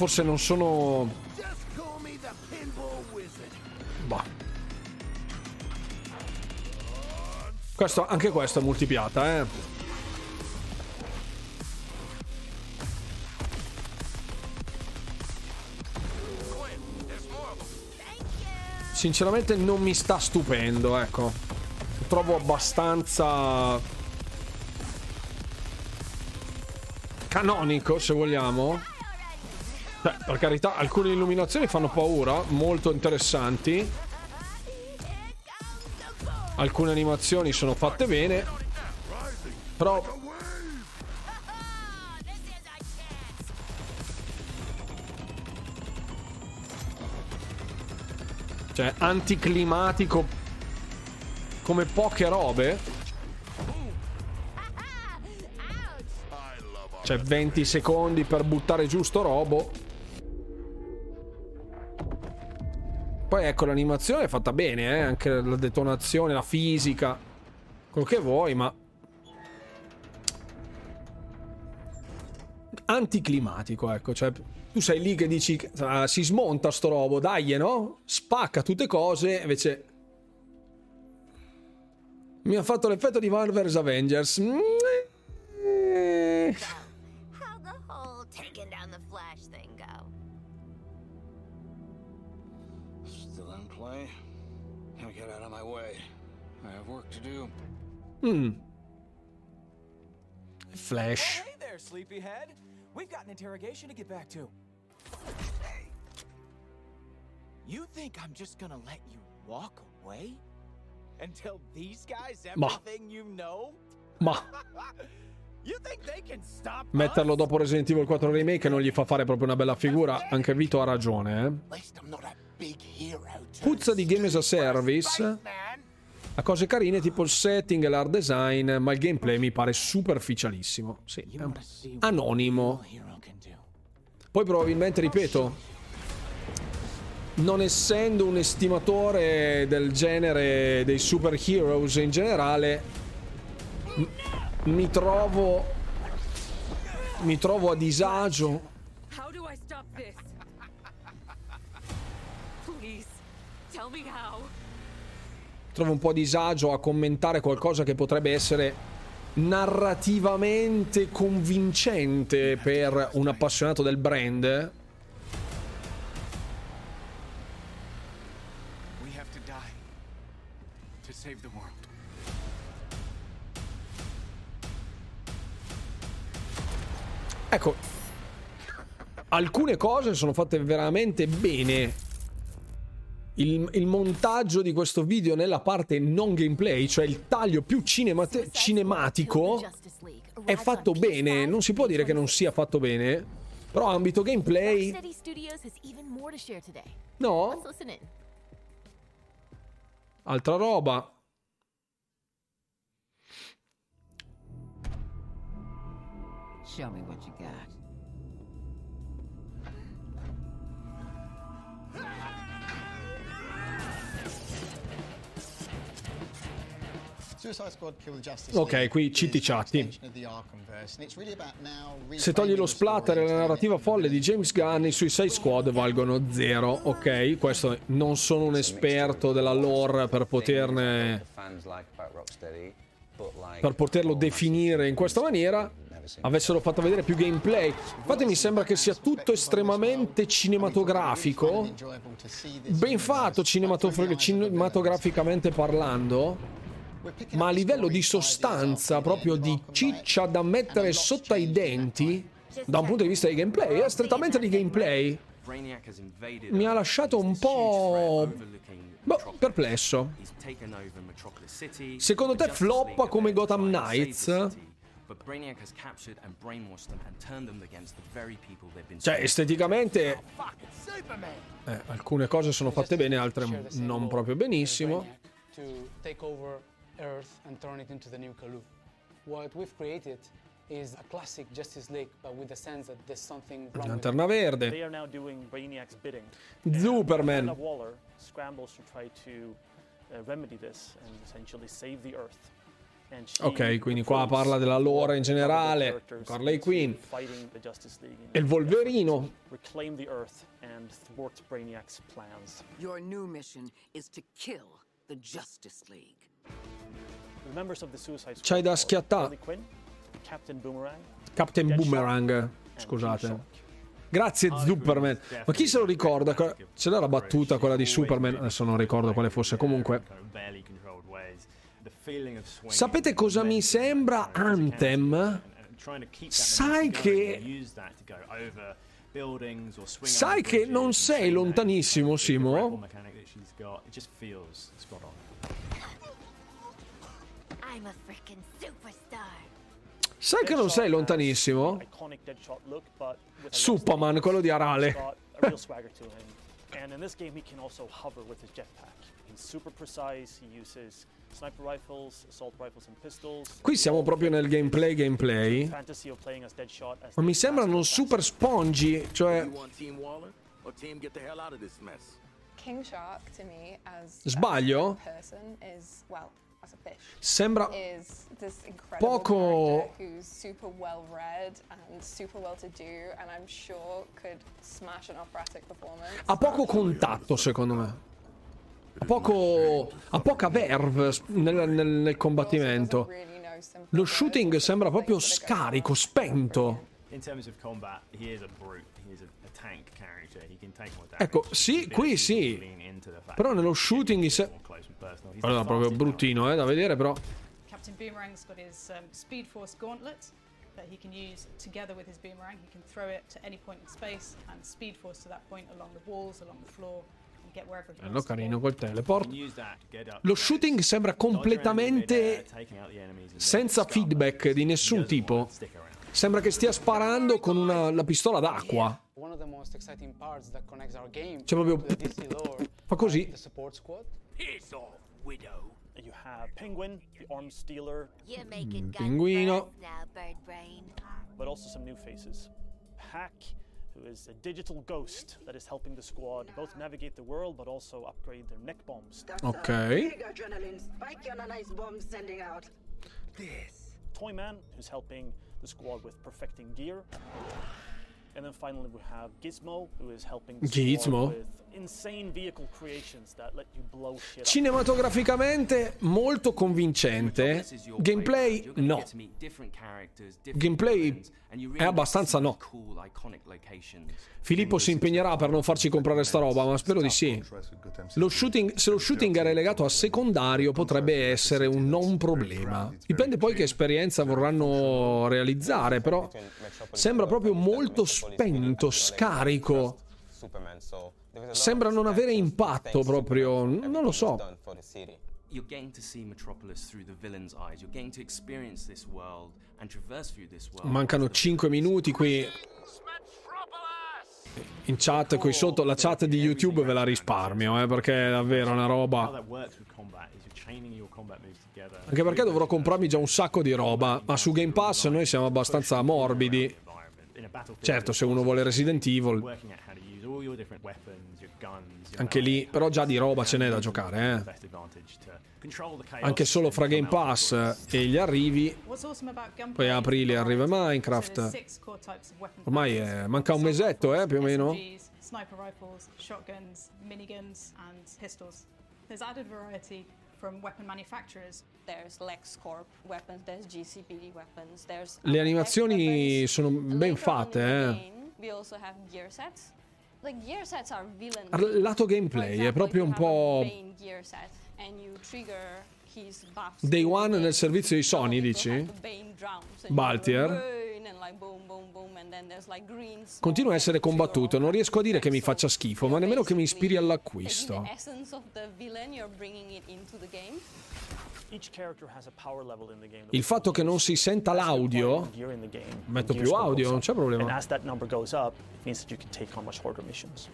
Forse 0.00 0.22
non 0.22 0.38
sono... 0.38 1.12
Boh. 4.06 4.22
Questo, 7.74 8.06
anche 8.06 8.30
questo 8.30 8.60
è 8.60 8.62
multipiata, 8.62 9.40
eh. 9.40 9.44
Sinceramente 18.92 19.54
non 19.54 19.82
mi 19.82 19.92
sta 19.92 20.18
stupendo, 20.18 20.96
ecco. 20.96 21.30
Lo 21.98 22.04
trovo 22.08 22.36
abbastanza 22.36 23.78
canonico, 27.28 27.98
se 27.98 28.14
vogliamo. 28.14 28.89
Beh, 30.02 30.14
per 30.24 30.38
carità, 30.38 30.76
alcune 30.76 31.10
illuminazioni 31.10 31.66
fanno 31.66 31.88
paura, 31.88 32.42
molto 32.48 32.90
interessanti. 32.90 33.88
Alcune 36.56 36.90
animazioni 36.90 37.52
sono 37.52 37.74
fatte 37.74 38.06
bene. 38.06 38.44
Però 39.76 40.18
Cioè, 48.72 48.94
anticlimatico 48.96 50.24
come 51.62 51.84
poche 51.84 52.28
robe. 52.28 52.78
Cioè, 57.02 57.18
20 57.18 57.64
secondi 57.66 58.24
per 58.24 58.44
buttare 58.44 58.86
giusto 58.86 59.20
robo. 59.20 59.79
Poi 63.40 63.48
ecco, 63.48 63.64
l'animazione 63.64 64.24
è 64.24 64.28
fatta 64.28 64.52
bene, 64.52 64.98
eh? 64.98 65.00
Anche 65.00 65.30
la 65.30 65.56
detonazione, 65.56 66.34
la 66.34 66.42
fisica. 66.42 67.18
Quello 67.90 68.06
che 68.06 68.18
vuoi, 68.18 68.52
ma... 68.54 68.70
Anticlimatico, 72.84 73.90
ecco. 73.90 74.12
Cioè, 74.12 74.30
tu 74.70 74.80
sei 74.80 75.00
lì 75.00 75.14
che 75.14 75.26
dici... 75.26 75.58
"Ah, 75.78 76.06
si 76.06 76.22
smonta 76.22 76.70
sto 76.70 76.90
robo, 76.90 77.18
dai, 77.18 77.56
no? 77.56 78.00
Spacca 78.04 78.60
tutte 78.60 78.86
cose, 78.86 79.38
invece... 79.40 79.84
Mi 82.42 82.56
ha 82.56 82.62
fatto 82.62 82.88
l'effetto 82.88 83.18
di 83.20 83.30
Marvel 83.30 83.64
vs 83.64 83.76
Avengers. 83.76 84.38
Mm, 84.38 84.58
Of 95.50 95.56
my 95.56 95.62
way. 95.62 95.96
I 96.64 96.70
have 96.72 96.86
work 96.86 97.10
to 97.10 97.20
do. 97.20 97.48
Mm. 98.22 98.54
Flash. 100.74 101.40
Hey 101.40 101.54
there, 101.58 101.78
sleepyhead. 101.78 102.52
We've 102.94 103.10
got 103.10 103.24
an 103.24 103.30
interrogation 103.30 103.88
to 103.88 103.94
get 103.94 104.08
back 104.08 104.28
to. 104.30 104.48
You 107.66 107.86
think 107.92 108.18
I'm 108.22 108.32
just 108.32 108.58
gonna 108.58 108.78
let 108.86 109.00
you 109.10 109.18
walk 109.46 109.82
away? 110.02 110.36
And 111.18 111.34
tell 111.34 111.60
these 111.74 112.06
guys 112.06 112.46
Ma. 112.56 112.66
everything 112.66 113.10
you 113.10 113.24
know? 113.24 113.72
Ma 114.20 114.38
You 115.64 115.76
think 115.82 116.04
they 116.04 116.22
can 116.22 116.42
stop 116.42 116.86
metterlo 116.92 117.34
dopo 117.34 117.58
Resident 117.58 117.90
Evil 117.90 118.06
4 118.06 118.30
Remake 118.30 118.68
non 118.68 118.80
gli 118.80 118.90
fa 118.90 119.04
fare 119.04 119.24
proprio 119.24 119.46
una 119.46 119.56
bella 119.56 119.74
figura. 119.74 120.28
Anche 120.30 120.54
Vito 120.54 120.80
ha 120.80 120.84
ragione, 120.84 121.46
eh. 121.46 122.49
Puzza 123.60 123.94
di 123.94 124.04
Game 124.04 124.26
as 124.26 124.34
a 124.34 124.42
Service. 124.42 125.38
Ha 126.34 126.42
cose 126.42 126.66
carine 126.66 127.00
tipo 127.00 127.22
il 127.22 127.28
setting 127.28 127.84
e 127.84 127.88
l'art 127.88 128.08
design, 128.08 128.76
ma 128.76 128.92
il 128.92 128.98
gameplay 128.98 129.38
mi 129.38 129.50
pare 129.50 129.72
superficialissimo. 129.72 131.00
Sì, 131.04 131.26
anonimo. 131.98 132.84
Poi 134.30 134.44
probabilmente, 134.44 135.00
ripeto, 135.00 135.54
non 137.34 137.60
essendo 137.60 138.26
un 138.26 138.36
estimatore 138.36 139.66
del 139.68 139.92
genere 139.92 140.84
dei 140.84 140.98
superheroes 140.98 141.96
in 141.96 142.10
generale, 142.10 142.82
mi 144.64 144.88
trovo 144.88 145.78
mi 147.22 147.38
trovo 147.38 147.70
a 147.70 147.74
disagio. 147.74 148.69
Trovo 155.72 155.92
un 155.92 155.98
po' 155.98 156.10
a 156.10 156.12
disagio 156.12 156.72
a 156.72 156.80
commentare 156.80 157.40
qualcosa 157.40 157.84
che 157.84 157.94
potrebbe 157.94 158.32
essere 158.32 158.74
narrativamente 159.34 161.10
convincente 161.10 162.56
per 162.56 163.10
un 163.12 163.28
appassionato 163.28 163.82
del 163.82 163.96
brand. 163.96 164.70
Ecco, 177.52 177.74
alcune 179.28 179.76
cose 179.76 180.14
sono 180.14 180.32
fatte 180.32 180.62
veramente 180.62 181.26
bene. 181.26 182.09
Il, 183.40 183.66
il 183.72 183.86
montaggio 183.86 184.60
di 184.60 184.72
questo 184.74 185.02
video 185.02 185.34
nella 185.34 185.60
parte 185.60 185.98
non 185.98 186.34
gameplay, 186.34 186.86
cioè 186.86 187.06
il 187.06 187.26
taglio 187.26 187.62
più 187.62 187.80
cinemate- 187.80 188.50
cinematico, 188.50 189.62
è 190.44 190.56
fatto 190.56 190.92
bene. 190.92 191.46
Non 191.46 191.62
si 191.62 191.72
può 191.72 191.86
dire 191.86 192.04
che 192.04 192.12
non 192.12 192.28
sia 192.28 192.50
fatto 192.50 192.78
bene. 192.78 193.24
Però 193.72 193.86
ambito 193.86 194.20
gameplay. 194.22 194.94
No. 197.16 197.62
Altra 200.24 200.56
roba. 200.56 201.10
Show 206.64 206.90
me 206.90 207.00
what 207.06 207.24
you 207.26 207.32
got. 207.38 207.69
It's 220.98 221.16
really 221.16 221.32
about 221.32 221.54
now 221.62 221.96
Se 222.18 222.34
togli 222.34 222.54
lo 222.54 222.66
splatter 222.66 223.16
e 223.16 223.26
la 223.26 223.38
narrativa 223.38 223.78
folle 223.78 224.10
di 224.10 224.20
James 224.20 224.52
Gunn, 224.52 224.84
i 224.84 224.92
Suicide 224.92 225.30
Squad 225.30 225.70
valgono 225.70 226.26
zero. 226.30 226.78
Ok, 226.82 227.38
questo 227.38 227.78
non 227.86 228.18
sono 228.18 228.44
un 228.44 228.56
esperto 228.56 229.32
della 229.32 229.54
lore 229.54 230.08
per 230.08 230.26
poterne 230.26 231.24
per 233.60 233.74
poterlo 233.74 234.14
definire 234.14 234.88
in 234.88 234.94
questa 234.94 235.22
maniera. 235.22 235.70
Avessero 236.22 236.58
fatto 236.60 236.82
vedere 236.82 237.02
più 237.02 237.14
gameplay. 237.14 237.68
Infatti, 237.68 238.26
mi 238.26 238.34
sembra 238.34 238.64
che 238.64 238.76
sia 238.76 238.94
tutto 238.94 239.32
estremamente 239.32 240.26
cinematografico. 240.26 241.66
Ben 242.68 242.98
fatto 242.98 243.42
cinematograficamente 243.42 245.50
parlando. 245.50 246.58
Ma 247.32 247.48
a 247.48 247.50
livello 247.50 247.88
di 247.88 248.02
sostanza, 248.02 249.00
proprio 249.00 249.36
di 249.36 249.58
ciccia 249.72 250.26
da 250.26 250.42
mettere 250.42 250.92
sotto 250.92 251.32
ai 251.32 251.50
denti, 251.50 252.28
da 252.66 252.80
un 252.80 252.86
punto 252.86 253.02
di 253.04 253.08
vista 253.08 253.28
di 253.28 253.34
gameplay, 253.34 253.78
è 253.80 253.88
strettamente 253.88 254.38
di 254.38 254.48
gameplay, 254.48 255.18
mi 256.50 256.66
ha 256.66 256.72
lasciato 256.72 257.18
un 257.18 257.38
po' 257.38 258.30
boh, 259.02 259.34
perplesso. 259.38 260.12
Secondo 261.96 262.34
te 262.34 262.48
floppa 262.48 263.06
come 263.08 263.32
Gotham 263.32 263.66
Knights? 263.68 264.48
Cioè, 268.98 269.20
esteticamente 269.22 270.22
eh, 271.64 271.80
alcune 271.86 272.28
cose 272.28 272.52
sono 272.52 272.70
fatte 272.70 272.96
bene, 272.96 273.16
altre 273.16 273.66
non 273.72 274.06
proprio 274.08 274.36
benissimo. 274.36 275.18
To 277.00 277.06
take 277.06 277.10
over 277.10 277.18
Earth 277.18 277.40
and 277.46 277.60
turn 277.60 277.80
it 277.80 277.90
into 277.90 278.08
the 278.08 278.18
new 278.18 278.34
Kalu. 278.34 278.60
What 279.26 279.54
we've 279.54 279.76
created 279.76 280.18
is 280.68 280.94
a 280.94 281.02
classic 281.10 281.46
Justice 281.52 281.90
League, 281.90 282.10
but 282.22 282.34
with 282.34 282.48
the 282.48 282.56
sense 282.56 282.86
that 282.86 282.96
there's 283.06 283.20
something 283.20 283.70
wrong 283.74 283.90
with 283.90 284.02
Lanterna 284.02 284.26
verde. 284.26 284.70
They 284.70 284.82
are 284.82 284.90
now 284.90 285.06
doing 285.06 285.46
Brainiac's 285.50 285.96
bidding. 285.96 286.24
Superman. 286.72 287.48
Amanda 287.48 287.54
Waller 287.54 287.94
scrambles 288.18 288.74
to 288.76 288.82
try 288.92 289.10
to 289.24 289.54
uh, 290.14 290.22
remedy 290.26 290.56
this 290.56 290.94
and 291.06 291.16
essentially 291.24 291.68
save 291.68 292.02
the 292.02 292.14
Earth. 292.16 292.50
Ok, 293.40 293.78
quindi 293.80 294.04
qua 294.04 294.20
recruits 294.20 294.42
parla 294.42 294.58
della 294.58 294.78
lore 294.78 295.16
in 295.16 295.22
other 295.22 295.32
generale, 295.32 295.84
characters 295.86 296.28
Harley 296.28 296.58
Quinn 296.60 296.96
the 297.50 297.58
Justice 297.60 297.98
League 298.02 298.16
in 298.20 298.28
e 298.30 298.38
il 298.38 298.44
Wolverino. 298.44 299.28
Reclaim 299.48 299.96
the 299.96 300.06
Earth 300.06 300.46
and 300.60 300.88
thwart 300.92 301.42
Brainiac's 301.48 302.00
plans. 302.14 302.62
Your 302.78 303.00
new 303.00 303.26
mission 303.26 303.68
is 303.94 304.08
to 304.10 304.22
kill 304.38 304.78
the 305.08 305.16
Justice 305.16 305.82
League. 305.88 306.29
C'hai 308.40 308.62
da 308.62 308.70
are 308.70 308.78
schiattà. 308.78 309.18
Harley 309.20 309.38
Quinn, 309.38 309.60
Captain 311.34 311.74
Boomerang, 311.74 312.48
scusate. 312.76 313.38
Grazie 314.08 314.50
Superman. 314.66 315.18
Ma 315.46 315.52
chi 315.52 315.66
se 315.68 315.78
lo 315.78 315.84
ricorda? 315.84 316.34
Que- 316.34 316.56
Ce 316.74 316.90
l'era 316.90 317.06
battuta 317.08 317.58
quella 317.58 317.76
di 317.76 317.86
Superman, 317.86 318.34
adesso 318.36 318.64
non 318.64 318.76
ricordo 318.76 319.12
quale 319.12 319.30
fosse 319.30 319.56
comunque. 319.56 320.02
Sapete 322.66 323.14
cosa 323.14 323.42
mi 323.44 323.60
sembra 323.62 324.30
Anthem? 324.32 325.40
Sai 326.28 326.90
che- 326.90 327.40
Sai 330.02 330.42
che 330.42 330.66
non 330.66 330.92
sei 330.92 331.30
lontanissimo, 331.30 332.16
Simo? 332.16 332.86
Sai 340.18 340.44
che 340.44 340.54
non 340.54 340.70
sei 340.70 340.88
lontanissimo? 340.88 341.78
Superman, 343.48 344.20
quello 344.20 344.40
di 344.40 344.50
Arale. 344.50 344.94
And 346.72 346.92
in 346.92 347.00
this 347.00 347.16
game, 347.16 347.32
he 347.34 347.42
can 347.42 347.58
also 347.58 347.88
hover 347.90 348.22
with 348.24 348.40
his 348.40 348.50
jetpack. 348.50 348.94
He's 349.28 349.40
super 349.40 349.72
precise. 349.72 350.38
He 350.40 350.46
uses 350.58 351.06
sniper 351.32 351.62
rifles, 351.62 352.26
assault 352.28 352.54
rifles, 352.58 352.86
and 352.86 352.96
pistols. 353.00 353.60
Qui 353.60 353.76
siamo 353.76 354.02
proprio 354.02 354.30
nel 354.30 354.48
gameplay 354.48 354.94
gameplay. 354.94 355.68
Ma 357.14 357.22
mi 357.22 357.34
sembrano 357.34 357.82
super 357.82 358.22
spongi, 358.22 359.08
cioè 359.12 359.48
Sbaglio? 364.24 364.98
Sembra 367.18 367.68
poco- 368.98 369.94
ha 376.26 376.36
poco 376.36 376.64
contatto 376.66 377.36
secondo 377.36 377.74
me. 377.74 378.08
Ha 378.98 379.04
poco 379.04 379.90
ha 380.10 380.20
poca 380.20 380.48
verve 380.48 381.10
nel, 381.26 381.68
nel- 381.68 381.86
nel 381.86 382.16
combattimento. 382.16 383.06
Lo 383.90 384.04
shooting 384.04 384.56
sembra 384.56 384.90
proprio 384.90 385.18
scarico, 385.18 385.94
spento. 385.94 386.86
Ecco, 391.18 391.44
sì, 391.50 391.88
qui 391.88 392.16
sì. 392.16 392.56
Però 393.34 393.52
nello 393.52 393.74
shooting 393.74 394.22
in 394.22 394.30
the 395.00 395.64
proprio 395.64 395.90
bruttino, 395.90 396.50
eh, 396.50 396.56
da 396.56 396.64
vedere 396.64 396.96
però. 396.96 397.14
Captain 397.66 397.94
Boomerang's 397.96 398.44
got 398.46 398.58
his 398.58 398.90
um, 398.90 399.04
Speed 399.10 399.46
Force 399.46 399.76
gauntlet 399.78 400.32
that 400.74 400.86
he 400.88 400.98
can 400.98 401.12
use 401.12 401.48
together 401.56 401.94
with 401.94 402.06
his 402.06 402.18
boomerang. 402.18 402.58
He 402.60 402.68
can 402.70 402.82
throw 402.82 403.08
it 403.08 403.22
to 403.28 403.38
any 403.42 403.58
point 403.58 403.80
in 403.80 403.88
space 403.88 404.36
and 404.48 404.62
Speed 404.64 404.96
Force 404.96 405.22
to 405.22 405.28
that 405.28 405.42
point 405.48 405.66
along 405.74 405.90
the 405.94 406.10
walls, 406.10 406.42
along 406.42 406.58
the 406.64 406.72
floor, 406.72 407.02
Bello 407.52 408.20
to 408.20 408.22
carino 408.22 408.60
col 408.60 408.74
teleport. 408.74 409.28
Lo 410.22 410.34
shooting 410.34 410.78
sembra 410.80 411.14
completamente 411.14 412.46
senza 413.36 413.84
feedback 413.84 414.50
di 414.50 414.64
nessun 414.64 415.04
tipo. 415.04 415.48
Sembra 416.12 416.40
che 416.40 416.50
stia 416.50 416.72
sparando 416.72 417.38
con 417.38 417.56
una, 417.56 417.90
la 417.90 418.04
pistola 418.04 418.40
d'acqua. 418.40 419.00
Game 421.10 421.44
Cioè 421.44 421.64
proprio 421.64 421.84
fa 422.86 422.96
così. 422.96 423.32
The 424.40 424.46
support 424.46 424.62
squad. 424.62 424.70
Here's 424.70 424.72
all, 424.72 425.00
widow. 425.24 425.72
You 426.02 426.12
have 426.24 426.48
Penguin, 426.54 427.00
the 427.18 427.26
arms 427.34 427.54
stealer, 427.54 428.08
You're 428.26 428.44
making 428.46 428.84
hmm, 428.84 428.90
guns 428.90 429.20
Pinguino. 429.20 429.68
now, 429.82 429.88
bird 430.14 430.36
brain. 430.46 430.84
but 431.36 431.46
also 431.46 431.68
some 431.68 431.84
new 431.84 431.94
faces. 431.94 432.48
Hack, 432.96 433.32
who 433.94 434.08
is 434.08 434.28
a 434.30 434.34
digital 434.34 434.82
ghost 434.86 435.36
that 435.46 435.54
is 435.56 435.66
helping 435.66 435.94
the 435.94 436.02
squad 436.02 436.50
both 436.56 436.74
navigate 436.78 437.16
the 437.16 437.22
world 437.22 437.56
but 437.58 437.66
also 437.66 438.04
upgrade 438.04 438.44
their 438.48 438.58
neck 438.60 438.76
bombs. 438.86 439.24
Ok. 439.42 440.10
Big 440.10 440.24
adrenaline 440.24 440.80
spike 440.80 441.26
and 441.30 441.40
a 441.40 441.46
nice 441.46 441.68
bomb 441.68 442.00
sending 442.00 442.40
out. 442.40 442.64
This. 443.36 443.96
Toyman, 444.14 444.56
who's 444.76 444.88
helping 444.88 445.32
the 445.60 445.66
squad 445.66 446.02
with 446.02 446.22
perfecting 446.24 446.72
gear. 446.76 447.02
And 448.36 448.44
then 448.44 448.52
finally 448.52 448.88
we 448.88 449.00
have 449.10 449.30
Gizmo, 449.42 449.88
who 450.00 450.10
is 450.10 450.24
helping 450.24 450.60
the 450.60 450.68
Gizmo? 450.68 451.00
squad 451.02 451.28
with 451.28 451.46
Cinematograficamente 454.42 455.94
molto 456.00 456.52
convincente. 456.52 457.64
Gameplay 457.98 458.72
no. 458.76 459.02
Gameplay 460.54 461.22
è 461.76 461.84
abbastanza 461.84 462.38
no. 462.38 462.56
Filippo 464.40 464.78
si 464.78 464.92
impegnerà 464.92 465.36
per 465.36 465.50
non 465.50 465.62
farci 465.62 465.88
comprare 465.88 466.22
sta 466.24 466.38
roba, 466.38 466.64
ma 466.64 466.76
spero 466.76 467.00
di 467.00 467.10
sì. 467.10 467.42
Lo 468.14 468.28
shooting, 468.28 468.74
se 468.74 468.90
lo 468.90 468.98
shooting 468.98 469.36
è 469.36 469.42
relegato 469.42 469.84
a 469.84 469.88
secondario 469.88 470.72
potrebbe 470.72 471.30
essere 471.30 471.66
un 471.66 471.88
non 471.88 472.16
problema. 472.16 472.92
Dipende 473.04 473.36
poi 473.36 473.54
che 473.54 473.64
esperienza 473.64 474.22
vorranno 474.24 475.28
realizzare, 475.28 476.00
però 476.00 476.28
sembra 476.92 477.26
proprio 477.26 477.52
molto 477.52 478.04
spento, 478.04 478.90
scarico. 478.90 479.98
Sembra 481.52 481.90
non 481.90 482.06
avere 482.06 482.32
impatto 482.32 483.02
proprio, 483.02 483.64
non 483.64 484.02
lo 484.02 484.12
so. 484.12 484.58
You're 485.52 485.66
getting 485.66 485.90
to 485.92 486.00
see 486.00 486.24
Metropolis 486.24 486.88
through 486.88 487.04
the 487.06 487.14
villain's 487.20 487.54
eyes. 487.54 487.80
You're 487.80 487.90
getting 487.90 488.12
to 488.12 488.20
experience 488.20 488.86
this 488.86 489.04
world 489.04 489.50
and 489.80 489.90
traverse 489.90 490.32
through 490.32 490.48
this 490.48 490.70
world. 490.72 490.88
Mancano 490.88 491.28
5 491.28 491.68
minuti 491.68 492.12
qui. 492.12 492.46
In 494.84 494.96
chat 494.96 495.36
qui 495.38 495.52
sotto, 495.52 495.82
la 495.82 495.94
chat 495.96 496.26
di 496.26 496.38
YouTube 496.38 496.84
ve 496.84 496.92
la 496.92 497.02
risparmio, 497.02 497.80
eh, 497.82 497.86
perché 497.86 498.28
è 498.28 498.30
davvero 498.30 498.70
una 498.70 498.86
roba. 498.86 499.42
Anche 502.06 502.22
perché 502.22 502.44
dovrò 502.44 502.66
comprarmi 502.66 503.08
già 503.08 503.18
un 503.18 503.28
sacco 503.28 503.60
di 503.62 503.72
roba, 503.72 504.22
ma 504.24 504.36
su 504.36 504.52
Game 504.52 504.72
Pass 504.72 505.08
noi 505.08 505.26
siamo 505.26 505.46
abbastanza 505.46 506.00
morbidi. 506.02 506.72
Certo, 507.80 508.12
se 508.12 508.24
uno 508.24 508.42
vuole 508.42 508.62
Resident 508.62 509.04
Evil, 509.06 509.42
anche 512.16 512.40
lì, 512.40 512.66
però 512.70 512.88
già 512.88 513.04
di 513.04 513.16
roba 513.16 513.44
ce 513.44 513.56
n'è 513.56 513.68
da 513.68 513.78
giocare, 513.78 514.44
eh. 515.60 516.18
Anche 516.20 516.44
solo 516.44 516.70
fra 516.70 516.86
Game 516.86 517.08
Pass 517.08 517.52
e 517.90 518.06
gli 518.06 518.16
arrivi, 518.16 518.74
poi 519.74 519.90
apri 519.90 520.24
lì 520.24 520.34
arriva 520.34 520.64
Minecraft. 520.66 521.64
Ormai 522.64 522.96
è- 522.96 523.26
manca 523.26 523.54
un 523.54 523.62
mesetto, 523.62 524.14
eh, 524.14 524.26
più 524.26 524.38
o 524.38 524.42
meno. 524.42 524.72
Sniper 525.20 525.58
rifles, 525.58 526.08
shotguns, 526.16 526.88
miniguns, 527.04 527.72
and 527.76 528.02
pistols. 528.18 528.64
There's 529.06 529.20
added 529.22 529.46
variety 529.46 530.04
Le 535.22 535.40
animazioni 535.40 536.46
sono 536.46 536.70
ben 536.70 537.16
fatte, 537.16 537.60
eh. 537.60 538.12
We 538.38 538.50
also 538.50 538.76
have 538.76 538.94
gear 539.10 539.30
sets. 539.30 539.72
Ar- 541.50 541.60
Lato 541.80 542.04
gameplay 542.04 542.58
è 542.58 542.72
proprio 542.72 543.04
un 543.04 543.12
po'. 543.12 543.60
Day 546.80 547.02
One 547.04 547.38
nel 547.38 547.54
servizio 547.54 547.96
di 547.96 548.02
Sony, 548.02 548.40
dici? 548.40 548.68
Baltier. 549.88 550.50
Continua 553.40 553.72
a 553.72 553.76
essere 553.76 554.00
combattuto, 554.00 554.58
non 554.58 554.70
riesco 554.70 554.98
a 554.98 555.02
dire 555.02 555.18
che 555.20 555.30
mi 555.30 555.40
faccia 555.40 555.68
schifo, 555.68 556.08
ma 556.08 556.18
nemmeno 556.18 556.42
che 556.42 556.54
mi 556.54 556.62
ispiri 556.62 556.96
all'acquisto. 556.96 557.82
Il 563.30 563.42
fatto 563.42 563.70
che 563.72 563.82
non 563.82 563.98
si 563.98 564.14
senta 564.16 564.52
l'audio, 564.52 565.28
metto 566.06 566.32
più 566.34 566.52
audio, 566.52 566.90
non 566.90 567.00
c'è 567.00 567.12
problema. 567.12 567.42
And 567.42 567.50
as 567.50 567.66
that 567.66 567.82
number 567.82 568.06
goes 568.06 568.32
up, 568.32 568.52
it 568.56 568.84
means 568.84 569.00
that 569.00 569.10
you 569.10 569.18
can 569.18 569.28
take 569.30 569.56
on 569.56 569.64
much 569.64 569.80
harder 569.82 570.02
missions. 570.04 570.48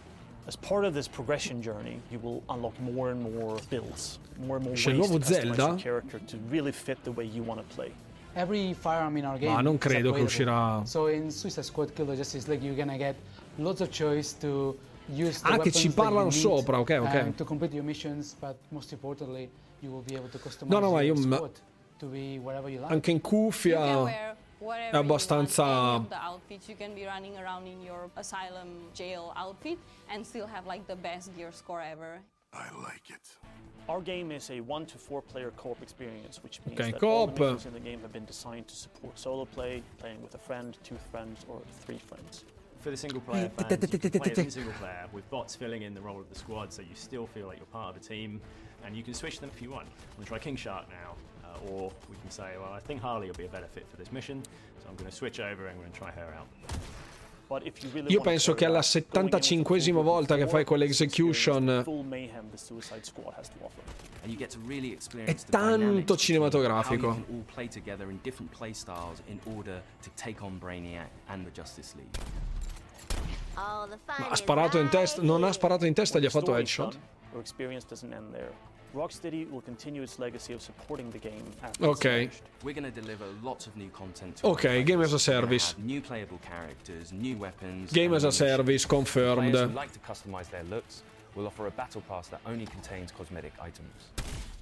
As 0.46 0.56
part 0.56 0.84
of 0.84 0.94
this 0.94 1.08
progression 1.08 1.60
journey, 1.60 2.00
you 2.08 2.20
will 2.22 2.40
unlock 2.48 2.78
more 2.78 3.10
and 3.10 3.20
more 3.20 3.58
builds, 3.68 4.20
more 4.36 4.56
and 4.56 4.64
more 4.64 4.76
C'è 4.76 4.90
il 4.90 4.98
ways 4.98 5.08
to 5.08 5.12
nuovo 5.12 5.18
customize 5.18 5.54
Zelda? 5.56 5.62
your 5.62 5.76
character 5.76 6.20
to 6.24 6.36
really 6.48 6.70
fit 6.72 6.98
the 7.02 7.10
way 7.10 7.26
you 7.26 7.42
want 7.44 7.60
to 7.60 7.74
play. 7.74 7.92
Every 8.34 8.72
firearm 8.74 9.16
in 9.16 9.24
our 9.24 9.38
game 9.38 9.52
Ma 9.52 9.60
non 9.60 9.76
credo 9.76 10.12
che 10.12 10.20
uscirà. 10.20 10.82
So 10.84 11.08
in 11.08 11.30
Suicide 11.30 11.64
Squad 11.64 11.92
Kill 11.94 12.06
the 12.06 12.14
Justice 12.14 12.48
League 12.48 12.62
you're 12.64 12.76
gonna 12.76 12.96
get 12.96 13.16
lots 13.56 13.80
of 13.80 13.88
choice 13.90 14.36
to 14.38 14.76
use 15.08 15.40
the 15.42 15.48
Ah, 15.52 15.58
che 15.58 15.72
ci 15.72 15.90
parlano 15.90 16.30
sopra, 16.30 16.78
ok, 16.78 16.98
ok. 17.00 17.22
um, 17.24 17.34
to 17.34 17.44
complete 17.44 17.74
your 17.74 17.84
missions, 17.84 18.34
but 18.38 18.56
most 18.68 18.92
importantly 18.92 19.50
you 19.80 19.90
will 19.90 20.02
be 20.02 20.14
able 20.16 20.28
to 20.28 20.38
customize 20.38 20.68
No, 20.68 20.80
no, 20.80 20.92
ma 20.92 21.00
your 21.00 21.16
io- 21.16 21.26
ma- 21.26 21.36
squad 21.36 21.60
to 21.98 22.06
be 22.06 22.38
wherever 22.38 22.68
you 22.68 22.80
like. 22.80 22.92
Anche 22.92 23.08
in 23.10 23.16
You 23.16 23.20
can 23.22 23.30
cuffia 23.30 24.02
wear 24.04 24.36
whatever 24.60 24.96
è 24.96 24.98
abbastanza... 24.98 25.62
you 25.62 25.68
want, 25.68 25.94
any 25.94 26.04
of 26.04 26.08
the 26.10 26.22
outfits. 26.24 26.68
You 26.68 26.76
can 26.76 26.94
be 26.94 27.04
running 27.06 27.36
around 27.38 27.66
in 27.66 27.82
your 27.82 28.10
asylum 28.16 28.88
jail 28.94 29.32
outfit 29.36 29.78
and 30.10 30.24
still 30.24 30.46
have 30.46 30.66
like 30.66 30.86
the 30.86 30.96
best 30.96 31.34
gear 31.36 31.52
score 31.52 31.80
ever. 31.82 32.20
I 32.52 32.68
like 32.82 33.10
it. 33.10 33.20
Our 33.88 34.00
game 34.00 34.32
is 34.32 34.50
a 34.50 34.60
one 34.60 34.84
to 34.86 34.98
four 34.98 35.22
player 35.22 35.52
co-op 35.56 35.80
experience, 35.82 36.42
which 36.42 36.60
means 36.66 36.80
Okay, 36.80 36.90
that 36.92 37.02
all 37.04 37.26
the 37.26 37.32
co-op. 37.32 37.52
missions 37.54 37.66
in 37.66 37.72
the 37.74 37.80
game 37.90 38.00
have 38.00 38.12
been 38.12 38.24
designed 38.24 38.66
to 38.68 38.74
support 38.74 39.16
solo 39.18 39.44
play, 39.44 39.82
playing 39.98 40.20
with 40.22 40.34
a 40.34 40.38
friend, 40.38 40.76
two 40.82 40.96
friends, 41.10 41.44
or 41.48 41.60
three 41.84 41.98
friends. 41.98 42.44
For 42.80 42.90
the 42.90 42.96
single 42.96 43.20
player 43.20 43.48
fans, 43.56 43.92
you 43.92 43.98
can 43.98 44.10
play 44.20 44.32
in 44.44 44.50
single 44.58 44.72
player 44.74 45.06
with 45.12 45.28
bots 45.30 45.54
filling 45.54 45.82
in 45.82 45.92
the 45.94 46.00
role 46.00 46.18
of 46.20 46.28
the 46.28 46.34
squad, 46.38 46.72
so 46.72 46.82
you 46.82 46.94
still 46.94 47.26
feel 47.26 47.46
like 47.46 47.58
you're 47.58 47.66
part 47.66 47.94
of 47.96 48.02
a 48.02 48.04
team, 48.04 48.40
and 48.86 48.96
you 48.96 49.02
can 49.02 49.14
switch 49.14 49.40
them 49.40 49.50
if 49.52 49.60
you 49.60 49.70
want. 49.70 49.86
I'm 49.86 50.16
gonna 50.16 50.26
try 50.26 50.38
King 50.38 50.56
Shark 50.56 50.86
now, 50.88 51.16
uh, 51.44 51.70
or 51.72 51.92
we 52.08 52.16
can 52.22 52.30
say, 52.30 52.54
well, 52.58 52.72
I 52.72 52.80
think 52.80 53.02
Harley 53.02 53.26
will 53.26 53.34
be 53.34 53.46
a 53.46 53.48
better 53.48 53.66
fit 53.66 53.86
for 53.90 53.96
this 53.96 54.12
mission, 54.12 54.42
so 54.80 54.88
I'm 54.88 54.94
going 54.96 55.10
to 55.10 55.16
switch 55.16 55.40
over 55.40 55.66
and 55.66 55.72
I'm 55.72 55.78
going 55.78 55.90
to 55.92 55.98
try 55.98 56.10
her 56.12 56.32
out. 56.38 56.46
But 57.48 57.64
if 57.64 57.82
you 57.82 57.90
really 57.92 58.12
Io 58.12 58.20
penso 58.20 58.54
che 58.54 58.64
alla 58.64 58.78
out 58.78 58.86
going 58.90 59.04
in 59.20 59.24
with 59.24 59.34
a 59.34 59.40
full 59.40 59.62
75esima 59.62 59.92
group 59.92 59.96
of 59.98 60.04
volta 60.04 60.36
che 60.36 60.48
fai 60.48 60.64
quell'execution 60.64 61.84
è 65.24 65.34
tanto 65.48 66.16
cinematografico. 66.16 67.06
you 67.06 67.14
can 67.14 67.24
all 67.30 67.44
play 67.54 67.68
together 67.68 68.10
in 68.10 68.18
different 68.22 68.50
play 68.50 68.72
styles 68.72 69.22
in 69.26 69.38
order 69.54 69.80
to 70.02 70.10
take 70.16 70.42
on 70.42 70.58
Brainiac 70.58 71.08
and 71.28 71.44
the 71.44 71.52
Justice 71.52 71.94
League. 71.94 72.18
All 73.54 73.86
the 73.88 73.98
fun 74.04 74.16
Ma 74.18 74.28
ha 74.30 74.34
sparato 74.34 74.78
in 74.78 74.88
testa, 74.88 75.22
non 75.22 75.44
ha 75.44 75.52
sparato 75.52 75.86
in 75.86 75.94
testa, 75.94 76.18
gli 76.18 76.26
ha 76.26 76.30
fatto 76.30 76.52
headshot. 76.52 76.98
Done, 78.96 79.02
Your 79.02 79.06
experience 79.06 79.20
doesn't 79.20 79.26
end 79.26 79.42
there. 79.42 79.42
Rocksteady 79.46 79.50
will 79.50 79.60
continue 79.62 80.02
its 80.02 80.18
legacy 80.18 80.52
of 80.52 80.62
supporting 80.62 81.10
the 81.10 81.18
game 81.18 81.44
after 81.62 81.84
it's 81.84 81.88
Ok. 82.00 82.18
finished. 82.26 82.42
We're 82.64 82.74
going 82.74 82.92
to 82.92 83.00
deliver 83.00 83.24
lots 83.42 83.66
of 83.66 83.76
new 83.76 83.88
content. 83.90 84.36
To 84.38 84.46
Ok, 84.48 84.78
our 84.78 84.82
game 84.82 85.00
as 85.02 85.12
a 85.12 85.18
players. 85.18 85.28
We're 85.28 85.34
gonna 85.46 85.58
service. 85.58 85.74
New 85.78 86.00
playable 86.00 86.38
characters, 86.42 87.12
new 87.12 87.36
weapons. 87.36 87.92
Game 87.92 88.14
as 88.14 88.24
a 88.24 88.32
service, 88.32 88.66
missions. 88.66 88.86
Players 88.86 88.86
confirmed. 88.86 89.54
who 89.70 89.76
like 89.76 89.92
to 89.92 89.98
customize 90.00 90.50
their 90.50 90.64
looks 90.64 91.02
will 91.34 91.46
offer 91.46 91.66
a 91.66 91.70
battle 91.70 92.02
pass 92.08 92.28
that 92.28 92.40
only 92.46 92.66
contains 92.66 93.12
cosmetic 93.12 93.52
items. 93.60 94.10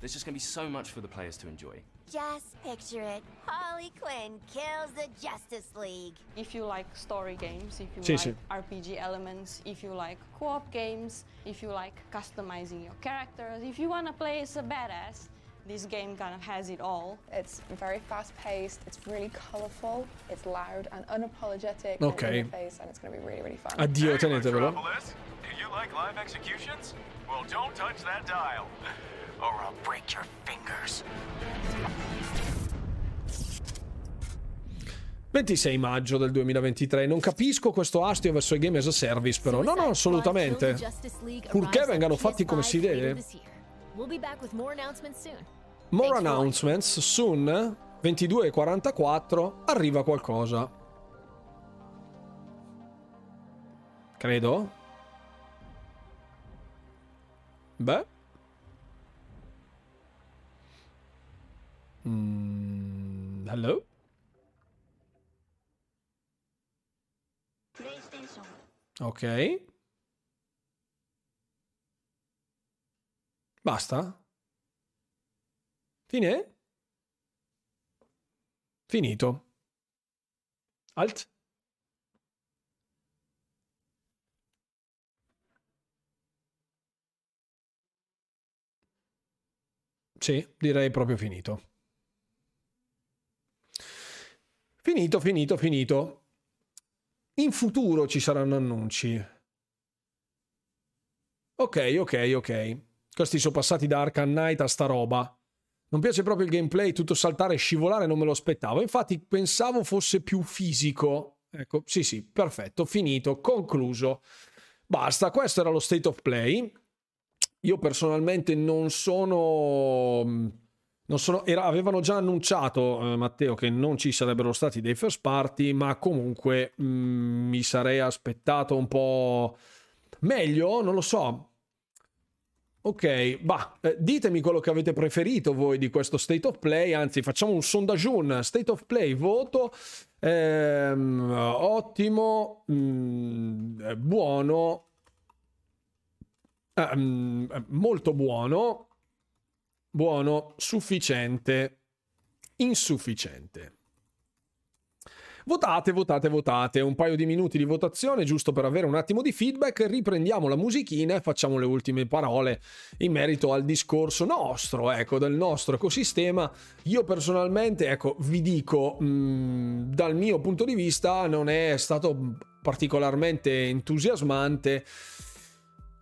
There's 0.05 0.13
just 0.13 0.27
going 0.27 0.35
to 0.35 0.39
be 0.39 0.45
so 0.45 0.69
much 0.69 0.91
for 0.91 1.01
the 1.01 1.09
players 1.09 1.35
to 1.39 1.49
enjoy. 1.49 1.81
Just 2.13 2.63
picture 2.63 3.01
it. 3.01 3.23
Harley 3.47 3.91
Quinn 3.99 4.39
kills 4.53 4.93
the 4.95 5.07
Justice 5.19 5.71
League. 5.75 6.13
If 6.37 6.55
you 6.55 6.67
like 6.67 6.85
story 6.95 7.37
games, 7.37 7.81
if 7.81 7.89
you 7.97 8.03
Sì, 8.03 8.13
like 8.19 8.21
sì. 8.21 8.35
RPG 8.51 9.01
elements, 9.01 9.63
if 9.65 9.83
you 9.83 9.95
like 9.95 10.19
co-op 10.39 10.71
games, 10.71 11.25
if 11.47 11.63
you 11.63 11.71
like 11.71 11.95
customizing 12.13 12.85
your 12.85 12.93
characters, 13.01 13.63
if 13.63 13.79
you 13.79 13.89
want 13.89 14.07
to 14.07 14.13
play 14.13 14.43
as 14.43 14.55
a 14.59 14.63
badass, 14.63 15.29
this 15.67 15.87
game 15.87 16.15
kind 16.19 16.35
of 16.35 16.43
has 16.43 16.69
it 16.69 16.83
all. 16.83 17.17
It's 17.33 17.63
very 17.81 18.01
fast 18.07 18.37
paced, 18.37 18.81
it's 18.87 18.99
really 19.07 19.31
colourful, 19.33 20.07
it's 20.29 20.45
loud 20.45 20.87
and 20.93 21.07
unapologetic 21.07 22.03
Ok. 22.03 22.27
and 22.27 22.37
in 22.37 22.49
face, 22.51 22.77
and 22.79 22.91
it's 22.91 22.99
going 22.99 23.15
to 23.15 23.19
be 23.21 23.27
really, 23.27 23.41
really 23.41 23.57
fun. 23.57 23.73
Addio, 23.79 24.19
tenetevelo. 24.19 24.69
Metropolis, 24.75 25.15
do 25.43 25.49
you 25.59 25.71
like 25.71 25.91
live 25.95 26.19
executions? 26.19 26.93
Well, 27.27 27.43
don't 27.49 27.75
touch 27.75 28.03
that 28.05 28.27
dial, 28.27 28.67
or 29.45 29.53
I'll 29.63 29.75
break 29.85 30.13
your 30.13 30.25
fingers. 30.45 31.05
26 35.35 35.77
maggio 35.79 36.17
del 36.17 36.31
2023. 36.31 37.07
Non 37.07 37.19
capisco 37.19 37.73
questo 37.73 38.05
astio 38.05 38.33
verso 38.33 38.55
i 38.55 38.59
game 38.59 38.79
as 38.79 38.87
a 38.87 38.93
service, 38.93 39.41
però. 39.43 39.63
No, 39.63 39.75
no, 39.75 39.89
assolutamente. 39.89 40.77
Purché 41.49 41.85
vengano 41.87 42.17
fatti 42.17 42.45
come 42.45 42.63
si 42.63 42.79
deve. 42.79 43.23
More 45.89 46.17
announcements 46.17 47.01
soon. 47.01 47.77
22.44. 48.01 49.65
Arriva 49.65 50.05
qualcosa. 50.05 50.71
Credo. 54.19 54.71
Beh. 57.77 58.07
Mm, 62.07 63.47
hello? 63.49 63.85
Ok. 69.01 69.23
Basta? 73.65 74.17
Fine? 76.09 76.45
Finito. 78.89 79.45
Alt? 80.97 81.29
Sì, 90.19 90.45
direi 90.59 90.91
proprio 90.91 91.17
finito. 91.17 91.61
Finito, 94.87 95.19
finito, 95.19 95.57
finito. 95.57 96.25
In 97.41 97.53
futuro 97.53 98.07
ci 98.07 98.21
saranno 98.21 98.57
annunci. 98.57 99.17
Ok, 101.55 101.97
ok, 101.99 102.33
ok. 102.37 102.79
Questi 103.15 103.39
sono 103.39 103.55
passati 103.55 103.87
da 103.87 104.03
Arkham 104.03 104.33
Knight 104.33 104.61
a 104.61 104.69
sta 104.69 104.85
roba. 104.85 105.41
Non 105.89 106.03
piace 106.03 106.23
proprio 106.23 106.45
il 106.45 106.53
gameplay, 106.53 106.93
tutto 106.93 107.15
saltare 107.15 107.55
e 107.55 107.57
scivolare 107.57 108.05
non 108.05 108.19
me 108.19 108.27
lo 108.27 108.33
aspettavo. 108.33 108.83
Infatti 108.83 109.19
pensavo 109.19 109.83
fosse 109.85 110.21
più 110.21 110.43
fisico. 110.43 111.39
Ecco, 111.49 111.83
sì 111.87 112.03
sì, 112.03 112.23
perfetto, 112.23 112.85
finito, 112.85 113.41
concluso. 113.41 114.21
Basta, 114.85 115.31
questo 115.31 115.63
era 115.63 115.71
lo 115.71 115.79
state 115.79 116.09
of 116.09 116.21
play. 116.21 116.71
Io 117.61 117.79
personalmente 117.79 118.55
non 118.55 118.91
sono... 118.91 120.63
Sono 121.07 121.45
era, 121.45 121.65
avevano 121.65 122.01
già 122.01 122.17
annunciato, 122.17 123.13
eh, 123.13 123.17
Matteo, 123.17 123.55
che 123.55 123.69
non 123.69 123.99
ci 123.99 124.11
sarebbero 124.11 124.53
stati 124.53 124.81
dei 124.81 124.95
first 124.95 125.21
party, 125.21 125.73
ma 125.73 125.97
comunque 125.97 126.73
mh, 126.77 126.85
mi 126.85 127.63
sarei 127.63 128.01
aspettato 128.01 128.75
un 128.77 128.89
po' 128.89 129.57
meglio, 130.21 130.83
non 130.83 130.95
lo 130.95 131.03
so. 131.03 131.51
Ok, 132.87 133.39
bah, 133.41 133.79
eh, 133.81 133.97
ditemi 133.99 134.41
quello 134.41 134.61
che 134.61 134.69
avete 134.71 134.93
preferito 134.93 135.55
voi 135.55 135.79
di 135.79 135.89
questo 135.89 136.19
State 136.19 136.47
of 136.47 136.59
Play, 136.59 136.93
anzi 136.93 137.23
facciamo 137.23 137.53
un 137.53 137.63
sondaggio, 137.63 138.43
State 138.43 138.71
of 138.71 138.85
Play, 138.85 139.15
voto, 139.15 139.73
ehm, 140.21 141.31
ottimo, 141.31 142.65
mh, 142.67 142.75
mm, 142.75 143.93
buono, 143.97 144.87
ehm, 146.75 147.65
molto 147.69 148.13
buono, 148.13 148.89
buono, 149.95 150.55
sufficiente, 150.57 151.83
insufficiente. 152.57 153.77
Votate, 155.47 155.93
votate, 155.93 156.29
votate. 156.29 156.81
Un 156.81 156.97
paio 156.97 157.15
di 157.15 157.27
minuti 157.27 157.59
di 157.59 157.65
votazione 157.65 158.25
giusto 158.25 158.51
per 158.51 158.65
avere 158.65 158.87
un 158.87 158.97
attimo 158.97 159.23
di 159.23 159.31
feedback. 159.31 159.87
Riprendiamo 159.87 160.49
la 160.49 160.57
musichina 160.57 161.15
e 161.15 161.21
facciamo 161.21 161.59
le 161.59 161.67
ultime 161.67 162.07
parole 162.07 162.61
in 162.99 163.13
merito 163.13 163.53
al 163.53 163.65
discorso 163.65 164.25
nostro, 164.25 164.91
ecco, 164.91 165.19
del 165.19 165.35
nostro 165.35 165.77
ecosistema. 165.77 166.51
Io 166.85 167.05
personalmente, 167.05 167.89
ecco, 167.89 168.17
vi 168.21 168.41
dico, 168.41 168.97
mh, 168.99 169.95
dal 169.95 170.17
mio 170.17 170.41
punto 170.41 170.65
di 170.65 170.75
vista 170.75 171.27
non 171.29 171.49
è 171.49 171.77
stato 171.77 172.37
particolarmente 172.63 173.69
entusiasmante 173.69 174.85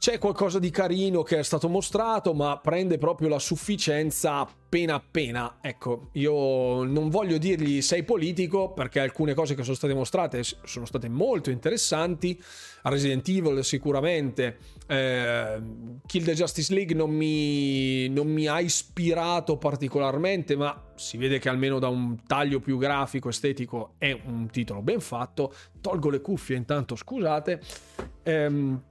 c'è 0.03 0.19
qualcosa 0.19 0.59
di 0.59 0.71
carino 0.71 1.23
che 1.23 1.39
è 1.39 1.45
stato 1.45 1.69
mostrato, 1.69 2.35
ma 2.35 2.59
prende 2.59 2.99
proprio 2.99 3.29
la 3.29 3.39
sufficienza 3.39 4.39
appena 4.39 4.95
appena. 4.95 5.59
Ecco, 5.61 6.09
io 6.15 6.83
non 6.83 7.09
voglio 7.09 7.39
dirgli 7.39 7.81
sei 7.83 8.03
politico 8.03 8.73
perché 8.73 8.99
alcune 8.99 9.33
cose 9.33 9.55
che 9.55 9.63
sono 9.63 9.77
state 9.77 9.95
mostrate 9.95 10.43
sono 10.43 10.87
state 10.87 11.09
molto 11.09 11.51
interessanti. 11.51 12.37
Resident 12.83 13.29
Evil 13.29 13.63
sicuramente. 13.63 14.59
Eh, 14.89 15.63
Kill 16.05 16.25
the 16.25 16.35
Justice 16.35 16.75
League 16.75 16.97
non 16.97 17.11
mi, 17.11 18.09
non 18.09 18.27
mi 18.27 18.49
ha 18.49 18.59
ispirato 18.59 19.57
particolarmente, 19.57 20.57
ma 20.57 20.83
si 20.97 21.17
vede 21.17 21.39
che 21.39 21.49
almeno 21.49 21.79
da 21.79 21.87
un 21.87 22.25
taglio 22.27 22.59
più 22.59 22.77
grafico, 22.77 23.29
estetico, 23.29 23.95
è 23.99 24.11
un 24.25 24.49
titolo 24.51 24.83
ben 24.83 24.99
fatto. 24.99 25.55
Tolgo 25.81 26.11
le 26.11 26.21
cuffie 26.21 26.57
intanto, 26.57 26.97
scusate. 26.97 27.61
Ehm, 28.25 28.83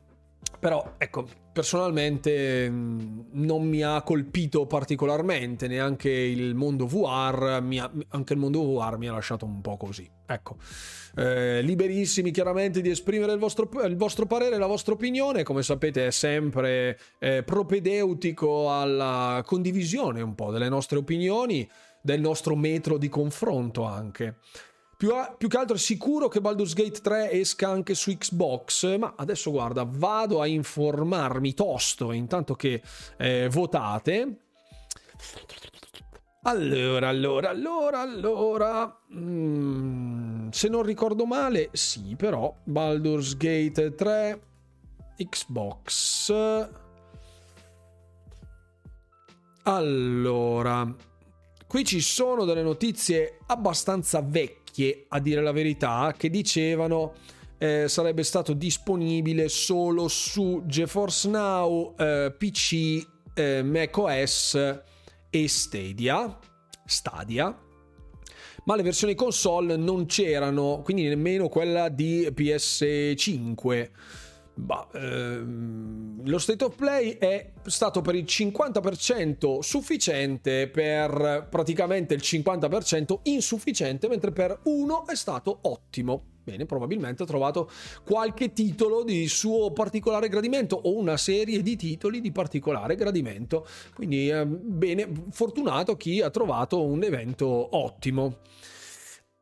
però, 0.62 0.94
ecco, 1.00 1.28
personalmente 1.52 2.70
mm, 2.70 3.20
non 3.32 3.68
mi 3.68 3.82
ha 3.82 4.00
colpito 4.04 4.68
particolarmente, 4.68 5.68
neanche 5.68 6.12
il 6.12 6.54
mondo 6.54 6.86
VR, 6.86 7.64
ha, 7.80 7.92
anche 8.10 8.34
il 8.34 8.40
mondo 8.40 8.64
VR 8.64 8.96
mi 9.00 9.08
ha 9.08 9.14
lasciato 9.14 9.44
un 9.44 9.60
po' 9.60 9.76
così. 9.76 10.08
Ecco, 10.28 10.58
eh, 11.16 11.64
liberissimi 11.64 12.30
chiaramente 12.30 12.82
di 12.82 12.92
esprimere 12.92 13.34
il 13.34 13.40
vostro, 13.40 13.68
il 13.84 13.98
vostro, 13.98 14.28
parere, 14.28 14.60
la 14.60 14.68
vostra 14.68 14.94
opinione, 14.94 15.42
come 15.42 15.64
sapete 15.64 16.06
è 16.06 16.12
sempre 16.12 17.00
eh, 17.18 17.42
propedeutico 17.42 18.72
alla 18.72 19.42
condivisione 19.44 20.22
un 20.22 20.36
po' 20.36 20.52
delle 20.52 20.70
nostre 20.70 21.00
opinioni, 21.00 21.68
del 22.04 22.22
nostro 22.22 22.56
metro 22.56 23.00
di 23.00 23.10
confronto 23.10 23.84
anche. 23.84 24.36
Più, 25.02 25.15
a, 25.15 25.34
più, 25.36 25.48
che 25.48 25.57
altro 25.57 25.78
sicuro 25.78 26.28
che 26.28 26.41
Baldur's 26.41 26.76
Gate 26.76 27.02
3 27.02 27.32
esca 27.32 27.68
anche 27.68 27.95
su 27.95 28.15
Xbox, 28.15 28.98
ma 28.98 29.15
adesso 29.18 29.49
guarda, 29.49 29.84
vado 29.84 30.41
a 30.41 30.45
informarmi 30.45 31.56
tosto 31.56 32.11
intanto 32.11 32.53
che 32.53 32.84
eh, 33.18 33.49
votate. 33.49 34.41
Allora, 36.44 37.07
allora, 37.07 37.49
allora, 37.49 37.99
allora. 38.02 38.99
Mm, 39.15 40.49
se 40.49 40.68
non 40.68 40.84
ricordo 40.84 41.26
male, 41.26 41.69
sì, 41.72 42.14
però 42.15 42.56
Baldur's 42.64 43.36
Gate 43.38 43.95
3 43.95 44.41
Xbox. 45.18 46.32
Allora, 49.64 50.95
qui 51.65 51.86
ci 51.86 52.02
sono 52.02 52.45
delle 52.45 52.61
notizie 52.61 53.40
abbastanza 53.48 54.22
vecchie 54.22 54.61
vecchie, 54.72 55.06
a 55.10 55.19
dire 55.19 55.41
la 55.41 55.52
verità, 55.52 56.14
che 56.18 56.30
dicevano 56.30 57.14
eh, 57.57 57.88
sarebbe 57.88 58.23
stato 58.23 58.53
disponibile 58.53 59.49
solo 59.49 60.07
su 60.07 60.64
GeForce 60.65 61.30
Now, 61.30 61.93
eh, 61.98 62.34
PC, 62.35 63.06
eh, 63.35 63.61
macOS 63.61 64.80
e 65.30 65.48
Stadia. 65.48 66.39
Stadia. 66.85 67.56
Ma 68.64 68.76
le 68.76 68.84
versioni 68.84 69.15
console 69.15 69.76
non 69.76 70.06
c'erano, 70.06 70.81
quindi 70.84 71.07
nemmeno 71.07 71.49
quella 71.49 71.89
di 71.89 72.27
PS5. 72.34 73.89
Bah, 74.53 74.88
ehm, 74.94 76.28
lo 76.28 76.38
state 76.38 76.64
of 76.65 76.76
play 76.76 77.18
è 77.18 77.52
stato 77.65 78.02
per 78.02 78.15
il 78.15 78.26
50% 78.26 79.60
sufficiente, 79.61 80.68
per 80.68 81.48
praticamente 81.49 82.14
il 82.14 82.22
50% 82.22 83.19
insufficiente, 83.23 84.07
mentre 84.07 84.32
per 84.32 84.60
uno 84.64 85.07
è 85.07 85.15
stato 85.15 85.60
ottimo. 85.64 86.26
Bene, 86.44 86.65
probabilmente 86.65 87.23
ha 87.23 87.26
trovato 87.28 87.69
qualche 88.03 88.52
titolo 88.52 89.03
di 89.03 89.28
suo 89.28 89.72
particolare 89.72 90.28
gradimento 90.28 90.76
o 90.76 90.98
una 90.98 91.15
serie 91.15 91.61
di 91.61 91.76
titoli 91.76 92.19
di 92.19 92.32
particolare 92.32 92.95
gradimento. 92.95 93.65
Quindi, 93.94 94.30
eh, 94.30 94.45
bene, 94.45 95.10
fortunato 95.30 95.95
chi 95.95 96.19
ha 96.19 96.30
trovato 96.30 96.84
un 96.84 97.03
evento 97.03 97.78
ottimo. 97.78 98.40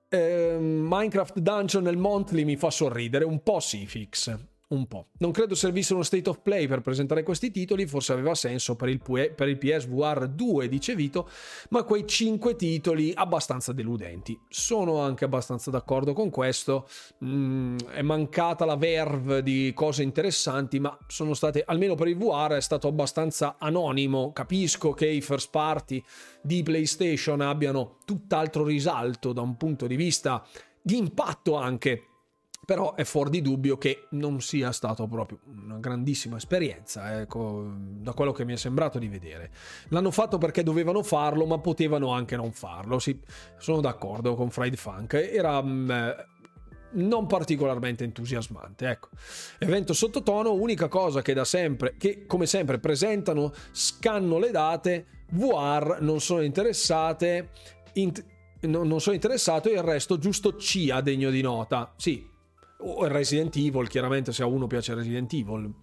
Eh, 0.10 0.58
Minecraft 0.60 1.40
Dungeon 1.40 1.84
nel 1.84 1.98
Monthly 1.98 2.44
mi 2.44 2.58
fa 2.58 2.70
sorridere, 2.70 3.24
un 3.24 3.42
po' 3.44 3.60
sì, 3.60 3.86
fix 3.86 4.49
un 4.70 4.88
po'. 4.88 5.08
Non 5.20 5.32
credo 5.32 5.56
servisse 5.56 5.94
uno 5.94 6.04
state 6.04 6.30
of 6.30 6.42
play 6.42 6.68
per 6.68 6.82
presentare 6.82 7.24
questi 7.24 7.52
titoli, 7.52 7.88
forse 7.88 8.14
aveva 8.14 8.36
senso 8.36 8.76
per 8.76 8.90
il, 8.90 9.00
per 9.00 9.48
il 9.48 9.58
PSVR 9.58 10.28
2, 10.28 10.68
dice 10.68 10.96
Vito, 10.96 11.30
ma 11.70 11.84
quei 11.84 12.06
5 12.06 12.56
titoli 12.56 13.12
abbastanza 13.16 13.74
deludenti. 13.74 14.40
Sono 14.48 15.00
anche 15.00 15.26
abbastanza 15.26 15.72
d'accordo 15.72 16.14
con 16.14 16.30
questo, 16.30 16.88
mm, 17.24 17.78
è 17.92 18.02
mancata 18.02 18.66
la 18.66 18.76
verve 18.76 19.42
di 19.42 19.72
cose 19.74 20.04
interessanti, 20.04 20.80
ma 20.80 20.96
sono 21.08 21.34
state, 21.34 21.64
almeno 21.66 21.96
per 21.96 22.08
il 22.08 22.18
VR, 22.18 22.54
è 22.54 22.62
stato 22.62 22.88
abbastanza 22.88 23.56
anonimo. 23.58 24.32
Capisco 24.34 24.94
che 24.94 25.08
i 25.08 25.22
first 25.22 25.50
party 25.50 26.04
di 26.42 26.62
PlayStation 26.62 27.42
abbiano 27.42 27.98
tutt'altro 28.06 28.64
risalto 28.64 29.34
da 29.34 29.42
un 29.42 29.58
punto 29.58 29.88
di 29.88 29.96
vista 29.96 30.46
di 30.82 30.98
impatto 30.98 31.56
anche 31.56 32.09
però 32.70 32.94
è 32.94 33.04
fuori 33.04 33.32
di 33.32 33.42
dubbio 33.42 33.80
che 33.80 34.06
non 34.10 34.42
sia 34.42 34.72
stato 34.72 35.08
proprio 35.08 35.40
una 35.48 35.80
grandissima 35.80 36.38
esperienza, 36.38 37.20
ecco, 37.20 37.66
da 37.76 38.14
quello 38.14 38.32
che 38.32 38.46
mi 38.46 38.54
è 38.54 38.58
sembrato 38.58 39.00
di 39.00 39.08
vedere. 39.08 39.50
L'hanno 39.88 40.12
fatto 40.12 40.38
perché 40.38 40.62
dovevano 40.62 41.02
farlo, 41.02 41.48
ma 41.48 41.58
potevano 41.58 42.12
anche 42.14 42.36
non 42.36 42.52
farlo. 42.52 43.00
Sì, 43.00 43.20
sono 43.58 43.82
d'accordo 43.82 44.36
con 44.36 44.52
Fried 44.52 44.76
Funk. 44.76 45.16
Era 45.16 45.60
mh, 45.64 46.28
non 46.92 47.26
particolarmente 47.26 48.04
entusiasmante. 48.04 48.88
Ecco. 48.88 49.08
Evento 49.58 49.94
sottotono, 49.94 50.54
unica 50.54 50.88
cosa 50.90 51.24
che 51.24 51.34
da 51.34 51.46
sempre, 51.46 51.96
che 51.98 52.28
come 52.28 52.46
sempre 52.46 52.78
presentano, 52.78 53.52
scanno 53.72 54.38
le 54.38 54.52
date, 54.52 55.06
VR 55.32 55.98
non 56.02 56.22
sono 56.22 56.42
interessate. 56.42 57.50
Int- 57.94 58.24
non 58.62 59.02
sono 59.02 59.16
interessato 59.16 59.70
e 59.70 59.74
il 59.74 59.82
resto 59.82 60.20
giusto 60.20 60.56
CIA 60.56 61.02
degno 61.02 61.32
di 61.32 61.42
nota. 61.42 61.94
Sì, 61.98 62.38
o 62.80 63.08
Resident 63.08 63.56
Evil, 63.56 63.88
chiaramente 63.88 64.32
se 64.32 64.44
a 64.44 64.46
uno 64.46 64.68
piace 64.68 64.94
Resident 64.94 65.32
Evil. 65.34 65.74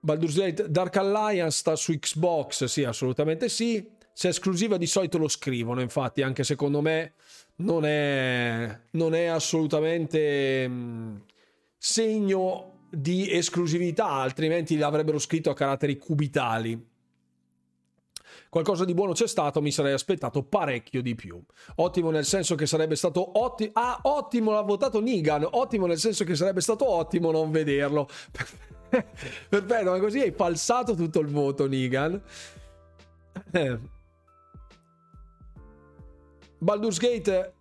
Baldur's 0.00 0.36
Gate 0.36 0.70
Dark 0.70 0.96
Alliance 0.96 1.58
sta 1.58 1.76
su 1.76 1.98
Xbox, 1.98 2.64
sì, 2.64 2.84
assolutamente 2.84 3.48
sì. 3.48 3.92
Se 4.12 4.28
è 4.28 4.30
esclusiva 4.30 4.76
di 4.76 4.86
solito 4.86 5.18
lo 5.18 5.28
scrivono, 5.28 5.80
infatti, 5.80 6.22
anche 6.22 6.44
secondo 6.44 6.80
me 6.80 7.14
non 7.56 7.84
è, 7.84 8.80
non 8.92 9.14
è 9.14 9.24
assolutamente 9.24 10.68
mh, 10.68 11.24
segno 11.76 12.86
di 12.90 13.28
esclusività, 13.30 14.06
altrimenti 14.06 14.76
l'avrebbero 14.76 15.18
scritto 15.18 15.50
a 15.50 15.54
caratteri 15.54 15.96
cubitali. 15.96 16.92
Qualcosa 18.54 18.84
di 18.84 18.94
buono 18.94 19.14
c'è 19.14 19.26
stato, 19.26 19.60
mi 19.60 19.72
sarei 19.72 19.94
aspettato 19.94 20.44
parecchio 20.44 21.02
di 21.02 21.16
più. 21.16 21.42
Ottimo 21.74 22.12
nel 22.12 22.24
senso 22.24 22.54
che 22.54 22.66
sarebbe 22.66 22.94
stato 22.94 23.40
ottimo. 23.40 23.72
Ah, 23.72 23.98
ottimo, 24.02 24.52
l'ha 24.52 24.60
votato 24.60 25.00
Nigan. 25.00 25.44
Ottimo 25.50 25.86
nel 25.86 25.98
senso 25.98 26.22
che 26.22 26.36
sarebbe 26.36 26.60
stato 26.60 26.88
ottimo 26.88 27.32
non 27.32 27.50
vederlo. 27.50 28.06
Perfetto, 29.48 29.90
ma 29.90 29.98
così 29.98 30.20
hai 30.20 30.30
falsato 30.30 30.94
tutto 30.94 31.18
il 31.18 31.26
voto, 31.26 31.66
Nigan. 31.66 32.22
Eh. 33.50 33.78
Baldur's 36.58 36.98
Gate. 37.00 37.54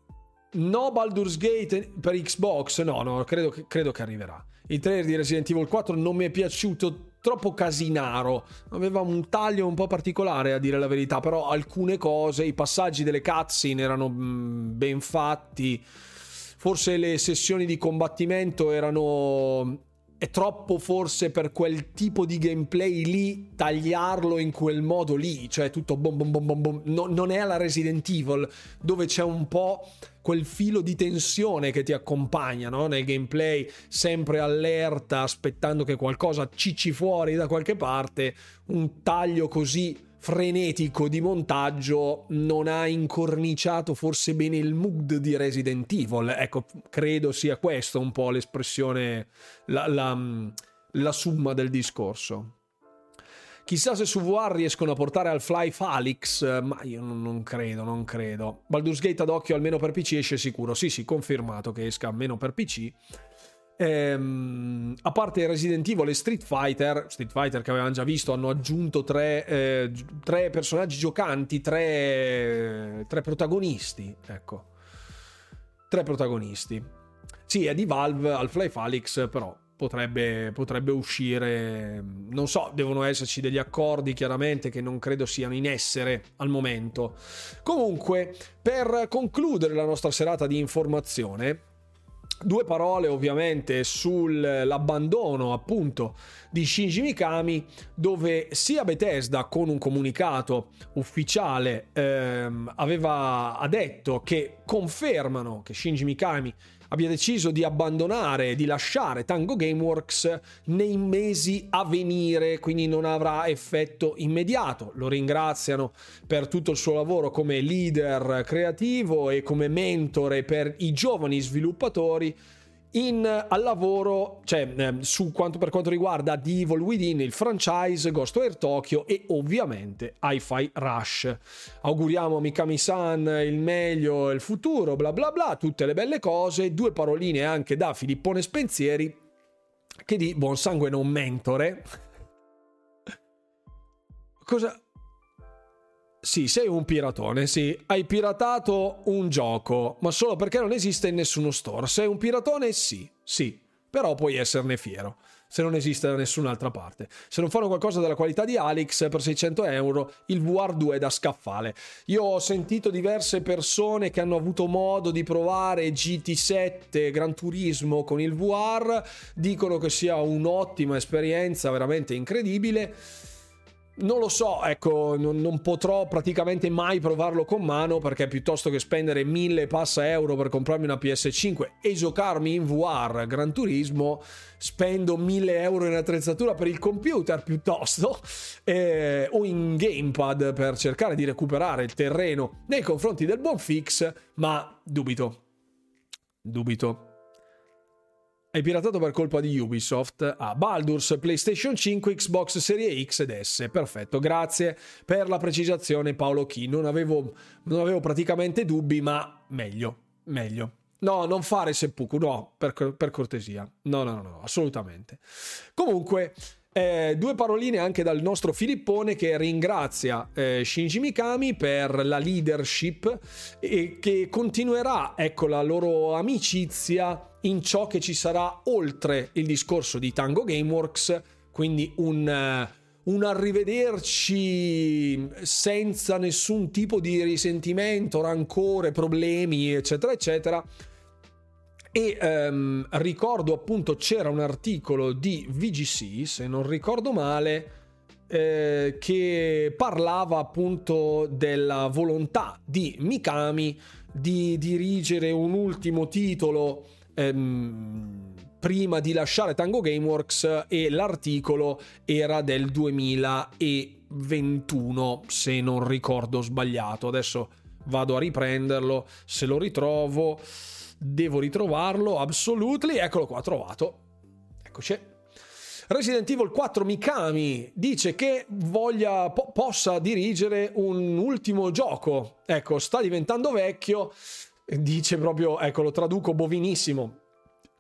No, 0.52 0.92
Baldur's 0.92 1.38
Gate 1.38 1.92
per 2.00 2.22
Xbox. 2.22 2.84
No, 2.84 3.02
no, 3.02 3.24
credo 3.24 3.52
credo 3.68 3.90
che 3.90 4.04
arriverà. 4.04 4.46
Il 4.68 4.78
trailer 4.78 5.06
di 5.06 5.16
Resident 5.16 5.50
Evil 5.50 5.68
4 5.68 5.96
non 5.96 6.16
mi 6.16 6.26
è 6.26 6.30
piaciuto 6.30 7.13
troppo 7.24 7.54
casinaro. 7.54 8.46
Aveva 8.72 9.00
un 9.00 9.30
taglio 9.30 9.66
un 9.66 9.76
po' 9.76 9.88
particolare, 9.88 10.52
a 10.52 10.58
dire 10.58 10.78
la 10.78 10.88
verità, 10.88 11.22
però 11.22 11.48
alcune 11.48 11.98
cose, 11.98 12.44
i 12.44 12.52
passaggi 12.52 13.06
delle 13.06 13.22
cutscene 13.22 13.82
erano 13.82 14.10
mm, 14.10 14.78
ben 14.78 15.00
fatti. 15.00 15.82
Forse 15.82 16.98
le 16.98 17.18
sessioni 17.18 17.66
di 17.66 17.78
combattimento 17.78 18.72
erano 18.72 19.80
è 20.18 20.30
troppo 20.30 20.80
forse 20.80 21.32
per 21.32 21.52
quel 21.52 21.92
tipo 21.92 22.26
di 22.26 22.38
gameplay 22.38 23.04
lì 23.06 23.56
tagliarlo 23.56 24.38
in 24.38 24.52
quel 24.52 24.82
modo 24.82 25.16
lì, 25.16 25.50
cioè 25.50 25.70
tutto 25.70 25.96
bom 25.96 26.18
bom 26.18 26.30
bom 26.30 26.46
bom 26.46 26.62
bom. 26.62 26.82
No, 26.86 27.06
non 27.06 27.32
è 27.32 27.38
alla 27.38 27.58
Resident 27.58 28.08
Evil 28.10 28.48
dove 28.82 29.06
c'è 29.06 29.24
un 29.24 29.48
po' 29.48 29.82
quel 30.24 30.46
filo 30.46 30.82
di 30.82 30.96
tensione 30.96 31.70
che 31.70 31.84
ti 31.84 31.92
accompagna 31.92 32.70
no? 32.70 32.88
nel 32.88 33.04
gameplay, 33.04 33.70
sempre 33.90 34.40
allerta, 34.40 35.22
aspettando 35.22 35.84
che 35.84 35.98
qualcosa 35.98 36.50
cicci 36.50 36.94
fuori 36.94 37.36
da 37.36 37.46
qualche 37.46 37.76
parte, 37.76 38.34
un 38.68 39.04
taglio 39.04 39.48
così 39.50 39.96
frenetico 40.18 41.10
di 41.10 41.20
montaggio 41.20 42.28
non 42.30 42.70
ha 42.70 42.88
incorniciato 42.88 43.94
forse 43.94 44.34
bene 44.34 44.56
il 44.56 44.74
mood 44.74 45.18
di 45.18 45.36
Resident 45.36 45.92
Evil. 45.92 46.34
Ecco, 46.40 46.66
credo 46.90 47.34
sia 47.34 47.58
questo 47.58 48.00
un 48.00 48.14
po' 48.14 48.30
l'espressione, 48.30 49.28
la, 49.66 49.86
la, 49.88 50.18
la 50.92 51.12
summa 51.12 51.52
del 51.52 51.70
discorso. 51.70 52.60
Chissà 53.66 53.96
se 53.96 54.06
su 54.06 54.20
VR 54.20 54.52
riescono 54.52 54.92
a 54.92 54.96
portare 54.96 55.30
al 55.30 55.42
Fly 55.42 55.72
Falix, 55.72 56.62
ma 56.62 56.80
io 56.84 57.02
non, 57.02 57.22
non, 57.22 57.44
credo, 57.44 57.84
non 57.84 58.04
credo. 58.04 58.64
Baldur's 58.68 59.00
Gate 59.00 59.22
ad 59.22 59.30
occhio 59.30 59.56
almeno 59.56 59.78
per 59.78 59.92
PC 59.92 60.14
esce 60.14 60.38
sicuro. 60.38 60.74
Sì, 60.74 60.90
sì, 60.90 61.06
confermato 61.06 61.72
che 61.72 61.86
esca 61.86 62.10
almeno 62.10 62.36
per 62.36 62.54
PC. 62.54 62.92
Ehm, 63.78 64.94
a 65.02 65.12
parte 65.12 65.48
Resident 65.48 65.88
Evil 65.88 66.10
e 66.10 66.14
Street 66.14 66.44
Fighter, 66.44 67.06
Street 67.08 67.32
Fighter 67.32 67.62
che 67.62 67.72
avevamo 67.72 67.92
già 67.92 68.04
visto, 68.04 68.34
hanno 68.34 68.50
aggiunto 68.50 69.04
tre, 69.04 69.46
eh, 69.46 69.92
tre 70.24 70.50
personaggi 70.50 70.98
giocanti, 70.98 71.62
tre, 71.62 73.06
tre 73.08 73.22
protagonisti. 73.22 74.14
Ecco, 74.28 74.66
tre 75.88 76.04
protagonisti. 76.04 76.84
Sì, 77.46 77.66
è 77.66 77.74
di 77.74 77.86
Valve 77.86 78.32
al 78.32 78.50
Fly 78.50 78.70
Falix, 78.70 79.30
però 79.30 79.56
potrebbe, 79.84 80.52
potrebbe 80.54 80.92
uscire. 80.92 82.02
Non 82.30 82.48
so, 82.48 82.72
devono 82.74 83.04
esserci 83.04 83.42
degli 83.42 83.58
accordi 83.58 84.14
chiaramente 84.14 84.70
che 84.70 84.80
non 84.80 84.98
credo 84.98 85.26
siano 85.26 85.54
in 85.54 85.66
essere 85.66 86.24
al 86.38 86.48
momento. 86.48 87.16
Comunque, 87.64 88.34
per 88.62 89.08
concludere 89.10 89.74
la 89.74 89.84
nostra 89.84 90.10
serata 90.10 90.48
di 90.48 90.58
informazione, 90.58 91.72
Due 92.42 92.66
parole 92.66 93.08
ovviamente 93.08 93.86
sull'abbandono 93.86 95.54
appunto 95.54 96.16
di 96.50 96.66
Shinji 96.66 97.00
Mikami 97.00 97.66
dove 97.94 98.50
sia 98.52 98.84
Bethesda 98.84 99.46
con 99.46 99.70
un 99.70 99.78
comunicato 99.78 100.72
ufficiale 100.94 101.88
ehm, 101.94 102.74
aveva 102.76 103.66
detto 103.70 104.22
che 104.26 104.58
confermano 104.66 105.62
che 105.64 105.74
Shinji 105.74 106.04
Mikami 106.04 106.54
abbia 106.94 107.10
deciso 107.10 107.50
di 107.50 107.64
abbandonare, 107.64 108.54
di 108.54 108.66
lasciare 108.66 109.26
Tango 109.26 109.56
Gameworks 109.56 110.40
nei 110.66 110.96
mesi 110.96 111.66
a 111.72 111.86
venire, 111.86 112.60
quindi 112.60 112.88
non 112.88 113.04
avrà 113.04 113.48
effetto 113.48 114.14
immediato. 114.18 114.92
Lo 114.94 115.08
ringraziano 115.08 115.94
per 116.28 116.48
tutto 116.48 116.70
il 116.70 116.78
suo 116.78 116.94
lavoro 116.94 117.32
come 117.32 117.62
leader 117.62 118.44
creativo 118.46 119.32
e 119.32 119.42
come 119.42 119.68
mentore 119.70 120.44
per 120.44 120.76
i 120.78 120.94
giovani 120.94 121.40
sviluppatori 121.40 122.36
in, 122.94 123.26
al 123.26 123.62
lavoro, 123.62 124.42
cioè 124.44 124.72
eh, 124.76 124.96
su 125.02 125.32
quanto, 125.32 125.58
per 125.58 125.70
quanto 125.70 125.90
riguarda 125.90 126.38
The 126.38 126.62
Evil 126.62 126.82
Within, 126.82 127.22
il 127.22 127.32
franchise, 127.32 128.12
Ghost 128.12 128.38
Air 128.38 128.58
Tokyo 128.58 129.06
e 129.08 129.26
ovviamente 129.30 130.16
Hi-Fi 130.22 130.72
Rush. 130.74 131.38
Auguriamo 131.82 132.38
a 132.38 132.42
Mikami-san 132.42 133.26
il 133.46 133.58
meglio 133.58 134.30
e 134.30 134.34
il 134.34 134.42
futuro, 134.42 134.96
bla 134.96 135.14
bla 135.14 135.32
bla, 135.32 135.56
tutte 135.56 135.86
le 135.86 135.94
belle 135.94 136.20
cose. 136.20 136.74
Due 136.74 136.92
paroline 136.92 137.44
anche 137.44 137.78
da 137.78 137.94
Filippone 137.94 138.42
Spensieri, 138.42 139.16
che 140.06 140.18
di 140.18 140.36
buon 140.36 140.58
sangue 140.58 140.90
non 140.90 141.08
mentore. 141.08 141.84
Cosa, 144.46 144.83
sì, 146.26 146.48
sei 146.48 146.70
un 146.70 146.86
piratone, 146.86 147.48
sì. 147.48 147.78
Hai 147.86 148.06
piratato 148.06 149.02
un 149.08 149.28
gioco, 149.28 149.98
ma 150.00 150.10
solo 150.10 150.38
perché 150.38 150.58
non 150.58 150.72
esiste 150.72 151.10
in 151.10 151.16
nessuno 151.16 151.52
store. 151.52 151.86
Sei 151.86 152.08
un 152.08 152.18
piratone? 152.18 152.72
Sì, 152.72 153.10
sì. 153.22 153.60
Però 153.90 154.16
puoi 154.16 154.38
esserne 154.38 154.78
fiero, 154.78 155.18
se 155.50 155.62
non 155.64 155.76
esiste 155.76 156.08
da 156.08 156.16
nessun'altra 156.16 156.72
parte. 156.72 157.10
Se 157.28 157.42
non 157.42 157.50
fanno 157.50 157.68
qualcosa 157.68 158.00
della 158.00 158.16
qualità 158.16 158.46
di 158.46 158.56
Alex 158.56 159.10
per 159.10 159.22
600 159.22 159.66
euro, 159.66 160.14
il 160.28 160.42
VR2 160.42 160.94
è 160.94 160.98
da 160.98 161.10
scaffale. 161.10 161.76
Io 162.06 162.24
ho 162.24 162.40
sentito 162.40 162.90
diverse 162.90 163.42
persone 163.42 164.10
che 164.10 164.22
hanno 164.22 164.38
avuto 164.38 164.66
modo 164.66 165.12
di 165.12 165.24
provare 165.24 165.90
GT7 165.90 167.12
Gran 167.12 167.34
Turismo 167.34 168.06
con 168.06 168.22
il 168.22 168.34
VR, 168.34 169.04
dicono 169.36 169.78
che 169.78 169.90
sia 169.90 170.16
un'ottima 170.16 170.96
esperienza, 170.96 171.70
veramente 171.70 172.14
incredibile 172.14 172.96
non 173.96 174.18
lo 174.18 174.28
so, 174.28 174.64
ecco, 174.64 175.16
non, 175.18 175.40
non, 175.40 175.62
potrò 175.62 176.08
praticamente 176.08 176.70
mai 176.70 177.00
provarlo 177.00 177.46
con 177.46 177.64
mano 177.64 178.00
perché 178.00 178.28
piuttosto 178.28 178.72
che 178.72 178.80
spendere 178.80 179.24
mille 179.24 179.68
passa 179.68 180.10
euro 180.10 180.36
per 180.36 180.50
comprarmi 180.50 180.86
una 180.86 180.96
PS5 180.96 181.74
e 181.80 181.94
giocarmi 181.94 182.56
in 182.56 182.66
VR 182.66 183.28
Gran 183.28 183.54
Turismo, 183.54 184.24
spendo 184.58 185.16
mille 185.16 185.62
euro 185.62 185.86
in 185.86 185.94
attrezzatura 185.94 186.56
per 186.56 186.68
il 186.68 186.80
computer 186.80 187.44
piuttosto 187.44 188.20
eh, 188.64 189.28
o 189.32 189.46
in 189.46 189.76
gamepad 189.76 190.54
per 190.54 190.76
cercare 190.76 191.14
di 191.14 191.26
recuperare 191.26 191.84
il 191.84 191.94
terreno 191.94 192.64
nei 192.68 192.82
confronti 192.82 193.26
del 193.26 193.40
buon 193.40 193.60
fix, 193.60 194.12
ma 194.36 194.76
dubito. 194.84 195.42
Dubito. 196.42 197.13
Hai 198.56 198.62
piratato 198.62 199.00
per 199.00 199.10
colpa 199.10 199.40
di 199.40 199.58
Ubisoft. 199.58 200.36
Ah, 200.38 200.54
Baldur's, 200.54 201.18
PlayStation 201.20 201.76
5, 201.76 202.14
Xbox 202.14 202.60
Serie 202.60 203.04
X 203.04 203.22
ed 203.22 203.42
S. 203.42 203.68
Perfetto, 203.72 204.20
grazie 204.20 204.78
per 205.04 205.28
la 205.28 205.40
precisazione 205.40 206.14
Paolo 206.14 206.46
Chi. 206.46 206.68
Non 206.68 206.86
avevo, 206.86 207.34
non 207.64 207.80
avevo 207.80 208.00
praticamente 208.00 208.64
dubbi, 208.64 209.02
ma 209.02 209.44
meglio, 209.48 209.98
meglio. 210.26 210.72
No, 211.00 211.26
non 211.26 211.42
fare 211.42 211.74
seppuku, 211.74 212.20
no, 212.20 212.54
per, 212.56 212.94
per 212.96 213.10
cortesia. 213.10 213.68
No, 213.86 214.04
no, 214.04 214.14
no, 214.18 214.22
no, 214.22 214.42
assolutamente. 214.44 215.18
Comunque, 215.74 216.36
Eh, 216.76 217.14
due 217.20 217.36
paroline 217.36 217.78
anche 217.78 218.02
dal 218.02 218.20
nostro 218.24 218.52
Filippone 218.52 219.16
che 219.16 219.38
ringrazia 219.38 220.30
eh, 220.34 220.64
Shinji 220.66 221.00
Mikami 221.00 221.56
per 221.56 222.04
la 222.04 222.18
leadership 222.18 223.20
e 223.60 224.00
che 224.00 224.28
continuerà 224.28 225.14
ecco, 225.16 225.46
la 225.46 225.62
loro 225.62 226.16
amicizia 226.16 227.30
in 227.44 227.62
ciò 227.62 227.88
che 227.88 228.00
ci 228.00 228.14
sarà 228.14 228.62
oltre 228.66 229.30
il 229.34 229.46
discorso 229.46 230.00
di 230.00 230.14
Tango 230.14 230.44
Gameworks, 230.44 231.22
quindi 231.52 231.92
un, 231.98 232.28
eh, 232.28 232.70
un 233.04 233.24
arrivederci 233.24 235.30
senza 235.42 236.18
nessun 236.18 236.72
tipo 236.72 237.00
di 237.00 237.22
risentimento, 237.24 238.22
rancore, 238.22 238.92
problemi, 238.92 239.74
eccetera, 239.74 240.14
eccetera. 240.14 240.64
E 241.92 242.18
ehm, 242.20 242.88
ricordo 242.92 243.54
appunto 243.54 243.96
c'era 243.96 244.30
un 244.30 244.40
articolo 244.40 245.14
di 245.14 245.46
VGC, 245.48 246.26
se 246.26 246.48
non 246.48 246.66
ricordo 246.66 247.12
male, 247.12 247.82
eh, 248.28 248.98
che 249.00 249.74
parlava 249.78 250.40
appunto 250.40 251.28
della 251.30 251.88
volontà 251.88 252.60
di 252.66 252.96
Mikami 253.00 253.80
di 254.12 254.58
dirigere 254.58 255.30
un 255.30 255.54
ultimo 255.54 256.08
titolo 256.08 256.86
ehm, 257.14 258.34
prima 258.60 259.00
di 259.00 259.14
lasciare 259.14 259.54
Tango 259.54 259.82
Gameworks 259.82 260.66
e 260.68 260.90
l'articolo 260.90 261.80
era 262.06 262.42
del 262.42 262.72
2021 262.72 265.24
se 265.28 265.62
non 265.62 265.88
ricordo 265.88 266.42
sbagliato 266.42 267.08
adesso 267.08 267.50
vado 267.86 268.16
a 268.16 268.20
riprenderlo 268.20 269.06
se 269.26 269.46
lo 269.46 269.58
ritrovo 269.58 270.40
Devo 271.06 271.40
ritrovarlo, 271.40 272.20
absolutely. 272.20 272.98
Eccolo 272.98 273.26
qua, 273.26 273.42
trovato. 273.42 273.98
Eccoci. 274.64 274.98
Resident 275.88 276.30
Evil 276.30 276.50
4 276.50 276.86
Mikami 276.86 277.70
dice 277.76 278.16
che 278.16 278.46
voglia, 278.48 279.30
po- 279.32 279.52
possa 279.52 280.00
dirigere 280.00 280.72
un 280.76 281.18
ultimo 281.18 281.72
gioco. 281.72 282.38
Ecco, 282.46 282.80
sta 282.80 283.02
diventando 283.02 283.52
vecchio. 283.52 284.14
Dice 284.66 285.18
proprio, 285.18 285.60
ecco, 285.60 285.82
lo 285.82 285.92
traduco 285.92 286.34
bovinissimo. 286.34 287.20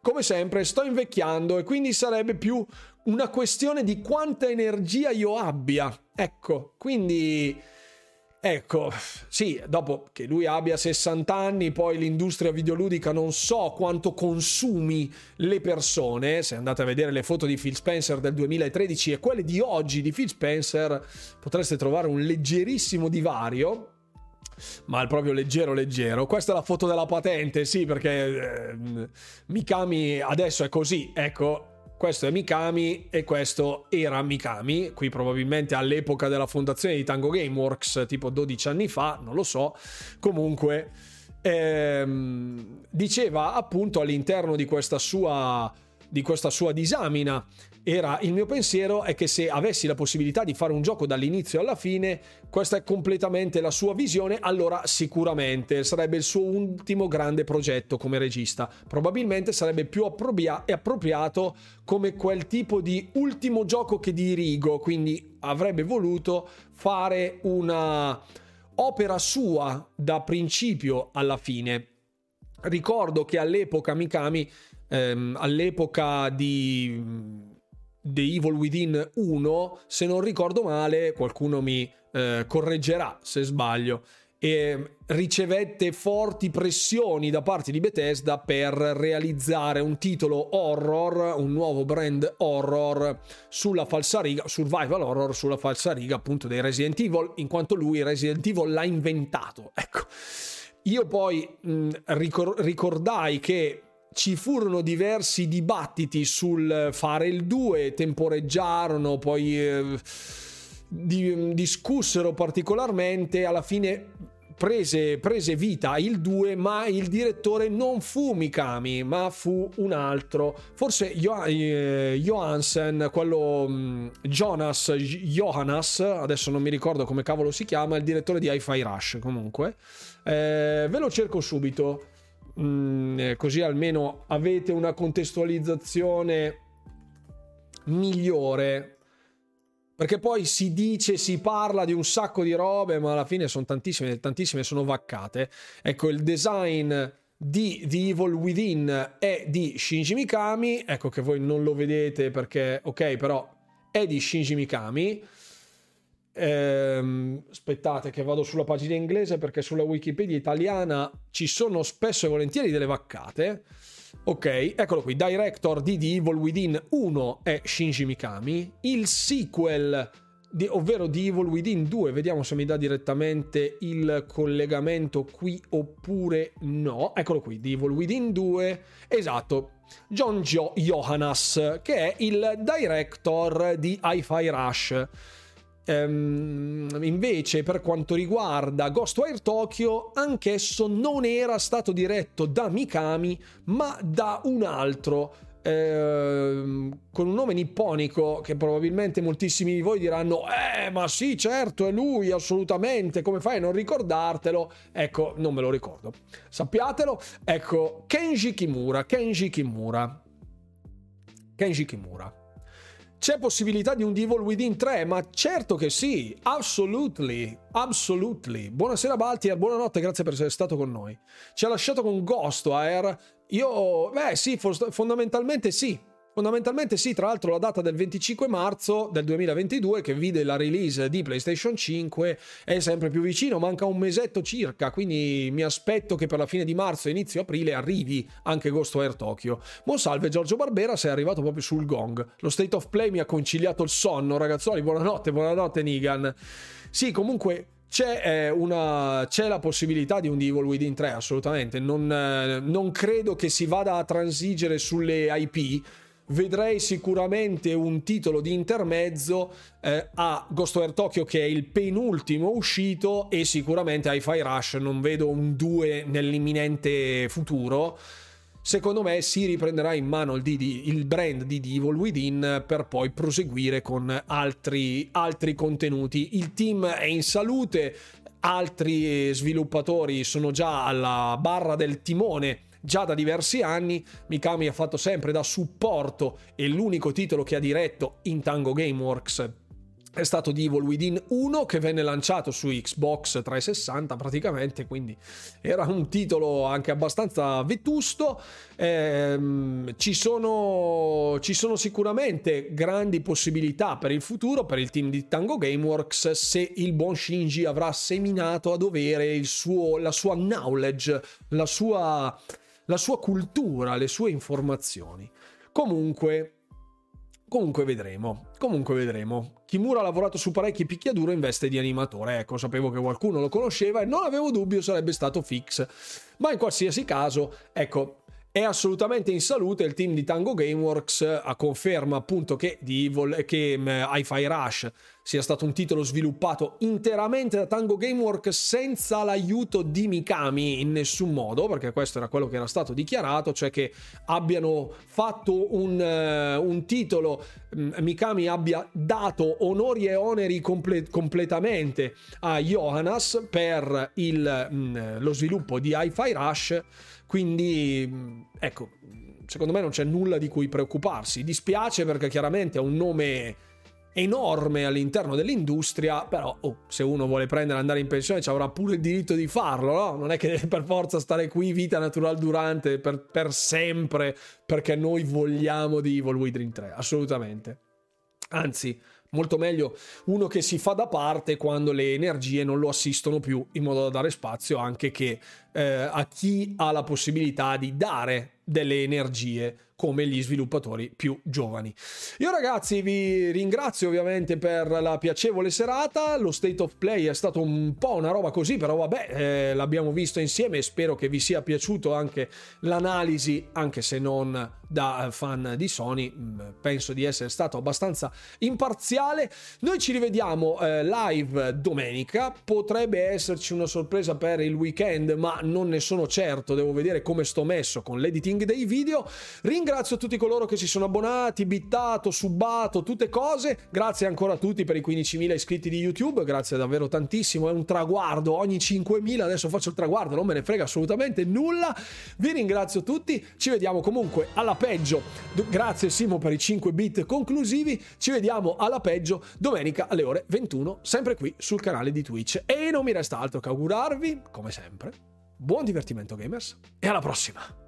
Come 0.01 0.21
sempre, 0.21 0.65
sto 0.65 0.83
invecchiando 0.83 1.57
e 1.57 1.63
quindi 1.63 1.93
sarebbe 1.93 2.35
più 2.35 2.65
una 3.05 3.29
questione 3.29 3.83
di 3.83 4.01
quanta 4.01 4.49
energia 4.49 5.09
io 5.09 5.37
abbia. 5.37 5.95
Ecco, 6.13 6.73
quindi 6.77 7.57
Ecco, 8.45 8.91
sì, 9.29 9.63
dopo 9.69 10.09
che 10.11 10.25
lui 10.25 10.45
abbia 10.45 10.75
60 10.75 11.33
anni, 11.33 11.71
poi 11.71 11.97
l'industria 11.97 12.51
videoludica 12.51 13.13
non 13.13 13.31
so 13.31 13.71
quanto 13.73 14.13
consumi 14.13 15.09
le 15.37 15.61
persone. 15.61 16.43
Se 16.43 16.55
andate 16.55 16.81
a 16.81 16.85
vedere 16.85 17.13
le 17.13 17.23
foto 17.23 17.45
di 17.45 17.55
Phil 17.55 17.73
Spencer 17.73 18.19
del 18.19 18.33
2013 18.33 19.13
e 19.13 19.19
quelle 19.19 19.45
di 19.45 19.61
oggi 19.61 20.01
di 20.01 20.11
Phil 20.11 20.27
Spencer, 20.27 21.07
potreste 21.39 21.77
trovare 21.77 22.07
un 22.07 22.19
leggerissimo 22.19 23.07
divario. 23.07 23.92
Ma 24.85 25.05
proprio 25.07 25.33
leggero, 25.33 25.73
leggero. 25.73 26.25
Questa 26.25 26.51
è 26.51 26.55
la 26.55 26.61
foto 26.61 26.87
della 26.87 27.05
patente, 27.05 27.65
sì, 27.65 27.85
perché 27.85 28.09
eh, 28.09 29.09
Mikami 29.47 30.19
adesso 30.19 30.63
è 30.63 30.69
così. 30.69 31.11
Ecco, 31.13 31.73
questo 31.97 32.27
è 32.27 32.31
Mikami 32.31 33.07
e 33.09 33.23
questo 33.23 33.85
era 33.89 34.21
Mikami, 34.21 34.91
qui 34.91 35.09
probabilmente 35.09 35.75
all'epoca 35.75 36.27
della 36.27 36.47
fondazione 36.47 36.95
di 36.95 37.03
Tango 37.03 37.29
Gameworks, 37.29 38.05
tipo 38.07 38.29
12 38.29 38.67
anni 38.67 38.87
fa, 38.87 39.19
non 39.21 39.35
lo 39.35 39.43
so. 39.43 39.75
Comunque 40.19 40.91
ehm, 41.41 42.81
diceva 42.89 43.53
appunto 43.53 44.01
all'interno 44.01 44.55
di 44.55 44.65
questa 44.65 44.97
sua 44.97 45.71
di 46.13 46.21
questa 46.21 46.51
sua 46.51 46.73
disamina 46.73 47.43
era 47.83 48.17
il 48.21 48.31
mio 48.31 48.45
pensiero 48.45 49.03
è 49.03 49.13
che 49.13 49.27
se 49.27 49.49
avessi 49.49 49.87
la 49.87 49.95
possibilità 49.95 50.45
di 50.45 50.53
fare 50.53 50.71
un 50.71 50.81
gioco 50.81 51.05
dall'inizio 51.05 51.59
alla 51.59 51.75
fine, 51.75 52.19
questa 52.49 52.77
è 52.77 52.83
completamente 52.83 53.59
la 53.59 53.71
sua 53.71 53.93
visione, 53.93 54.37
allora 54.39 54.83
sicuramente 54.85 55.83
sarebbe 55.83 56.15
il 56.15 56.23
suo 56.23 56.43
ultimo 56.43 57.09
grande 57.09 57.43
progetto 57.43 57.97
come 57.97 58.17
regista. 58.17 58.71
Probabilmente 58.87 59.51
sarebbe 59.51 59.83
più 59.83 60.05
appropria- 60.05 60.63
appropriato 60.65 61.55
come 61.83 62.15
quel 62.15 62.47
tipo 62.47 62.79
di 62.79 63.09
ultimo 63.13 63.65
gioco 63.65 63.99
che 63.99 64.13
dirigo, 64.13 64.79
quindi 64.79 65.35
avrebbe 65.41 65.83
voluto 65.83 66.47
fare 66.71 67.39
una 67.41 68.17
opera 68.75 69.17
sua 69.17 69.85
da 69.93 70.21
principio 70.21 71.09
alla 71.11 71.35
fine. 71.35 71.87
Ricordo 72.61 73.25
che 73.25 73.37
all'epoca 73.37 73.93
Mikami, 73.93 74.49
ehm, 74.87 75.35
all'epoca 75.37 76.29
di 76.29 77.51
The 78.05 78.21
Evil 78.21 78.53
Within 78.53 79.11
1, 79.15 79.79
se 79.87 80.05
non 80.05 80.19
ricordo 80.19 80.63
male, 80.63 81.13
qualcuno 81.13 81.61
mi 81.61 81.89
eh, 82.11 82.43
correggerà 82.47 83.17
se 83.21 83.43
sbaglio, 83.43 84.03
e 84.43 84.97
ricevette 85.05 85.93
forti 85.93 86.49
pressioni 86.49 87.29
da 87.29 87.41
parte 87.41 87.71
di 87.71 87.79
Bethesda 87.79 88.39
per 88.39 88.73
realizzare 88.73 89.79
un 89.79 89.97
titolo 89.97 90.57
horror, 90.57 91.39
un 91.39 91.53
nuovo 91.53 91.85
brand 91.85 92.35
horror 92.39 93.21
sulla 93.47 93.85
falsariga, 93.85 94.43
survival 94.45 95.01
horror 95.01 95.33
sulla 95.33 95.55
falsariga 95.55 96.15
appunto 96.15 96.49
dei 96.49 96.59
Resident 96.59 96.99
Evil, 96.99 97.31
in 97.35 97.47
quanto 97.47 97.73
lui 97.73 98.03
Resident 98.03 98.45
Evil 98.45 98.73
l'ha 98.73 98.83
inventato. 98.83 99.71
Ecco. 99.73 99.99
Io 100.83 101.07
poi 101.07 101.47
mh, 101.61 101.89
ricor- 102.07 102.59
ricordai 102.59 103.39
che 103.39 103.81
ci 104.13 104.35
furono 104.35 104.81
diversi 104.81 105.47
dibattiti 105.47 106.25
sul 106.25 106.89
fare 106.91 107.27
il 107.27 107.45
2, 107.45 107.93
temporeggiarono, 107.93 109.17
poi 109.17 109.59
eh, 109.59 109.99
di, 110.87 111.53
discussero 111.53 112.33
particolarmente, 112.33 113.45
alla 113.45 113.61
fine 113.61 114.31
prese, 114.55 115.17
prese, 115.17 115.55
vita 115.55 115.97
il 115.97 116.21
2, 116.21 116.55
ma 116.55 116.85
il 116.85 117.07
direttore 117.07 117.67
non 117.69 118.01
fu 118.01 118.33
Mikami, 118.33 119.03
ma 119.03 119.29
fu 119.29 119.69
un 119.77 119.91
altro, 119.91 120.57
forse 120.73 121.11
eh, 121.11 122.19
Johansen, 122.21 123.09
quello 123.11 123.65
mm, 123.67 124.07
Jonas 124.21 124.91
Johannes, 124.93 125.99
adesso 125.99 126.51
non 126.51 126.61
mi 126.61 126.69
ricordo 126.69 127.05
come 127.05 127.23
cavolo 127.23 127.51
si 127.51 127.65
chiama, 127.65 127.97
il 127.97 128.03
direttore 128.03 128.39
di 128.39 128.49
Hi-Fi 128.49 128.81
Rush 128.81 129.17
comunque. 129.19 129.75
Eh, 130.23 130.87
ve 130.89 130.99
lo 130.99 131.09
cerco 131.09 131.41
subito. 131.41 132.05
Mm, 132.59 133.19
eh, 133.19 133.35
così 133.35 133.61
almeno 133.61 134.25
avete 134.27 134.71
una 134.71 134.93
contestualizzazione 134.93 136.59
migliore. 137.85 138.97
Perché 139.95 140.19
poi 140.19 140.45
si 140.45 140.73
dice, 140.73 141.17
si 141.17 141.39
parla 141.39 141.85
di 141.85 141.93
un 141.93 142.03
sacco 142.03 142.43
di 142.43 142.53
robe, 142.53 142.99
ma 142.99 143.13
alla 143.13 143.25
fine 143.25 143.47
sono 143.47 143.65
tantissime, 143.65 144.19
tantissime 144.19 144.63
sono 144.63 144.83
vaccate. 144.83 145.49
Ecco, 145.81 146.09
il 146.09 146.23
design 146.23 146.93
di 147.37 147.85
The 147.87 148.09
Evil 148.09 148.33
Within 148.33 149.15
è 149.19 149.45
di 149.47 149.75
Shinji 149.77 150.13
Mikami. 150.13 150.83
Ecco 150.85 151.09
che 151.09 151.21
voi 151.21 151.39
non 151.39 151.63
lo 151.63 151.73
vedete 151.75 152.31
perché, 152.31 152.81
ok, 152.83 153.17
però 153.17 153.47
è 153.91 154.05
di 154.07 154.19
Shinji 154.19 154.55
Mikami. 154.55 155.23
Ehm, 156.35 157.43
aspettate 157.51 158.09
che 158.09 158.23
vado 158.23 158.41
sulla 158.41 158.63
pagina 158.63 158.95
inglese 158.95 159.37
perché 159.37 159.61
sulla 159.61 159.83
Wikipedia 159.83 160.35
italiana 160.35 161.11
ci 161.29 161.45
sono 161.45 161.83
spesso 161.83 162.25
e 162.25 162.29
volentieri 162.29 162.71
delle 162.71 162.87
vaccate. 162.87 163.63
Ok, 164.25 164.73
eccolo 164.75 165.01
qui, 165.01 165.15
director 165.15 165.81
di 165.81 165.97
The 165.97 166.15
Evil 166.15 166.35
Within 166.35 166.81
1 166.89 167.39
è 167.43 167.61
Shinji 167.63 168.05
Mikami, 168.05 168.71
il 168.81 169.05
sequel, 169.05 170.09
di, 170.49 170.65
ovvero 170.69 171.09
The 171.09 171.19
Evil 171.19 171.45
Within 171.45 171.87
2, 171.87 172.11
vediamo 172.11 172.41
se 172.41 172.55
mi 172.55 172.63
dà 172.63 172.77
direttamente 172.77 173.77
il 173.81 174.25
collegamento 174.27 175.25
qui 175.29 175.61
oppure 175.69 176.53
no, 176.61 177.13
eccolo 177.15 177.41
qui, 177.41 177.59
The 177.59 177.71
Evil 177.71 177.91
Within 177.91 178.31
2, 178.31 178.83
esatto, 179.07 179.71
John 180.07 180.41
jo- 180.41 180.73
Johannes, 180.75 181.79
che 181.81 181.95
è 181.95 182.15
il 182.19 182.61
director 182.63 183.75
di 183.77 183.99
Hi-Fi 184.01 184.47
Rush. 184.47 185.07
Ehm, 185.85 186.87
invece, 187.01 187.63
per 187.63 187.81
quanto 187.81 188.15
riguarda 188.15 188.89
Ghostwire 188.89 189.39
Tokyo, 189.39 190.11
anch'esso 190.13 190.87
non 190.87 191.25
era 191.25 191.57
stato 191.57 191.91
diretto 191.91 192.45
da 192.45 192.69
Mikami, 192.69 193.39
ma 193.65 193.97
da 194.01 194.41
un 194.45 194.63
altro. 194.63 195.35
Ehm, 195.65 196.99
con 197.11 197.27
un 197.27 197.33
nome 197.33 197.53
nipponico 197.53 198.41
che 198.41 198.57
probabilmente 198.57 199.21
moltissimi 199.21 199.73
di 199.73 199.81
voi 199.81 199.97
diranno 199.97 200.41
eh 200.49 200.89
ma 200.89 201.07
sì 201.07 201.37
certo 201.37 201.87
è 201.87 201.91
lui 201.91 202.31
assolutamente 202.31 203.21
come 203.21 203.39
fai 203.39 203.57
a 203.57 203.59
non 203.61 203.71
ricordartelo? 203.71 204.69
Ecco 204.91 205.35
non 205.37 205.53
me 205.53 205.61
lo 205.61 205.69
ricordo. 205.69 206.11
Sappiatelo? 206.49 207.17
Ecco 207.45 208.03
Kenji 208.07 208.53
Kimura 208.53 209.05
Kenji 209.05 209.49
Kimura. 209.49 210.21
Kenji 211.55 211.85
Kimura 211.85 212.42
c'è 213.23 213.39
possibilità 213.39 213.95
di 213.95 214.03
un 214.03 214.11
Devil 214.11 214.41
Within 214.41 214.75
3? 214.75 215.05
Ma 215.05 215.25
certo 215.29 215.75
che 215.75 215.89
sì, 215.89 216.37
absolutely, 216.43 217.57
absolutely. 217.71 218.69
Buonasera 218.69 219.15
Baltier, 219.15 219.55
buonanotte, 219.55 220.01
grazie 220.01 220.25
per 220.25 220.33
essere 220.33 220.49
stato 220.49 220.75
con 220.75 220.91
noi. 220.91 221.17
Ci 221.53 221.63
ha 221.63 221.69
lasciato 221.69 222.01
con 222.01 222.21
Ghostwire. 222.25 223.17
Io, 223.51 224.09
beh 224.09 224.35
sì, 224.35 224.57
fondamentalmente 224.57 225.71
sì. 225.71 225.97
Fondamentalmente 226.33 226.97
sì, 226.97 227.13
tra 227.13 227.27
l'altro 227.27 227.51
la 227.51 227.59
data 227.59 227.83
del 227.83 227.93
25 227.93 228.47
marzo 228.47 229.07
del 229.13 229.23
2022 229.23 230.01
che 230.01 230.15
vide 230.15 230.43
la 230.43 230.55
release 230.55 231.07
di 231.07 231.21
PlayStation 231.21 231.75
5 231.75 232.39
è 232.63 232.79
sempre 232.79 233.11
più 233.11 233.21
vicino, 233.21 233.59
manca 233.59 233.85
un 233.85 233.99
mesetto 233.99 234.41
circa, 234.41 234.89
quindi 234.89 235.49
mi 235.51 235.61
aspetto 235.61 236.15
che 236.15 236.25
per 236.25 236.39
la 236.39 236.47
fine 236.47 236.65
di 236.65 236.73
marzo 236.73 237.07
inizio 237.07 237.41
aprile 237.41 237.75
arrivi 237.75 238.27
anche 238.43 238.71
Ghostwire 238.71 239.15
Tokyo. 239.15 239.61
Buon 239.85 239.99
salve 239.99 240.29
Giorgio 240.29 240.55
Barbera, 240.55 240.95
sei 240.95 241.11
arrivato 241.11 241.41
proprio 241.41 241.61
sul 241.61 241.85
gong. 241.85 242.25
Lo 242.39 242.49
state 242.49 242.75
of 242.75 242.89
play 242.89 243.11
mi 243.11 243.19
ha 243.19 243.25
conciliato 243.25 243.83
il 243.83 243.89
sonno, 243.89 244.37
ragazzoli, 244.37 244.81
buonanotte, 244.81 245.31
buonanotte 245.31 245.83
Nigan. 245.83 246.33
Sì, 246.89 247.11
comunque 247.11 247.67
c'è, 247.93 248.21
eh, 248.25 248.49
una, 248.49 249.27
c'è, 249.29 249.47
la 249.47 249.59
possibilità 249.59 250.19
di 250.19 250.27
un 250.27 250.41
Evil 250.41 250.63
Within 250.63 250.95
3, 250.95 251.11
assolutamente. 251.11 251.77
Non, 251.77 252.11
eh, 252.11 252.59
non, 252.59 252.89
credo 252.89 253.35
che 253.35 253.49
si 253.49 253.67
vada 253.67 253.97
a 253.97 254.03
transigere 254.03 254.79
sulle 254.79 255.27
IP. 255.37 255.85
Vedrei 256.25 256.79
sicuramente 256.79 257.73
un 257.73 258.01
titolo 258.03 258.39
di 258.39 258.53
intermezzo 258.53 259.53
eh, 259.81 260.09
a 260.15 260.47
Ghostware 260.49 260.93
Tokyo, 260.93 261.25
che 261.25 261.41
è 261.41 261.43
il 261.43 261.65
penultimo 261.65 262.51
uscito, 262.51 263.29
e 263.29 263.43
sicuramente 263.43 264.07
a 264.07 264.13
Hi-Fi 264.13 264.41
Rush. 264.41 264.73
Non 264.75 265.01
vedo 265.01 265.29
un 265.29 265.55
2 265.55 266.05
nell'imminente 266.07 267.27
futuro 267.29 267.97
secondo 268.65 269.03
me 269.03 269.21
si 269.21 269.45
riprenderà 269.45 269.93
in 269.93 270.05
mano 270.05 270.35
il, 270.35 270.41
DD, 270.41 270.61
il 270.85 271.03
brand 271.03 271.43
di 271.43 271.57
Evil 271.57 271.95
Within 271.95 272.63
per 272.65 272.85
poi 272.85 273.09
proseguire 273.11 273.81
con 273.81 274.23
altri, 274.25 275.09
altri 275.11 275.53
contenuti. 275.53 276.37
Il 276.37 276.53
team 276.53 276.85
è 276.85 277.03
in 277.03 277.23
salute, 277.23 277.93
altri 278.39 279.33
sviluppatori 279.33 280.23
sono 280.23 280.51
già 280.51 280.85
alla 280.85 281.37
barra 281.39 281.75
del 281.75 282.01
timone 282.01 282.71
già 282.83 283.05
da 283.05 283.13
diversi 283.13 283.61
anni. 283.61 284.05
Mikami 284.27 284.67
ha 284.67 284.73
fatto 284.73 284.97
sempre 284.97 285.31
da 285.31 285.41
supporto 285.41 286.39
e 286.55 286.67
l'unico 286.67 287.11
titolo 287.11 287.43
che 287.43 287.55
ha 287.55 287.59
diretto 287.59 288.19
in 288.23 288.41
Tango 288.41 288.73
Gameworks 288.73 289.61
è 290.15 290.23
stato 290.23 290.51
di 290.51 290.65
Evil 290.65 290.83
Within 290.83 291.21
1 291.29 291.65
che 291.65 291.79
venne 291.79 292.03
lanciato 292.03 292.51
su 292.51 292.67
Xbox 292.67 293.41
360 293.41 294.15
praticamente, 294.15 294.85
quindi 294.85 295.17
era 295.59 295.85
un 295.85 296.07
titolo 296.07 296.65
anche 296.65 296.91
abbastanza 296.91 297.63
vetusto. 297.63 298.39
Ehm, 298.75 299.95
ci, 299.97 300.13
sono, 300.13 301.39
ci 301.39 301.55
sono 301.55 301.75
sicuramente 301.75 302.75
grandi 302.75 303.21
possibilità 303.21 303.97
per 303.97 304.11
il 304.11 304.21
futuro, 304.21 304.65
per 304.65 304.77
il 304.77 304.91
team 304.91 305.09
di 305.09 305.27
Tango 305.27 305.57
Gameworks, 305.57 306.29
se 306.31 306.73
il 306.75 306.93
buon 306.93 307.15
Shinji 307.15 307.65
avrà 307.65 307.91
seminato 307.91 308.71
a 308.71 308.77
dovere 308.77 309.43
suo, 309.45 309.97
la 309.97 310.11
sua 310.11 310.35
knowledge, 310.35 311.23
la 311.49 311.65
sua, 311.65 312.39
la 312.85 312.97
sua 312.97 313.19
cultura, 313.19 313.95
le 313.95 314.07
sue 314.07 314.31
informazioni. 314.31 315.29
Comunque, 315.71 316.63
Comunque 317.53 317.83
vedremo. 317.83 318.47
Comunque 318.57 318.95
vedremo. 318.95 319.61
Kimura 319.67 319.99
ha 319.99 320.01
lavorato 320.01 320.39
su 320.39 320.49
parecchi 320.49 320.87
picchiaduro 320.87 321.31
in 321.31 321.39
veste 321.39 321.69
di 321.69 321.77
animatore. 321.77 322.39
Ecco, 322.39 322.57
sapevo 322.57 322.89
che 322.89 322.99
qualcuno 322.99 323.39
lo 323.39 323.47
conosceva 323.47 324.01
e 324.01 324.05
non 324.05 324.23
avevo 324.23 324.49
dubbio 324.49 324.81
sarebbe 324.81 325.11
stato 325.11 325.43
fix. 325.43 325.85
Ma 326.37 326.51
in 326.51 326.57
qualsiasi 326.57 327.05
caso, 327.05 327.55
ecco, 327.71 328.22
è 328.55 328.61
assolutamente 328.61 329.31
in 329.31 329.41
salute 329.41 329.83
il 329.83 329.95
team 329.95 330.13
di 330.13 330.23
Tango 330.23 330.53
Gameworks 330.53 331.21
a 331.43 331.55
conferma 331.55 332.17
appunto 332.17 332.55
che, 332.55 332.77
di 332.81 333.05
Evil, 333.05 333.45
che 333.45 333.73
um, 333.79 333.87
Hi-Fi 333.87 334.45
Rush 334.45 334.91
sia 335.23 335.41
stato 335.41 335.65
un 335.65 335.73
titolo 335.73 336.03
sviluppato 336.03 336.75
interamente 336.81 337.57
da 337.57 337.65
Tango 337.65 337.97
Gameworks 337.97 338.55
senza 338.55 339.23
l'aiuto 339.23 339.81
di 339.81 340.07
Mikami 340.07 340.81
in 340.81 340.91
nessun 340.91 341.33
modo 341.33 341.67
perché 341.67 341.91
questo 341.93 342.19
era 342.19 342.27
quello 342.27 342.47
che 342.47 342.57
era 342.57 342.67
stato 342.67 342.93
dichiarato 342.93 343.53
cioè 343.53 343.71
che 343.71 343.91
abbiano 344.25 344.93
fatto 345.03 345.73
un, 345.73 345.99
uh, 345.99 346.63
un 346.63 346.85
titolo 346.85 347.43
um, 347.71 347.95
Mikami 348.01 348.45
abbia 348.47 348.87
dato 348.91 349.65
onori 349.65 350.05
e 350.05 350.13
oneri 350.13 350.61
comple- 350.61 351.09
completamente 351.09 352.13
a 352.41 352.61
Johannes 352.61 353.47
per 353.49 354.11
il, 354.15 354.67
um, 354.69 355.17
lo 355.17 355.33
sviluppo 355.33 355.79
di 355.79 355.95
Hi-Fi 355.95 356.33
Rush 356.33 356.81
quindi, 357.33 358.07
mm, 358.07 358.41
ecco, 358.59 358.89
secondo 359.47 359.73
me 359.73 359.81
non 359.81 359.89
c'è 359.89 360.03
nulla 360.03 360.37
di 360.37 360.47
cui 360.47 360.67
preoccuparsi. 360.67 361.43
Dispiace 361.43 362.05
perché 362.05 362.29
chiaramente 362.29 362.77
è 362.77 362.81
un 362.81 362.93
nome 362.95 363.55
enorme 364.13 364.85
all'interno 364.85 365.33
dell'industria, 365.33 366.25
però 366.25 366.55
oh, 366.59 366.81
se 366.87 367.01
uno 367.01 367.25
vuole 367.25 367.47
prendere 367.47 367.79
e 367.79 367.81
andare 367.81 367.99
in 368.01 368.05
pensione 368.05 368.39
avrà 368.45 368.69
pure 368.69 368.93
il 368.93 368.99
diritto 368.99 369.33
di 369.33 369.47
farlo, 369.47 369.93
no? 369.93 370.15
Non 370.15 370.31
è 370.31 370.37
che 370.37 370.49
deve 370.49 370.67
per 370.69 370.83
forza 370.83 371.19
stare 371.19 371.47
qui 371.47 371.73
vita 371.73 371.97
natural 371.97 372.37
durante 372.37 372.99
per, 372.99 373.25
per 373.25 373.51
sempre 373.51 374.37
perché 374.63 374.95
noi 374.95 375.23
vogliamo 375.23 376.01
di 376.01 376.19
Evil 376.19 376.35
Within 376.35 376.71
3, 376.71 376.93
assolutamente. 376.95 377.79
Anzi, 378.49 379.01
molto 379.31 379.57
meglio 379.57 379.95
uno 380.25 380.45
che 380.47 380.61
si 380.61 380.77
fa 380.77 380.93
da 380.93 381.07
parte 381.07 381.57
quando 381.57 381.91
le 381.91 382.13
energie 382.13 382.63
non 382.63 382.79
lo 382.79 382.89
assistono 382.89 383.39
più 383.39 383.65
in 383.71 383.83
modo 383.83 384.03
da 384.03 384.09
dare 384.09 384.29
spazio 384.29 384.77
anche 384.77 385.09
che 385.11 385.39
eh, 385.73 386.09
a 386.09 386.25
chi 386.27 386.73
ha 386.77 386.91
la 386.91 387.03
possibilità 387.03 387.77
di 387.77 387.97
dare 387.97 388.51
delle 388.63 389.03
energie 389.03 389.77
come 389.95 390.27
gli 390.27 390.41
sviluppatori 390.41 391.11
più 391.15 391.39
giovani. 391.43 391.93
Io 392.39 392.51
ragazzi 392.51 393.01
vi 393.01 393.51
ringrazio 393.51 394.09
ovviamente 394.09 394.57
per 394.57 394.89
la 394.89 395.17
piacevole 395.17 395.69
serata, 395.69 396.35
lo 396.37 396.51
state 396.51 396.81
of 396.81 396.95
play 396.97 397.25
è 397.25 397.33
stato 397.33 397.61
un 397.61 397.95
po' 397.97 398.15
una 398.15 398.31
roba 398.31 398.51
così, 398.51 398.75
però 398.75 398.97
vabbè, 398.97 399.27
eh, 399.29 399.73
l'abbiamo 399.73 400.11
visto 400.11 400.41
insieme 400.41 400.79
e 400.79 400.81
spero 400.81 401.15
che 401.15 401.29
vi 401.29 401.39
sia 401.39 401.61
piaciuto 401.61 402.13
anche 402.13 402.49
l'analisi, 402.81 403.65
anche 403.71 404.01
se 404.01 404.19
non 404.19 404.71
da 404.93 405.29
fan 405.31 405.73
di 405.75 405.87
Sony, 405.87 406.31
mm, 406.31 406.59
penso 406.79 407.13
di 407.13 407.23
essere 407.23 407.49
stato 407.49 407.77
abbastanza 407.77 408.31
imparziale. 408.59 409.49
Noi 409.79 409.97
ci 409.97 410.11
rivediamo 410.11 410.79
eh, 410.79 411.03
live 411.03 411.79
domenica, 411.79 412.53
potrebbe 412.63 413.23
esserci 413.23 413.73
una 413.73 413.87
sorpresa 413.87 414.35
per 414.35 414.59
il 414.59 414.73
weekend, 414.73 415.31
ma 415.31 415.59
non 415.63 415.89
ne 415.89 415.99
sono 415.99 416.27
certo, 416.27 416.75
devo 416.75 416.93
vedere 416.93 417.21
come 417.21 417.43
sto 417.43 417.63
messo 417.63 418.01
con 418.01 418.19
l'editing 418.19 418.63
dei 418.63 418.85
video. 418.85 419.27
Ringrazio 419.61 420.17
tutti 420.17 420.37
coloro 420.37 420.65
che 420.65 420.77
si 420.77 420.87
sono 420.87 421.05
abbonati, 421.05 421.65
bittato, 421.65 422.31
subato, 422.31 423.03
tutte 423.03 423.29
cose. 423.29 423.77
Grazie 423.89 424.27
ancora 424.27 424.53
a 424.53 424.57
tutti 424.57 424.83
per 424.83 424.95
i 424.95 425.01
15.000 425.01 425.53
iscritti 425.53 425.89
di 425.89 425.99
YouTube, 425.99 426.43
grazie 426.43 426.77
davvero 426.77 427.07
tantissimo, 427.07 427.69
è 427.69 427.71
un 427.71 427.85
traguardo, 427.85 428.55
ogni 428.55 428.77
5.000 428.77 429.41
adesso 429.41 429.69
faccio 429.69 429.89
il 429.89 429.95
traguardo, 429.95 430.35
non 430.35 430.45
me 430.45 430.53
ne 430.53 430.63
frega 430.63 430.83
assolutamente 430.83 431.45
nulla. 431.45 431.95
Vi 432.37 432.51
ringrazio 432.51 433.03
tutti, 433.03 433.45
ci 433.57 433.69
vediamo 433.69 434.01
comunque 434.01 434.49
alla 434.53 434.75
peggio. 434.75 435.21
Grazie 435.69 436.09
Simo 436.09 436.37
per 436.37 436.53
i 436.53 436.57
5 436.57 436.91
bit 436.93 437.25
conclusivi, 437.25 438.01
ci 438.17 438.31
vediamo 438.31 438.75
alla 438.75 438.99
peggio 438.99 439.43
domenica 439.57 440.07
alle 440.07 440.23
ore 440.23 440.45
21, 440.47 440.99
sempre 441.01 441.35
qui 441.35 441.53
sul 441.57 441.81
canale 441.81 442.11
di 442.11 442.21
Twitch. 442.21 442.63
E 442.65 442.91
non 442.91 443.03
mi 443.03 443.11
resta 443.11 443.39
altro 443.39 443.59
che 443.59 443.69
augurarvi, 443.69 444.41
come 444.51 444.71
sempre, 444.71 445.32
buon 445.57 445.85
divertimento 445.85 446.35
gamers 446.35 446.77
e 446.99 447.07
alla 447.07 447.19
prossima! 447.19 447.82